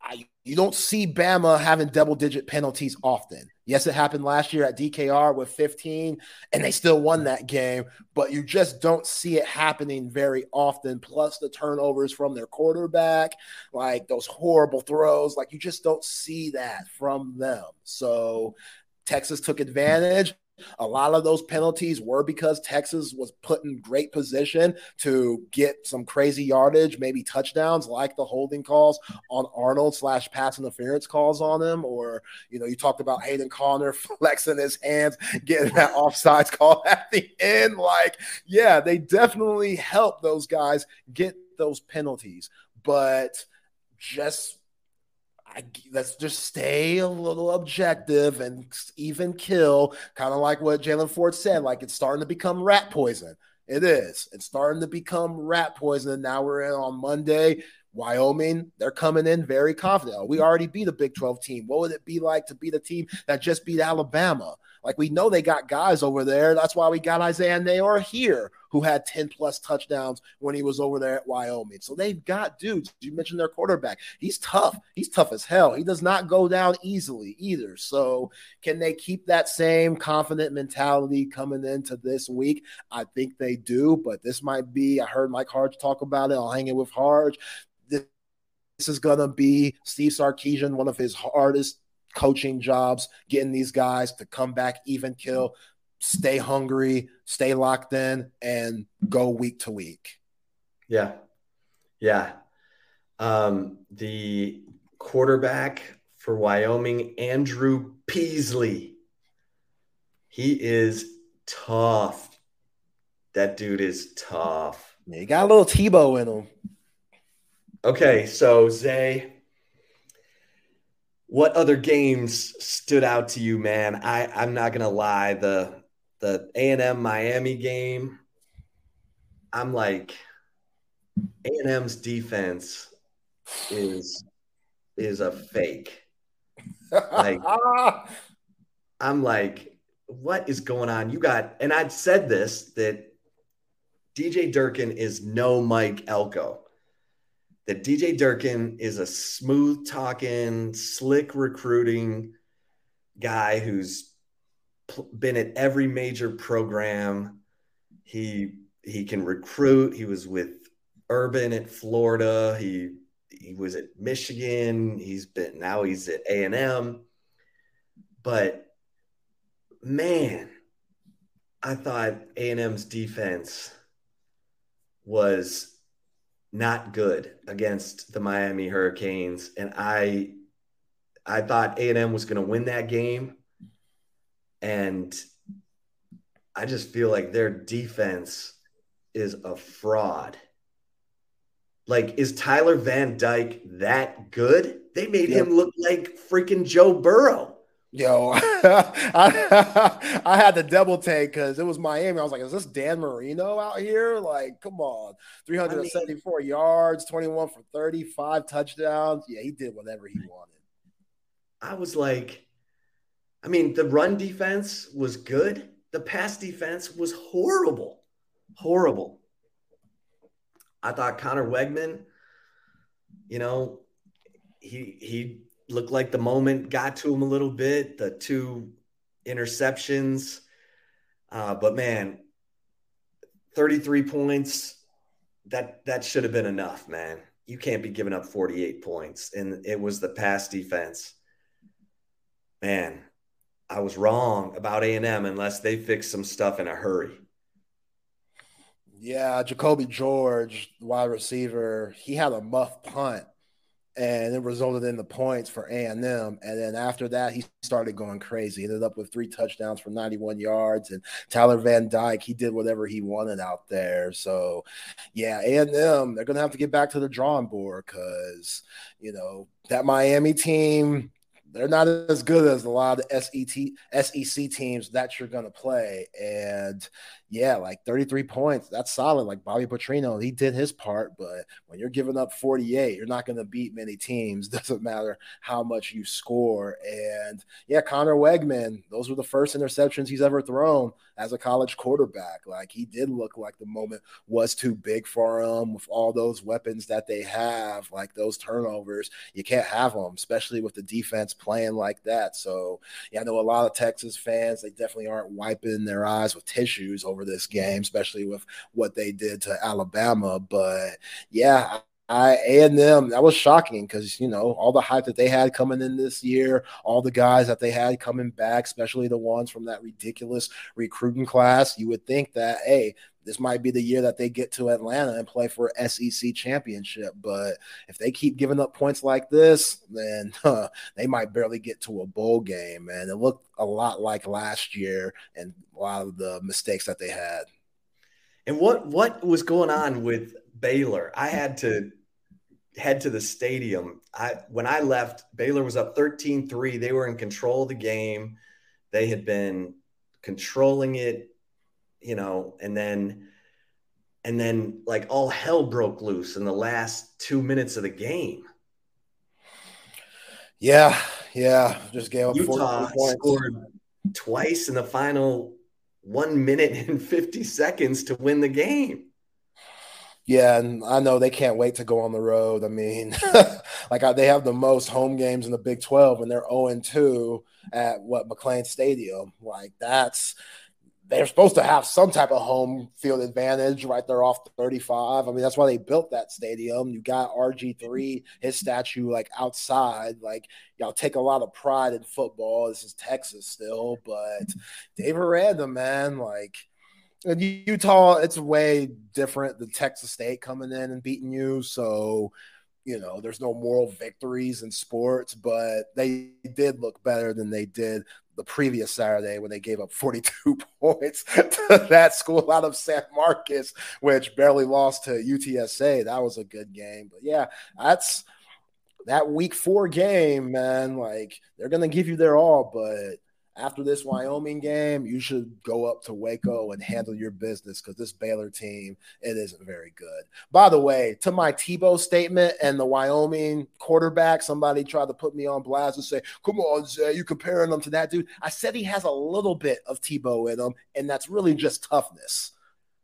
I, 0.01 0.25
you 0.45 0.57
don't 0.57 0.75
see 0.75 1.07
Bama 1.07 1.61
having 1.61 1.89
double 1.89 2.15
digit 2.17 2.47
penalties 2.47 2.97
often. 3.03 3.49
Yes, 3.65 3.87
it 3.87 3.95
happened 3.95 4.25
last 4.25 4.53
year 4.53 4.65
at 4.65 4.77
DKR 4.77 5.35
with 5.35 5.49
15, 5.51 6.19
and 6.53 6.65
they 6.65 6.73
still 6.73 7.01
won 7.01 7.25
that 7.25 7.47
game, 7.47 7.85
but 8.15 8.33
you 8.33 8.43
just 8.43 8.83
don't 8.83 9.07
see 9.07 9.39
it 9.39 9.47
happening 9.47 10.11
very 10.11 10.47
often. 10.53 10.99
Plus, 10.99 11.39
the 11.39 11.49
turnovers 11.49 12.13
from 12.13 12.35
their 12.35 12.49
quarterback, 12.49 13.33
like 13.73 14.09
those 14.09 14.27
horrible 14.27 14.81
throws, 14.81 15.37
like 15.37 15.53
you 15.53 15.61
just 15.61 15.85
don't 15.85 16.03
see 16.03 16.51
that 16.51 16.89
from 16.89 17.35
them. 17.39 17.65
So, 17.85 18.57
Texas 19.07 19.41
took 19.41 19.61
advantage. 19.61 20.35
A 20.79 20.87
lot 20.87 21.15
of 21.15 21.25
those 21.25 21.43
penalties 21.43 22.01
were 22.01 22.23
because 22.23 22.61
Texas 22.61 23.15
was 23.17 23.33
put 23.43 23.65
in 23.65 23.81
great 23.81 24.13
position 24.13 24.75
to 24.99 25.43
get 25.51 25.87
some 25.87 26.05
crazy 26.05 26.45
yardage, 26.45 26.99
maybe 26.99 27.23
touchdowns, 27.23 27.87
like 27.87 28.17
the 28.17 28.25
holding 28.25 28.63
calls 28.63 28.99
on 29.31 29.47
Arnold 29.55 29.95
slash 29.95 30.31
pass 30.31 30.59
interference 30.59 31.07
calls 31.07 31.41
on 31.41 31.63
him. 31.63 31.85
Or, 31.85 32.23
you 32.51 32.59
know, 32.59 32.67
you 32.67 32.77
talked 32.77 33.01
about 33.01 33.23
Hayden 33.23 33.49
Conner 33.49 33.93
flexing 34.19 34.59
his 34.59 34.79
hands, 34.83 35.17
getting 35.45 35.75
that 35.75 35.95
offsides 35.95 36.51
call 36.51 36.83
at 36.87 37.11
the 37.11 37.31
end. 37.41 37.77
Like, 37.77 38.19
yeah, 38.47 38.81
they 38.81 38.99
definitely 38.99 39.77
help 39.77 40.23
those 40.23 40.47
guys 40.47 40.87
get 41.13 41.37
those 41.59 41.81
penalties. 41.81 42.51
But 42.83 43.45
just 43.99 44.59
I, 45.55 45.65
let's 45.93 46.17
just 46.17 46.41
stay 46.41 46.99
a 46.99 47.09
little 47.09 47.51
objective 47.53 48.41
and 48.41 48.67
even 48.97 49.35
kill, 49.35 49.95
kind 50.15 50.33
of 50.33 50.41
like 50.41 50.61
what 50.61 50.83
Jaylan 50.83 51.11
Ford 51.11 51.35
said. 51.35 51.63
Like 51.63 51.83
it's 51.83 51.95
starting 51.95 52.23
to 52.23 52.27
become 52.27 52.63
rat 52.63 52.91
poison. 52.91 53.37
It 53.69 53.85
is. 53.85 54.29
It's 54.33 54.47
starting 54.47 54.81
to 54.81 54.87
become 54.87 55.39
rat 55.39 55.77
poison. 55.77 56.13
And 56.13 56.23
now 56.23 56.43
we're 56.43 56.63
in 56.63 56.73
on 56.73 57.01
Monday. 57.01 57.63
Wyoming, 57.95 58.73
they're 58.79 58.91
coming 58.91 59.27
in 59.27 59.45
very 59.45 59.75
confident. 59.75 60.29
We 60.29 60.41
already 60.41 60.67
beat 60.67 60.89
a 60.89 60.93
Big 60.93 61.15
12 61.15 61.43
team. 61.43 61.65
What 61.67 61.81
would 61.81 61.93
it 61.93 62.05
be 62.07 62.21
like 62.21 62.47
to 62.47 62.55
beat 62.55 62.75
a 62.75 62.81
team 62.81 63.07
that 63.27 63.43
just 63.43 63.67
beat 63.67 63.81
Alabama? 63.81 64.57
Like 64.85 64.99
we 64.99 65.09
know 65.09 65.31
they 65.31 65.43
got 65.43 65.69
guys 65.69 66.03
over 66.03 66.25
there. 66.25 66.55
That's 66.55 66.75
why 66.75 66.89
we 66.89 66.99
got 66.99 67.21
Isaiah 67.21 67.61
Neyor 67.61 68.01
here, 68.03 68.51
who 68.71 68.81
had 68.81 69.07
10 69.07 69.29
plus 69.29 69.59
touchdowns 69.59 70.21
when 70.39 70.55
he 70.55 70.63
was 70.63 70.81
over 70.81 70.99
there 70.99 71.17
at 71.17 71.27
Wyoming. 71.27 71.81
So 71.81 71.95
they've 71.95 72.25
got 72.25 72.59
dudes. 72.59 72.93
You 73.01 73.15
mentioned 73.15 73.39
their 73.39 73.49
quarterback. 73.49 74.01
He's 74.19 74.39
tough. 74.39 74.79
He's 74.95 75.09
tough 75.09 75.33
as 75.33 75.45
hell. 75.45 75.75
He 75.75 75.85
does 75.85 76.03
not 76.03 76.29
go 76.29 76.49
down 76.49 76.75
easily 76.83 77.37
either. 77.39 77.77
So 77.77 78.31
can 78.63 78.79
they 78.79 78.93
keep 78.95 79.27
that 79.27 79.49
same 79.49 79.97
confident 79.97 80.53
mentality 80.53 81.27
coming 81.27 81.65
into 81.65 81.97
this 81.97 82.29
week? 82.29 82.65
I 82.91 83.05
think 83.05 83.39
they 83.39 83.57
do, 83.57 84.01
but 84.05 84.23
this 84.23 84.43
might 84.43 84.73
be. 84.73 85.01
I 85.01 85.07
heard 85.07 85.31
Mike 85.31 85.49
Harge 85.49 85.79
talk 85.79 86.03
about 86.03 86.31
it. 86.31 86.35
I'll 86.35 86.51
hang 86.51 86.69
it 86.69 86.77
with 86.77 86.91
Harge. 86.91 87.39
This 87.89 88.89
is 88.89 88.99
going 88.99 89.19
to 89.19 89.29
be 89.29 89.77
Steve 89.85 90.11
Sarkisian, 90.11 90.73
one 90.73 90.89
of 90.89 90.97
his 90.97 91.15
hardest 91.15 91.79
coaching 92.15 92.61
jobs, 92.61 93.09
getting 93.29 93.53
these 93.53 93.73
guys 93.73 94.13
to 94.13 94.27
come 94.27 94.53
back, 94.53 94.81
even 94.87 95.15
kill, 95.15 95.55
stay 95.99 96.39
hungry, 96.39 97.09
stay 97.25 97.55
locked 97.55 97.93
in, 97.93 98.31
and 98.41 98.87
go 99.09 99.31
week 99.31 99.61
to 99.61 99.71
week. 99.71 100.19
Yeah. 100.89 101.13
Yeah. 102.01 102.33
Um, 103.19 103.79
the 103.91 104.63
quarterback 104.99 105.83
for 106.19 106.37
Wyoming, 106.37 107.19
Andrew 107.19 107.95
Peasley. 108.07 108.97
He 110.29 110.53
is 110.53 111.07
tough. 111.47 112.29
That 113.35 113.57
dude 113.57 113.81
is 113.81 114.13
tough. 114.15 114.97
he 115.11 115.27
got 115.27 115.45
a 115.45 115.47
little 115.47 115.65
Tebow 115.65 116.21
in 116.21 116.29
him. 116.29 116.47
Okay, 117.85 118.27
so 118.27 118.69
Zay, 118.69 119.33
what 121.33 121.57
other 121.57 121.77
games 121.77 122.55
stood 122.63 123.03
out 123.03 123.29
to 123.29 123.41
you, 123.41 123.59
man? 123.59 123.95
I 124.05 124.27
I'm 124.27 124.53
not 124.53 124.75
gonna 124.75 124.91
lie 124.91 125.33
the 125.33 125.83
the 126.21 126.51
A 126.55 126.73
and 126.73 126.83
M 126.83 127.01
Miami 127.01 127.55
game. 127.55 128.19
I'm 129.51 129.73
like 129.73 130.15
A 131.47 131.49
and 131.49 131.71
M's 131.71 131.97
defense 131.97 132.95
is 133.71 134.23
is 134.99 135.21
a 135.21 135.33
fake. 135.33 136.03
Like 136.91 137.41
I'm 139.01 139.23
like, 139.23 139.79
what 140.09 140.51
is 140.51 140.61
going 140.61 140.91
on? 140.91 141.09
You 141.09 141.19
got, 141.19 141.57
and 141.61 141.73
I've 141.73 141.93
said 141.93 142.29
this 142.29 142.73
that 142.75 143.15
DJ 144.15 144.53
Durkin 144.53 144.93
is 144.93 145.25
no 145.25 145.63
Mike 145.63 146.05
Elko. 146.09 146.62
That 147.67 147.85
DJ 147.85 148.19
Durkin 148.19 148.79
is 148.81 148.99
a 148.99 149.07
smooth 149.07 149.87
talking, 149.87 150.75
slick 150.75 151.35
recruiting 151.35 152.35
guy 153.21 153.61
who's 153.61 154.13
been 155.17 155.37
at 155.37 155.57
every 155.57 155.87
major 155.87 156.31
program. 156.31 157.41
He 158.03 158.55
he 158.83 159.05
can 159.05 159.25
recruit. 159.25 159.95
He 159.95 160.05
was 160.05 160.27
with 160.27 160.51
Urban 161.09 161.53
at 161.53 161.71
Florida. 161.71 162.57
He 162.59 162.97
he 163.31 163.55
was 163.55 163.77
at 163.77 163.85
Michigan. 163.99 164.99
He's 164.99 165.27
been 165.27 165.59
now 165.59 165.85
he's 165.85 166.09
at 166.09 166.23
A 166.29 166.45
and 166.45 166.55
M. 166.55 167.03
But 168.23 168.67
man, 169.83 170.49
I 171.63 171.75
thought 171.75 172.23
A 172.37 172.51
and 172.51 172.61
M's 172.61 172.85
defense 172.85 173.71
was 175.05 175.72
not 176.53 176.93
good 176.93 177.33
against 177.49 178.13
the 178.13 178.21
Miami 178.21 178.69
Hurricanes, 178.69 179.51
and 179.57 179.73
I 179.77 180.35
I 181.25 181.41
thought 181.41 181.79
A 181.79 181.89
and 181.89 181.99
M 181.99 182.13
was 182.13 182.25
going 182.25 182.43
to 182.43 182.49
win 182.49 182.67
that 182.67 182.89
game, 182.89 183.37
and 184.61 185.15
I 186.55 186.67
just 186.67 186.91
feel 186.91 187.11
like 187.11 187.33
their 187.33 187.51
defense 187.51 188.53
is 189.15 189.35
a 189.45 189.57
fraud. 189.57 190.37
Like, 191.87 192.19
is 192.19 192.35
Tyler 192.35 192.77
Van 192.77 193.17
Dyke 193.17 193.63
that 193.79 194.31
good? 194.31 194.81
They 194.95 195.07
made 195.07 195.31
him 195.31 195.51
look 195.51 195.73
like 195.79 196.19
freaking 196.31 196.65
Joe 196.65 196.93
Burrow. 196.93 197.52
Yo, 197.95 198.33
I, 198.35 200.23
I 200.25 200.37
had 200.39 200.55
to 200.55 200.63
double 200.63 200.97
take 200.97 201.31
because 201.31 201.59
it 201.59 201.67
was 201.67 201.79
Miami. 201.79 202.19
I 202.19 202.23
was 202.23 202.33
like, 202.33 202.41
is 202.41 202.51
this 202.51 202.65
Dan 202.65 203.01
Marino 203.01 203.61
out 203.61 203.81
here? 203.81 204.19
Like, 204.19 204.63
come 204.63 204.81
on. 204.81 205.13
374 205.47 206.33
I 206.33 206.41
mean, 206.41 206.49
yards, 206.49 207.05
21 207.05 207.49
for 207.49 207.63
35 207.75 208.47
touchdowns. 208.47 209.25
Yeah, 209.29 209.43
he 209.43 209.51
did 209.51 209.75
whatever 209.75 210.09
he 210.09 210.19
wanted. 210.27 210.55
I 211.61 211.75
was 211.75 211.95
like, 211.95 212.47
I 213.45 213.49
mean, 213.49 213.75
the 213.75 213.85
run 213.85 214.17
defense 214.17 214.89
was 214.95 215.19
good. 215.19 215.69
The 215.93 216.01
pass 216.01 216.39
defense 216.39 216.97
was 216.97 217.13
horrible. 217.13 218.01
Horrible. 218.57 219.21
I 220.83 220.93
thought 220.93 221.19
Conner 221.19 221.47
Weigman, 221.47 222.01
you 223.29 223.39
know, 223.39 223.81
he 224.61 224.97
he 225.01 225.43
looked 225.73 225.91
like 225.91 226.11
the 226.11 226.19
moment 226.19 226.71
got 226.71 226.97
to 226.97 227.13
him 227.13 227.23
a 227.23 227.27
little 227.27 227.51
bit. 227.51 227.99
The 227.99 228.11
two 228.11 228.73
interceptions, 229.27 230.41
uh, 231.31 231.55
but 231.55 231.75
man, 231.75 232.19
thirty 233.55 233.79
three 233.79 234.03
points. 234.03 234.77
That 235.47 235.85
that 235.87 236.05
should 236.05 236.23
have 236.23 236.33
been 236.33 236.47
enough, 236.47 236.89
man. 236.89 237.19
You 237.47 237.59
can't 237.59 237.83
be 237.83 237.89
giving 237.89 238.13
up 238.13 238.27
forty 238.27 238.65
eight 238.65 238.85
points, 238.85 239.35
and 239.35 239.67
it 239.67 239.81
was 239.81 239.99
the 239.99 240.11
pass 240.11 240.49
defense. 240.49 241.15
Man, 242.63 243.01
I 243.69 243.81
was 243.81 243.97
wrong 243.97 244.57
about 244.57 244.85
A 244.85 244.95
and 244.95 245.05
M 245.05 245.27
unless 245.27 245.61
they 245.61 245.77
fix 245.77 246.09
some 246.09 246.23
stuff 246.23 246.61
in 246.61 246.69
a 246.69 246.75
hurry. 246.75 247.19
Yeah, 249.01 249.43
Jacolby 249.43 249.89
George, 249.89 250.71
wide 250.81 251.11
receiver, 251.11 251.93
he 251.99 252.15
had 252.15 252.33
a 252.33 252.41
muff 252.41 252.85
punt 252.85 253.25
and 253.97 254.35
it 254.35 254.43
resulted 254.43 254.85
in 254.85 254.97
the 254.97 255.05
points 255.05 255.51
for 255.51 255.65
A&M. 255.65 256.03
And 256.03 256.39
then 256.43 256.75
after 256.75 257.09
that, 257.09 257.33
he 257.33 257.45
started 257.63 257.97
going 257.97 258.21
crazy. 258.21 258.63
He 258.63 258.67
ended 258.67 258.83
up 258.83 258.97
with 258.97 259.13
three 259.13 259.29
touchdowns 259.29 259.81
for 259.81 259.91
91 259.91 260.39
yards. 260.39 260.91
And 260.91 261.05
Tyler 261.29 261.59
Van 261.59 261.89
Dyke, 261.89 262.23
he 262.23 262.35
did 262.35 262.55
whatever 262.55 262.87
he 262.87 263.01
wanted 263.01 263.41
out 263.41 263.69
there. 263.69 264.13
So, 264.13 264.65
yeah, 265.13 265.41
A&M, 265.41 266.15
they're 266.15 266.25
going 266.25 266.37
to 266.37 266.41
have 266.43 266.53
to 266.53 266.59
get 266.59 266.71
back 266.71 266.91
to 266.91 267.01
the 267.01 267.09
drawing 267.09 267.47
board 267.47 267.85
because, 267.87 268.63
you 269.01 269.13
know, 269.13 269.49
that 269.69 269.85
Miami 269.85 270.35
team– 270.35 271.11
they're 271.53 271.69
not 271.69 271.87
as 271.87 272.23
good 272.23 272.49
as 272.49 272.65
a 272.65 272.71
lot 272.71 272.99
of 272.99 273.23
SET, 273.23 274.05
SEC 274.05 274.51
teams 274.51 274.89
that 274.91 275.19
you're 275.19 275.29
going 275.29 275.45
to 275.45 275.51
play. 275.51 276.07
And 276.19 276.89
yeah, 277.33 277.57
like 277.57 277.83
33 277.87 278.25
points, 278.25 278.69
that's 278.69 278.93
solid. 278.93 279.23
Like 279.23 279.43
Bobby 279.43 279.65
Petrino, 279.65 280.23
he 280.23 280.31
did 280.31 280.53
his 280.53 280.71
part, 280.71 281.17
but 281.17 281.47
when 281.67 281.79
you're 281.79 281.89
giving 281.89 282.19
up 282.19 282.31
48, 282.35 282.95
you're 282.95 283.07
not 283.07 283.25
going 283.25 283.39
to 283.39 283.45
beat 283.45 283.75
many 283.75 283.97
teams. 283.97 284.49
Doesn't 284.49 284.83
matter 284.83 285.19
how 285.41 285.63
much 285.63 285.95
you 285.95 286.05
score. 286.05 286.77
And 286.87 287.43
yeah, 287.69 287.81
Connor 287.81 288.17
Weigman, 288.17 288.83
those 288.91 289.09
were 289.09 289.17
the 289.17 289.23
first 289.23 289.57
interceptions 289.57 290.09
he's 290.09 290.21
ever 290.21 290.43
thrown 290.43 290.93
as 291.17 291.33
a 291.33 291.39
college 291.39 291.79
quarterback. 291.79 292.43
Like 292.47 292.71
he 292.71 292.85
did 292.85 293.09
look 293.09 293.39
like 293.39 293.57
the 293.57 293.65
moment 293.65 294.03
was 294.29 294.55
too 294.55 294.75
big 294.75 295.07
for 295.07 295.41
him 295.41 295.73
with 295.73 295.87
all 295.89 296.13
those 296.13 296.43
weapons 296.43 296.85
that 296.89 297.07
they 297.07 297.23
have, 297.23 297.91
like 297.91 298.13
those 298.13 298.37
turnovers. 298.37 299.11
You 299.33 299.43
can't 299.43 299.67
have 299.67 299.95
them, 299.95 300.13
especially 300.17 300.61
with 300.61 300.75
the 300.75 300.83
defense 300.83 301.33
playing 301.33 301.77
like 301.77 302.03
that. 302.03 302.37
So, 302.37 302.81
yeah, 303.11 303.23
I 303.23 303.25
know 303.25 303.41
a 303.41 303.43
lot 303.43 303.65
of 303.65 303.75
Texas 303.75 304.19
fans, 304.19 304.61
they 304.61 304.71
definitely 304.71 305.07
aren't 305.07 305.31
wiping 305.31 305.87
their 305.87 306.05
eyes 306.05 306.35
with 306.35 306.45
tissues 306.45 307.05
over 307.05 307.22
this 307.25 307.47
game, 307.47 307.81
especially 307.83 308.27
with 308.27 308.45
what 308.73 308.95
they 308.95 309.13
did 309.13 309.43
to 309.43 309.57
Alabama. 309.63 310.39
But 310.41 310.99
yeah, 311.31 311.81
I 312.13 312.35
and 312.47 312.79
them 312.79 313.09
that 313.09 313.23
was 313.23 313.35
shocking 313.35 313.87
because 313.87 314.21
you 314.21 314.29
know 314.29 314.53
all 314.53 314.71
the 314.71 314.83
hype 314.83 315.07
that 315.07 315.17
they 315.17 315.29
had 315.29 315.55
coming 315.55 315.81
in 315.81 315.97
this 315.97 316.23
year, 316.23 316.63
all 316.85 317.01
the 317.01 317.11
guys 317.11 317.47
that 317.47 317.59
they 317.59 317.71
had 317.71 318.01
coming 318.01 318.29
back, 318.29 318.67
especially 318.67 319.09
the 319.09 319.17
ones 319.17 319.51
from 319.51 319.65
that 319.65 319.83
ridiculous 319.83 320.51
recruiting 320.77 321.25
class. 321.25 321.79
You 321.79 321.89
would 321.89 322.07
think 322.07 322.35
that 322.35 322.59
hey, 322.67 322.97
this 323.25 323.41
might 323.41 323.63
be 323.63 323.71
the 323.71 323.83
year 323.83 324.03
that 324.03 324.19
they 324.19 324.29
get 324.29 324.53
to 324.53 324.69
Atlanta 324.69 325.15
and 325.15 325.27
play 325.27 325.49
for 325.49 325.73
SEC 325.89 326.35
championship. 326.35 327.15
But 327.19 327.55
if 327.89 327.97
they 327.97 328.11
keep 328.11 328.37
giving 328.37 328.61
up 328.61 328.75
points 328.75 329.03
like 329.03 329.31
this, 329.31 329.79
then 329.91 330.35
huh, 330.43 330.69
they 330.97 331.07
might 331.07 331.33
barely 331.33 331.61
get 331.61 331.81
to 331.83 332.03
a 332.03 332.07
bowl 332.07 332.41
game. 332.41 332.91
And 332.91 333.09
it 333.09 333.17
looked 333.17 333.49
a 333.57 333.65
lot 333.65 334.03
like 334.03 334.27
last 334.27 334.77
year 334.77 335.15
and 335.35 335.55
a 335.75 335.81
lot 335.81 336.03
of 336.03 336.19
the 336.19 336.41
mistakes 336.43 336.85
that 336.85 336.99
they 336.99 337.09
had. 337.09 337.45
And 338.47 338.59
what 338.59 338.87
what 338.87 339.25
was 339.25 339.43
going 339.43 339.71
on 339.71 340.03
with 340.03 340.35
Baylor? 340.61 341.11
I 341.15 341.29
had 341.29 341.57
to 341.59 341.91
head 342.77 343.03
to 343.03 343.11
the 343.11 343.21
stadium. 343.21 344.01
I 344.15 344.37
when 344.49 344.67
I 344.67 344.81
left, 344.81 345.25
Baylor 345.35 345.63
was 345.63 345.77
up 345.77 345.97
13-3. 345.97 346.81
They 346.81 346.93
were 346.93 347.07
in 347.07 347.17
control 347.17 347.63
of 347.63 347.69
the 347.69 347.75
game. 347.75 348.37
They 348.91 349.09
had 349.09 349.25
been 349.25 349.75
controlling 350.23 350.97
it, 350.97 351.35
you 352.01 352.15
know, 352.15 352.57
and 352.61 352.77
then 352.77 353.29
and 354.25 354.39
then 354.39 354.83
like 354.87 355.07
all 355.09 355.29
hell 355.29 355.65
broke 355.65 356.01
loose 356.01 356.37
in 356.37 356.45
the 356.45 356.53
last 356.53 357.19
2 357.21 357.43
minutes 357.43 357.77
of 357.77 357.83
the 357.83 357.89
game. 357.91 358.45
Yeah, 360.61 360.97
yeah, 361.35 361.81
just 361.93 362.11
gave 362.11 362.29
up 362.29 362.37
Utah 362.37 362.89
scored 362.89 363.67
twice 364.15 364.69
in 364.69 364.75
the 364.77 364.85
final 364.85 365.57
1 366.03 366.45
minute 366.45 366.89
and 366.89 367.03
50 367.03 367.43
seconds 367.45 368.05
to 368.05 368.15
win 368.15 368.41
the 368.41 368.49
game. 368.49 369.12
Yeah, 370.25 370.59
and 370.59 370.85
I 370.85 371.01
know 371.01 371.19
they 371.19 371.31
can't 371.31 371.57
wait 371.57 371.77
to 371.77 371.85
go 371.85 372.01
on 372.01 372.13
the 372.13 372.21
road. 372.21 372.63
I 372.63 372.69
mean, 372.69 373.15
like 373.91 374.05
I, 374.05 374.13
they 374.13 374.27
have 374.27 374.45
the 374.45 374.53
most 374.53 374.89
home 374.89 375.17
games 375.17 375.47
in 375.47 375.53
the 375.53 375.59
Big 375.59 375.81
12 375.81 376.21
and 376.21 376.31
they're 376.31 376.45
0 376.49 376.81
2 376.81 377.45
at 377.73 378.01
what 378.03 378.29
McLane 378.29 378.67
Stadium. 378.67 379.33
Like 379.41 379.73
that's 379.81 380.37
they're 381.09 381.27
supposed 381.27 381.57
to 381.57 381.63
have 381.63 381.85
some 381.85 382.11
type 382.11 382.31
of 382.31 382.41
home 382.41 382.89
field 382.97 383.21
advantage 383.21 383.85
right 383.85 384.07
there 384.07 384.23
off 384.23 384.45
the 384.45 384.51
35. 384.57 385.29
I 385.29 385.31
mean, 385.31 385.43
that's 385.43 385.59
why 385.59 385.67
they 385.67 385.77
built 385.77 386.11
that 386.13 386.33
stadium. 386.33 386.89
You 386.89 387.03
got 387.03 387.37
RG3, 387.37 388.23
his 388.41 388.57
statue 388.57 389.11
like 389.11 389.29
outside. 389.39 390.23
Like, 390.23 390.49
y'all 390.79 390.95
take 390.95 391.17
a 391.17 391.21
lot 391.21 391.43
of 391.43 391.53
pride 391.53 391.93
in 391.93 392.03
football. 392.03 392.69
This 392.69 392.83
is 392.83 392.95
Texas 392.95 393.47
still, 393.47 393.99
but 394.07 394.49
Dave 394.97 395.19
Aranda, 395.19 395.67
man, 395.67 396.17
like 396.17 396.57
and 397.25 397.41
Utah, 397.41 398.17
it's 398.17 398.39
way 398.39 398.91
different 399.15 399.59
than 399.59 399.71
Texas 399.71 400.11
State 400.11 400.41
coming 400.41 400.73
in 400.73 400.91
and 400.91 401.03
beating 401.03 401.33
you. 401.33 401.63
So, 401.63 402.33
you 402.85 402.99
know, 402.99 403.21
there's 403.21 403.41
no 403.41 403.55
moral 403.55 403.91
victories 403.91 404.63
in 404.63 404.71
sports, 404.71 405.35
but 405.35 405.85
they 405.95 406.33
did 406.55 406.81
look 406.81 407.03
better 407.05 407.33
than 407.33 407.51
they 407.51 407.67
did 407.67 408.03
the 408.37 408.45
previous 408.45 408.91
Saturday 408.91 409.39
when 409.39 409.51
they 409.51 409.61
gave 409.61 409.81
up 409.81 409.93
42 409.93 410.59
points 410.81 411.25
to 411.35 411.87
that 411.91 412.15
school 412.15 412.51
out 412.51 412.65
of 412.65 412.77
San 412.77 413.03
Marcos, 413.15 413.75
which 414.01 414.35
barely 414.37 414.65
lost 414.65 415.05
to 415.05 415.11
UTSA. 415.11 416.05
That 416.05 416.23
was 416.23 416.39
a 416.39 416.45
good 416.45 416.73
game. 416.73 417.09
But 417.13 417.21
yeah, 417.23 417.47
that's 417.79 418.25
that 419.07 419.29
week 419.29 419.55
four 419.55 419.89
game, 419.89 420.53
man. 420.53 420.97
Like 420.97 421.41
they're 421.59 421.69
going 421.69 421.83
to 421.83 421.95
give 421.95 422.09
you 422.09 422.17
their 422.17 422.37
all, 422.37 422.71
but 422.73 423.19
after 423.57 423.85
this 423.85 424.05
Wyoming 424.05 424.61
game, 424.61 425.05
you 425.05 425.21
should 425.21 425.63
go 425.63 425.85
up 425.85 426.03
to 426.05 426.15
Waco 426.15 426.73
and 426.73 426.83
handle 426.83 427.15
your 427.15 427.31
business 427.31 427.81
because 427.81 427.97
this 427.97 428.13
Baylor 428.13 428.49
team, 428.49 428.97
it 429.21 429.37
isn't 429.37 429.65
very 429.65 429.93
good. 429.95 430.25
By 430.51 430.69
the 430.69 430.81
way, 430.81 431.19
to 431.21 431.31
my 431.31 431.53
Tebow 431.53 431.99
statement 431.99 432.55
and 432.63 432.81
the 432.81 432.87
Wyoming 432.87 433.67
quarterback, 433.79 434.43
somebody 434.43 434.85
tried 434.85 435.09
to 435.09 435.15
put 435.15 435.35
me 435.35 435.47
on 435.47 435.63
blast 435.63 435.99
and 435.99 436.05
say, 436.05 436.23
Come 436.45 436.61
on, 436.61 436.87
Zay, 436.87 437.13
you 437.13 437.25
comparing 437.25 437.71
them 437.71 437.83
to 437.83 437.91
that 437.91 438.11
dude. 438.11 438.27
I 438.41 438.49
said 438.49 438.75
he 438.75 438.85
has 438.85 439.05
a 439.05 439.11
little 439.11 439.55
bit 439.55 439.81
of 439.87 440.01
Tebow 440.01 440.51
in 440.51 440.59
him, 440.59 440.75
and 440.95 441.09
that's 441.09 441.29
really 441.29 441.55
just 441.55 441.85
toughness. 441.85 442.53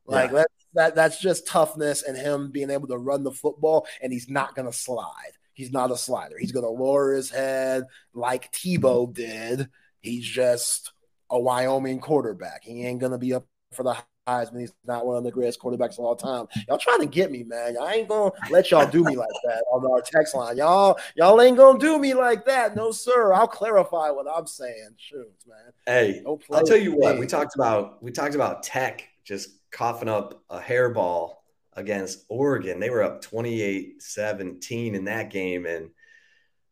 Like 0.06 0.30
yeah. 0.30 0.36
that, 0.36 0.48
that 0.74 0.94
that's 0.94 1.20
just 1.20 1.46
toughness 1.46 2.02
and 2.02 2.16
him 2.16 2.50
being 2.50 2.70
able 2.70 2.88
to 2.88 2.96
run 2.96 3.22
the 3.22 3.32
football, 3.32 3.86
and 4.02 4.12
he's 4.12 4.30
not 4.30 4.56
gonna 4.56 4.72
slide. 4.72 5.32
He's 5.52 5.72
not 5.72 5.90
a 5.90 5.96
slider. 5.96 6.38
He's 6.38 6.52
gonna 6.52 6.68
lower 6.68 7.12
his 7.12 7.30
head 7.30 7.84
like 8.14 8.50
Tebow 8.52 9.12
did 9.12 9.68
He's 10.00 10.26
just 10.26 10.92
a 11.30 11.38
Wyoming 11.38 12.00
quarterback. 12.00 12.64
He 12.64 12.84
ain't 12.84 13.00
gonna 13.00 13.18
be 13.18 13.34
up 13.34 13.46
for 13.72 13.82
the 13.82 13.96
Heisman. 14.26 14.60
He's 14.60 14.72
not 14.84 15.06
one 15.06 15.16
of 15.16 15.24
the 15.24 15.30
greatest 15.30 15.60
quarterbacks 15.60 15.98
of 15.98 16.04
all 16.04 16.16
time. 16.16 16.46
Y'all 16.68 16.78
trying 16.78 17.00
to 17.00 17.06
get 17.06 17.30
me, 17.30 17.44
man. 17.44 17.76
I 17.80 17.94
ain't 17.94 18.08
gonna 18.08 18.30
let 18.50 18.70
y'all 18.70 18.88
do 18.88 19.02
me 19.04 19.16
like 19.16 19.28
that 19.44 19.64
on 19.72 19.90
our 19.90 20.00
text 20.00 20.34
line. 20.34 20.56
Y'all, 20.56 20.98
y'all 21.16 21.40
ain't 21.40 21.56
gonna 21.56 21.78
do 21.78 21.98
me 21.98 22.14
like 22.14 22.44
that. 22.46 22.76
No, 22.76 22.90
sir. 22.92 23.32
I'll 23.32 23.48
clarify 23.48 24.10
what 24.10 24.26
I'm 24.28 24.46
saying. 24.46 24.90
Shoot, 24.96 25.32
man. 25.46 25.72
Hey, 25.86 26.22
I'll 26.26 26.64
tell 26.64 26.76
you 26.76 26.96
what. 26.96 27.18
We 27.18 27.26
talked 27.26 27.54
about 27.54 28.02
we 28.02 28.10
talked 28.10 28.34
about 28.34 28.62
Tech 28.62 29.08
just 29.24 29.50
coughing 29.70 30.08
up 30.08 30.42
a 30.48 30.58
hairball 30.58 31.34
against 31.78 32.24
Oregon. 32.28 32.80
They 32.80 32.90
were 32.90 33.02
up 33.02 33.22
28-17 33.22 34.94
in 34.94 35.04
that 35.04 35.30
game. 35.30 35.64
And 35.64 35.90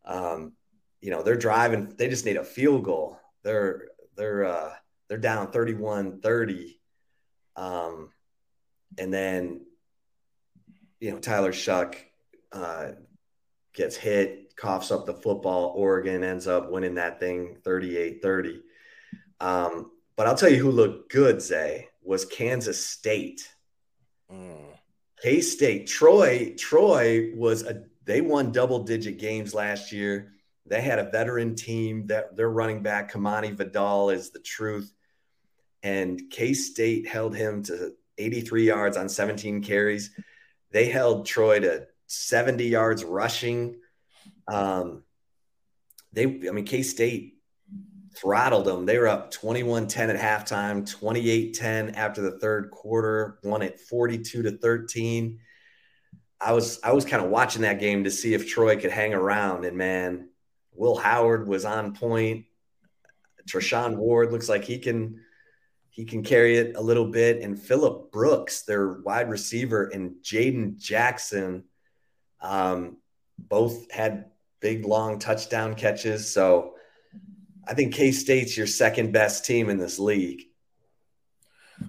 um, 0.05 0.53
you 1.01 1.10
know, 1.10 1.23
they're 1.23 1.36
driving, 1.36 1.94
they 1.97 2.09
just 2.09 2.24
need 2.24 2.36
a 2.36 2.44
field 2.44 2.85
goal. 2.85 3.18
They're 3.43 3.89
they're 4.16 4.44
uh 4.44 4.73
they're 5.09 5.18
down 5.18 5.52
31-30. 5.52 6.77
Um 7.56 8.10
and 8.98 9.12
then 9.12 9.66
you 11.01 11.10
know, 11.10 11.18
Tyler 11.18 11.52
Shough 11.52 11.94
uh 12.52 12.93
gets 13.74 13.97
hit, 13.97 14.56
coughs 14.56 14.90
up 14.90 15.06
the 15.06 15.14
football. 15.14 15.73
Oregon 15.77 16.24
ends 16.24 16.47
up 16.47 16.70
winning 16.70 16.94
that 16.94 17.20
thing 17.20 17.59
38-30. 17.62 18.60
Um, 19.39 19.90
but 20.16 20.27
I'll 20.27 20.35
tell 20.35 20.51
you 20.51 20.56
who 20.56 20.70
looked 20.70 21.12
good, 21.12 21.43
Zay, 21.43 21.89
was 22.02 22.24
Kansas 22.24 22.85
State. 22.85 23.52
Mm. 24.32 24.73
K 25.23 25.40
State, 25.40 25.86
Troy, 25.86 26.55
Troy 26.59 27.32
was 27.35 27.62
a 27.62 27.85
they 28.05 28.20
won 28.20 28.52
double 28.52 28.85
digit 28.85 29.18
games 29.18 29.55
last 29.55 29.93
year. 29.93 30.32
They 30.68 30.80
had 30.80 30.98
a 30.98 31.10
veteran 31.10 31.55
team 31.55 32.06
that 32.09 32.36
their 32.36 32.51
running 32.51 32.82
back, 32.82 33.12
Kamani 33.12 33.55
Vidal, 33.55 34.10
is 34.10 34.30
the 34.30 34.40
truth. 34.40 34.93
And 35.82 36.20
K 36.30 36.55
State 36.55 37.06
held 37.06 37.36
him 37.36 37.62
to 37.64 37.93
83 38.18 38.66
yards 38.66 38.97
on 38.97 39.09
17 39.09 39.62
carries. 39.62 40.10
They 40.72 40.86
held 40.86 41.26
Troy 41.26 41.60
to 41.60 41.86
70 42.06 42.66
yards 42.66 43.05
rushing. 43.05 43.76
Um, 44.48 45.05
they, 46.12 46.24
I 46.24 46.51
mean, 46.51 46.64
K 46.64 46.82
State 46.82 47.36
throttled 48.16 48.64
them. 48.64 48.86
They 48.86 48.98
were 48.98 49.09
up 49.09 49.30
21 49.30 49.86
10 49.86 50.10
at 50.10 50.16
halftime, 50.16 50.90
28 50.90 51.55
10 51.55 51.90
after 51.90 52.22
the 52.22 52.38
third 52.38 52.70
quarter, 52.70 53.38
won 53.44 53.62
it 53.62 53.78
42 53.80 54.43
to 54.43 54.51
13. 54.52 55.38
I 56.40 56.52
was 56.52 56.80
I 56.82 56.93
was 56.93 57.05
kind 57.05 57.24
of 57.24 57.30
watching 57.30 57.62
that 57.62 57.80
game 57.80 58.05
to 58.05 58.10
see 58.10 58.34
if 58.34 58.48
Troy 58.48 58.76
could 58.78 58.90
hang 58.90 59.14
around, 59.14 59.64
and 59.64 59.76
man, 59.76 60.28
Will 60.77 60.97
Howard 60.97 61.48
was 61.48 61.65
on 61.65 61.94
point. 61.94 62.47
Treshaun 63.48 63.97
Ward 63.97 64.32
looks 64.32 64.48
like 64.48 64.65
he 64.65 64.78
can 64.78 65.20
he 65.90 66.05
can 66.05 66.23
carry 66.23 66.59
it 66.59 66.77
a 66.77 66.81
little 66.81 67.11
bit. 67.11 67.40
And 67.40 67.59
Phillip 67.59 68.12
Brooks, 68.12 68.62
their 68.62 69.01
wide 69.01 69.31
receiver, 69.31 69.85
and 69.85 70.16
Jaden 70.23 70.78
Jackson, 70.78 71.65
um, 72.43 72.98
both 73.39 73.90
had 73.90 74.27
big 74.61 74.85
long 74.85 75.19
touchdown 75.19 75.74
catches. 75.74 76.31
So 76.31 76.74
I 77.66 77.74
think 77.74 77.94
K 77.94 78.12
State's 78.12 78.57
your 78.57 78.66
second 78.66 79.12
best 79.12 79.47
team 79.47 79.70
in 79.70 79.78
this 79.78 79.98
league. 79.98 80.43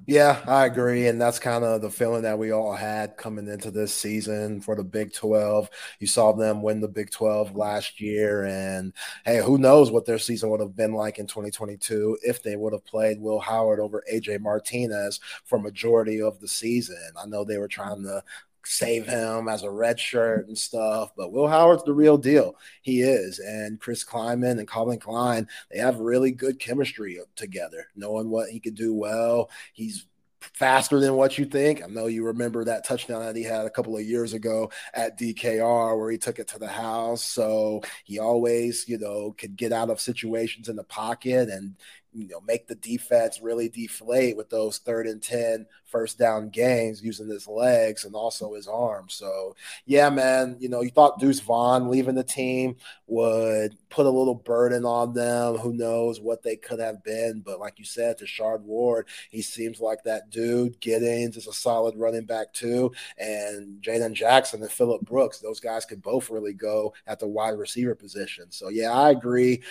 Yeah, 0.06 0.42
I 0.48 0.66
agree. 0.66 1.08
And 1.08 1.20
that's 1.20 1.40
kind 1.40 1.64
of 1.64 1.82
the 1.82 1.90
feeling 1.90 2.24
that 2.24 2.38
we 2.38 2.52
all 2.52 2.74
had 2.74 3.16
coming 3.16 3.48
into 3.48 3.72
this 3.72 3.94
season 3.94 4.60
for 4.60 4.76
the 4.76 4.84
Big 4.84 5.14
12. 5.14 5.70
You 6.00 6.08
saw 6.08 6.34
them 6.34 6.62
win 6.62 6.82
the 6.82 6.88
Big 6.90 7.10
12 7.10 7.56
last 7.56 8.02
year. 8.02 8.44
And 8.46 8.94
hey, 9.26 9.38
who 9.42 9.58
knows 9.58 9.90
what 9.90 10.06
their 10.06 10.20
season 10.20 10.50
would 10.50 10.60
have 10.60 10.76
been 10.76 10.94
like 10.94 11.20
in 11.20 11.28
2022 11.28 12.18
if 12.22 12.44
they 12.44 12.58
would 12.58 12.74
have 12.74 12.86
played 12.86 13.22
Will 13.22 13.40
Howard 13.40 13.80
over 13.80 14.04
AJ 14.12 14.40
Martinez 14.42 15.20
for 15.46 15.58
majority 15.58 16.22
of 16.22 16.40
the 16.40 16.48
season. 16.50 16.98
I 17.22 17.26
know 17.26 17.44
they 17.46 17.58
were 17.58 17.68
trying 17.70 18.04
to 18.04 18.22
save 18.68 19.08
him 19.08 19.48
as 19.48 19.64
a 19.64 19.72
red 19.72 20.00
shirt 20.00 20.48
and 20.48 20.58
stuff. 20.58 21.12
But 21.16 21.32
Will 21.32 21.48
Howard's 21.48 21.84
the 21.84 21.94
real 21.94 22.18
deal. 22.18 22.56
He 22.82 23.02
is. 23.02 23.40
And 23.40 23.80
Chris 23.80 24.04
Klieman 24.04 24.60
and 24.60 24.68
Collin 24.68 25.00
Klein, 25.00 25.48
they 25.72 25.80
have 25.80 26.00
really 26.00 26.32
good 26.32 26.60
chemistry 26.60 27.20
together, 27.36 27.88
knowing 27.96 28.30
what 28.30 28.50
he 28.50 28.60
could 28.60 28.76
do 28.76 28.94
well. 28.94 29.50
He's 29.74 30.06
faster 30.54 31.00
than 31.00 31.16
what 31.16 31.38
you 31.38 31.46
think. 31.46 31.84
I 31.84 31.88
know 31.88 32.08
you 32.08 32.26
remember 32.26 32.64
that 32.64 32.86
touchdown 32.86 33.22
that 33.22 33.36
he 33.36 33.44
had 33.44 33.66
a 33.66 33.70
couple 33.70 33.98
of 33.98 34.04
years 34.04 34.34
ago 34.34 34.72
at 34.94 35.18
DKR 35.20 35.98
where 35.98 36.12
he 36.12 36.18
took 36.18 36.40
it 36.40 36.48
to 36.50 36.60
the 36.60 36.68
house. 36.68 37.24
So 37.24 37.82
he 38.06 38.20
always, 38.20 38.88
you 38.88 38.98
know, 38.98 39.34
could 39.38 39.56
get 39.56 39.72
out 39.72 39.90
of 39.90 40.00
situations 40.00 40.70
in 40.70 40.76
the 40.76 40.84
pocket 40.84 41.50
and 41.50 41.76
you 42.18 42.28
know 42.28 42.42
make 42.42 42.68
the 42.68 42.76
defense 42.76 43.40
really 43.42 43.70
deflate 43.70 44.36
with 44.36 44.50
those 44.50 44.80
third 44.80 45.06
and 45.06 45.22
10 45.22 45.68
first 45.86 46.18
down 46.18 46.50
gains 46.50 47.02
using 47.02 47.30
his 47.30 47.48
legs 47.48 48.04
and 48.06 48.16
also 48.16 48.56
his 48.56 48.68
arms. 48.68 49.14
So 49.14 49.56
yeah 49.86 50.10
man 50.10 50.58
you 50.60 50.68
know 50.68 50.82
you 50.82 50.90
thought 50.90 51.20
deuce 51.20 51.40
vaughn 51.40 51.90
leaving 51.90 52.16
the 52.16 52.24
team 52.24 52.76
would 53.06 53.78
put 53.90 54.08
a 54.08 54.10
little 54.10 54.36
burden 54.36 54.84
on 54.84 55.14
them. 55.14 55.58
Who 55.58 55.74
knows 55.74 56.20
what 56.20 56.42
they 56.42 56.56
could 56.56 56.80
have 56.80 57.04
been. 57.04 57.42
But 57.46 57.60
like 57.60 57.78
you 57.78 57.86
said 57.86 58.18
Treshaun 58.18 58.62
Ward 58.62 59.08
he 59.30 59.42
seems 59.42 59.80
like 59.80 60.04
that 60.04 60.32
dude. 60.32 60.82
Giddens 60.82 61.38
is 61.38 61.48
a 61.48 61.54
solid 61.54 61.96
running 61.96 62.26
back 62.26 62.52
too. 62.52 62.92
And 63.20 63.82
Jaden 63.82 64.14
Jackson 64.14 64.62
and 64.62 64.72
Phillip 64.72 65.04
Brooks 65.04 65.40
those 65.40 65.60
guys 65.60 65.86
could 65.86 66.02
both 66.02 66.32
really 66.32 66.54
go 66.54 66.94
at 67.06 67.20
the 67.20 67.28
wide 67.28 67.58
receiver 67.60 67.94
position. 67.94 68.50
So 68.50 68.70
yeah 68.70 68.92
I 68.92 69.12
agree 69.12 69.62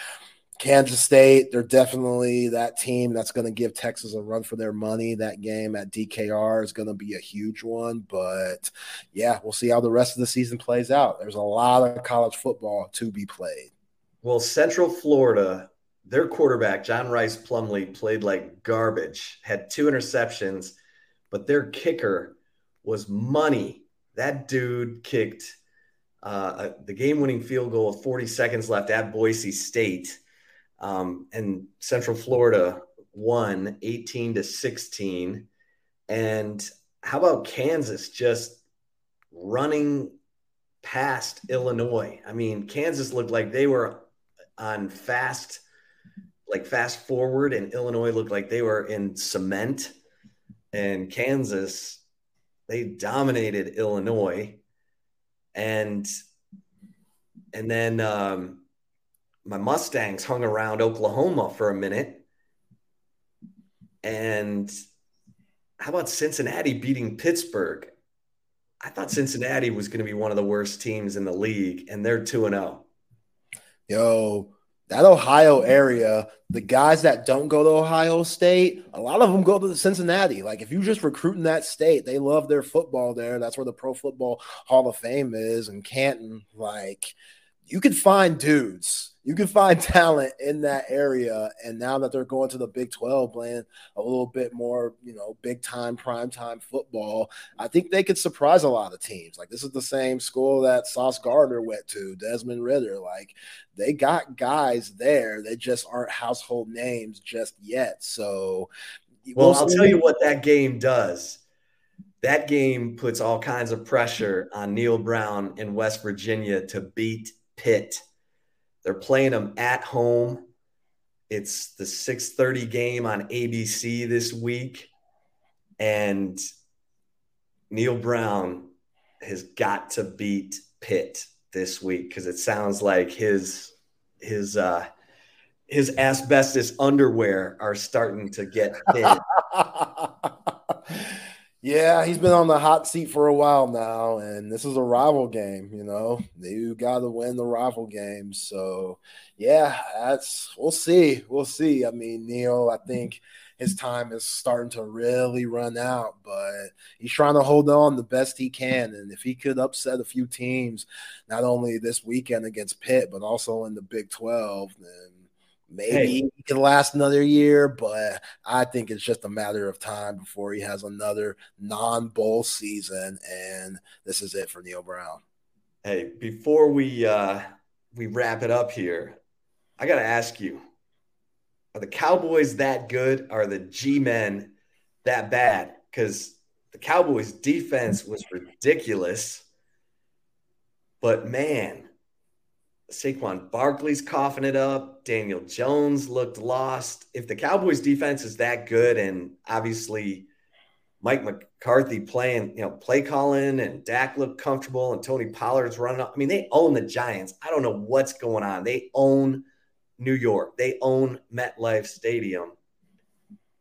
Kansas 0.58 1.00
State, 1.00 1.52
they're 1.52 1.62
definitely 1.62 2.48
that 2.48 2.78
team 2.78 3.12
that's 3.12 3.32
going 3.32 3.46
to 3.46 3.50
give 3.50 3.74
Texas 3.74 4.14
a 4.14 4.20
run 4.20 4.42
for 4.42 4.56
their 4.56 4.72
money. 4.72 5.14
That 5.14 5.40
game 5.40 5.76
at 5.76 5.90
DKR 5.90 6.64
is 6.64 6.72
going 6.72 6.88
to 6.88 6.94
be 6.94 7.14
a 7.14 7.20
huge 7.20 7.62
one. 7.62 8.00
But 8.00 8.70
yeah, 9.12 9.38
we'll 9.42 9.52
see 9.52 9.68
how 9.68 9.80
the 9.80 9.90
rest 9.90 10.16
of 10.16 10.20
the 10.20 10.26
season 10.26 10.58
plays 10.58 10.90
out. 10.90 11.20
There's 11.20 11.34
a 11.34 11.40
lot 11.40 11.88
of 11.88 12.02
college 12.02 12.36
football 12.36 12.88
to 12.94 13.10
be 13.10 13.26
played. 13.26 13.70
Well, 14.22 14.40
Central 14.40 14.88
Florida, 14.88 15.70
their 16.04 16.26
quarterback, 16.26 16.84
John 16.84 17.08
Rhys 17.10 17.36
Plumlee, 17.36 17.94
played 17.98 18.24
like 18.24 18.62
garbage, 18.62 19.40
had 19.42 19.70
two 19.70 19.86
interceptions, 19.86 20.72
but 21.30 21.46
their 21.46 21.66
kicker 21.70 22.36
was 22.82 23.08
money. 23.08 23.82
That 24.14 24.48
dude 24.48 25.04
kicked 25.04 25.44
uh, 26.22 26.70
the 26.84 26.94
game 26.94 27.20
winning 27.20 27.40
field 27.40 27.70
goal 27.70 27.88
with 27.88 28.02
40 28.02 28.26
seconds 28.26 28.70
left 28.70 28.90
at 28.90 29.12
Boise 29.12 29.52
State 29.52 30.18
um, 30.78 31.26
and 31.32 31.66
Central 31.80 32.16
Florida 32.16 32.82
won 33.12 33.78
18 33.82 34.34
to 34.34 34.44
16. 34.44 35.48
And 36.08 36.70
how 37.02 37.18
about 37.18 37.46
Kansas 37.46 38.10
just 38.10 38.60
running 39.32 40.10
past 40.82 41.40
Illinois? 41.48 42.20
I 42.26 42.32
mean, 42.32 42.66
Kansas 42.66 43.12
looked 43.12 43.30
like 43.30 43.52
they 43.52 43.66
were 43.66 44.00
on 44.58 44.88
fast, 44.88 45.60
like 46.48 46.66
fast 46.66 47.06
forward, 47.06 47.54
and 47.54 47.72
Illinois 47.72 48.10
looked 48.10 48.30
like 48.30 48.50
they 48.50 48.62
were 48.62 48.84
in 48.84 49.16
cement. 49.16 49.92
And 50.72 51.10
Kansas, 51.10 51.98
they 52.68 52.84
dominated 52.84 53.74
Illinois. 53.76 54.56
And 55.54 56.06
and 57.54 57.70
then 57.70 58.00
um, 58.00 58.65
my 59.47 59.59
Mustangs 59.59 60.24
hung 60.24 60.44
around 60.44 60.82
Oklahoma 60.82 61.51
for 61.51 61.70
a 61.70 61.74
minute. 61.74 62.24
And 64.02 64.70
how 65.78 65.90
about 65.90 66.09
Cincinnati 66.09 66.74
beating 66.74 67.16
Pittsburgh? 67.16 67.89
I 68.81 68.90
thought 68.90 69.10
Cincinnati 69.10 69.70
was 69.70 69.89
going 69.89 69.98
to 69.98 70.05
be 70.05 70.12
one 70.12 70.31
of 70.31 70.36
the 70.36 70.44
worst 70.44 70.82
teams 70.82 71.16
in 71.16 71.24
the 71.24 71.32
league, 71.32 71.89
and 71.89 72.05
they're 72.05 72.24
2 72.24 72.48
0. 72.48 72.85
Yo, 73.89 74.55
that 74.89 75.05
Ohio 75.05 75.60
area, 75.60 76.28
the 76.51 76.60
guys 76.60 77.02
that 77.02 77.27
don't 77.27 77.48
go 77.48 77.62
to 77.62 77.70
Ohio 77.70 78.23
State, 78.23 78.85
a 78.93 79.01
lot 79.01 79.23
of 79.23 79.32
them 79.32 79.43
go 79.43 79.59
to 79.59 79.74
Cincinnati. 79.74 80.43
Like 80.43 80.62
if 80.62 80.70
you 80.70 80.82
just 80.82 81.02
recruit 81.02 81.36
in 81.36 81.44
that 81.44 81.64
state, 81.64 82.05
they 82.05 82.18
love 82.18 82.48
their 82.48 82.62
football 82.62 83.14
there. 83.14 83.39
That's 83.39 83.56
where 83.56 83.64
the 83.64 83.73
Pro 83.73 83.94
Football 83.94 84.40
Hall 84.66 84.89
of 84.89 84.97
Fame 84.97 85.35
is, 85.35 85.68
and 85.68 85.85
Canton. 85.85 86.43
Like 86.55 87.14
you 87.64 87.81
can 87.81 87.93
find 87.93 88.39
dudes 88.39 89.15
you 89.26 89.34
can 89.34 89.48
find 89.48 89.78
talent 89.80 90.32
in 90.38 90.60
that 90.62 90.84
area. 90.88 91.50
And 91.62 91.78
now 91.78 91.98
that 91.98 92.12
they're 92.12 92.24
going 92.24 92.48
to 92.50 92.58
the 92.58 92.68
Big 92.68 92.92
12 92.92 93.32
playing 93.32 93.64
a 93.96 94.00
little 94.00 94.26
bit 94.26 94.54
more, 94.54 94.94
you 95.02 95.14
know, 95.14 95.36
big 95.42 95.60
time, 95.60 95.96
prime 95.96 96.30
time 96.30 96.60
football, 96.60 97.30
I 97.58 97.66
think 97.68 97.90
they 97.90 98.04
could 98.04 98.16
surprise 98.16 98.62
a 98.62 98.68
lot 98.68 98.94
of 98.94 99.00
teams. 99.00 99.36
Like 99.36 99.50
this 99.50 99.64
is 99.64 99.72
the 99.72 99.82
same 99.82 100.20
school 100.20 100.62
that 100.62 100.86
Sauce 100.86 101.18
Gardner 101.18 101.60
went 101.60 101.88
to, 101.88 102.14
Desmond 102.16 102.62
Ridder. 102.62 103.00
Like 103.00 103.34
they 103.76 103.92
got 103.92 104.36
guys 104.36 104.94
there. 104.94 105.42
They 105.42 105.56
just 105.56 105.86
aren't 105.90 106.12
household 106.12 106.68
names 106.68 107.18
just 107.18 107.54
yet. 107.60 108.04
So, 108.04 108.70
well, 109.34 109.50
we'll 109.50 109.58
I'll 109.58 109.68
tell 109.68 109.86
you 109.86 109.98
what 109.98 110.20
that 110.20 110.44
game 110.44 110.78
does. 110.78 111.40
That 112.22 112.46
game 112.46 112.96
puts 112.96 113.20
all 113.20 113.40
kinds 113.40 113.72
of 113.72 113.84
pressure 113.84 114.48
on 114.52 114.72
Neal 114.72 114.98
Brown 114.98 115.54
in 115.56 115.74
West 115.74 116.02
Virginia 116.02 116.64
to 116.68 116.80
beat 116.80 117.32
Pitt 117.56 118.00
they're 118.86 118.94
playing 118.94 119.32
them 119.32 119.52
at 119.56 119.82
home. 119.82 120.46
It's 121.28 121.74
the 121.74 121.84
6:30 121.84 122.70
game 122.70 123.04
on 123.04 123.28
ABC 123.28 124.08
this 124.08 124.32
week 124.32 124.88
and 125.80 126.38
Neal 127.68 127.98
Brown 127.98 128.68
has 129.20 129.42
got 129.42 129.90
to 129.90 130.04
beat 130.04 130.60
Pitt 130.80 131.26
this 131.52 131.82
week 131.82 132.14
cuz 132.14 132.28
it 132.28 132.38
sounds 132.38 132.80
like 132.80 133.10
his 133.10 133.72
his 134.20 134.56
uh 134.56 134.86
his 135.66 135.96
asbestos 135.98 136.72
underwear 136.78 137.56
are 137.58 137.74
starting 137.74 138.30
to 138.30 138.46
get 138.46 138.76
thin. 138.92 139.18
Yeah, 141.66 142.05
he's 142.05 142.18
been 142.18 142.30
on 142.30 142.47
the 142.47 142.60
hot 142.60 142.86
seat 142.86 143.10
for 143.10 143.26
a 143.26 143.34
while 143.34 143.66
now, 143.66 144.18
and 144.18 144.52
this 144.52 144.64
is 144.64 144.76
a 144.76 144.82
rival 144.82 145.26
game. 145.26 145.68
You 145.72 145.82
know, 145.82 146.20
you 146.38 146.76
got 146.76 147.01
to 147.01 147.10
win 147.10 147.36
the 147.36 147.44
rival 147.44 147.88
game. 147.88 148.32
So, 148.32 149.01
yeah, 149.36 149.76
that's 149.98 150.55
we'll 150.56 150.70
see. 150.70 151.24
We'll 151.28 151.44
see. 151.44 151.84
I 151.84 151.90
mean, 151.90 152.24
Neal, 152.24 152.70
I 152.72 152.76
mm-hmm. 152.76 152.86
think 152.86 153.20
his 153.59 153.74
time 153.74 154.12
is 154.12 154.24
starting 154.24 154.70
to 154.70 154.84
really 154.84 155.44
run 155.44 155.76
out, 155.76 156.18
but 156.24 156.52
he's 157.01 157.10
trying 157.10 157.34
to 157.34 157.43
hold 157.43 157.68
on 157.68 157.97
the 157.97 158.05
best 158.05 158.38
he 158.38 158.48
can. 158.48 158.94
And 158.94 159.10
if 159.10 159.22
he 159.22 159.34
could 159.34 159.59
upset 159.59 159.98
a 159.98 160.05
few 160.05 160.28
teams, 160.28 160.86
not 161.28 161.43
only 161.43 161.78
this 161.78 162.05
weekend 162.05 162.44
against 162.44 162.80
Pitt, 162.80 163.09
but 163.10 163.22
also 163.22 163.64
in 163.64 163.74
the 163.74 163.82
Big 163.82 164.09
12, 164.10 164.72
then 164.78 165.15
Maybe 165.68 165.90
hey. 165.90 166.30
he 166.36 166.43
can 166.44 166.59
last 166.59 166.94
another 166.94 167.22
year, 167.22 167.68
but 167.68 168.22
I 168.44 168.64
think 168.64 168.90
it's 168.90 169.02
just 169.02 169.24
a 169.24 169.28
matter 169.28 169.68
of 169.68 169.78
time 169.78 170.18
before 170.18 170.52
he 170.52 170.60
has 170.60 170.84
another 170.84 171.36
non 171.59 172.09
bowl 172.09 172.44
season, 172.44 173.18
and 173.28 173.78
this 174.05 174.22
is 174.22 174.34
it 174.34 174.48
for 174.48 174.62
Neal 174.62 174.82
Brown. 174.82 175.20
Hey, 175.82 176.12
before 176.18 176.70
we 176.70 177.05
uh, 177.05 177.40
we 177.94 178.06
wrap 178.06 178.43
it 178.43 178.51
up 178.51 178.70
here, 178.70 179.18
I 179.78 179.86
got 179.86 179.97
to 179.97 180.05
ask 180.05 180.40
you: 180.40 180.60
Are 181.74 181.80
the 181.80 181.86
Cowboys 181.88 182.56
that 182.56 182.88
good? 182.88 183.26
Are 183.30 183.47
the 183.47 183.59
G 183.59 183.98
men 183.98 184.52
that 185.05 185.30
bad? 185.32 185.74
Because 185.90 186.36
the 186.70 186.78
Cowboys' 186.78 187.32
defense 187.32 188.05
was 188.05 188.24
ridiculous, 188.30 189.43
but 191.01 191.28
man, 191.28 191.85
Saquon 192.90 193.50
Barkley's 193.50 194.00
coughing 194.00 194.44
it 194.44 194.56
up. 194.56 195.04
Daniel 195.04 195.40
Jones 195.40 196.08
looked 196.08 196.38
lost. 196.38 197.06
If 197.14 197.26
the 197.26 197.34
Cowboys 197.34 197.80
defense 197.80 198.24
is 198.24 198.36
that 198.36 198.66
good, 198.66 198.96
and 198.96 199.32
obviously 199.48 200.26
Mike 201.02 201.24
McCarthy 201.24 202.00
playing, 202.00 202.56
you 202.56 202.62
know, 202.62 202.70
play 202.70 203.02
calling 203.02 203.60
and 203.60 203.84
Dak 203.84 204.16
looked 204.16 204.40
comfortable 204.40 204.92
and 204.92 205.02
Tony 205.02 205.26
Pollard's 205.26 205.78
running 205.78 206.00
up. 206.00 206.12
I 206.14 206.18
mean, 206.18 206.28
they 206.28 206.48
own 206.52 206.74
the 206.74 206.80
Giants. 206.80 207.34
I 207.42 207.50
don't 207.50 207.62
know 207.62 207.76
what's 207.76 208.12
going 208.12 208.44
on. 208.44 208.64
They 208.64 208.90
own 208.94 209.44
New 209.98 210.14
York. 210.14 210.56
They 210.56 210.78
own 210.80 211.20
MetLife 211.32 211.86
Stadium. 211.86 212.52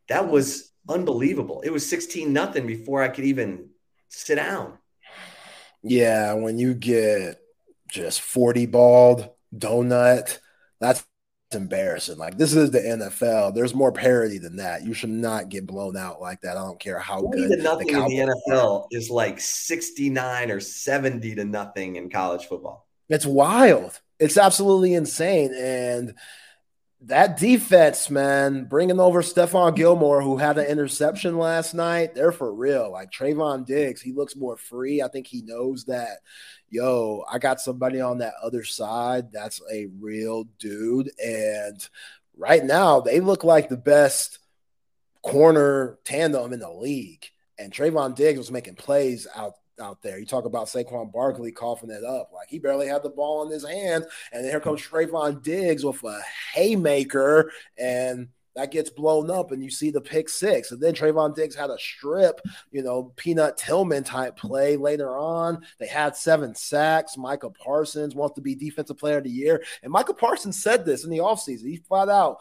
That 0.08 0.28
was 0.28 0.72
unbelievable. 0.88 1.62
It 1.62 1.70
was 1.70 1.88
16 1.88 2.32
nothing 2.32 2.66
before 2.66 3.02
I 3.02 3.08
could 3.08 3.24
even 3.24 3.70
sit 4.08 4.36
down. 4.36 4.78
Yeah, 5.82 6.34
when 6.34 6.58
you 6.58 6.74
get 6.74 7.40
just 7.88 8.20
40 8.20 8.66
balled 8.66 9.30
donut. 9.54 10.38
That's 10.80 11.04
embarrassing. 11.54 12.18
Like 12.18 12.38
this 12.38 12.54
is 12.54 12.70
the 12.70 12.80
NFL. 12.80 13.54
There's 13.54 13.74
more 13.74 13.92
parity 13.92 14.38
than 14.38 14.56
that. 14.56 14.84
You 14.84 14.94
should 14.94 15.10
not 15.10 15.48
get 15.48 15.66
blown 15.66 15.96
out 15.96 16.20
like 16.20 16.40
that. 16.42 16.56
I 16.56 16.64
don't 16.64 16.80
care 16.80 16.98
how 16.98 17.22
good 17.22 17.50
the 17.50 17.62
nothing 17.62 17.88
the 17.88 18.04
in 18.04 18.04
the 18.04 18.34
NFL 18.48 18.82
are. 18.82 18.86
is 18.90 19.10
like 19.10 19.40
69 19.40 20.50
or 20.50 20.60
70 20.60 21.34
to 21.36 21.44
nothing 21.44 21.96
in 21.96 22.10
college 22.10 22.46
football. 22.46 22.86
It's 23.08 23.26
wild. 23.26 24.00
It's 24.18 24.36
absolutely 24.36 24.94
insane. 24.94 25.54
And 25.54 26.14
that 27.02 27.38
defense, 27.38 28.08
man, 28.08 28.64
bringing 28.64 28.98
over 28.98 29.22
Stephon 29.22 29.76
Gilmore, 29.76 30.22
who 30.22 30.38
had 30.38 30.56
an 30.56 30.66
interception 30.66 31.38
last 31.38 31.74
night, 31.74 32.14
they're 32.14 32.32
for 32.32 32.52
real. 32.52 32.90
Like 32.90 33.10
Trevon 33.10 33.66
Diggs, 33.66 34.00
he 34.00 34.12
looks 34.12 34.34
more 34.34 34.56
free. 34.56 35.02
I 35.02 35.08
think 35.08 35.26
he 35.26 35.42
knows 35.42 35.84
that, 35.84 36.18
yo, 36.70 37.24
I 37.30 37.38
got 37.38 37.60
somebody 37.60 38.00
on 38.00 38.18
that 38.18 38.34
other 38.42 38.64
side 38.64 39.30
that's 39.30 39.60
a 39.70 39.88
real 40.00 40.44
dude. 40.58 41.10
And 41.22 41.86
right 42.36 42.64
now, 42.64 43.00
they 43.00 43.20
look 43.20 43.44
like 43.44 43.68
the 43.68 43.76
best 43.76 44.38
corner 45.22 45.98
tandem 46.04 46.52
in 46.54 46.60
the 46.60 46.70
league. 46.70 47.26
And 47.58 47.72
Trevon 47.72 48.14
Diggs 48.14 48.38
was 48.38 48.50
making 48.50 48.76
plays 48.76 49.26
out 49.34 49.54
out 49.80 50.02
there. 50.02 50.18
You 50.18 50.26
talk 50.26 50.44
about 50.44 50.66
Saquon 50.66 51.12
Barkley 51.12 51.52
coughing 51.52 51.90
it 51.90 52.04
up. 52.04 52.30
Like 52.32 52.48
he 52.48 52.58
barely 52.58 52.86
had 52.86 53.02
the 53.02 53.10
ball 53.10 53.44
in 53.44 53.52
his 53.52 53.66
hands. 53.66 54.06
And 54.32 54.44
then 54.44 54.50
here 54.50 54.60
comes 54.60 54.82
Trevon 54.82 55.42
Diggs 55.42 55.84
with 55.84 56.02
a 56.04 56.20
haymaker 56.54 57.50
and 57.78 58.28
that 58.54 58.70
gets 58.70 58.88
blown 58.88 59.30
up 59.30 59.52
and 59.52 59.62
you 59.62 59.70
see 59.70 59.90
the 59.90 60.00
pick 60.00 60.30
six. 60.30 60.72
And 60.72 60.80
then 60.80 60.94
Trevon 60.94 61.34
Diggs 61.34 61.54
had 61.54 61.68
a 61.68 61.78
strip, 61.78 62.40
you 62.72 62.82
know, 62.82 63.12
Peanut 63.16 63.58
Tillman 63.58 64.02
type 64.02 64.36
play 64.36 64.76
later 64.78 65.18
on. 65.18 65.62
They 65.78 65.86
had 65.86 66.16
seven 66.16 66.54
sacks. 66.54 67.18
Micah 67.18 67.50
Parsons 67.50 68.14
wants 68.14 68.34
to 68.36 68.40
be 68.40 68.54
defensive 68.54 68.96
player 68.96 69.18
of 69.18 69.24
the 69.24 69.30
year. 69.30 69.62
And 69.82 69.92
Micah 69.92 70.14
Parsons 70.14 70.62
said 70.62 70.86
this 70.86 71.04
in 71.04 71.10
the 71.10 71.18
offseason. 71.18 71.66
He 71.66 71.76
flat 71.76 72.08
out 72.08 72.38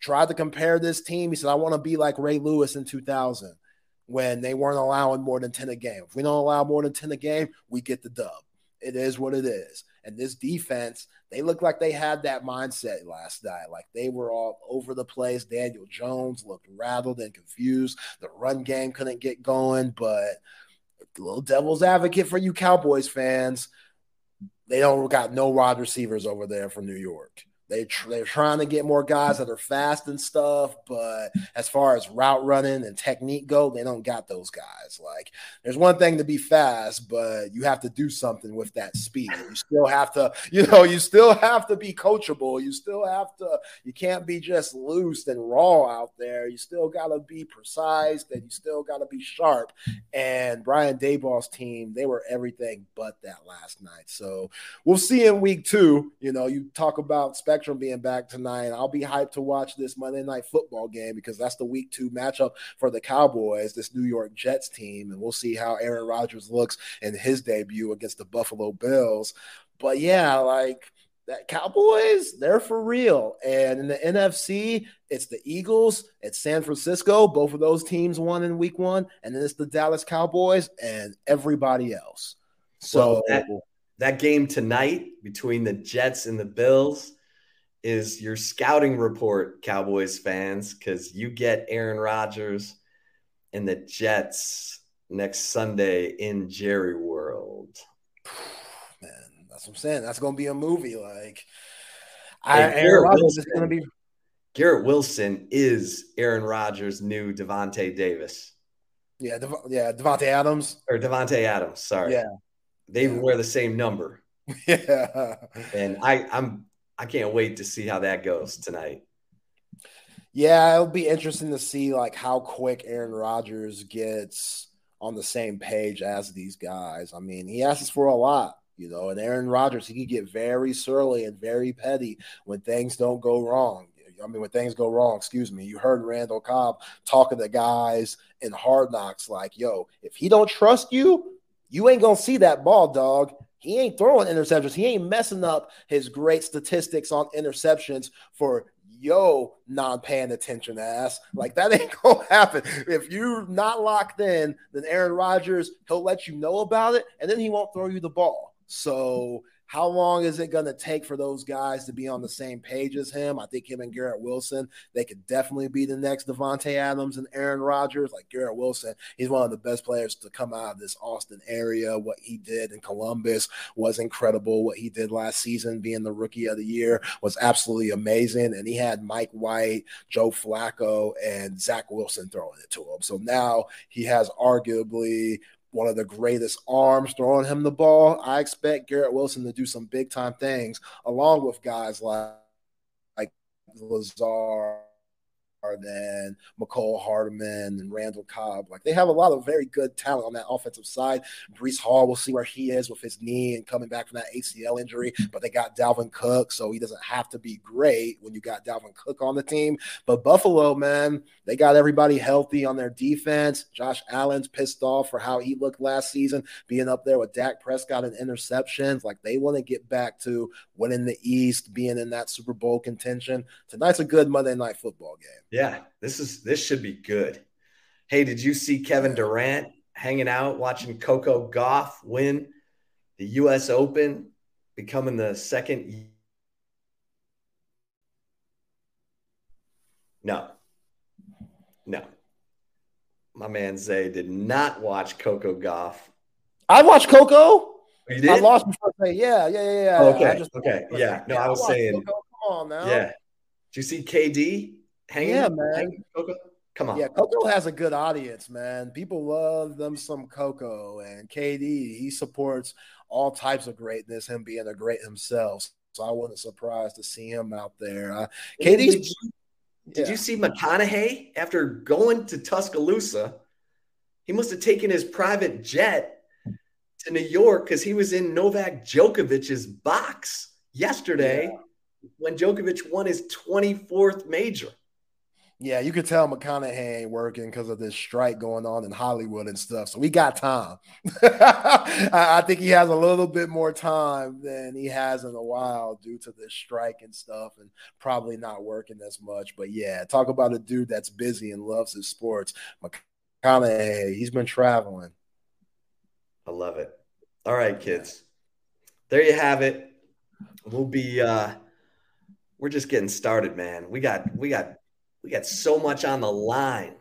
tried 0.00 0.28
to 0.28 0.34
compare 0.34 0.78
this 0.78 1.02
team. 1.02 1.30
He 1.30 1.36
said, 1.36 1.50
I 1.50 1.54
want 1.54 1.74
to 1.74 1.78
be 1.78 1.96
like 1.96 2.18
Ray 2.18 2.38
Lewis 2.38 2.76
in 2.76 2.84
2000 2.84 3.54
when 4.08 4.40
they 4.40 4.54
weren't 4.54 4.78
allowing 4.78 5.20
more 5.20 5.38
than 5.38 5.52
10 5.52 5.68
a 5.68 5.76
game. 5.76 6.02
If 6.08 6.16
we 6.16 6.22
don't 6.22 6.34
allow 6.34 6.64
more 6.64 6.82
than 6.82 6.94
10 6.94 7.12
a 7.12 7.16
game, 7.16 7.50
we 7.68 7.82
get 7.82 8.02
the 8.02 8.08
dub. 8.08 8.30
It 8.80 8.96
is 8.96 9.18
what 9.18 9.34
it 9.34 9.44
is. 9.44 9.84
And 10.02 10.16
this 10.16 10.34
defense, 10.34 11.08
they 11.30 11.42
look 11.42 11.60
like 11.60 11.78
they 11.78 11.92
had 11.92 12.22
that 12.22 12.42
mindset 12.42 13.04
last 13.04 13.44
night. 13.44 13.70
Like 13.70 13.84
they 13.94 14.08
were 14.08 14.32
all 14.32 14.60
over 14.66 14.94
the 14.94 15.04
place. 15.04 15.44
Daniel 15.44 15.84
Jones 15.90 16.42
looked 16.46 16.66
rattled 16.74 17.20
and 17.20 17.34
confused. 17.34 17.98
The 18.20 18.30
run 18.30 18.62
game 18.62 18.92
couldn't 18.92 19.20
get 19.20 19.42
going, 19.42 19.90
but 19.90 20.36
little 21.18 21.42
devil's 21.42 21.82
advocate 21.82 22.28
for 22.28 22.38
you 22.38 22.54
Cowboys 22.54 23.08
fans. 23.08 23.68
They 24.68 24.80
don't 24.80 25.10
got 25.10 25.32
no 25.32 25.48
wide 25.48 25.80
receivers 25.80 26.24
over 26.24 26.46
there 26.46 26.70
from 26.70 26.86
New 26.86 26.94
York. 26.94 27.44
They 27.68 27.84
tr- 27.84 28.08
they're 28.08 28.24
trying 28.24 28.58
to 28.58 28.66
get 28.66 28.84
more 28.84 29.02
guys 29.02 29.38
that 29.38 29.50
are 29.50 29.58
fast 29.58 30.08
and 30.08 30.20
stuff, 30.20 30.74
but 30.86 31.30
as 31.54 31.68
far 31.68 31.96
as 31.96 32.08
route 32.08 32.44
running 32.44 32.84
and 32.84 32.96
technique 32.96 33.46
go, 33.46 33.68
they 33.68 33.84
don't 33.84 34.02
got 34.02 34.26
those 34.26 34.50
guys. 34.50 34.98
Like, 35.02 35.32
there's 35.62 35.76
one 35.76 35.98
thing 35.98 36.18
to 36.18 36.24
be 36.24 36.38
fast, 36.38 37.08
but 37.08 37.52
you 37.52 37.64
have 37.64 37.80
to 37.80 37.90
do 37.90 38.08
something 38.08 38.54
with 38.54 38.72
that 38.74 38.96
speed. 38.96 39.30
You 39.48 39.54
still 39.54 39.86
have 39.86 40.12
to, 40.14 40.32
you 40.52 40.66
know, 40.66 40.84
you 40.84 40.98
still 40.98 41.34
have 41.34 41.66
to 41.68 41.76
be 41.76 41.92
coachable. 41.92 42.62
You 42.62 42.72
still 42.72 43.06
have 43.06 43.36
to. 43.36 43.58
You 43.84 43.92
can't 43.92 44.26
be 44.26 44.40
just 44.40 44.74
loose 44.74 45.26
and 45.26 45.50
raw 45.50 45.86
out 45.86 46.12
there. 46.18 46.48
You 46.48 46.56
still 46.56 46.88
got 46.88 47.08
to 47.08 47.18
be 47.18 47.44
precise, 47.44 48.24
and 48.32 48.44
you 48.44 48.50
still 48.50 48.82
got 48.82 48.98
to 48.98 49.06
be 49.06 49.20
sharp. 49.20 49.72
And 50.14 50.64
Brian 50.64 50.98
Daboll's 50.98 51.48
team, 51.48 51.92
they 51.94 52.06
were 52.06 52.24
everything 52.30 52.86
but 52.94 53.20
that 53.22 53.46
last 53.46 53.82
night. 53.82 54.04
So 54.06 54.50
we'll 54.84 54.96
see 54.96 55.26
in 55.26 55.40
week 55.40 55.64
two. 55.64 56.12
You 56.20 56.32
know, 56.32 56.46
you 56.46 56.70
talk 56.74 56.98
about 56.98 57.36
Spectrum 57.58 57.78
being 57.78 57.98
back 57.98 58.28
tonight. 58.28 58.68
I'll 58.68 58.86
be 58.86 59.00
hyped 59.00 59.32
to 59.32 59.40
watch 59.40 59.74
this 59.74 59.98
Monday 59.98 60.22
night 60.22 60.46
football 60.46 60.86
game 60.86 61.16
because 61.16 61.36
that's 61.36 61.56
the 61.56 61.64
week 61.64 61.90
two 61.90 62.08
matchup 62.08 62.52
for 62.76 62.88
the 62.88 63.00
Cowboys, 63.00 63.72
this 63.72 63.92
New 63.96 64.04
York 64.04 64.32
Jets 64.32 64.68
team. 64.68 65.10
And 65.10 65.20
we'll 65.20 65.32
see 65.32 65.56
how 65.56 65.74
Aaron 65.74 66.06
Rodgers 66.06 66.52
looks 66.52 66.78
in 67.02 67.18
his 67.18 67.42
debut 67.42 67.90
against 67.90 68.18
the 68.18 68.24
Buffalo 68.24 68.70
Bills. 68.70 69.34
But 69.80 69.98
yeah, 69.98 70.36
like 70.36 70.92
that 71.26 71.48
Cowboys, 71.48 72.38
they're 72.38 72.60
for 72.60 72.80
real. 72.80 73.34
And 73.44 73.80
in 73.80 73.88
the 73.88 73.96
NFC, 73.96 74.86
it's 75.10 75.26
the 75.26 75.40
Eagles, 75.44 76.04
it's 76.20 76.38
San 76.38 76.62
Francisco. 76.62 77.26
Both 77.26 77.54
of 77.54 77.60
those 77.60 77.82
teams 77.82 78.20
won 78.20 78.44
in 78.44 78.56
week 78.56 78.78
one. 78.78 79.08
And 79.24 79.34
then 79.34 79.42
it's 79.42 79.54
the 79.54 79.66
Dallas 79.66 80.04
Cowboys 80.04 80.70
and 80.80 81.16
everybody 81.26 81.92
else. 81.92 82.36
So 82.78 83.14
well, 83.14 83.22
that, 83.26 83.46
that 83.98 84.18
game 84.20 84.46
tonight 84.46 85.06
between 85.24 85.64
the 85.64 85.72
Jets 85.72 86.26
and 86.26 86.38
the 86.38 86.44
Bills 86.44 87.14
is 87.82 88.20
your 88.20 88.36
scouting 88.36 88.96
report, 88.96 89.62
Cowboys 89.62 90.18
fans, 90.18 90.74
because 90.74 91.14
you 91.14 91.30
get 91.30 91.66
Aaron 91.68 91.98
Rodgers 91.98 92.74
and 93.52 93.66
the 93.66 93.76
Jets 93.76 94.80
next 95.10 95.50
Sunday 95.50 96.06
in 96.06 96.50
Jerry 96.50 96.96
World. 96.96 97.76
Man, 99.02 99.10
That's 99.50 99.66
what 99.66 99.74
I'm 99.74 99.76
saying. 99.76 100.02
That's 100.02 100.18
going 100.18 100.34
to 100.34 100.38
be 100.38 100.46
a 100.46 100.54
movie. 100.54 100.96
Like, 100.96 101.44
I, 102.42 102.62
Aaron 102.62 103.04
Rodgers 103.04 103.38
is 103.38 103.46
going 103.46 103.68
to 103.68 103.76
be. 103.76 103.86
Garrett 104.54 104.84
Wilson 104.84 105.48
is 105.50 106.12
Aaron 106.16 106.42
Rodgers' 106.42 107.00
new 107.00 107.32
Devonte 107.32 107.94
Davis. 107.94 108.54
Yeah, 109.20 109.38
Dev- 109.38 109.54
yeah, 109.68 109.92
Davante 109.92 110.22
Adams 110.22 110.80
or 110.88 110.98
Devonte 110.98 111.44
Adams. 111.44 111.80
Sorry. 111.80 112.12
Yeah, 112.12 112.24
they 112.88 113.06
yeah. 113.06 113.18
wear 113.18 113.36
the 113.36 113.44
same 113.44 113.76
number. 113.76 114.22
Yeah, 114.66 115.36
and 115.74 115.98
I, 116.02 116.26
I'm, 116.32 116.64
I 116.98 117.06
can't 117.06 117.32
wait 117.32 117.58
to 117.58 117.64
see 117.64 117.86
how 117.86 118.00
that 118.00 118.24
goes 118.24 118.56
tonight. 118.56 119.04
Yeah, 120.32 120.74
it'll 120.74 120.86
be 120.88 121.08
interesting 121.08 121.50
to 121.50 121.58
see 121.58 121.94
like 121.94 122.14
how 122.14 122.40
quick 122.40 122.82
Aaron 122.86 123.12
Rodgers 123.12 123.84
gets 123.84 124.68
on 125.00 125.14
the 125.14 125.22
same 125.22 125.58
page 125.58 126.02
as 126.02 126.32
these 126.32 126.56
guys. 126.56 127.12
I 127.14 127.20
mean, 127.20 127.46
he 127.46 127.62
asks 127.62 127.88
for 127.88 128.06
a 128.06 128.14
lot, 128.14 128.58
you 128.76 128.88
know, 128.88 129.10
and 129.10 129.20
Aaron 129.20 129.48
Rodgers, 129.48 129.86
he 129.86 129.94
can 129.94 130.06
get 130.06 130.30
very 130.30 130.72
surly 130.72 131.24
and 131.24 131.40
very 131.40 131.72
petty 131.72 132.18
when 132.44 132.60
things 132.60 132.96
don't 132.96 133.20
go 133.20 133.46
wrong. 133.46 133.86
I 134.22 134.26
mean, 134.26 134.40
when 134.40 134.50
things 134.50 134.74
go 134.74 134.88
wrong, 134.88 135.16
excuse 135.16 135.52
me. 135.52 135.64
You 135.64 135.78
heard 135.78 136.04
Randall 136.04 136.40
Cobb 136.40 136.80
talking 137.04 137.38
to 137.38 137.48
guys 137.48 138.16
in 138.40 138.52
hard 138.52 138.90
knocks 138.90 139.28
like, 139.28 139.56
yo, 139.56 139.86
if 140.02 140.16
he 140.16 140.28
don't 140.28 140.50
trust 140.50 140.92
you, 140.92 141.38
you 141.70 141.88
ain't 141.88 142.02
gonna 142.02 142.16
see 142.16 142.38
that 142.38 142.64
ball, 142.64 142.88
dog. 142.88 143.32
He 143.60 143.78
ain't 143.78 143.98
throwing 143.98 144.28
interceptions. 144.28 144.74
He 144.74 144.86
ain't 144.86 145.08
messing 145.08 145.44
up 145.44 145.70
his 145.86 146.08
great 146.08 146.44
statistics 146.44 147.10
on 147.12 147.26
interceptions 147.36 148.10
for 148.32 148.66
yo 149.00 149.54
non 149.66 150.00
paying 150.00 150.32
attention 150.32 150.78
ass. 150.78 151.20
Like 151.34 151.54
that 151.54 151.72
ain't 151.72 151.94
gonna 152.02 152.24
happen. 152.28 152.62
If 152.86 153.10
you're 153.10 153.46
not 153.46 153.82
locked 153.82 154.20
in, 154.20 154.54
then 154.72 154.84
Aaron 154.86 155.12
Rodgers, 155.12 155.72
he'll 155.86 156.02
let 156.02 156.26
you 156.26 156.36
know 156.36 156.60
about 156.60 156.94
it 156.94 157.04
and 157.20 157.30
then 157.30 157.38
he 157.38 157.50
won't 157.50 157.72
throw 157.72 157.86
you 157.86 158.00
the 158.00 158.08
ball. 158.08 158.54
So 158.66 159.42
how 159.68 159.86
long 159.86 160.24
is 160.24 160.40
it 160.40 160.48
going 160.48 160.64
to 160.64 160.72
take 160.72 161.04
for 161.04 161.14
those 161.14 161.44
guys 161.44 161.84
to 161.84 161.92
be 161.92 162.08
on 162.08 162.22
the 162.22 162.28
same 162.28 162.58
page 162.58 162.96
as 162.96 163.10
him? 163.10 163.38
I 163.38 163.44
think 163.44 163.70
him 163.70 163.82
and 163.82 163.92
Garrett 163.92 164.20
Wilson, 164.20 164.66
they 164.94 165.04
could 165.04 165.26
definitely 165.26 165.68
be 165.68 165.84
the 165.84 165.96
next 165.96 166.26
Davante 166.26 166.76
Adams 166.76 167.18
and 167.18 167.26
Aaron 167.34 167.60
Rodgers. 167.60 168.10
Like 168.10 168.30
Garrett 168.30 168.56
Wilson, 168.56 168.94
he's 169.18 169.28
one 169.28 169.42
of 169.42 169.50
the 169.50 169.58
best 169.58 169.84
players 169.84 170.14
to 170.16 170.30
come 170.30 170.54
out 170.54 170.72
of 170.72 170.78
this 170.78 170.96
Austin 171.02 171.42
area. 171.46 171.98
What 171.98 172.18
he 172.18 172.38
did 172.38 172.72
in 172.72 172.80
Columbus 172.80 173.48
was 173.76 173.98
incredible. 173.98 174.64
What 174.64 174.78
he 174.78 174.88
did 174.88 175.10
last 175.10 175.40
season, 175.40 175.80
being 175.80 176.02
the 176.02 176.12
rookie 176.12 176.46
of 176.46 176.56
the 176.56 176.64
year, 176.64 177.02
was 177.20 177.36
absolutely 177.38 177.90
amazing. 177.90 178.54
And 178.54 178.66
he 178.66 178.76
had 178.76 179.04
Mike 179.04 179.30
White, 179.32 179.84
Joe 180.08 180.30
Flacco, 180.30 181.12
and 181.22 181.60
Zach 181.60 181.90
Wilson 181.90 182.30
throwing 182.30 182.58
it 182.64 182.70
to 182.70 182.80
him. 182.80 183.02
So 183.02 183.18
now 183.18 183.66
he 183.90 184.04
has 184.04 184.30
arguably 184.40 185.40
one 185.78 185.86
of 185.86 185.94
the 185.94 186.04
greatest 186.04 186.60
arms 186.66 187.14
throwing 187.16 187.46
him 187.46 187.62
the 187.62 187.70
ball. 187.70 188.20
I 188.24 188.40
expect 188.40 188.88
Garrett 188.88 189.12
Wilson 189.12 189.44
to 189.44 189.52
do 189.52 189.64
some 189.64 189.84
big 189.84 190.10
time 190.10 190.34
things 190.34 190.80
along 191.06 191.46
with 191.46 191.62
guys 191.62 192.02
like, 192.02 192.32
like 193.16 193.30
Lazard 193.76 194.78
than 195.62 196.36
Mecole 196.60 197.00
Hardman 197.00 197.78
and 197.80 197.92
Randall 197.92 198.24
Cobb. 198.24 198.70
Like 198.70 198.84
they 198.84 198.92
have 198.92 199.08
a 199.08 199.12
lot 199.12 199.32
of 199.32 199.44
very 199.44 199.66
good 199.66 199.96
talent 199.96 200.26
on 200.26 200.32
that 200.34 200.46
offensive 200.48 200.86
side. 200.86 201.22
Breece 201.54 201.78
Hall, 201.78 202.06
we'll 202.06 202.16
see 202.16 202.32
where 202.32 202.44
he 202.44 202.70
is 202.70 202.88
with 202.88 203.00
his 203.00 203.20
knee 203.20 203.56
and 203.56 203.66
coming 203.66 203.88
back 203.88 204.08
from 204.08 204.16
that 204.16 204.32
ACL 204.36 204.80
injury. 204.80 205.12
But 205.32 205.42
they 205.42 205.50
got 205.50 205.76
Dalvin 205.76 206.12
Cook, 206.12 206.52
so 206.52 206.70
he 206.70 206.78
doesn't 206.78 207.02
have 207.02 207.28
to 207.30 207.38
be 207.38 207.60
great 207.64 208.18
when 208.20 208.34
you 208.34 208.40
got 208.40 208.64
Dalvin 208.64 208.94
Cook 208.94 209.20
on 209.20 209.34
the 209.34 209.42
team. 209.42 209.78
But 210.06 210.24
Buffalo, 210.24 210.74
man, 210.74 211.22
they 211.44 211.56
got 211.56 211.76
everybody 211.76 212.18
healthy 212.18 212.64
on 212.64 212.76
their 212.76 212.90
defense. 212.90 213.64
Josh 213.74 214.02
Allen's 214.10 214.48
pissed 214.48 214.82
off 214.82 215.10
for 215.10 215.18
how 215.18 215.40
he 215.40 215.54
looked 215.56 215.80
last 215.80 216.12
season, 216.12 216.44
being 216.66 216.88
up 216.88 217.04
there 217.04 217.18
with 217.18 217.32
Dak 217.32 217.60
Prescott 217.60 218.04
and 218.04 218.16
interceptions. 218.16 219.04
Like 219.04 219.20
they 219.22 219.38
want 219.38 219.56
to 219.56 219.62
get 219.62 219.88
back 219.88 220.20
to 220.20 220.50
winning 220.76 221.04
the 221.04 221.18
East, 221.22 221.72
being 221.74 221.98
in 221.98 222.10
that 222.10 222.30
Super 222.30 222.52
Bowl 222.52 222.78
contention. 222.78 223.44
Tonight's 223.68 224.00
a 224.00 224.04
good 224.04 224.28
Monday 224.28 224.54
night 224.54 224.76
football 224.76 225.16
game. 225.20 225.47
Yeah, 225.50 225.80
this 226.00 226.20
is 226.20 226.42
this 226.42 226.64
should 226.64 226.82
be 226.82 226.92
good. 226.92 227.40
Hey, 228.06 228.24
did 228.24 228.42
you 228.42 228.54
see 228.54 228.80
Kevin 228.80 229.14
Durant 229.14 229.68
hanging 229.92 230.28
out 230.28 230.58
watching 230.58 230.98
Coco 230.98 231.50
Gauff 231.50 231.92
win 232.04 232.48
the 233.18 233.26
US 233.26 233.68
Open, 233.68 234.30
becoming 234.76 235.16
the 235.16 235.34
second 235.34 236.08
No. 240.22 240.48
No. 241.86 242.04
My 243.34 243.48
man 243.48 243.78
Zay 243.78 244.10
did 244.10 244.28
not 244.28 244.80
watch 244.80 245.18
Coco 245.18 245.54
Gauff. 245.54 245.96
I 246.68 246.82
watched 246.82 247.08
Coco. 247.08 247.34
Oh, 247.34 247.80
you 248.10 248.20
did? 248.20 248.30
I 248.30 248.40
lost 248.40 248.66
before 248.66 248.92
say, 249.02 249.12
yeah, 249.12 249.46
yeah, 249.46 249.62
yeah, 249.62 249.84
yeah. 249.84 249.98
Oh, 250.00 250.14
okay. 250.14 250.44
okay. 250.56 250.84
Yeah. 250.92 251.24
No, 251.28 251.36
I 251.36 251.48
was 251.48 251.66
saying. 251.66 252.02
Coco. 252.02 252.12
Come 252.12 252.52
on 252.56 252.68
now. 252.68 252.86
Yeah. 252.86 253.12
Did 253.72 253.76
you 253.76 253.82
see 253.82 254.02
KD? 254.02 254.77
Hanging. 255.08 255.30
Yeah, 255.30 255.48
man. 255.48 255.74
Hanging 255.74 256.04
Coco? 256.14 256.34
Come 256.74 256.90
on. 256.90 256.96
Yeah, 256.96 257.08
Coco 257.08 257.46
has 257.48 257.66
a 257.66 257.72
good 257.72 257.92
audience, 257.92 258.48
man. 258.48 258.90
People 258.90 259.24
love 259.24 259.76
them 259.76 259.96
some 259.96 260.28
Coco 260.28 261.00
and 261.00 261.28
KD. 261.28 261.60
He 261.98 262.10
supports 262.10 262.74
all 263.08 263.32
types 263.32 263.66
of 263.66 263.76
greatness, 263.76 264.28
him 264.28 264.44
being 264.44 264.68
a 264.68 264.74
great 264.74 265.02
himself. 265.02 265.68
So 265.92 266.04
I 266.04 266.12
wasn't 266.12 266.38
surprised 266.38 266.96
to 266.96 267.02
see 267.02 267.28
him 267.28 267.52
out 267.52 267.72
there. 267.80 268.12
Uh, 268.12 268.26
KD. 268.62 268.76
Did, 268.76 269.06
you, 269.06 269.14
did 269.92 270.06
yeah. 270.06 270.10
you 270.10 270.16
see 270.16 270.36
McConaughey 270.36 271.32
after 271.36 271.64
going 271.66 272.26
to 272.26 272.38
Tuscaloosa? 272.38 273.34
He 274.26 274.32
must 274.32 274.50
have 274.50 274.60
taken 274.60 274.90
his 274.90 275.02
private 275.02 275.64
jet 275.64 276.22
to 277.00 277.12
New 277.12 277.20
York 277.20 277.64
because 277.64 277.82
he 277.82 277.94
was 277.94 278.12
in 278.12 278.34
Novak 278.34 278.84
Djokovic's 278.84 279.66
box 279.66 280.52
yesterday 280.72 281.50
yeah. 281.50 282.08
when 282.18 282.36
Djokovic 282.36 282.90
won 282.92 283.06
his 283.06 283.22
24th 283.48 284.28
major. 284.28 284.68
Yeah, 285.60 285.80
you 285.80 285.90
could 285.90 286.06
tell 286.06 286.28
McConaughey 286.28 287.00
ain't 287.00 287.10
working 287.10 287.46
because 287.46 287.68
of 287.68 287.80
this 287.80 287.94
strike 287.94 288.38
going 288.38 288.64
on 288.64 288.84
in 288.84 288.92
Hollywood 288.92 289.48
and 289.48 289.58
stuff. 289.58 289.88
So 289.88 289.98
we 289.98 290.08
got 290.08 290.36
time. 290.36 290.78
I 291.22 292.44
think 292.46 292.60
he 292.60 292.68
has 292.68 292.88
a 292.88 292.94
little 292.94 293.26
bit 293.26 293.48
more 293.48 293.72
time 293.72 294.40
than 294.40 294.76
he 294.76 294.86
has 294.86 295.24
in 295.24 295.34
a 295.34 295.42
while 295.42 295.98
due 296.00 296.16
to 296.18 296.32
this 296.38 296.54
strike 296.54 296.98
and 297.02 297.12
stuff, 297.12 297.54
and 297.58 297.70
probably 297.98 298.36
not 298.36 298.62
working 298.62 299.00
as 299.04 299.20
much. 299.20 299.56
But 299.56 299.70
yeah, 299.70 300.04
talk 300.04 300.28
about 300.28 300.54
a 300.54 300.60
dude 300.60 300.88
that's 300.88 301.10
busy 301.10 301.50
and 301.50 301.64
loves 301.64 301.92
his 301.92 302.06
sports. 302.06 302.54
McConaughey, 303.44 304.14
he's 304.14 304.30
been 304.30 304.46
traveling. 304.46 305.10
I 306.46 306.52
love 306.52 306.78
it. 306.78 306.92
All 307.44 307.56
right, 307.56 307.78
kids. 307.78 308.22
There 309.08 309.22
you 309.22 309.32
have 309.32 309.62
it. 309.62 309.90
We'll 310.64 310.84
be 310.84 311.20
uh 311.20 311.50
we're 312.58 312.68
just 312.68 312.88
getting 312.88 313.08
started, 313.08 313.56
man. 313.56 313.90
We 313.90 313.98
got 313.98 314.36
we 314.36 314.48
got 314.48 314.77
we 315.28 315.32
got 315.32 315.44
so 315.44 315.78
much 315.78 316.06
on 316.06 316.22
the 316.22 316.32
line 316.32 316.94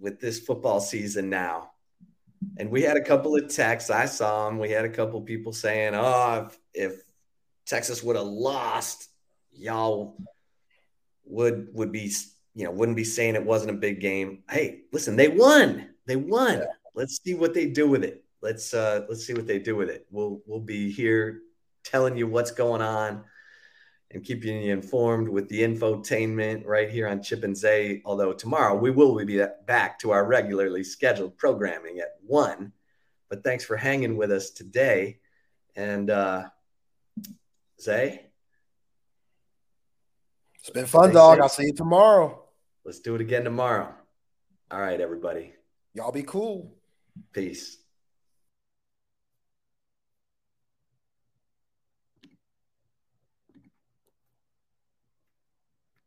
with 0.00 0.18
this 0.18 0.40
football 0.40 0.80
season 0.80 1.30
now. 1.30 1.70
And 2.58 2.68
we 2.68 2.82
had 2.82 2.96
a 2.96 3.00
couple 3.00 3.36
of 3.36 3.48
texts. 3.48 3.90
I 3.90 4.06
saw 4.06 4.46
them. 4.46 4.58
We 4.58 4.70
had 4.70 4.84
a 4.84 4.88
couple 4.88 5.20
people 5.20 5.52
saying, 5.52 5.94
oh, 5.94 6.48
if, 6.74 6.92
if 6.92 7.02
Texas 7.64 8.02
would 8.02 8.16
have 8.16 8.26
lost, 8.26 9.08
y'all 9.52 10.16
would 11.26 11.68
would 11.74 11.92
be 11.92 12.12
you 12.56 12.64
know 12.64 12.72
wouldn't 12.72 12.96
be 12.96 13.04
saying 13.04 13.36
it 13.36 13.46
wasn't 13.46 13.70
a 13.70 13.78
big 13.78 14.00
game. 14.00 14.42
Hey, 14.50 14.80
listen, 14.92 15.14
they 15.14 15.28
won. 15.28 15.90
They 16.06 16.16
won. 16.16 16.58
Yeah. 16.58 16.64
Let's 16.96 17.22
see 17.22 17.34
what 17.34 17.54
they 17.54 17.66
do 17.66 17.86
with 17.86 18.02
it. 18.02 18.24
Let's 18.42 18.74
uh 18.74 19.06
let's 19.08 19.24
see 19.24 19.32
what 19.32 19.46
they 19.46 19.60
do 19.60 19.76
with 19.76 19.90
it. 19.90 20.06
We'll 20.10 20.42
we'll 20.44 20.58
be 20.58 20.90
here 20.90 21.42
telling 21.84 22.16
you 22.16 22.26
what's 22.26 22.50
going 22.50 22.82
on 22.82 23.22
and 24.14 24.24
keeping 24.24 24.62
you 24.62 24.72
informed 24.72 25.28
with 25.28 25.48
the 25.48 25.60
infotainment 25.60 26.64
right 26.64 26.88
here 26.88 27.08
on 27.08 27.20
Chip 27.20 27.42
and 27.42 27.56
Zay. 27.56 28.00
Although 28.04 28.32
tomorrow 28.32 28.76
we 28.76 28.90
will 28.90 29.22
be 29.24 29.44
back 29.66 29.98
to 29.98 30.12
our 30.12 30.24
regularly 30.24 30.84
scheduled 30.84 31.36
programming 31.36 31.98
at 31.98 32.14
one. 32.24 32.72
But 33.28 33.42
thanks 33.42 33.64
for 33.64 33.76
hanging 33.76 34.16
with 34.16 34.30
us 34.30 34.50
today. 34.50 35.18
And 35.74 36.08
uh, 36.10 36.44
Zay, 37.80 38.26
it's 40.60 40.70
been 40.70 40.86
fun, 40.86 41.12
dog. 41.12 41.40
I'll 41.40 41.48
see 41.48 41.66
you 41.66 41.74
tomorrow. 41.74 42.40
Let's 42.84 43.00
do 43.00 43.16
it 43.16 43.20
again 43.20 43.42
tomorrow. 43.42 43.92
All 44.70 44.80
right, 44.80 45.00
everybody. 45.00 45.52
Y'all 45.92 46.12
be 46.12 46.22
cool. 46.22 46.76
Peace. 47.32 47.78